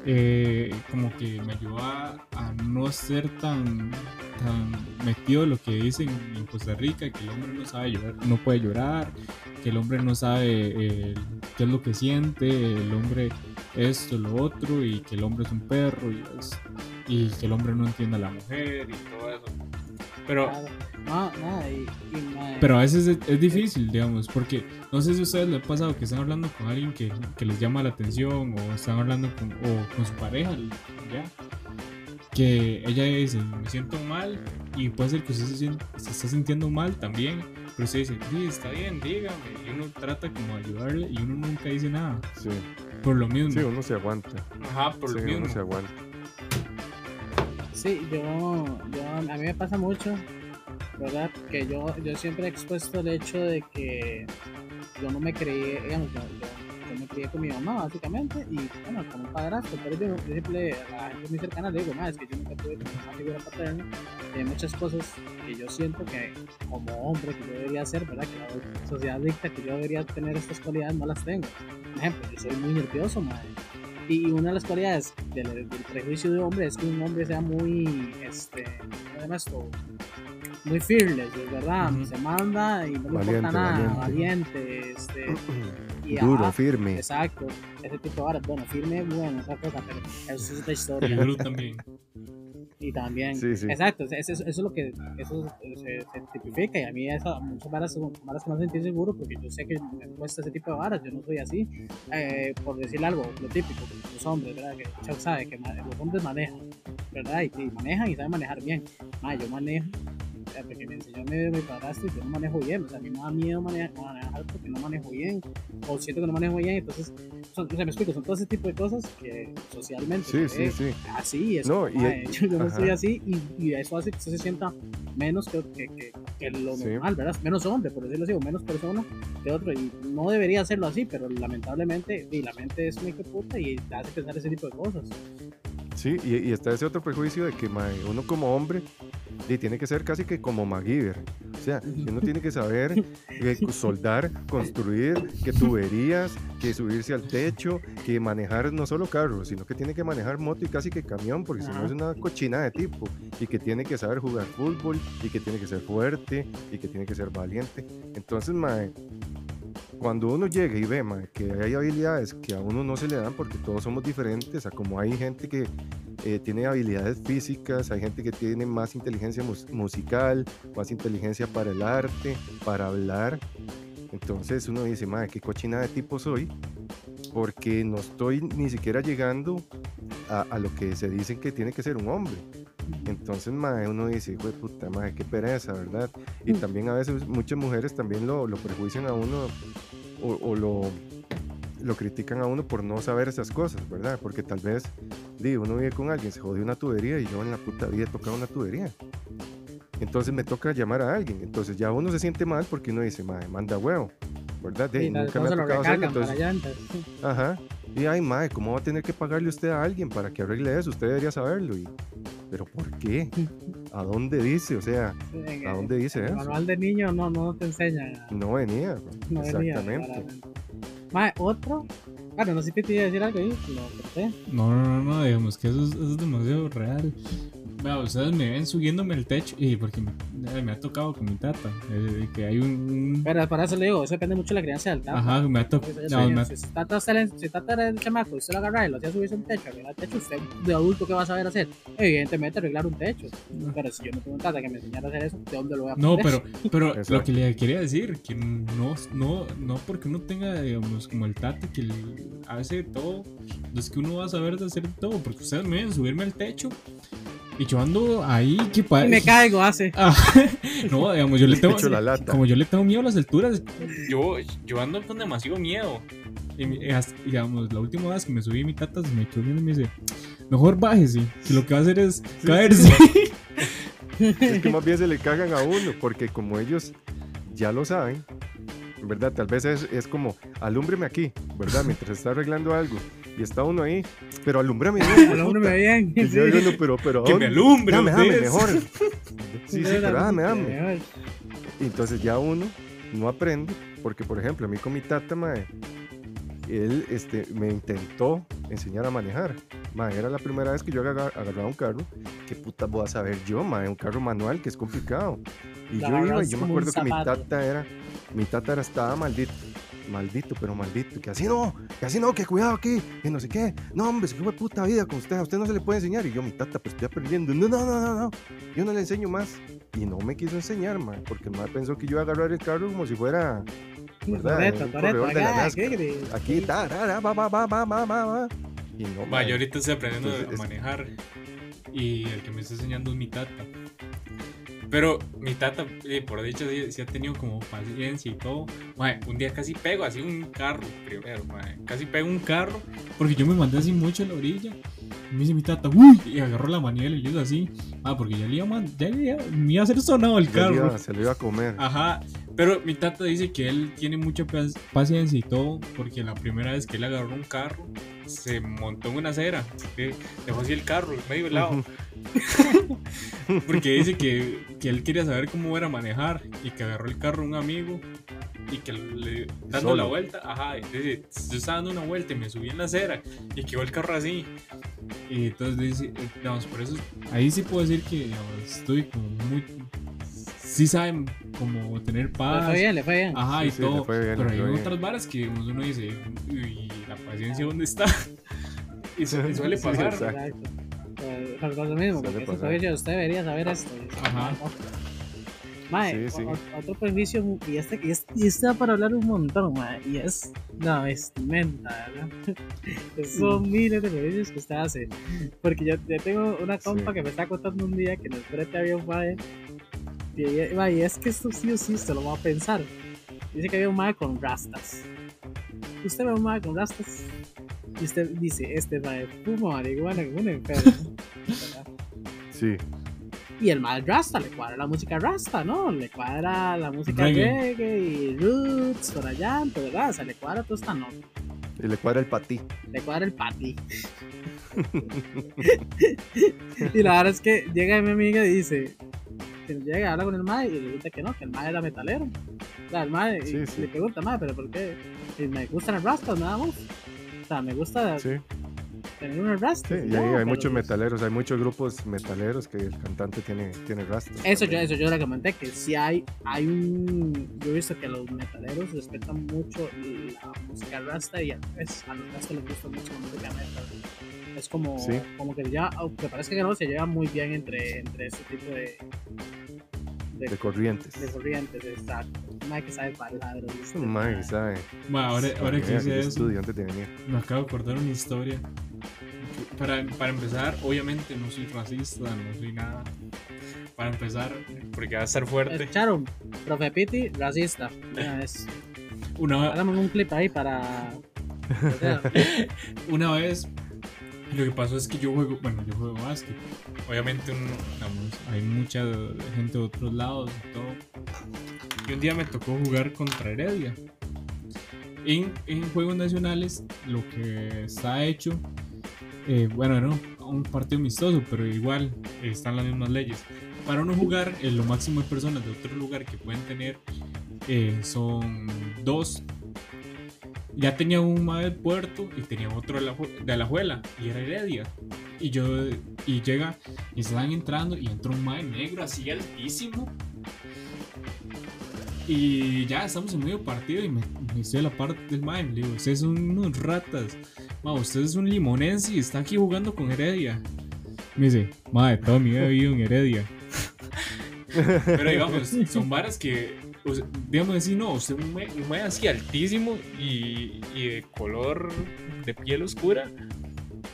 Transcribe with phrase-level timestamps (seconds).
[0.05, 3.91] eh, como que me ayudó a, a no ser tan,
[4.39, 4.71] tan
[5.05, 8.37] metido en lo que dicen en Costa Rica, que el hombre no sabe llorar, no
[8.37, 9.11] puede llorar,
[9.63, 11.13] que el hombre no sabe eh,
[11.57, 13.29] qué es lo que siente, el hombre
[13.75, 16.59] esto, lo otro, y que el hombre es un perro, y, es-
[17.07, 19.43] y que el hombre no entiende a la mujer y todo eso.
[20.27, 20.51] Pero,
[21.69, 21.85] y,
[22.61, 25.67] pero a veces es, es difícil, digamos, porque no sé si a ustedes les ha
[25.67, 29.29] pasado que están hablando con alguien que, que les llama la atención o están hablando
[29.35, 30.51] con, o con su pareja,
[31.11, 31.23] ya,
[32.33, 34.39] que ella dice, me siento mal
[34.77, 37.41] y puede ser que usted se, sien- se está sintiendo mal también,
[37.75, 41.47] pero usted dice, sí, está bien, dígame, y uno trata como de ayudarle y uno
[41.47, 42.49] nunca dice nada, Sí,
[43.03, 43.51] por lo mismo.
[43.51, 44.29] sí, uno se aguanta.
[44.63, 45.53] Ajá, por Sí, lo uno mismo.
[45.53, 45.91] se aguanta.
[47.73, 50.15] Sí, yo, yo, a mí me pasa mucho,
[50.99, 51.31] ¿verdad?
[51.49, 54.27] Que yo, yo siempre he expuesto el hecho de que
[55.01, 56.70] yo no me creí, digamos, yo, yo- yo
[57.01, 61.09] me crié con mi mamá, básicamente, y bueno, con un padrastro, pero yo, siempre a
[61.09, 63.85] gente muy cercana le digo, más es que yo nunca tuve una figura paterna,
[64.35, 65.13] hay muchas cosas
[65.45, 66.33] que yo siento que
[66.69, 68.25] como hombre que yo debería hacer, ¿verdad?
[68.25, 71.47] Que la sociedad dicta que yo debería tener estas cualidades, no las tengo.
[71.93, 73.49] Por ejemplo, yo soy muy nervioso, madre.
[74.07, 77.41] Y una de las cualidades del, del prejuicio de hombre es que un hombre sea
[77.41, 79.69] muy, este, ¿cómo se llama esto?
[80.65, 84.53] Muy fearless, es verdad, se manda y no le Valiente, importa nada, valiente.
[84.59, 85.25] valiente, este,
[86.05, 86.95] y Duro, ajá, firme.
[86.95, 87.47] Exacto,
[87.83, 88.41] ese tipo de varas.
[88.47, 89.99] Bueno, firme, bueno, esa cosa, pero
[90.35, 91.15] eso es otra Y historia.
[91.17, 91.77] Gru también.
[92.83, 93.67] Y también, Sí, sí.
[93.69, 96.79] exacto, eso, eso, eso es lo que eso se, se tipifica.
[96.79, 97.95] Y a mí, eso, muchas varas
[98.25, 100.77] varas que me hacen sentir seguro porque yo sé que me cuesta ese tipo de
[100.77, 100.99] varas.
[101.03, 101.67] Yo no soy así.
[102.11, 103.81] Eh, por decir algo, lo típico,
[104.13, 104.75] los hombres, ¿verdad?
[104.75, 106.61] Que Chuck sabe que los hombres manejan,
[107.11, 107.41] ¿verdad?
[107.43, 108.83] Y, y manejan y saben manejar bien.
[109.21, 109.85] Ah, yo manejo.
[110.51, 112.83] Sea, Porque me enseñó mi, mi padrastro y yo no manejo bien.
[112.83, 115.41] O sea, a mí me da miedo manejar, manejar porque no manejo bien.
[115.87, 116.75] O siento que no manejo bien.
[116.77, 117.13] Entonces,
[117.53, 120.63] son, o sea, me explico, son todo ese tipo de cosas que socialmente Sí, sí,
[120.63, 120.91] ve sí.
[121.15, 124.11] así es No, como, y- "Mae, yo, yo no soy así y, y eso hace
[124.11, 124.73] que usted se sienta
[125.15, 127.35] menos que, que, que, que lo normal, ¿verdad?
[127.43, 129.03] Menos hombre, por decirlo así, o menos persona
[129.43, 133.59] que otro y no debería hacerlo así, pero lamentablemente y la mente es muy puta
[133.59, 135.03] y te hace pensar ese tipo de cosas.
[135.95, 138.81] Sí, y, y está ese otro prejuicio de que mae, uno como hombre
[139.47, 141.23] y tiene que ser casi que como MacGyver.
[141.53, 147.81] O sea, uno tiene que saber eh, soldar, construir, que tuberías, que subirse al techo,
[148.05, 151.43] que manejar no solo carro, sino que tiene que manejar moto y casi que camión,
[151.43, 153.07] porque si no es una cochina de tipo.
[153.39, 156.87] Y que tiene que saber jugar fútbol, y que tiene que ser fuerte, y que
[156.87, 157.85] tiene que ser valiente.
[158.15, 158.91] Entonces, mae,
[159.99, 161.03] cuando uno llega y ve
[161.33, 164.99] que hay habilidades que a uno no se le dan porque todos somos diferentes, como
[164.99, 165.67] hay gente que
[166.25, 171.71] eh, tiene habilidades físicas, hay gente que tiene más inteligencia mus- musical, más inteligencia para
[171.71, 173.39] el arte, para hablar.
[174.11, 176.47] Entonces uno dice, madre, qué cochina de tipo soy,
[177.33, 179.61] porque no estoy ni siquiera llegando
[180.29, 182.33] a, a lo que se dicen que tiene que ser un hombre.
[183.05, 186.09] Entonces, madre, uno dice, hijo de puta, madre, qué pereza, ¿verdad?
[186.45, 186.57] Y Mm.
[186.59, 189.47] también a veces muchas mujeres también lo, lo prejuician a uno
[190.21, 190.81] o, o lo,
[191.81, 194.19] lo critican a uno por no saber esas cosas, ¿verdad?
[194.21, 194.83] Porque tal vez,
[195.39, 198.03] di, uno vive con alguien, se jodió una tubería y yo en la puta vida
[198.03, 198.91] he tocado una tubería.
[200.01, 201.39] Entonces me toca llamar a alguien.
[201.41, 204.11] Entonces ya uno se siente mal porque uno dice, madre, manda huevo,
[204.63, 204.89] ¿verdad?
[204.91, 206.39] Sí, nunca me ha tocado hacerlo, entonces.
[207.23, 207.59] Ajá.
[207.95, 210.77] Y ay, mae, ¿cómo va a tener que pagarle usted a alguien para que arregle
[210.77, 210.89] eso?
[210.89, 211.77] Usted debería saberlo.
[211.77, 211.87] Y,
[212.49, 213.29] ¿Pero por qué?
[213.93, 214.75] ¿A dónde dice?
[214.75, 215.13] O sea,
[215.67, 216.35] ¿a dónde dice el eso?
[216.35, 218.27] manual de niño no, no te enseña.
[218.31, 218.95] No venía.
[219.29, 220.25] No venía, Exactamente.
[221.11, 221.85] Mae, otro.
[222.35, 224.31] Bueno, no sé si te iba a decir algo ahí, lo corté.
[224.51, 227.13] No, no, no, no, digamos que eso es, eso es demasiado real.
[227.83, 230.11] Vea, ustedes me ven subiéndome el techo y porque me,
[230.55, 232.69] eh, me ha tocado con mi tata, eh, que hay un...
[233.15, 235.17] un- Pero para eso le digo, eso depende mucho de la crianza del tata.
[235.17, 235.91] Ajá, me ha tocado...
[235.99, 238.91] Eso- eso- si, si tata si tata era el chamaco y usted lo agarra y
[238.91, 241.47] lo hacía subirse un techo, arreglar el techo, usted de adulto, ¿qué va a saber
[241.47, 241.67] hacer?
[241.97, 243.27] Evidentemente arreglar un techo.
[243.73, 245.75] Pero si yo no tengo un tata que me enseñara a hacer eso, ¿de dónde
[245.75, 246.43] lo voy a No, aprender?
[246.69, 251.07] pero, pero lo que le quería decir, que no, no, no porque uno tenga, digamos,
[251.07, 251.95] como el tata que le
[252.47, 253.23] hace todo,
[253.73, 256.21] no es que uno va a saber de hacer todo, porque ustedes me ven subirme
[256.23, 256.69] al techo
[257.59, 259.91] y yo ando ahí que Y me caigo, hace.
[259.95, 260.15] Ah,
[260.91, 261.77] no, digamos, yo le tengo...
[261.89, 262.31] La lata.
[262.31, 263.61] Como yo le tengo miedo a las alturas,
[264.09, 264.35] yo,
[264.65, 266.01] yo ando con demasiado miedo.
[266.57, 266.93] Y, y
[267.25, 269.73] digamos, la última vez que me subí mi tata se me quedó viendo y me
[269.73, 269.89] dice,
[270.49, 272.93] mejor bájese, que lo que va a hacer es caerse.
[274.19, 276.93] Es que más bien se le cagan a uno, porque como ellos
[277.55, 278.23] ya lo saben,
[279.03, 279.31] ¿verdad?
[279.33, 281.83] Tal vez es, es como, alúmbreme aquí, ¿verdad?
[281.83, 282.97] Mientras está arreglando algo.
[283.37, 284.05] Y está uno ahí,
[284.43, 285.31] pero alúmbrame bien.
[285.31, 286.13] El hombre me ve bien.
[286.15, 287.95] Y yo digo, no, pero, pero, que me alumbre.
[287.95, 288.41] Dame, dame, ustedes".
[288.43, 288.69] mejor.
[289.67, 290.99] Sí, sí, pero dame, dame.
[291.79, 292.65] Entonces ya uno
[293.13, 293.73] no aprende,
[294.03, 295.65] porque por ejemplo, a mí con mi tata, mae,
[296.67, 299.55] él este, me intentó enseñar a manejar.
[299.93, 301.99] Mae, era la primera vez que yo agar- agarraba un carro.
[302.47, 303.87] ¿Qué puta voy a saber yo, mae?
[303.87, 305.39] Un carro manual que es complicado.
[305.91, 307.85] Y La yo iba y yo me acuerdo que mi tata era,
[308.33, 309.51] mi tata era, estaba maldito.
[310.09, 311.21] Maldito, pero maldito.
[311.21, 313.73] Que así no, que así no, que cuidado aquí, que no sé qué.
[313.93, 315.37] No, hombre, se fue puta vida con usted.
[315.37, 316.25] A usted no se le puede enseñar.
[316.25, 317.53] Y yo, mi tata, pues estoy aprendiendo.
[317.53, 318.31] No, no, no, no, no.
[318.75, 319.55] Yo no le enseño más.
[319.97, 322.51] Y no me quiso enseñar, mae, porque el mae pensó que yo iba a agarrar
[322.51, 323.63] el carro como si fuera
[324.25, 324.57] ¿verdad?
[324.59, 325.65] De la acá,
[326.35, 328.47] aquí, ra, va, va, va, va, va, va, va.
[328.97, 331.07] Y no, Va, mae, yo ahorita estoy aprendiendo Entonces, a es- manejar
[331.93, 333.65] y el que me está enseñando es mi tata.
[334.91, 338.65] Pero mi tata, eh, por dicho, sí, ha tenido como paciencia y todo.
[339.25, 341.43] Un día casi pego así un carro primero.
[341.85, 342.81] Casi pego un carro
[343.17, 344.75] porque yo me mandé así mucho a la orilla.
[345.31, 347.69] Y me dice mi tata, uy, y agarró la manivela y yo así.
[348.03, 350.49] Ah, porque ya le iba, a ya le iba, me iba a hacer sonado el
[350.49, 350.75] carro.
[350.75, 351.75] iba- se lo iba a comer.
[351.77, 352.21] Ajá,
[352.55, 356.73] Pero mi tata dice que él tiene mucha pac- paciencia y todo, porque la primera
[356.73, 357.87] vez que él agarró un carro,
[358.25, 359.63] se montó en una acera,
[359.95, 360.13] que
[360.45, 361.83] dejó así el carro, medio helado,
[363.67, 367.43] porque dice que, que él quería saber cómo era manejar y que agarró el carro
[367.43, 367.99] un amigo
[368.71, 369.95] y que le, dando Solo.
[369.95, 373.21] la vuelta, ajá, dice, yo estaba dando una vuelta y me subí en la acera
[373.55, 374.45] y quedó el carro así.
[375.29, 376.95] Y entonces dice, eh, digamos, por eso,
[377.31, 379.63] ahí sí puedo decir que digamos, estoy como muy...
[380.63, 381.25] Sí saben
[381.59, 382.65] como tener Le paz.
[382.65, 383.33] fue bien, le fue bien.
[383.35, 384.03] Ajá, Sí, y sí, le todo.
[384.05, 386.05] fue bien, pero le hay otras varas que digamos, uno dice,
[386.49, 388.05] ¿y la paciencia dónde está?
[389.17, 390.05] y, y suele Sí, pasar.
[390.13, 390.37] exacto.
[390.37, 390.69] Exacto.
[391.59, 392.43] Pero por lo mismo, porque
[392.93, 393.91] usted debería saber esto.
[394.23, 394.51] Ajá.
[395.91, 396.43] Mae, Sí, sí.
[396.77, 400.17] otro prejuicio, y este, y este, y este da para hablar un montón, mae, y
[400.17, 402.57] es la vestimenta, ¿verdad?
[403.37, 405.09] Son miles de prejuicios que usted hace.
[405.61, 407.13] Porque yo, yo tengo una compa Sí.
[407.15, 409.35] que me está contando un día que en el frente había un mae,
[410.37, 412.81] y, mae, y es que esto sí o sí usted lo va a pensar.
[413.53, 415.03] Dice que había un mae con rastas.
[416.05, 417.25] Usted ve un mae con rastas,
[417.99, 420.93] y usted dice, este mae fuma marihuana como un enfermo.
[422.51, 422.77] Sí,
[423.61, 425.91] Y el mal Rasta, le cuadra la música Rasta, ¿no?
[425.91, 427.75] Le cuadra la música Reggae.
[427.75, 430.09] reggae, y roots por allá, ¿verdad?
[430.09, 431.13] O sea, le cuadra toda esta nota.
[431.83, 432.59] y le cuadra el patí.
[432.91, 433.75] Le cuadra el pati.
[436.93, 438.95] y la verdad es que llega mi amiga y dice,
[439.67, 442.25] que llega, habla con el mae y resulta que no, que el mae era metalero.
[442.87, 443.81] O sea, el y Sí, sí.
[443.81, 444.95] le pregunta, mae, pero ¿por qué?
[445.37, 446.69] Y me gustan las rastas nada más.
[446.69, 448.29] O sea, me gusta Sí,
[449.21, 450.01] tener unas rastas.
[450.01, 450.07] sí.
[450.11, 453.69] Y ahí hay pero muchos pues- metaleros, hay muchos grupos metaleros que el cantante tiene,
[453.87, 454.41] tiene rastros.
[454.43, 457.57] Eso yo, eso yo le comenté, que sí hay, hay un...
[457.59, 459.89] Yo he visto que los metaleros respetan mucho
[460.33, 463.83] la música rasta y a, veces a los rasta les gusta mucho la música metal.
[464.57, 465.13] Es como, Sí.
[465.37, 468.65] como que ya, aunque parezca que no, se lleva muy bien entre, entre ese tipo
[468.75, 468.97] de,
[470.33, 471.19] de, De corrientes.
[471.19, 472.39] de corrientes, exacto.
[472.71, 473.63] Hay que saber palabras.
[473.95, 474.77] mae, ¿sabe?
[475.09, 477.07] Ma, ahora, ahora que hice eso, estudio antes de venir.
[477.27, 478.59] me acabo de acordar una historia.
[479.77, 483.03] Para, para empezar, obviamente no soy racista, no soy nada.
[483.95, 484.51] Para empezar,
[484.93, 485.83] porque va a estar fuerte.
[485.83, 486.25] Echaron,
[486.65, 487.89] profe Piti, racista.
[488.13, 488.67] Una vez.
[489.37, 490.81] Una, Hagamos un clip ahí para...
[493.09, 493.67] una vez
[494.55, 496.55] lo que pasó es que yo juego, bueno, yo juego básquet.
[497.09, 499.03] Obviamente un- digamos, hay mucha
[499.55, 500.83] gente de otros lados y todo.
[502.07, 503.93] Y un día me tocó jugar contra Heredia.
[505.25, 508.59] En, en juegos nacionales lo que está hecho,
[509.47, 513.43] eh, bueno, no, un partido amistoso, pero igual están las mismas leyes.
[513.85, 516.97] Para uno jugar, eh, lo máximo de personas de otro lugar que pueden tener
[517.67, 518.67] eh, son
[519.03, 519.43] dos
[520.75, 523.15] ya tenía un mae del puerto y tenía otro de la,
[523.45, 524.83] de la Juela y era Heredia.
[525.39, 525.65] Y yo,
[526.25, 526.77] y llega,
[527.15, 530.11] y estaban entrando y entró un mae negro así altísimo.
[532.27, 534.21] Y ya estamos en medio partido y me,
[534.55, 535.63] me a la parte del mae.
[535.63, 537.37] Le digo, ustedes son unos ratas.
[537.83, 540.61] Ma, usted es un limonense y está aquí jugando con Heredia.
[541.35, 543.45] Me dice, mae, toda mi vida he vivido en Heredia.
[545.05, 549.01] Pero digamos, son varas que, o sea, digamos así, no, usted un mae, un mae
[549.01, 551.89] así altísimo y, y de color
[552.45, 553.29] de piel oscura.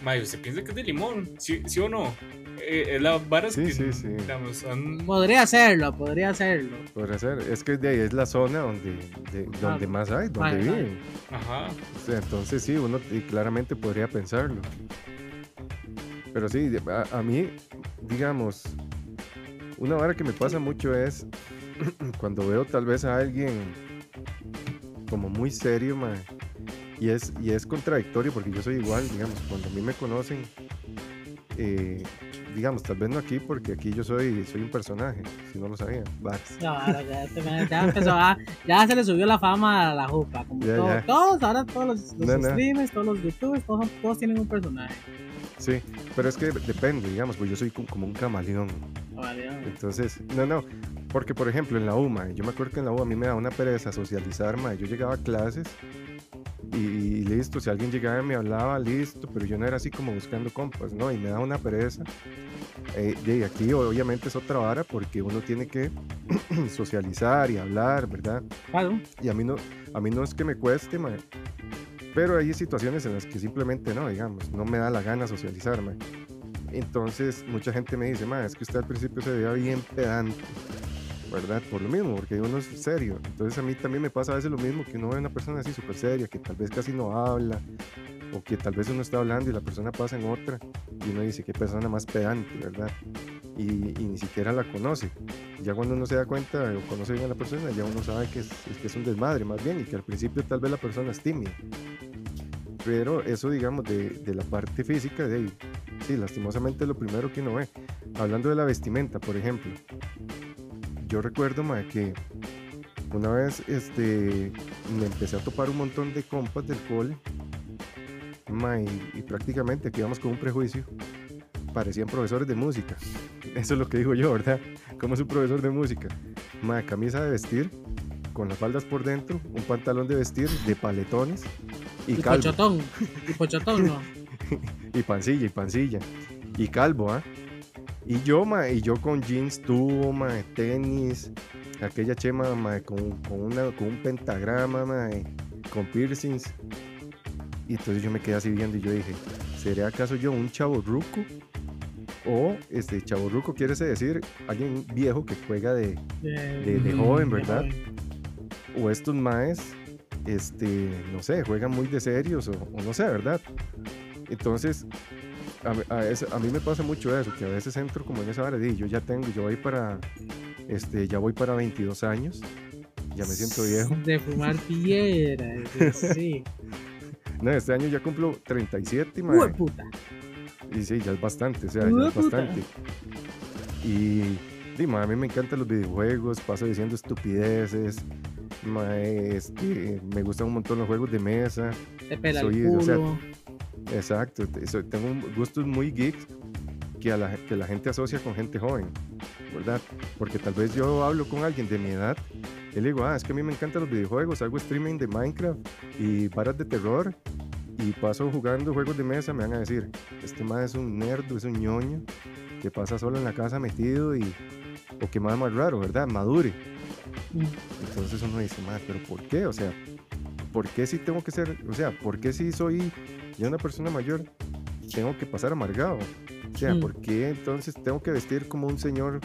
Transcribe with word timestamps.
Mae, 0.04 0.22
usted 0.22 0.40
piensa 0.42 0.64
que 0.64 0.70
es 0.70 0.76
de 0.76 0.84
limón, 0.84 1.30
¿sí, 1.40 1.62
sí 1.66 1.80
o 1.80 1.90
no? 1.90 2.14
Eh, 2.62 2.96
es 2.96 3.02
las 3.02 3.28
varas 3.30 3.54
Sí, 3.54 3.66
que, 3.66 3.72
sí, 3.72 3.94
sí. 3.94 4.08
digamos, 4.08 4.58
son... 4.58 4.98
podría 5.06 5.44
hacerlo, 5.44 5.96
podría 5.96 6.30
hacerlo. 6.30 6.76
Podría 6.94 7.18
ser. 7.20 7.40
Es 7.52 7.64
que 7.64 7.78
de 7.78 7.90
ahí 7.90 8.00
es 8.00 8.14
la 8.14 8.26
zona 8.26 8.60
donde, 8.60 8.96
de- 9.32 9.46
donde 9.62 9.86
Ah. 9.86 9.90
más 9.90 10.10
hay, 10.12 10.28
donde 10.30 10.40
Vale, 10.40 10.58
vale. 10.70 10.82
viven. 10.84 11.00
Ajá. 11.32 11.68
O 11.68 12.06
sea, 12.06 12.18
entonces 12.18 12.64
sí, 12.64 12.76
uno 12.76 13.00
claramente 13.30 13.76
podría 13.76 14.08
pensarlo. 14.08 14.62
Pero 16.34 16.50
sí, 16.50 16.70
a, 16.88 17.18
a 17.18 17.24
mí, 17.24 17.50
digamos, 18.02 18.64
una 19.78 19.96
vara 19.96 20.14
que 20.16 20.24
me 20.24 20.34
pasa 20.34 20.60
mucho 20.60 20.94
es 20.96 21.26
cuando 22.20 22.48
veo 22.48 22.66
tal 22.66 22.86
vez 22.86 23.06
a 23.06 23.18
alguien 23.18 23.52
como 25.10 25.30
muy 25.30 25.52
serio, 25.52 25.96
mae, 25.96 26.18
y 27.00 27.10
es, 27.10 27.32
y 27.42 27.52
es 27.52 27.66
contradictorio 27.66 28.32
porque 28.32 28.52
yo 28.52 28.62
soy 28.62 28.76
igual, 28.76 29.08
digamos, 29.10 29.36
cuando 29.48 29.68
a 29.68 29.72
mí 29.72 29.82
me 29.82 29.94
conocen, 29.94 30.44
eh, 31.58 32.04
digamos, 32.56 32.84
tal 32.84 32.98
vez 32.98 33.10
no 33.10 33.20
aquí 33.20 33.40
porque 33.40 33.74
aquí 33.74 33.92
yo 33.94 34.04
soy, 34.04 34.44
soy 34.46 34.62
un 34.62 34.70
personaje, 34.72 35.22
si 35.54 35.60
no 35.60 35.68
lo 35.70 35.78
sabían, 35.78 36.04
varas. 36.22 36.42
No, 36.62 36.76
ya, 37.02 37.26
ya 37.70 37.84
empezó 37.86 38.12
a- 38.12 38.38
ya 38.68 38.86
se 38.88 38.96
le 38.96 39.04
subió 39.04 39.26
la 39.26 39.38
fama 39.40 39.92
a 39.92 39.96
la 39.96 40.08
jupa. 40.08 40.44
Como 40.46 40.66
Ya, 40.66 40.76
todo-. 40.76 41.02
Todos, 41.06 41.44
ahora 41.44 41.66
todos 41.66 41.88
los, 41.88 42.14
los 42.18 42.28
No, 42.28 42.38
no. 42.38 42.50
streamers, 42.50 42.92
todos 42.92 43.06
los 43.08 43.22
youtubers, 43.24 43.64
todos, 43.66 43.88
todos 44.02 44.18
tienen 44.18 44.40
un 44.40 44.48
personaje. 44.48 44.96
Sí, 45.58 45.80
pero 46.16 46.30
es 46.30 46.38
que 46.38 46.48
depende, 46.48 47.10
digamos, 47.10 47.36
pues 47.38 47.50
yo 47.50 47.56
soy 47.56 47.72
co- 47.72 47.86
como 47.90 48.06
un 48.08 48.14
camaleón. 48.14 48.68
Vale. 49.18 49.48
Entonces, 49.66 50.22
no, 50.36 50.46
no, 50.46 50.64
porque 51.10 51.34
por 51.34 51.50
ejemplo 51.50 51.78
en 51.78 51.86
la 51.86 51.96
UMA, 51.96 52.30
yo 52.32 52.44
me 52.44 52.52
acuerdo 52.52 52.74
que 52.74 52.80
en 52.80 52.86
la 52.86 52.92
UMA 52.92 53.02
a 53.02 53.06
mí 53.06 53.16
me 53.16 53.26
daba 53.26 53.38
una 53.38 53.50
pereza 53.50 53.92
socializar, 53.92 54.58
ma, 54.58 54.74
yo 54.76 54.86
llegaba 54.86 55.16
a 55.16 55.18
clases 55.18 55.68
y, 56.74 56.78
y 56.78 57.24
listo, 57.24 57.60
si 57.60 57.70
alguien 57.70 57.92
llegaba 57.92 58.22
y 58.22 58.26
me 58.26 58.36
hablaba, 58.36 58.78
listo, 58.78 59.28
pero 59.34 59.46
yo 59.46 59.58
no 59.58 59.66
era 59.66 59.78
así 59.78 59.90
como 59.90 60.14
buscando 60.14 60.52
compas, 60.52 60.94
¿no? 60.94 61.12
Y 61.12 61.18
me 61.18 61.30
daba 61.30 61.44
una 61.44 61.58
pereza. 61.58 62.04
Eh, 62.96 63.16
y 63.26 63.44
aquí 63.44 63.74
obviamente 63.74 64.28
es 64.28 64.36
otra 64.36 64.60
vara 64.60 64.84
porque 64.84 65.22
uno 65.22 65.42
tiene 65.42 65.68
que 65.68 65.90
socializar 66.70 67.50
y 67.52 67.58
hablar, 67.58 68.08
¿verdad? 68.08 68.44
Claro. 68.70 69.00
Y 69.22 69.30
a 69.30 69.34
mí 69.34 69.44
no, 69.44 69.56
a 69.94 70.00
mí 70.00 70.10
no 70.10 70.24
es 70.24 70.34
que 70.34 70.44
me 70.44 70.56
cueste, 70.56 71.00
ma, 71.00 71.12
pero 72.14 72.38
hay 72.38 72.54
situaciones 72.54 73.06
en 73.06 73.14
las 73.14 73.26
que 73.26 73.40
simplemente 73.40 73.94
no, 73.94 74.08
digamos, 74.10 74.50
no 74.52 74.66
me 74.66 74.78
da 74.78 74.90
la 74.90 75.02
gana 75.02 75.28
socializar, 75.28 75.82
ma. 75.82 75.94
Entonces, 76.78 77.44
mucha 77.48 77.74
gente 77.74 77.98
me 77.98 78.08
dice, 78.08 78.26
ma, 78.26 78.46
es 78.46 78.56
que 78.56 78.64
usted 78.64 78.80
al 78.80 78.88
principio 78.88 79.22
se 79.22 79.32
veía 79.32 79.52
bien 79.54 79.82
pedante, 79.96 80.44
¿verdad? 81.32 81.62
Por 81.72 81.82
lo 81.82 81.90
mismo, 81.90 82.16
porque 82.16 82.40
uno 82.40 82.58
es 82.58 82.66
serio. 82.66 83.20
Entonces, 83.26 83.58
a 83.58 83.62
mí 83.62 83.74
también 83.76 84.02
me 84.02 84.10
pasa 84.10 84.34
a 84.34 84.36
veces 84.36 84.52
lo 84.52 84.58
mismo, 84.58 84.86
que 84.86 84.98
uno 84.98 85.10
ve 85.10 85.16
a 85.16 85.20
una 85.20 85.30
persona 85.30 85.62
así 85.62 85.74
súper 85.74 85.96
seria, 85.96 86.28
que 86.28 86.40
tal 86.40 86.56
vez 86.56 86.70
casi 86.70 86.94
no 86.94 87.18
habla, 87.18 87.60
o 88.34 88.44
que 88.44 88.58
tal 88.58 88.74
vez 88.74 88.90
uno 88.90 89.02
está 89.02 89.18
hablando 89.18 89.50
y 89.50 89.54
la 89.54 89.62
persona 89.62 89.92
pasa 89.92 90.18
en 90.18 90.30
otra, 90.30 90.60
y 91.06 91.10
uno 91.10 91.22
dice, 91.22 91.44
qué 91.44 91.54
persona 91.54 91.90
más 91.90 92.06
pedante, 92.06 92.58
¿verdad? 92.58 92.92
y, 93.58 93.64
ni 93.64 94.18
siquiera 94.18 94.52
la 94.52 94.64
conoce. 94.64 95.12
Ya 95.62 95.74
cuando 95.74 95.96
uno 95.96 96.06
se 96.06 96.16
da 96.16 96.26
cuenta 96.26 96.74
o 96.74 96.88
conoce 96.88 97.14
bien 97.14 97.26
a 97.26 97.30
la 97.30 97.36
persona, 97.36 97.72
ya 97.72 97.84
uno 97.84 98.04
sabe 98.04 98.28
que 98.30 98.40
es, 98.40 98.50
es 98.70 98.78
que 98.78 98.88
es 98.88 98.96
un 98.96 99.04
desmadre 99.04 99.44
más 99.46 99.64
bien 99.64 99.80
y 99.80 99.84
que 99.84 99.96
al 99.96 100.04
principio 100.04 100.44
tal 100.44 100.60
vez 100.60 100.72
la 100.72 100.78
persona 100.78 101.12
es 101.12 101.20
tímida. 101.20 101.52
Pero 102.88 103.22
eso, 103.22 103.50
digamos, 103.50 103.84
de, 103.84 104.08
de 104.08 104.34
la 104.34 104.44
parte 104.44 104.82
física, 104.86 105.28
de 105.28 105.52
sí, 106.08 106.16
lastimosamente 106.16 106.86
es 106.86 106.88
lo 106.88 106.98
primero 106.98 107.30
que 107.34 107.42
uno 107.42 107.56
ve. 107.56 107.68
Hablando 108.16 108.48
de 108.48 108.56
la 108.56 108.64
vestimenta, 108.64 109.20
por 109.20 109.36
ejemplo, 109.36 109.70
yo 111.10 111.22
recuerdo 111.22 111.64
mae, 111.64 111.86
que 111.90 112.14
una 113.14 113.30
vez 113.30 113.62
este, 113.68 114.54
me 114.98 115.06
empecé 115.06 115.36
a 115.36 115.40
topar 115.40 115.70
un 115.70 115.76
montón 115.76 116.14
de 116.14 116.24
compas 116.24 116.66
del 116.66 116.78
cole 116.88 117.18
mae, 118.48 118.86
y, 118.86 119.20
y 119.20 119.22
prácticamente 119.22 119.92
que 119.92 120.00
íbamos 120.00 120.20
con 120.20 120.32
un 120.32 120.40
prejuicio. 120.40 120.86
Parecían 121.74 122.08
profesores 122.08 122.48
de 122.48 122.56
música. 122.56 122.96
Eso 123.56 123.74
es 123.74 123.80
lo 123.82 123.90
que 123.90 123.98
digo 123.98 124.14
yo, 124.14 124.32
¿verdad? 124.32 124.62
¿Cómo 124.98 125.16
es 125.16 125.20
un 125.20 125.28
profesor 125.28 125.62
de 125.62 125.72
música? 125.72 126.08
Mae, 126.62 126.86
camisa 126.86 127.22
de 127.22 127.32
vestir, 127.32 127.70
con 128.38 128.50
las 128.50 128.60
faldas 128.60 128.86
por 128.86 129.04
dentro, 129.04 129.42
un 129.52 129.64
pantalón 129.64 130.08
de 130.08 130.14
vestir 130.14 130.48
de 130.68 130.76
paletones 130.76 131.44
y, 132.06 132.12
Y 132.12 132.18
calvo. 132.18 132.38
pochotón. 132.44 132.80
Y 133.28 133.34
pochotón, 133.34 133.88
¿no? 133.88 134.00
y 134.94 135.02
pancilla, 135.02 135.48
y 135.48 135.50
pancilla. 135.50 135.98
Y 136.56 136.68
calvo, 136.68 137.12
¿ah? 137.12 137.24
Y 138.06 138.22
yo, 138.22 138.46
ma, 138.46 138.70
y 138.70 138.80
yo 138.82 138.94
con 139.02 139.24
jeans 139.24 139.60
tubo, 139.60 140.14
ma, 140.14 140.28
tenis, 140.54 141.32
aquella 141.82 142.14
chema, 142.14 142.54
ma, 142.54 142.80
con, 142.82 143.14
con, 143.28 143.42
una, 143.42 143.72
con 143.72 143.88
un 143.88 144.04
pentagrama, 144.04 144.86
ma, 144.86 145.10
con 145.74 145.88
piercings. 145.88 146.54
Y 147.68 147.72
entonces 147.72 148.04
yo 148.04 148.12
me 148.12 148.20
quedé 148.20 148.36
así 148.36 148.52
viendo 148.52 148.78
y 148.78 148.82
yo 148.82 148.92
dije, 148.92 149.14
¿seré 149.58 149.84
acaso 149.84 150.16
yo 150.16 150.32
un 150.32 150.52
chavo 150.52 150.80
ruco? 150.80 151.26
O 152.28 152.56
este 152.70 153.02
chavo 153.02 153.30
ruco 153.30 153.56
quiere 153.56 153.74
decir 153.74 154.22
alguien 154.48 154.86
viejo 154.94 155.26
que 155.26 155.34
juega 155.48 155.74
de, 155.74 155.98
De, 156.22 156.80
de 156.80 156.94
joven, 156.94 157.32
¿verdad? 157.32 157.62
joven. 157.62 158.08
O 158.82 158.90
estos 158.92 159.16
maes, 159.16 159.60
este, 160.26 160.90
no 161.14 161.22
sé, 161.24 161.44
juegan 161.44 161.72
muy 161.72 161.88
de 161.88 162.00
serios 162.00 162.48
o, 162.48 162.52
o 162.52 162.82
no 162.82 162.94
sé, 162.94 163.04
¿verdad? 163.04 163.40
Entonces, 164.30 164.86
a, 165.64 165.74
mí- 165.74 165.84
a 165.90 166.36
a 166.36 166.40
mí 166.40 166.50
me 166.52 166.60
pasa 166.60 166.84
mucho 166.84 167.18
eso, 167.18 167.34
que 167.38 167.46
a 167.46 167.50
veces 167.50 167.76
entro 167.78 168.04
como 168.06 168.22
en 168.24 168.30
esa 168.30 168.42
vara 168.42 168.58
de, 168.58 168.76
yo 168.76 168.86
ya 168.86 169.00
tengo, 169.02 169.28
yo 169.36 169.44
voy 169.44 169.56
para, 169.56 170.00
este, 170.68 171.08
ya 171.08 171.18
voy 171.20 171.34
para 171.34 171.54
22 171.56 172.04
años, 172.04 172.42
ya 173.16 173.26
me 173.26 173.32
siento 173.34 173.64
viejo. 173.64 173.96
De 174.06 174.20
fumar 174.20 174.56
piedra. 174.58 175.56
Sí. 175.94 176.44
No, 177.42 177.52
este 177.52 177.72
año 177.74 177.88
ya 177.88 178.00
cumplo 178.00 178.36
37, 178.46 179.22
Hue 179.22 179.28
mae, 179.38 179.50
puta. 179.54 179.84
y 180.76 180.84
sí, 180.84 181.00
ya 181.00 181.12
es 181.12 181.22
bastante, 181.22 181.68
o 181.68 181.70
sea, 181.72 181.84
ya 181.84 182.08
es 182.08 182.16
bastante. 182.16 182.62
Y, 183.86 184.38
di, 184.78 184.88
mae, 184.88 185.04
a 185.04 185.08
mí 185.08 185.16
me 185.16 185.28
encantan 185.28 185.60
los 185.60 185.68
videojuegos, 185.68 186.40
paso 186.42 186.66
diciendo 186.66 186.96
estupideces, 186.96 187.98
mae, 188.66 189.36
este, 189.36 190.02
me 190.14 190.22
gustan 190.24 190.48
un 190.48 190.54
montón 190.56 190.80
los 190.80 190.88
juegos 190.88 191.12
de 191.12 191.20
mesa. 191.20 191.72
Te 192.10 192.18
pela 192.18 192.42
Soy- 192.42 192.60
el 192.62 192.76
o 192.78 192.82
sea, 192.82 192.96
culo. 192.96 193.18
Exacto, 193.94 194.44
soy- 194.66 194.84
tengo 194.84 195.08
gustos 195.36 195.66
muy 195.66 195.92
geeks 195.92 196.28
que, 197.00 197.12
a 197.12 197.18
la, 197.18 197.36
que 197.48 197.56
la 197.56 197.66
gente 197.68 197.90
asocia 197.90 198.20
con 198.20 198.34
gente 198.36 198.60
joven, 198.60 198.88
¿verdad? 199.54 199.80
Porque 200.18 200.40
tal 200.40 200.54
vez 200.54 200.74
yo 200.76 201.04
hablo 201.04 201.26
con 201.28 201.44
alguien 201.44 201.68
de 201.70 201.78
mi 201.78 201.92
edad 201.92 202.18
y 202.76 202.82
le 202.82 202.90
digo, 202.90 203.06
ah, 203.06 203.16
es 203.16 203.24
que 203.24 203.32
a 203.32 203.36
mí 203.36 203.44
me 203.44 203.54
encantan 203.54 203.84
los 203.84 203.92
videojuegos, 203.92 204.42
hago 204.42 204.58
streaming 204.58 204.98
de 204.98 205.08
Minecraft 205.08 205.60
y 206.00 206.28
varas 206.28 206.58
de 206.58 206.66
terror 206.66 207.16
y 207.80 207.92
paso 207.92 208.30
jugando 208.32 208.74
juegos 208.74 208.98
de 208.98 209.04
mesa, 209.04 209.32
me 209.34 209.44
van 209.44 209.54
a 209.54 209.60
decir, 209.60 209.90
este 210.24 210.44
más 210.44 210.72
es 210.72 210.76
un 210.76 210.98
nerd, 210.98 211.32
es 211.36 211.44
un 211.44 211.54
ñoño 211.54 212.02
que 212.62 212.72
pasa 212.72 212.98
solo 212.98 213.18
en 213.20 213.24
la 213.24 213.34
casa 213.34 213.60
metido 213.60 214.16
y, 214.16 214.34
o 215.02 215.10
que 215.10 215.20
más 215.20 215.38
más 215.38 215.54
raro, 215.54 215.80
¿verdad? 215.80 216.08
Madure. 216.08 216.54
Mm. 217.34 217.44
Entonces 217.90 218.22
uno 218.22 218.40
dice, 218.40 218.62
más, 218.64 218.82
pero 218.86 219.02
¿por 219.04 219.22
qué? 219.24 219.46
O 219.46 219.54
sea, 219.54 219.72
¿por 220.54 220.68
qué 220.70 220.88
si 220.88 220.98
tengo 220.98 221.24
que 221.24 221.32
ser, 221.32 221.58
o 221.70 221.74
sea, 221.74 221.92
¿por 221.92 222.20
qué 222.20 222.34
si 222.34 222.52
soy 222.52 222.92
yo 223.38 223.48
una 223.48 223.58
persona 223.58 223.90
mayor 223.90 224.24
tengo 224.94 225.18
que 225.18 225.26
pasar 225.26 225.52
amargado? 225.52 226.00
O 226.54 226.58
sea, 226.58 226.74
Mm. 226.74 226.80
¿por 226.80 226.96
qué 227.02 227.30
entonces 227.30 227.76
tengo 227.84 228.02
que 228.02 228.12
vestir 228.12 228.48
como 228.48 228.68
un 228.68 228.80
señor 228.80 229.20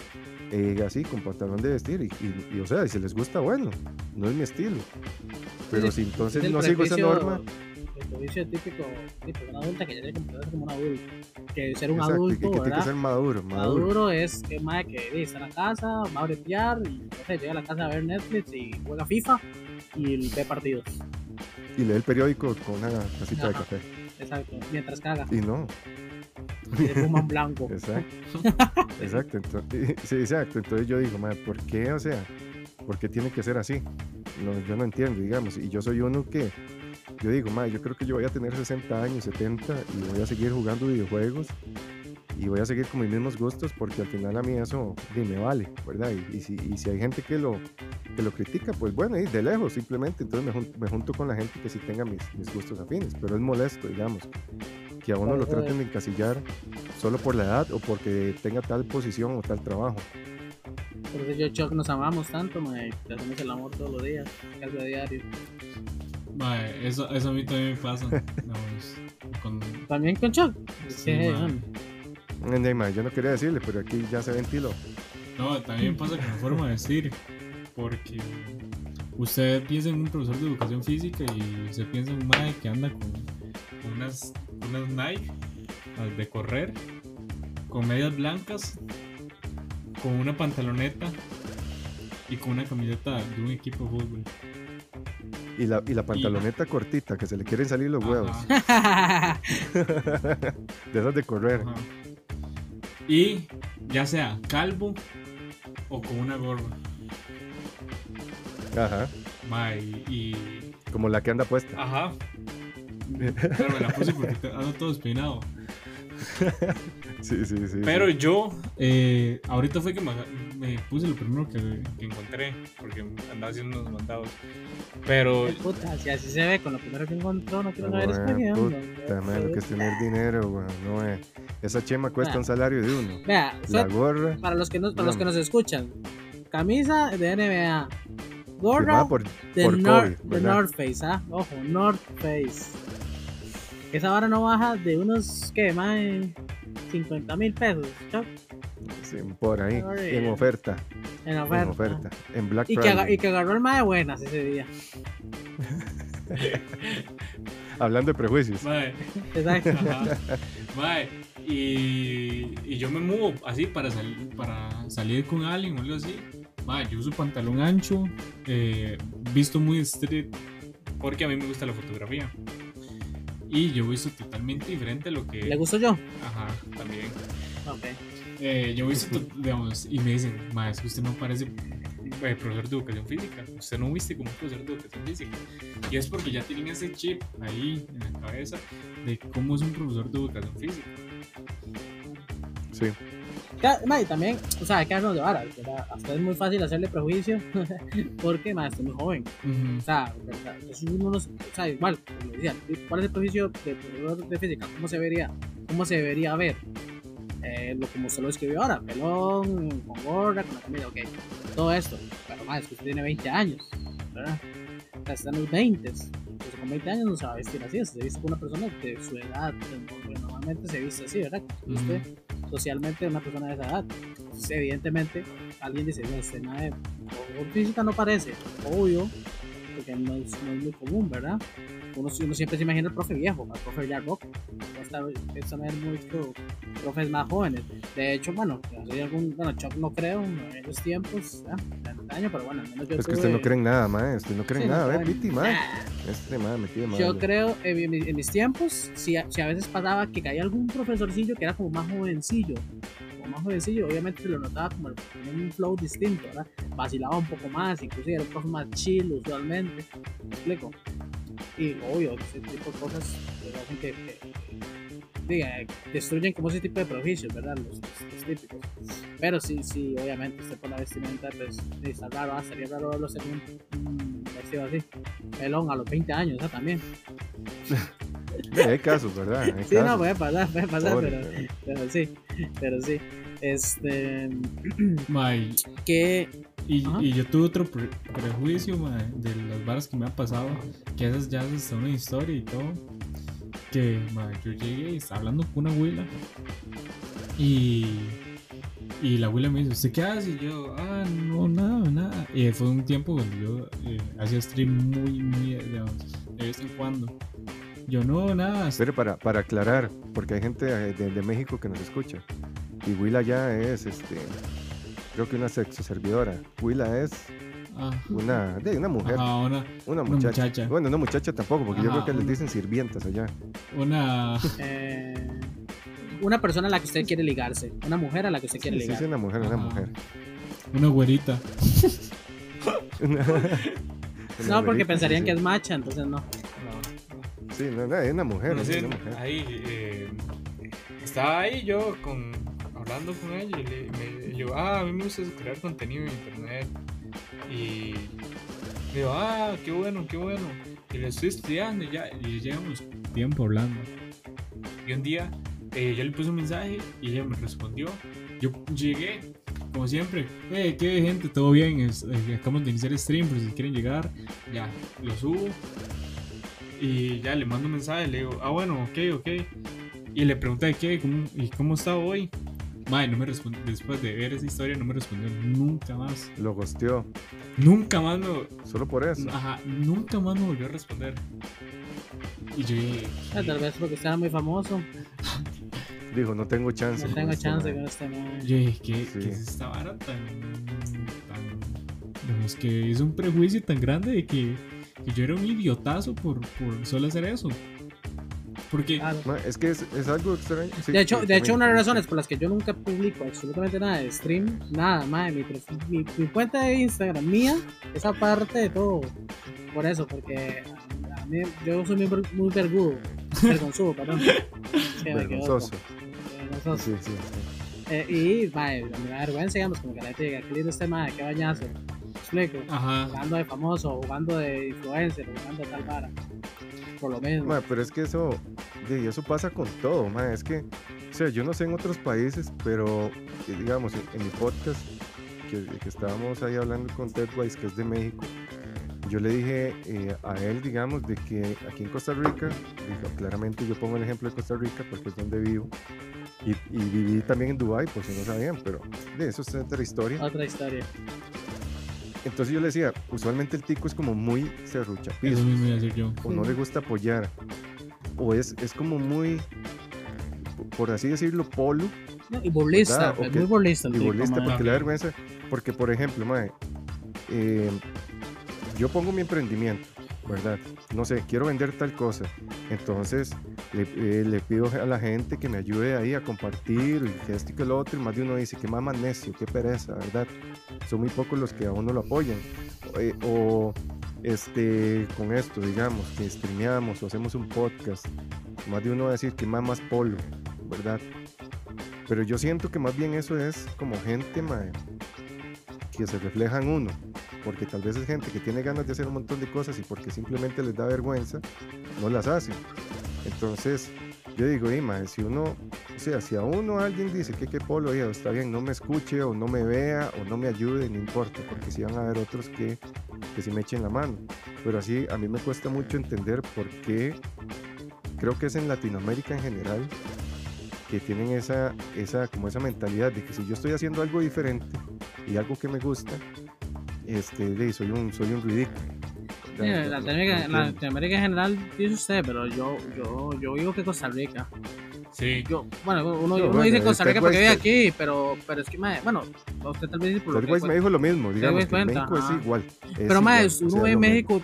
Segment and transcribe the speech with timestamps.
[0.50, 2.02] eh, así, con pantalón de vestir?
[2.02, 3.70] Y, y- y, o sea, si les gusta, bueno,
[4.14, 4.76] no es mi estilo.
[5.70, 7.40] Pero Sí, si entonces no sigo esa norma,
[8.02, 8.84] El prejuicio típico,
[9.24, 11.02] tipo, una adulta que ya tiene que comportarse como un adulto.
[11.54, 13.86] Que ser un exacto, adulto, que, que tiene que ser maduro, maduro.
[13.86, 17.16] Maduro es que más que sí, está en la casa, va a bretear y no
[17.26, 19.40] sé, llega a la casa a ver Netflix y juega FIFA
[19.96, 20.84] y ve partidos.
[21.76, 23.76] Y lee el periódico con una tacita de café.
[24.18, 25.26] Exacto, mientras caga.
[25.30, 25.66] Y no,
[26.78, 27.68] Y de fuman blanco.
[27.70, 28.40] Exacto.
[29.00, 29.36] Exacto.
[29.38, 30.58] Entonces, sí, exacto.
[30.58, 31.92] Entonces yo digo, "Mae, ¿por qué?
[31.92, 32.22] O sea,
[32.86, 33.82] ¿por qué tiene que ser así?
[34.44, 35.56] No, yo no entiendo, digamos.
[35.58, 36.50] Y yo soy uno que,
[37.20, 40.22] yo digo, "Mae, yo creo que yo voy a tener 60 años, 70 y voy
[40.22, 41.48] a seguir jugando videojuegos
[42.38, 45.38] y voy a seguir con mis mismos gustos porque al final a mí eso me
[45.38, 46.10] vale, ¿verdad?
[46.10, 47.60] Y, y si, y si hay gente que lo,
[48.16, 50.24] que lo critica, pues bueno, y de lejos simplemente.
[50.24, 53.14] Entonces me, jun- me junto con la gente que sí tenga mis, mis gustos afines.
[53.20, 54.28] Pero es molesto, digamos,
[55.04, 56.38] que a uno lo traten de encasillar
[56.98, 59.96] solo por la edad o porque tenga tal posición o tal trabajo.
[61.12, 62.60] Por eso yo y Chuck nos amamos tanto,
[63.06, 64.26] que hacemos el amor todos los días,
[64.58, 65.22] casi a diario.
[66.36, 68.06] Mae, eso, eso a mí también me pasa.
[69.42, 70.54] con- También con Chuck.
[70.88, 71.12] Sí,
[72.74, 74.72] mae, yo no quería decirle, pero aquí ya se ventiló.
[75.38, 77.10] no, también pasa con la forma de vestir.
[77.74, 78.18] Porque
[79.16, 82.68] usted piensa en un profesor de educación física y usted piensa en un mae que
[82.68, 84.32] anda con, unas,
[84.68, 85.30] unas Nike
[86.16, 86.72] de correr,
[87.68, 88.78] con medias blancas,
[90.02, 91.06] con una pantaloneta
[92.28, 94.22] y con una camiseta de un equipo de fútbol.
[95.58, 98.36] Y la, y la pantaloneta cortita, que se le quieren salir los huevos.
[99.74, 101.60] De esas de correr.
[101.62, 101.74] ajá.
[103.08, 103.46] Y
[103.88, 104.94] ya sea calvo
[105.88, 106.62] o con una gorra.
[108.76, 109.08] Ajá.
[109.76, 111.80] Y, y- Como la que anda puesta.
[111.82, 112.12] Ajá.
[113.18, 113.34] Pero
[113.74, 115.40] me la puse porque ando todo despeinado.
[117.20, 117.78] Sí, sí, sí.
[117.84, 118.16] Pero sí.
[118.16, 120.10] yo, eh, ahorita fue que me,
[120.58, 124.28] me puse lo primero que, que encontré, porque andaba haciendo unos mandados.
[125.06, 128.12] Pero, Qué puta, si así se ve con lo primero que encontró, no quiero bueno,
[128.12, 128.54] escogido.
[128.56, 130.66] puta madre, lo que es tener dinero, weón.
[130.84, 131.20] No, eh.
[131.62, 133.20] Esa chema cuesta un salario de uno.
[133.26, 134.36] Vea, La gorra.
[134.40, 135.90] para los que nos, para los que nos escuchan,
[136.50, 137.88] camisa de NBA,
[138.58, 139.22] gorra por,
[139.54, 140.40] de, por Nor- Kobe, de.
[140.40, 141.22] North Face, ¿ah?
[141.30, 142.72] Ojo, North Face.
[143.92, 145.72] Esa vara no baja de unos, ¿qué?
[145.72, 146.32] Más de
[146.90, 148.24] 50 mil pesos, Chuck,
[149.02, 149.82] Sí, por ahí.
[149.86, 150.76] Ay, En oferta.
[151.26, 151.62] en oferta.
[151.64, 152.10] En oferta.
[152.34, 153.14] En Black Y que, Friday.
[153.14, 154.66] y que agarró el más de buenas ese día.
[157.78, 158.62] Hablando de prejuicios.
[158.64, 158.92] mae,
[159.34, 159.70] Exacto.
[161.46, 166.16] Y, y yo me muevo así para, sal- para salir con alguien o algo así.
[166.64, 168.04] Ma, yo uso pantalón ancho,
[168.46, 168.96] eh,
[169.34, 170.26] visto muy street,
[171.00, 172.32] porque a mí me gusta la fotografía.
[173.54, 175.42] Y yo visto totalmente diferente a lo que...
[175.42, 175.90] ¿Le gusto yo?
[176.24, 177.06] Ajá, también.
[177.68, 177.84] Ok.
[178.40, 182.34] Eh, yo visto, to- digamos, y me dicen, ma, es que usted no parece eh,
[182.34, 183.44] profesor de educación física.
[183.58, 185.30] Usted no viste como un profesor de educación física.
[185.90, 188.56] Y es porque ya tienen ese chip ahí en la cabeza
[189.04, 190.86] de cómo es un profesor de educación física.
[192.72, 192.86] Sí.
[193.62, 195.86] Ya, ma, y también, o sea, hay que darnos de vara, ¿verdad?
[195.88, 197.38] Hasta es muy fácil hacerle prejuicio
[198.22, 199.24] porque, ma, estoy muy joven.
[199.78, 200.12] O sea.
[200.60, 202.54] Entonces uno no, o sea, igual, como decía,
[202.88, 203.76] ¿cuál es el prejuicio de
[204.28, 204.66] de física?
[204.74, 205.30] ¿Cómo se vería?
[205.68, 206.56] ¿Cómo se debería ver?
[207.44, 210.96] Eh, lo como se lo escribió ahora, pelón, con gorra, con la camisa, ok,
[211.54, 211.96] todo esto.
[212.26, 213.68] Pero más, es que usted tiene 20 años,
[214.12, 214.40] ¿verdad?
[215.00, 215.88] O sea, está en los 20.
[215.88, 218.66] Entonces, con 20 años no se va a vestir así, se viste con una persona
[218.82, 219.52] de su edad,
[220.20, 221.42] normalmente se viste así, ¿verdad?
[221.66, 222.02] Usted,
[222.52, 223.84] socialmente, una persona de esa edad.
[224.50, 225.24] Evidentemente,
[225.60, 226.40] alguien dice, no, este
[227.36, 228.32] por física no parece,
[228.70, 229.08] obvio,
[229.74, 231.40] porque no es, muy común, ¿verdad?
[231.96, 234.26] Uno, uno siempre se imagina el profe viejo, al profe ya rock.
[234.80, 236.32] Esta vez mucho
[236.82, 237.62] profes más jóvenes.
[237.96, 241.56] De hecho, bueno, algún, bueno, Chuck no creo en esos tiempos, ¿ya?
[242.12, 244.16] Antaño, pero bueno, al menos yo Es que tuve- usted no cree en nada, mae.
[244.16, 244.86] Usted no cree en Sí, nada.
[244.86, 245.28] Ve, creo en- Piti.
[246.10, 246.98] Este, me tiene mal.
[247.00, 250.66] Yo creo, en, en mis tiempos, si a, si a veces pasaba que caía algún
[250.66, 252.54] profesorcillo que era como más jovencillo,
[253.20, 254.94] como más jovencillo, obviamente lo notaba como el-
[255.42, 256.46] un flow distinto, ¿verdad?
[256.76, 259.84] Vacilaba un poco más, inclusive era un profe más chill usualmente,
[260.24, 260.70] ¿me explico?
[261.56, 264.18] Y obvio, ese tipo de cosas pues, hacen que, que-
[265.34, 265.50] diga,
[265.92, 267.56] destruyen como ese tipo de prejuicios, ¿verdad?
[267.56, 268.60] Los, los- los típicos.
[269.20, 273.08] Pero sí, sí, obviamente, usted por la vestimenta, pues, está raro, ah, sería raro verlo
[273.08, 274.78] ser un, vestido así.
[275.38, 276.48] Pelón a los 20 años, ¿ah?
[276.48, 276.80] También.
[278.66, 279.42] Hay casos, ¿verdad?
[279.42, 279.98] Hay Sí, no, casos.
[279.98, 282.08] puede pasar, puede pasar, Pobre, pero, pero- pero sí,
[282.60, 282.98] pero sí.
[283.40, 284.28] Este,
[285.08, 285.54] Ma, y,
[285.84, 286.28] que,
[286.68, 290.48] y- yo tuve otro pre- prejuicio ma, de las varas que me ha pasado,
[290.96, 292.72] que esas ya hasta una historia y todo.
[293.72, 293.98] Que
[294.44, 296.04] yo llegué y estaba hablando con una abuela
[297.38, 297.86] y,
[299.02, 300.30] y la abuela me dice, ¿usted qué hace?
[300.30, 302.26] Y yo, ah, no, nada, nada.
[302.34, 307.18] Y fue un tiempo donde yo eh, hacía stream muy, muy, de vez en cuando.
[307.88, 308.68] Yo, no, nada.
[308.68, 312.22] Espere, para, para aclarar, porque hay gente eh, de, México que nos escucha.
[312.86, 314.18] Y Willa ya es, este,
[315.14, 316.40] creo que una sexo servidora.
[316.60, 317.12] Willa es
[317.76, 320.66] ah, una, de, una mujer, ajá, una, una una muchacha.
[320.68, 323.26] Bueno, no muchacha tampoco, porque yo creo que les una- dicen sirvientas allá.
[323.76, 325.28] una, eh,
[326.20, 328.80] una persona a la que usted quiere ligarse, una mujer a la que usted quiere
[328.80, 329.88] Sí, sí, una mujer, una mujer.
[330.74, 331.38] una güerita.
[333.00, 336.22] Una- una No, porque güerita, pensarían sí, que es macha, entonces no.
[337.56, 339.14] Sí, no, no, es una mujer, Bueno, es sí, una mujer.
[339.18, 340.08] ahí eh,
[341.04, 342.32] estaba ahí yo con
[342.74, 343.90] hablando con ella y le,
[344.30, 346.66] me, yo ah a mí me gusta crear contenido en internet
[347.50, 347.94] y
[348.94, 350.46] digo ah qué bueno qué bueno
[350.92, 352.82] y le estoy estudiando y ya y llevamos
[353.14, 353.80] tiempo hablando.
[354.86, 355.30] Y un día
[355.74, 357.88] eh, yo le puse un mensaje y ella me respondió.
[358.40, 359.20] Yo llegué
[359.72, 363.72] como siempre eh, qué gente todo bien eh, acabamos de iniciar stream por si quieren
[363.72, 364.10] llegar
[364.52, 364.68] ya
[365.02, 365.48] lo subo.
[366.80, 369.28] Y ya le mando un mensaje, le digo, ah, bueno, ok, ok.
[370.14, 372.28] Y le pregunté qué, cómo, y cómo está hoy.
[372.90, 376.30] Madre, no me respondió, después de ver esa historia, no me respondió nunca más.
[376.38, 377.04] Lo gosteó,
[377.56, 378.26] Nunca más me,
[378.64, 379.28] solo por eso.
[379.30, 381.14] ajá, nunca más me volvió a responder.
[382.56, 384.80] Y yo dije, Ah, Tal vez porque era muy famoso,
[386.14, 387.08] Dijo, no tengo chance.
[387.08, 388.40] no tengo este chance con este man.
[388.42, 389.18] yo dije, ¿qué, Sí.
[389.20, 390.18] qué es esta vara tan,
[391.28, 391.60] tan,
[392.26, 394.54] digamos que es un prejuicio tan grande de que,
[395.04, 397.48] que yo era un idiotazo por, por solo hacer eso?
[398.72, 399.18] Porque, Claro.
[399.26, 400.70] Ma, es que es, es algo extraño.
[400.82, 403.22] sí, De hecho, de hecho, una de las razones por las que yo nunca publico
[403.22, 405.44] absolutamente nada de stream, nada, madre,
[405.88, 407.54] mi, mi, mi cuenta de Instagram mía,
[407.92, 409.02] esa parte de todo.
[409.74, 410.62] Por eso, porque
[411.16, 412.94] a, mí, yo soy muy, muy vergudo,
[413.42, 414.20] vergonzudo, perdón.
[414.20, 415.04] Sí.
[415.04, 415.70] Vergonzoso.
[416.38, 416.78] Vergonzoso.
[416.82, 417.94] Sí, sí, sí.
[417.94, 420.86] Eh, y, madre, me da vergüenza, digamos, como que la gente diga, qué lindo este
[420.86, 421.64] madre, qué bañazo.
[422.32, 422.72] ¿Me explico?
[422.72, 426.10] ajá, Jugando de famoso, jugando de influencer, jugando de tal vara.
[427.02, 427.44] Por lo menos.
[427.44, 428.30] Ma, pero es que eso,
[428.88, 432.52] eso pasa con todo, ma, es que, o sea, yo no sé en otros países,
[432.62, 433.06] pero
[433.48, 434.80] eh, digamos, en, mi podcast,
[435.50, 438.24] que, que estábamos ahí hablando con Ted Weiss, que es de México,
[439.08, 443.66] yo le dije eh, a él, digamos, de que aquí en Costa Rica, digo, claramente
[443.66, 445.68] yo pongo el ejemplo de Costa Rica porque es donde vivo,
[446.46, 448.80] y, y viví también en Dubai por si no sabían, pero
[449.18, 450.22] de eso es otra historia.
[450.22, 450.86] Otra historia.
[452.24, 455.34] Entonces yo le decía, usualmente el tico es como muy serruchapizo.
[455.34, 456.12] eso mismo iba a decir yo.
[456.22, 457.28] o no le gusta apoyar,
[458.16, 459.40] o es, es como muy,
[460.76, 461.84] por así decirlo, polo
[462.30, 463.10] No, y.
[463.18, 463.98] O es que- muy burlista el y
[464.40, 464.48] mae.
[464.50, 465.12] porque le da vergüenza.
[465.50, 466.52] Porque, por ejemplo, mae,
[467.30, 467.70] eh,
[468.78, 469.86] yo pongo mi emprendimiento,
[470.28, 470.58] ¿verdad?
[470.94, 472.24] No sé, quiero vender tal cosa.
[472.70, 473.30] Entonces,
[473.72, 477.52] le, eh, le pido a la gente que me ayude ahí a compartir, que esto
[477.52, 477.98] y que lo otro.
[477.98, 480.26] Y más de uno dice, qué más necio, qué pereza, ¿verdad?
[480.88, 482.38] Son muy pocos los que a uno lo apoyan.
[482.98, 483.72] Eh, o
[484.22, 488.06] este, con esto, digamos, que streameamos o hacemos un podcast.
[488.68, 490.16] Más de uno va a decir que más más polo,
[490.68, 491.00] ¿verdad?
[492.08, 494.70] Pero yo siento que más bien eso es como gente mae,
[495.96, 496.90] que se refleja en uno.
[497.44, 499.82] Porque tal vez es gente que tiene ganas de hacer un montón de cosas y
[499.82, 501.40] porque simplemente les da vergüenza,
[502.00, 502.52] no las hace.
[503.24, 503.90] Entonces,
[504.36, 507.60] yo digo, "Ey, mae, si uno, o sea, si a uno alguien dice que qué
[507.60, 510.88] polo, oiga, está bien, no me escuche o no me vea o no me ayude,
[510.88, 512.78] no importa, porque si van a haber otros que,
[513.34, 514.16] que sí me echen la mano.
[514.64, 517.14] Pero así, a mí me cuesta mucho entender por qué,
[518.18, 519.88] creo que es en Latinoamérica en general,
[520.90, 524.66] que tienen esa, esa, como esa mentalidad de que si yo estoy haciendo algo diferente
[525.26, 526.12] y algo que me gusta,
[527.06, 528.78] este, de, soy un, soy un ridículo.
[529.58, 530.58] Sí, Latinoamérica, no en entiendo.
[530.58, 534.48] Latinoamérica en general, dice usted, pero yo, yo, yo digo que Costa Rica.
[535.12, 535.44] Sí.
[535.48, 538.68] Yo, bueno, uno, No, uno bueno, dice Costa Rica porque vive aquí, pero, pero es
[538.68, 539.22] que, mae, bueno,
[539.64, 542.34] usted tal vez dice por lo que me dijo lo mismo, digamos, que México ajá.
[542.34, 542.64] es igual.
[542.98, 543.96] es Pero más, uno ve.
[543.96, 544.42] México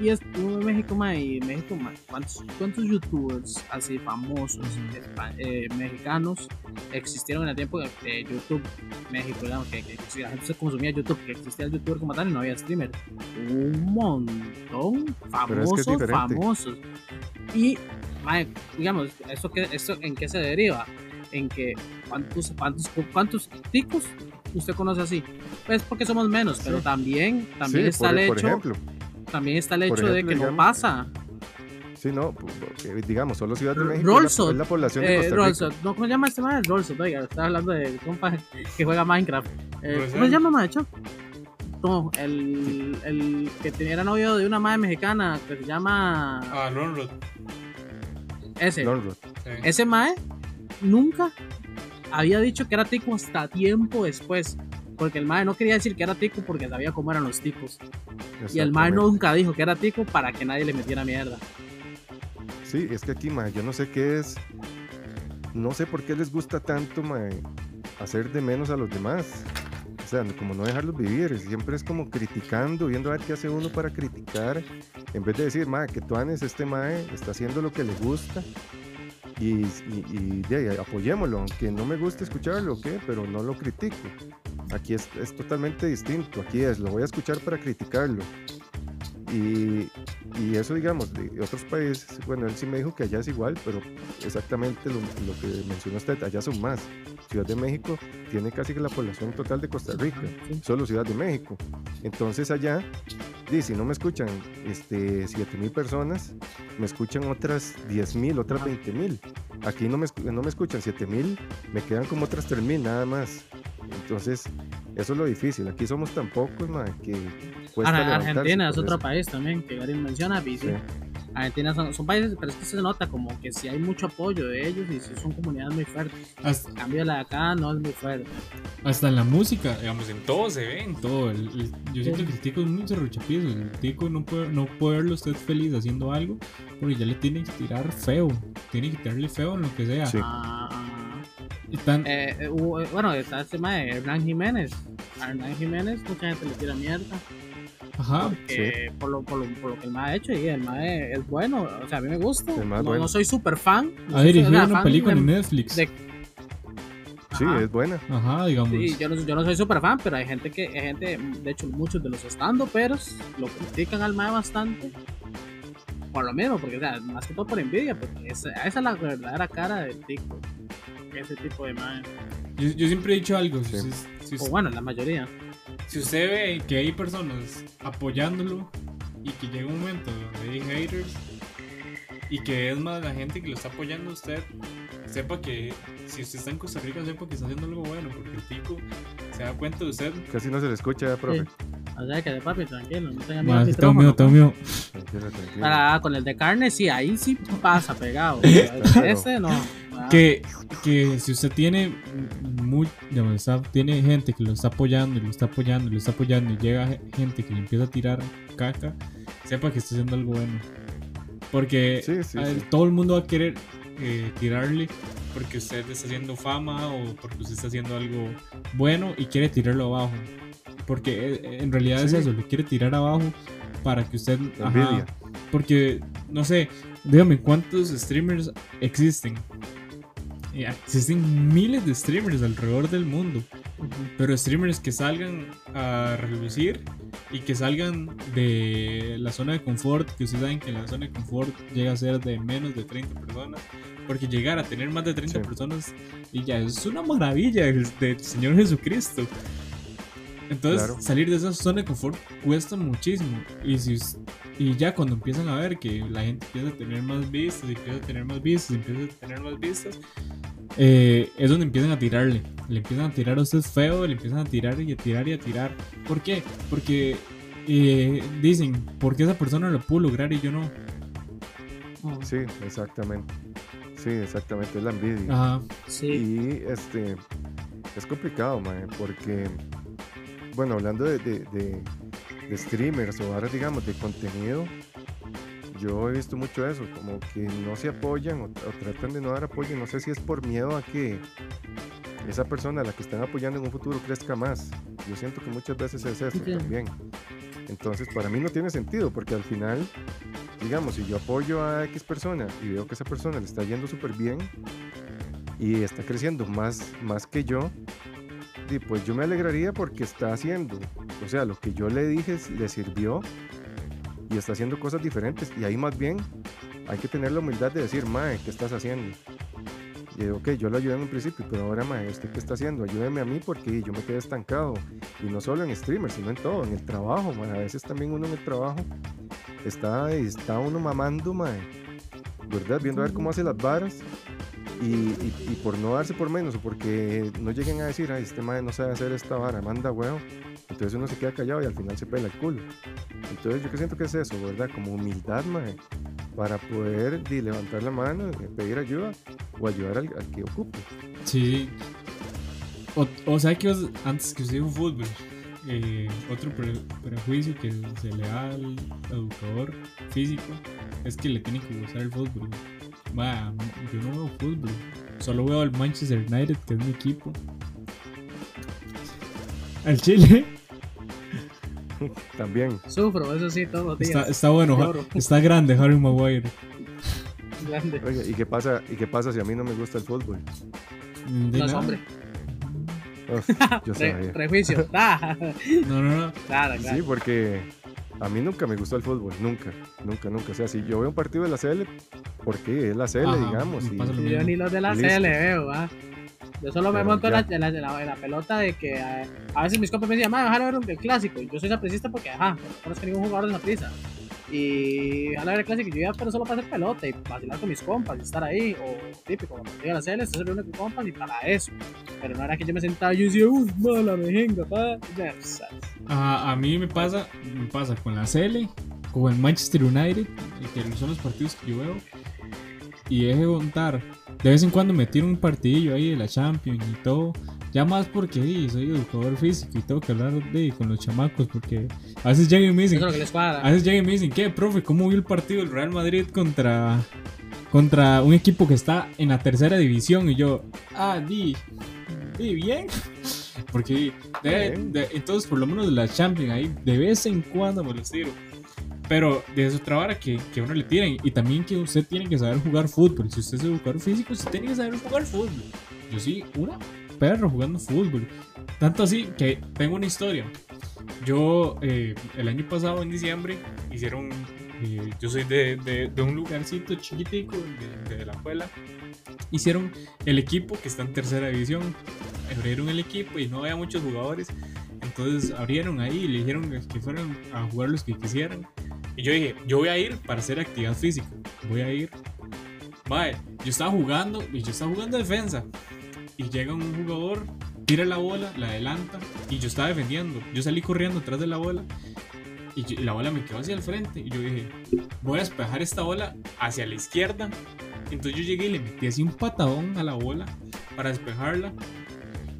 [0.00, 4.66] y es uno ve México más y México mae, ¿cuántos, cuántos youtubers así famosos
[5.38, 6.48] eh, mexicanos
[6.92, 8.62] existieron en el tiempo de de YouTube
[9.10, 12.14] México, digamos, que, que, que la gente se consumía YouTube, que existía el youtuber como
[12.14, 12.90] tal y no había streamer.
[13.50, 15.14] Un montón
[15.48, 16.78] Pero es que es famosos, famosos.
[17.54, 17.76] Y
[18.24, 18.46] mae,
[18.78, 20.86] digamos, ¿esto, qué, ¿esto en qué se deriva?
[21.32, 21.74] En que
[22.08, 24.04] cuántos, cuántos, cuántos ticos
[24.54, 25.22] usted conoce así.
[25.66, 26.84] Pues porque somos menos, pero Sí.
[26.84, 28.74] también, también Sí, está por, el por hecho ejemplo,
[29.30, 31.06] también está el hecho de que no pasa.
[31.94, 32.34] sí, no,
[33.06, 35.68] digamos, solo Ciudad de México Rolso, es la, es la población de Eh, Costa Rolso,
[35.68, 35.80] Rica.
[35.84, 36.64] no, ¿cómo se llama este man?
[36.64, 38.32] Rolso, oiga, estaba hablando de compa
[38.76, 39.48] que juega Minecraft.
[39.82, 40.20] Eh, ¿Cómo Rosel.
[40.24, 40.86] se llama, macho?
[41.82, 46.70] No, el, el que tenía era novio de una madre mexicana que se llama Ah,
[48.60, 48.84] ese.
[48.84, 49.14] Lonrod.
[49.14, 49.50] Sí.
[49.64, 50.14] Ese mae
[50.82, 51.30] nunca
[52.12, 54.58] había dicho que era tico hasta tiempo después.
[55.00, 57.78] Porque el mae no quería decir que era tico porque sabía cómo eran los ticos.
[58.52, 61.38] Y el mae nunca dijo que era tico para que nadie le metiera mierda.
[62.64, 64.34] Sí, es que aquí, mae, yo no sé qué es.
[65.54, 67.30] No sé por qué les gusta tanto, mae,
[67.98, 69.42] hacer de menos a los demás.
[70.04, 71.38] O sea, como no dejarlos vivir.
[71.38, 74.62] Siempre es como criticando, viendo a ver qué hace uno para criticar.
[75.14, 78.42] En vez de decir, mae, que Tuanes, este mae, está haciendo lo que le gusta.
[79.40, 82.86] Y, y, y de ahí, apoyémoslo, aunque no me guste escucharlo, ¿ok?
[83.06, 83.96] Pero no lo critico.
[84.72, 86.40] Aquí es, es totalmente distinto.
[86.40, 88.22] Aquí es, lo voy a escuchar para criticarlo.
[89.32, 89.88] Y,
[90.40, 93.56] y eso, digamos, de otros países, bueno, él sí me dijo que allá es igual,
[93.64, 93.80] pero
[94.24, 96.80] exactamente lo, lo que mencionó usted, allá son más.
[97.30, 97.96] Ciudad de México
[98.30, 100.20] tiene casi que la población total de Costa Rica,
[100.62, 101.56] solo Ciudad de México.
[102.02, 102.82] Entonces allá,
[103.50, 104.28] di, si no me escuchan
[104.66, 106.34] este, 7 mil personas,
[106.78, 108.70] me escuchan otras 10 mil, otras Ajá.
[108.70, 109.20] 20 mil.
[109.64, 111.38] Aquí no me, no me escuchan 7 mil,
[111.72, 113.44] me quedan como otras 3 mil nada más.
[114.02, 114.44] Entonces,
[114.96, 115.68] eso es lo difícil.
[115.68, 117.16] Aquí somos tan pocos, ma, que
[117.86, 118.98] Argentina es otro eso.
[118.98, 120.40] país también que Gabriel menciona.
[120.42, 120.68] sí, Sí.
[121.32, 124.48] Argentina son, son países, pero es que se nota como que si hay mucho apoyo
[124.48, 126.34] de ellos y sí son comunidades muy fuertes.
[126.42, 128.28] Hasta, En cambio, la de acá no es muy fuerte.
[128.82, 131.30] hasta en la música, digamos, en todo se ve, en todo.
[131.30, 133.46] El- el- yo siento que el tico es muy cerruchapizo.
[133.46, 136.36] El tico no puede, no puede verlo usted feliz haciendo algo
[136.80, 138.26] porque ya le tiene que tirar feo.
[138.72, 140.06] Tiene que tirarle feo en lo que sea.
[140.06, 140.18] Sí.
[140.20, 141.22] Ah,
[141.70, 144.72] eh, eh, eh, bueno, está el tema de Hernán Jiménez.
[145.20, 147.16] A Hernán Jiménez, mucha gente le tira mierda.
[148.00, 148.30] Ajá.
[148.98, 151.26] por, lo, por, lo, por lo que el MAE ha hecho y el MAE es
[151.26, 152.54] bueno, o sea, a mí me gusta.
[152.54, 153.02] El mae es No, bueno.
[153.02, 153.92] no soy súper fan.
[154.08, 155.76] no Ha soy- dirigido una fan película de- en Netflix.
[155.76, 155.88] de-
[157.38, 157.98] Sí, es buena.
[158.10, 158.70] Ajá, digamos.
[158.72, 161.50] Sí, yo no, yo no soy súper fan, pero hay gente que, hay gente, de
[161.50, 164.92] hecho, muchos de los estando peros lo critican al MAE bastante.
[166.12, 168.84] Por lo mismo, porque, o sea, más que todo por envidia, porque esa, esa es
[168.84, 170.38] la verdadera cara del tico.
[171.14, 172.02] Ese tipo de MAE.
[172.56, 173.62] Yo, yo siempre he dicho algo.
[173.64, 173.90] Si, Sí.
[174.24, 175.26] si O bueno, la mayoría.
[175.86, 178.70] Si usted ve que hay personas apoyándolo
[179.24, 181.14] y que llega un momento donde hay haters
[182.30, 184.42] y que es más la gente que lo está apoyando a usted,
[185.06, 185.72] sepa que
[186.10, 188.76] si usted está en Costa Rica, sepa que está haciendo algo bueno, porque el tico
[189.36, 190.12] se da cuenta de usted.
[190.32, 191.44] Casi no se le escucha, profe.
[191.98, 194.54] O sea, que de papi, tranquilo, no tenga miedo Más, al tengo miedo, tengo miedo.
[194.92, 195.64] Tranquilo, tranquilo.
[195.66, 198.40] Ahora, con el de carne, sí, ahí sí pasa pegado.
[198.40, 199.04] Claro.
[199.06, 199.48] Ese no.
[199.50, 200.40] Ah, Que,
[200.82, 201.94] que si usted tiene
[202.42, 205.98] muy, digamos, está- tiene gente que lo está apoyando y lo está apoyando y lo
[205.98, 208.18] está apoyando y llega ge- gente que le empieza a tirar
[208.56, 208.94] caca,
[209.44, 210.58] sepa que está haciendo algo bueno.
[211.52, 212.62] Porque Sí, sí, a sí.
[212.70, 213.54] todo el mundo va a querer
[213.98, 214.88] eh, tirarle
[215.34, 218.28] porque usted está haciendo fama o porque usted está haciendo algo
[218.74, 220.12] bueno y quiere tirarlo abajo.
[220.86, 222.16] Porque eh, en realidad es Sí.
[222.18, 223.22] eso, lo quiere tirar abajo
[223.82, 224.38] para que usted...
[224.62, 225.04] Ajá,
[225.52, 226.68] porque, no sé,
[227.04, 228.50] dígame cuántos streamers
[228.80, 229.34] existen.
[230.54, 233.42] Eh, Existen miles de streamers alrededor del mundo.
[234.18, 236.80] Pero streamers que salgan a relucir
[237.30, 241.12] y que salgan de la zona de confort, que ustedes saben que la zona de
[241.12, 243.60] confort llega a ser de menos de 30 personas,
[244.10, 245.46] porque llegar a tener más de 30 Sí.
[245.46, 245.94] personas
[246.32, 249.24] y ya es una maravilla del, del Señor Jesucristo.
[250.50, 251.00] Entonces, Claro.
[251.00, 253.40] salir de esa zona de confort cuesta muchísimo.
[253.64, 253.98] Y, si,
[254.58, 257.74] y ya cuando empiezan a ver que la gente empieza a tener más vistas, y
[257.74, 260.00] empieza a tener más vistas, y empieza a tener más vistas,
[260.76, 262.42] eh, es donde empiezan a tirarle.
[262.68, 265.34] Le empiezan a tirar a usted feo, le empiezan a tirar y a tirar y
[265.34, 265.70] a tirar.
[266.08, 266.42] ¿Por qué?
[266.68, 267.16] Porque
[267.68, 270.68] eh, dicen, ¿por qué esa persona lo pudo lograr y yo no?
[272.02, 273.32] Ah, Sí, exactamente.
[274.02, 275.32] Sí, exactamente, es la envidia.
[275.32, 275.60] Ajá.
[275.86, 276.06] sí.
[276.06, 277.16] Y este
[277.96, 279.44] es complicado, mae, porque,
[280.54, 281.82] bueno, hablando de, de- de-
[282.48, 284.64] de streamers o ahora digamos de contenido,
[285.78, 289.30] yo he visto mucho eso, como que no se apoyan o, o tratan de no
[289.30, 291.18] dar apoyo, no sé si es por miedo a que
[292.28, 294.70] esa persona a la que están apoyando en un futuro crezca más.
[295.08, 296.86] Yo siento que muchas veces es eso también.
[297.68, 299.86] Entonces, para mí no tiene sentido, porque al final,
[300.60, 303.86] digamos, si yo apoyo a X persona y veo que esa persona le está yendo
[303.86, 304.38] súper bien
[305.58, 307.70] y está creciendo más, más que yo,
[308.70, 310.78] y pues yo me alegraría porque está haciendo,
[311.24, 313.20] o sea, lo que yo le dije le sirvió
[314.30, 315.52] y está haciendo cosas diferentes.
[315.58, 316.18] Y ahí más bien
[316.86, 319.16] hay que tener la humildad de decir, Mae, ¿qué estás haciendo?
[320.16, 322.54] Y digo, ok, yo lo ayudé en un principio, pero ahora, Mae, ¿usted qué está
[322.54, 322.84] haciendo?
[322.84, 324.74] Ayúdeme a mí porque yo me quedé estancado.
[325.20, 327.32] Y no solo en streamers, sino en todo, en el trabajo.
[327.42, 328.76] A veces también uno en el trabajo
[329.64, 331.60] está, está uno mamando, Mae.
[332.48, 332.80] ¿Verdad?
[332.82, 333.98] Viendo a ver cómo hace las varas.
[334.82, 338.22] Y, y- y por no darse por menos o porque no lleguen a decir, ay,
[338.22, 340.18] este mae no sabe hacer esta vara, manda huevo.
[340.70, 342.62] Entonces uno se queda callado y al final se pela el culo.
[343.30, 344.70] Entonces yo que siento que es eso, ¿verdad?
[344.74, 345.76] Como humildad, mae,
[346.34, 349.12] para poder di, levantar la mano, eh, pedir ayuda
[349.58, 350.78] o ayudar al, al que ocupe.
[351.24, 351.68] Sí.
[352.96, 355.06] O, o sea que os- antes que usted dijo fútbol,
[355.68, 356.72] eh, otro pre-
[357.02, 358.76] prejuicio que se le da al
[359.10, 359.74] educador
[360.10, 360.42] físico
[361.04, 362.48] es que le tiene que gustar el fútbol.
[363.18, 363.52] Va,
[363.92, 364.70] yo no veo fútbol,
[365.18, 367.32] solo veo al Manchester United, que es mi equipo.
[369.84, 370.44] Al Chile
[372.38, 372.78] También.
[372.88, 374.10] Sufro, eso sí, todos los días.
[374.10, 375.04] está, está bueno, Lloro.
[375.14, 376.50] está grande Harry Maguire.
[377.68, 378.00] Grande.
[378.04, 380.38] Oiga, ¿y qué pasa, y qué pasa si a mí no me gusta el fútbol?
[381.28, 382.00] No hombre.
[383.32, 383.48] Uf,
[383.86, 384.32] yo Pre- sabía.
[384.32, 384.86] prejuicio.
[384.94, 385.36] Ah,
[385.86, 386.32] No, no, no.
[386.46, 387.04] claro, Sí, claro.
[387.06, 387.60] porque
[388.20, 389.70] a mí nunca me gustó el fútbol, nunca,
[390.04, 390.52] nunca, nunca.
[390.52, 391.82] O sea, si yo veo un partido de la CL,
[392.44, 393.84] porque es la CL, Ajá, digamos.
[393.86, 395.08] y- pasa lo Yo ni los de la Listo.
[395.08, 395.88] CL veo, ¿ah?
[396.62, 398.94] Yo solo me monto en la, en, la, en la- en la pelota de que
[398.96, 399.24] eh,
[399.54, 401.40] a veces mis compas me decían, ojalá ver el clásico.
[401.40, 403.90] Y yo soy sapricista porque, ajá, no conozco ningún jugador de saprissa.
[404.50, 405.90] Y ojalá ver el clásico.
[405.90, 408.74] Yo iba, pero solo para hacer pelota y vacilar con mis compas y estar ahí.
[408.74, 408.96] O
[409.26, 411.72] típico, cuando llega la CL, se reúne con compas y para eso.
[412.20, 414.98] Pero no era que yo me sentaba y yo decía, uy, mala mejenga, pa.
[415.16, 415.34] Ya.
[416.06, 418.66] A, a mí me pasa, me pasa con la CL,
[419.12, 420.26] con el Manchester United,
[420.74, 421.96] que son los partidos que yo veo.
[423.08, 424.02] Y deje de contar.
[424.42, 427.32] De vez en cuando me tiro un partidillo ahí de la Champions y todo.
[427.72, 431.46] Ya más porque sí, soy educador físico y tengo que hablar de, con los chamacos.
[431.46, 431.86] Porque
[432.24, 433.60] a veces llegan y me dicen, es lo que les cuadra.
[433.60, 434.82] a veces llegan y me dicen, ¿qué, profe?
[434.82, 436.98] ¿Cómo vio el partido del Real Madrid contra,
[437.70, 440.28] contra un equipo que está en la tercera división?
[440.28, 440.64] Y yo,
[440.96, 441.56] ah, di,
[442.38, 442.86] di bien.
[443.72, 447.94] Porque de- entonces, por lo menos de la Champions ahí, de vez en cuando me
[447.94, 448.30] los tiro.
[449.08, 451.16] Pero de eso otra vara que, que uno le tiran.
[451.22, 453.30] Y también que usted tiene que saber jugar fútbol.
[453.30, 455.50] Si usted es educador físico, usted tiene que saber jugar fútbol.
[456.12, 456.78] Yo sí, una
[457.20, 458.26] perro jugando fútbol.
[458.80, 460.50] Tanto así que tengo una historia.
[461.24, 463.58] Yo, eh, el año pasado, en diciembre,
[463.92, 464.30] hicieron.
[464.82, 467.56] eh, yo soy de, de- de un lugarcito chiquitico,
[468.08, 468.66] de, de la escuela.
[469.50, 469.92] Hicieron
[470.24, 471.94] el equipo que está en tercera división.
[472.56, 474.48] Abrieron el equipo y no había muchos jugadores.
[475.02, 478.66] Entonces abrieron ahí y le dijeron que fueran a jugar los que quisieran.
[479.16, 481.26] Y yo dije, yo voy a ir para hacer actividad física.
[481.68, 482.10] Voy a ir.
[483.08, 485.64] Vale, yo estaba jugando y yo estaba jugando defensa.
[486.40, 487.44] Y llega un jugador,
[487.84, 489.18] tira la bola, la adelanta
[489.50, 490.40] y yo estaba defendiendo.
[490.54, 491.84] Yo salí corriendo atrás de la bola
[492.74, 494.20] y, yo- y la bola me quedó hacia el frente.
[494.20, 494.68] Y yo dije,
[495.20, 497.50] voy a despejar esta bola hacia la izquierda.
[498.10, 500.46] Entonces yo llegué y le metí así un patadón a la bola
[500.96, 501.72] para despejarla.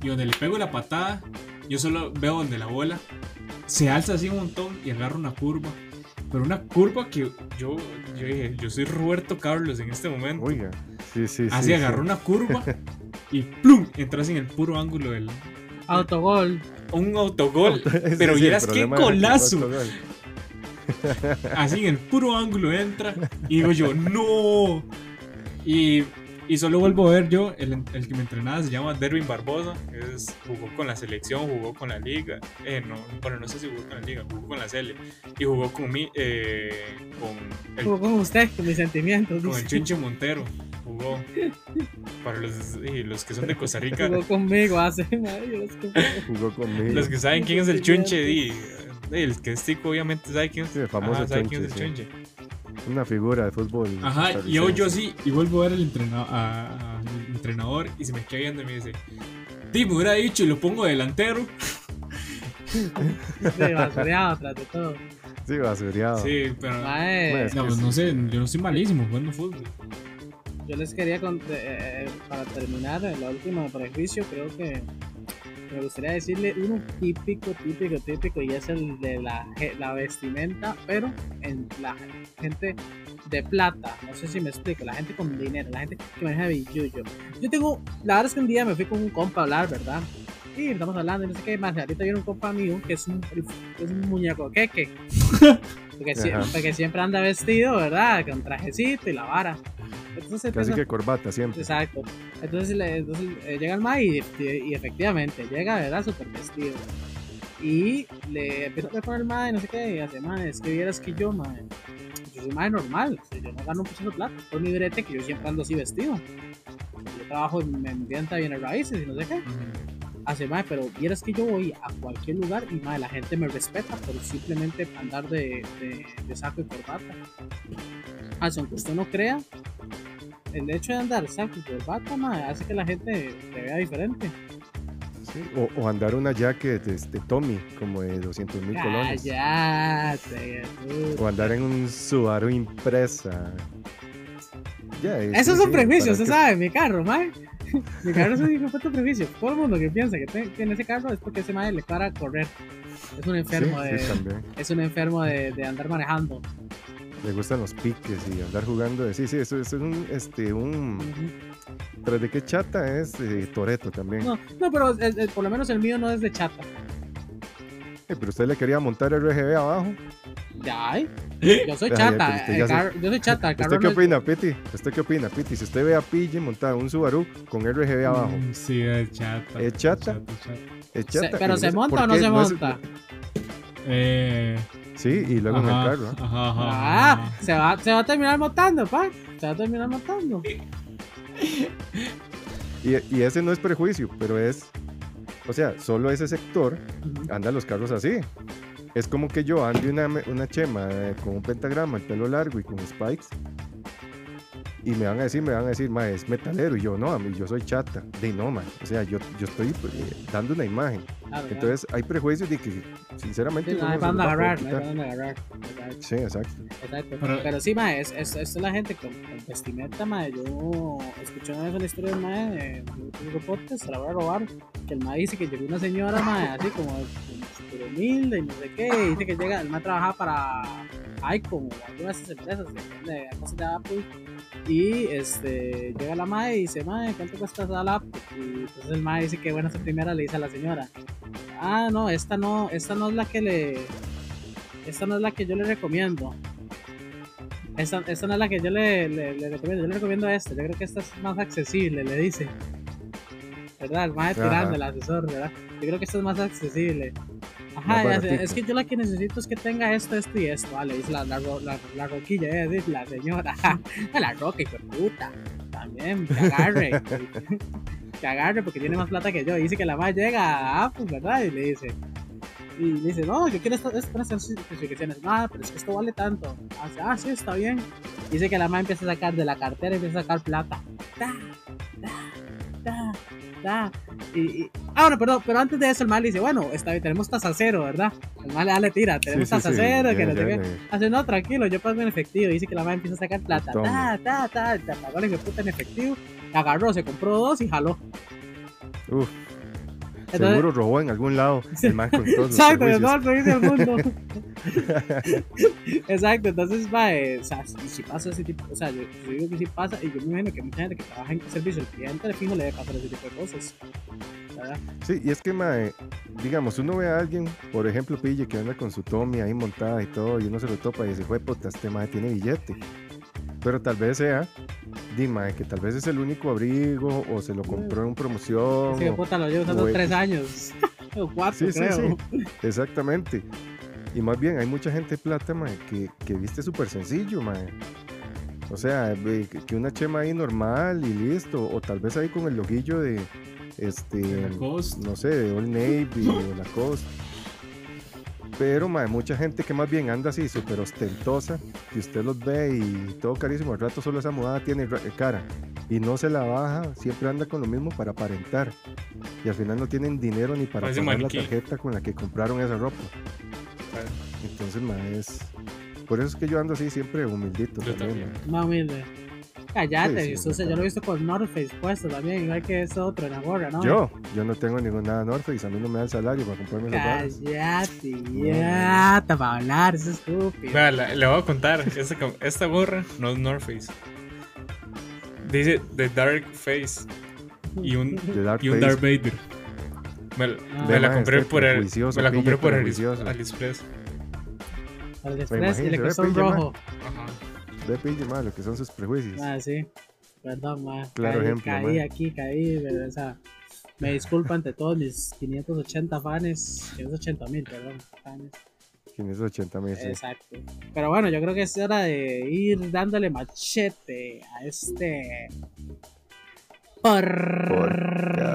[0.03, 1.23] Y donde le pego la patada,
[1.69, 2.99] yo solo veo donde la bola
[3.67, 5.71] se alza así un montón y agarra una curva.
[6.31, 7.77] Pero una curva que yo, yo
[8.15, 10.45] dije, yo soy Roberto Carlos en este momento.
[10.45, 10.71] Oiga,
[11.15, 12.03] Sí, sí, Así sí, agarró sí.
[12.03, 12.63] una curva
[13.31, 13.87] y ¡plum!
[13.97, 15.31] Entras en el puro ángulo del.
[15.87, 16.61] Autogol.
[16.93, 17.83] Un autogol.
[18.19, 19.25] Pero sí, vieras qué autogol.
[21.57, 23.15] Así en el puro ángulo entra.
[23.49, 24.83] Y digo yo, ¡no!
[25.65, 26.05] Y,
[26.51, 29.75] y solo vuelvo a ver yo, el, el que me entrenaba se llama Derwin Barbosa.
[29.93, 32.41] Es, jugó con la selección, jugó con la liga.
[32.65, 34.97] Eh, no, bueno, no sé si jugó con la liga, jugó con la Cele.
[35.39, 36.73] Y jugó con mi, eh,
[37.21, 39.45] con el Como con usted, con mis sentimientos.
[39.45, 39.65] con el.
[39.69, 40.45] Chinche Montero
[40.83, 41.23] jugó
[42.25, 45.05] para los, y los que son de Costa Rica Jugó conmigo hace.
[45.19, 45.69] madre.
[46.27, 46.93] Jugó conmigo.
[46.95, 48.53] los que saben quién es el Chunche di,
[49.13, 51.73] el que es tico obviamente sabe quién es Sí, el famoso Ajá, sabe quién es
[51.73, 52.31] el Chunche, Chunche
[52.91, 53.89] Una figura de fútbol.
[54.03, 58.05] ajá y hoy yo sí y vuelvo a ver al entrenador, a- al entrenador y
[58.05, 58.93] se me queda viendo y me dice
[59.73, 61.47] Di, me hubiera dicho y lo pongo delantero
[62.67, 62.91] Sí,
[63.75, 64.95] basureado tras de todo.
[65.47, 66.19] Sí, basureado.
[66.23, 67.83] sí pero Mae, no, pues sí.
[67.83, 69.63] no sé yo no soy malísimo jugando fútbol
[70.69, 74.83] yo les quería cont- eh, eh, para terminar el último prejuicio creo que
[75.73, 79.47] me gustaría decirle uno típico típico típico y es el de la,
[79.79, 81.97] la vestimenta pero en la
[82.41, 82.75] gente
[83.29, 83.97] de plata.
[84.07, 87.03] No sé si me explico la gente con dinero la gente que maneja billuyo.
[87.41, 89.69] Yo tengo la verdad es que un día me fui con un compa a hablar
[89.69, 90.03] verdad
[90.57, 91.77] y estamos hablando y no sé qué más.
[91.77, 93.21] Ahorita viene un compa mío que es un,
[93.79, 94.89] es un muñeco queque
[96.53, 99.57] porque, siempre anda vestido verdad con trajecito y la vara
[100.17, 101.61] entonces Casi empieza- que corbata siempre.
[101.61, 102.03] Exacto.
[102.43, 106.05] Entonces, le- entonces, eh, llega el ma y, y efectivamente llega, ¿verdad?
[106.05, 106.75] Súper vestido.
[107.63, 109.97] Y le empieza a hablar con el ma y no sé qué.
[109.97, 111.55] Y hace, ma, es que vieras que yo, ma,
[112.35, 113.19] yo soy ma normal.
[113.43, 114.35] yo no gano un peso de plata.
[114.51, 116.15] Por mi brete que yo siempre ando así vestido.
[116.17, 119.41] Yo trabajo en, en venta de bienes raíces y no sé qué.
[120.27, 123.49] Hace, ma, pero vieras que yo voy a cualquier lugar y, ma, la gente me
[123.49, 127.15] respeta por simplemente andar de, de, de saco y corbata.
[128.41, 129.41] Hace, aunque usted no crea,
[130.53, 134.31] el hecho de andar saco y corbata, ma, hace que la gente te vea diferente.
[135.33, 139.23] Sí, O, o andar una jacket de, de Tommy, como de 200 mil colones.
[141.19, 143.53] O andar en un Subaru impresa.
[145.03, 147.31] Ya, eh, Eso sí, es un sí, prejuicio, para usted que- sabe, mi carro, mae.
[148.05, 149.27] Mi carro es un hijo de prejuicio.
[149.41, 151.83] Todo el mundo que piensa que te- tiene ese carro es porque ese mae le
[151.83, 152.47] para correr.
[153.19, 153.99] Es un Sí, enfermo de.
[153.99, 154.13] sí,
[154.57, 156.41] es un enfermo de, de andar manejando.
[157.25, 159.05] Le gustan los piques y andar jugando.
[159.05, 160.99] de- Sí, sí, eso, eso es un, este, un...
[162.05, 164.25] Tras de qué chata es eh, Toreto también.
[164.25, 166.63] No, no, pero el- el- por lo menos el mío no es de chata.
[168.11, 169.95] Eh, pero usted le quería montar el RGB abajo.
[170.65, 171.09] Ya, ay.
[171.41, 172.45] Yo soy chata.
[172.47, 173.51] el ya yo soy chata.
[173.51, 174.57] El carro ¿Usted qué no es- opina, Piti?
[174.75, 175.55] ¿Usted qué opina, Piti?
[175.55, 179.61] Si usted ve a Pille montar un Subaru con RGB abajo, Mm, sí es chata
[179.61, 180.15] ¿Es chata?
[180.15, 180.55] chata, chata.
[180.93, 181.39] ¿es Se- chata?
[181.39, 182.79] pero se monta o no se monta.
[183.87, 184.59] eh
[184.97, 186.05] Sí, y luego en el carro.
[186.11, 186.15] ¿eh?
[186.21, 187.33] ajá, ajá, Ah, ajá.
[187.43, 189.09] se va, se va a terminar montando, pa.
[189.39, 190.43] Se va a terminar montando.
[192.85, 194.67] Y, y ese no es prejuicio, pero es.
[195.51, 197.35] O sea, solo ese sector Ujú.
[197.35, 198.21] anda los carros así.
[198.95, 202.61] Es como que yo ande una, una chema eh, con un pentagrama, el pelo largo
[202.61, 203.27] y con spikes.
[204.83, 206.75] Y me van a decir, me van a decir, ma, es metalero.
[206.77, 208.03] Y yo, no, a mí, yo soy chata.
[208.21, 208.63] De no, ma.
[208.83, 211.03] O sea, yo, yo estoy eh, dando una imagen.
[211.29, 211.49] Claro.
[211.51, 212.83] Entonces, hay prejuicios de que,
[213.17, 215.03] sinceramente, Sí, no uno hay se para los dónde va a agarrar, no para dónde
[215.05, 215.35] agarrar.
[216.01, 216.63] Sí, exacto.
[216.83, 217.17] exacto.
[217.21, 220.27] Pero- Pero, sí, ma, es, es, es la gente con, con vestimenta, ma.
[220.29, 222.85] Yo escuché una vez una historia del ma de
[223.35, 224.47] un podcast, se la voy a robar.
[224.89, 226.91] Que el ma dice que llegó una señora, ma, así como
[227.57, 228.89] súper humilde y no sé qué.
[228.89, 230.63] y dice que llega, el ma trabajaba para
[231.37, 232.81] Icon o alguna de esas empresas de,
[233.13, 234.05] de de Apple.
[234.69, 238.21] Y este, llega la madre y dice, madre, ¿cuánto cuesta esa laptop?
[238.37, 240.89] Y entonces el madre dice que bueno, esta primera le dice a la señora,
[241.61, 243.79] ah, no, esta no, esta no es la que le,
[244.87, 246.35] esta no es la que yo le recomiendo.
[247.77, 250.51] Esta, esta no es la que yo le, le, le recomiendo, yo le recomiendo esta,
[250.51, 252.49] yo creo que esta es más accesible, le dice.
[253.81, 254.05] ¿Verdad?
[254.05, 254.35] El Ajá.
[254.35, 255.51] tirando, el asesor, ¿verdad?
[255.81, 257.15] Yo creo que esta es más accesible.
[257.75, 260.47] Ajá, Más ya es que yo la que necesito es que tenga esto, esto y
[260.47, 260.69] esto.
[260.73, 263.55] Vale, dice la, la, la, la roquilla, eh, dice la señora.
[264.21, 265.33] la roca, hijo puta.
[265.71, 267.03] También, que agarre.
[268.21, 269.57] que agarre porque tiene más plata que yo.
[269.57, 271.43] Y dice que la más llega a pues, ¿verdad?
[271.45, 271.95] Y le dice.
[272.79, 275.23] Y le dice, no, yo quiero estas estas especificaciones.
[275.23, 276.55] No, pero es que esto vale tanto.
[276.83, 277.79] Hace, ah, sí, está bien.
[278.31, 280.83] Dice que la mamá empieza a sacar de la cartera, empieza a sacar plata.
[281.19, 281.35] Da,
[281.99, 282.11] da,
[282.83, 283.13] da,
[283.63, 283.93] da.
[284.35, 287.03] Y, y- ah, bueno, perdón, pero antes de eso el mal dice, bueno, está bien,
[287.03, 288.13] tenemos tasa cero, ¿verdad?
[288.45, 290.47] El mal le tira, tenemos Sí, sí, tasa sí, cero, ya- que no sé ya
[290.47, 290.57] qué.
[290.59, 292.51] le- Hace, no, tranquilo, yo pago en efectivo.
[292.53, 293.73] Dice que la mamá empieza a sacar plata.
[293.73, 294.19] Toma.
[294.23, 296.17] Ta, ta, ta, ta, de puta en efectivo.
[296.53, 297.99] Agarró, se compró dos y jaló.
[299.09, 299.29] Uf,
[300.31, 303.97] Seguro robó en algún lado el man con todos los Exacto, todo el del mundo.
[306.09, 307.09] Exacto, entonces, va,
[307.41, 309.99] o sea, si, si pasa ese tipo, o sea, yo, yo digo que sí pasa,
[310.03, 312.55] y yo me imagino que mucha gente que trabaja en servicio al cliente, al fijo
[312.55, 313.75] le debe pasar ese tipo de cosas.
[314.57, 314.79] ¿verdad?
[315.07, 315.93] Sí, y es que, mae,
[316.43, 320.03] digamos, uno ve a alguien, por ejemplo, Pille, que anda con su Tommy ahí montada
[320.03, 322.77] y todo, y uno se lo topa y dice, fue puta, este mae tiene billete.
[323.63, 324.49] Pero tal vez sea,
[325.17, 328.95] di, mae, que tal vez es el único abrigo, o se lo compró en promoción.
[328.95, 330.71] Ese o- puta lo llevo usando o tres años,
[331.17, 332.17] o cuatro, Sí, sí, creo.
[332.31, 333.43] sí, exactamente.
[334.15, 337.69] Y más bien, hay mucha gente plata, mae, que, que viste súper sencillo, mae.
[338.71, 339.15] O sea,
[339.67, 343.21] que una chema ahí normal y listo, o tal vez ahí con el loguillo de,
[343.79, 344.49] este,
[345.05, 347.07] no sé, de Old Navy o Lacoste.
[348.61, 351.59] Pero, mae, mucha gente que más bien anda así súper ostentosa,
[351.91, 355.43] que usted los ve y todo carísimo, al rato solo esa mudada tiene ra- cara
[355.89, 358.71] y no se la baja, siempre anda con lo mismo para aparentar.
[359.47, 362.13] Y al final no tienen dinero ni para Parece pagar la tarjeta con la que
[362.13, 362.99] compraron esa ropa.
[364.45, 365.39] Entonces, mae, es...
[366.07, 368.31] Por eso es que yo ando así siempre humildito Yo también.
[368.47, 369.05] Más humilde.
[369.73, 372.83] Cállate, Sí, sí, entonces yo lo he visto con North Face puesto también, igual que
[372.83, 373.83] ese otro en la gorra, ¿no?
[373.85, 376.45] Yo, yo no tengo ningún nada North Face, a mí no me da el salario
[376.45, 377.41] para comprarme esas barras.
[377.45, 380.73] Cállate, ya, te va a hablar, es estúpido.
[380.73, 381.81] Vea, la- le voy a contar.
[381.97, 383.93] Esta, esta gorra no es North Face.
[385.51, 387.07] Dice The Dark Face.
[387.83, 388.87] Y un, Dark y un Face.
[388.87, 389.33] Darth Vader.
[390.39, 390.87] Me, la- Ah.
[390.89, 391.85] me la compré este por el,
[392.17, 392.81] me la compré por el.
[392.81, 393.83] AliExpress.
[395.23, 396.73] Al de Pues Express y le costó un rojo.
[397.03, 397.27] Ajá.
[397.89, 399.41] Ve, pille, mae, lo que son sus prejuicios.
[399.41, 399.87] Ah, sí.
[400.43, 401.09] Perdón, ma.
[401.13, 402.05] Claro caí, ejemplo, caí ma.
[402.05, 403.39] aquí, caí, pero, o sea,
[403.99, 408.51] me disculpo ante todos mis 580 fans, 580 mil, perdón, fans.
[409.17, 410.07] 580 mil, sí.
[410.07, 410.57] Exacto.
[410.95, 415.49] Pero bueno, yo creo que es hora de ir dándole machete a este
[417.03, 418.51] podcast.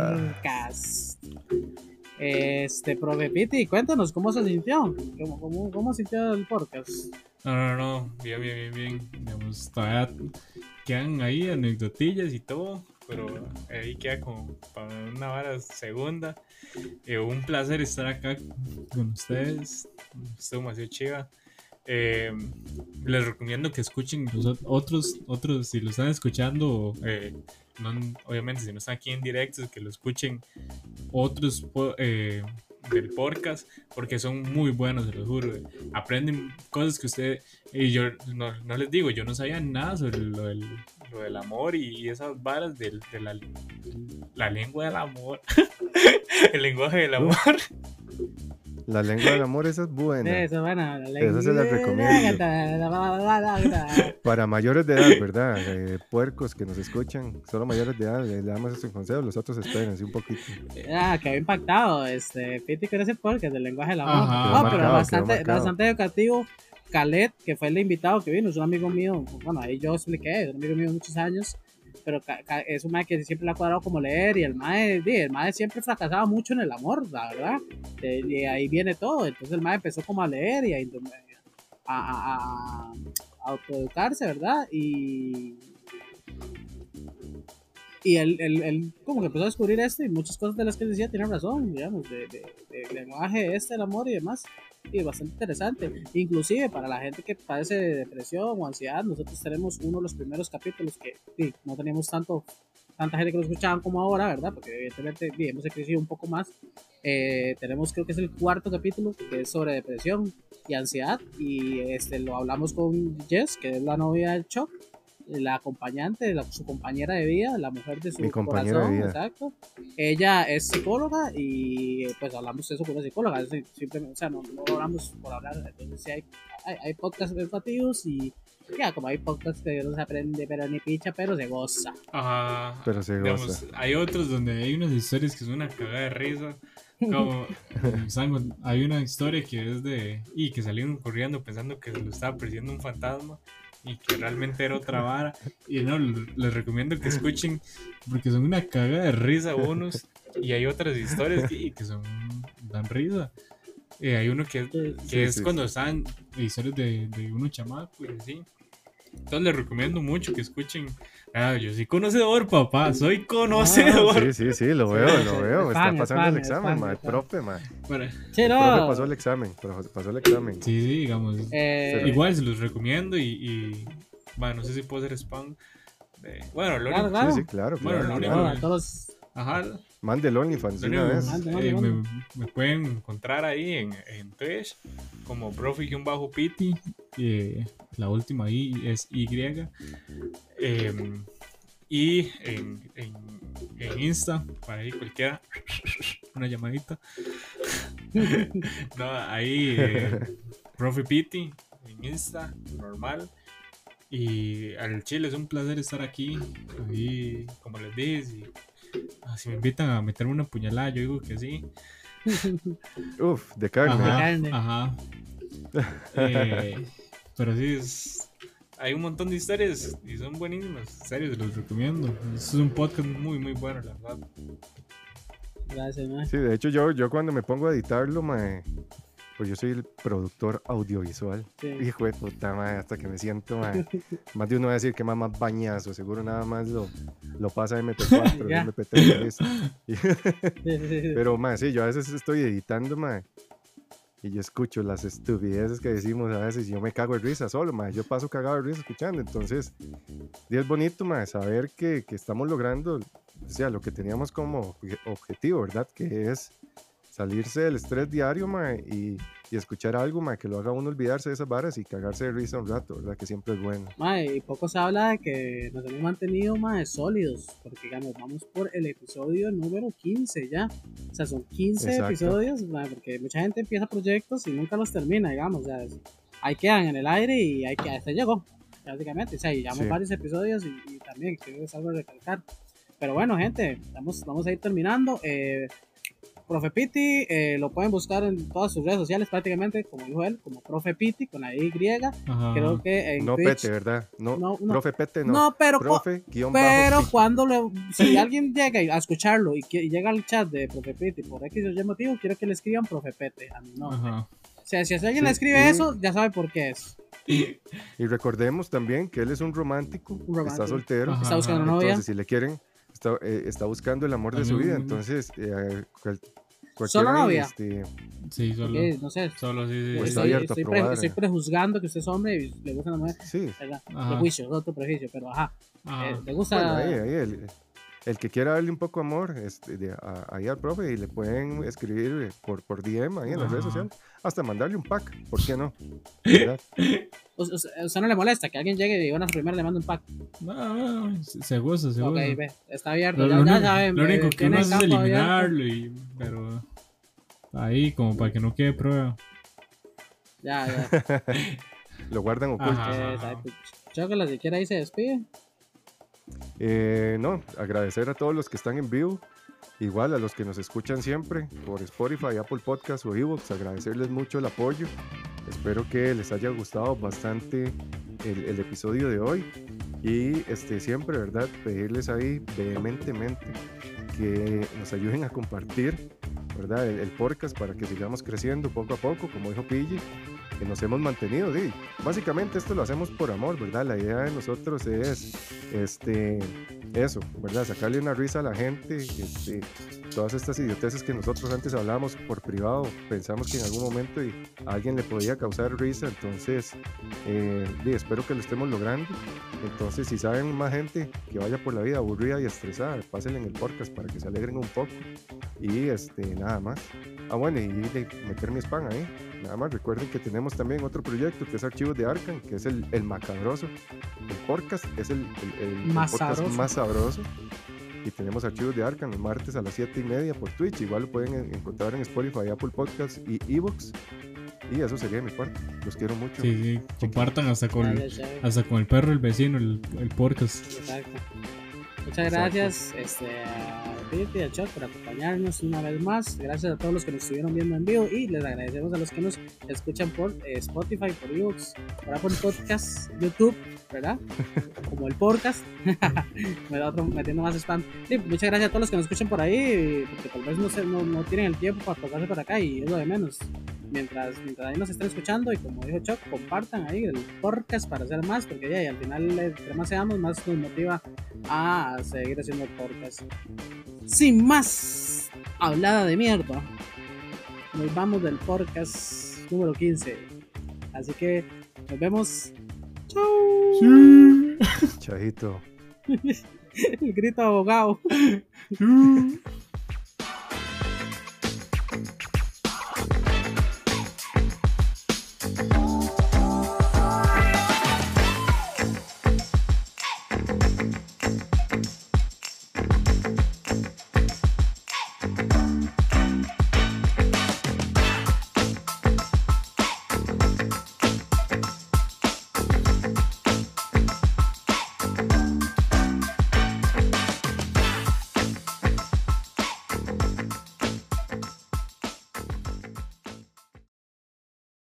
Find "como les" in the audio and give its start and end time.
207.62-207.96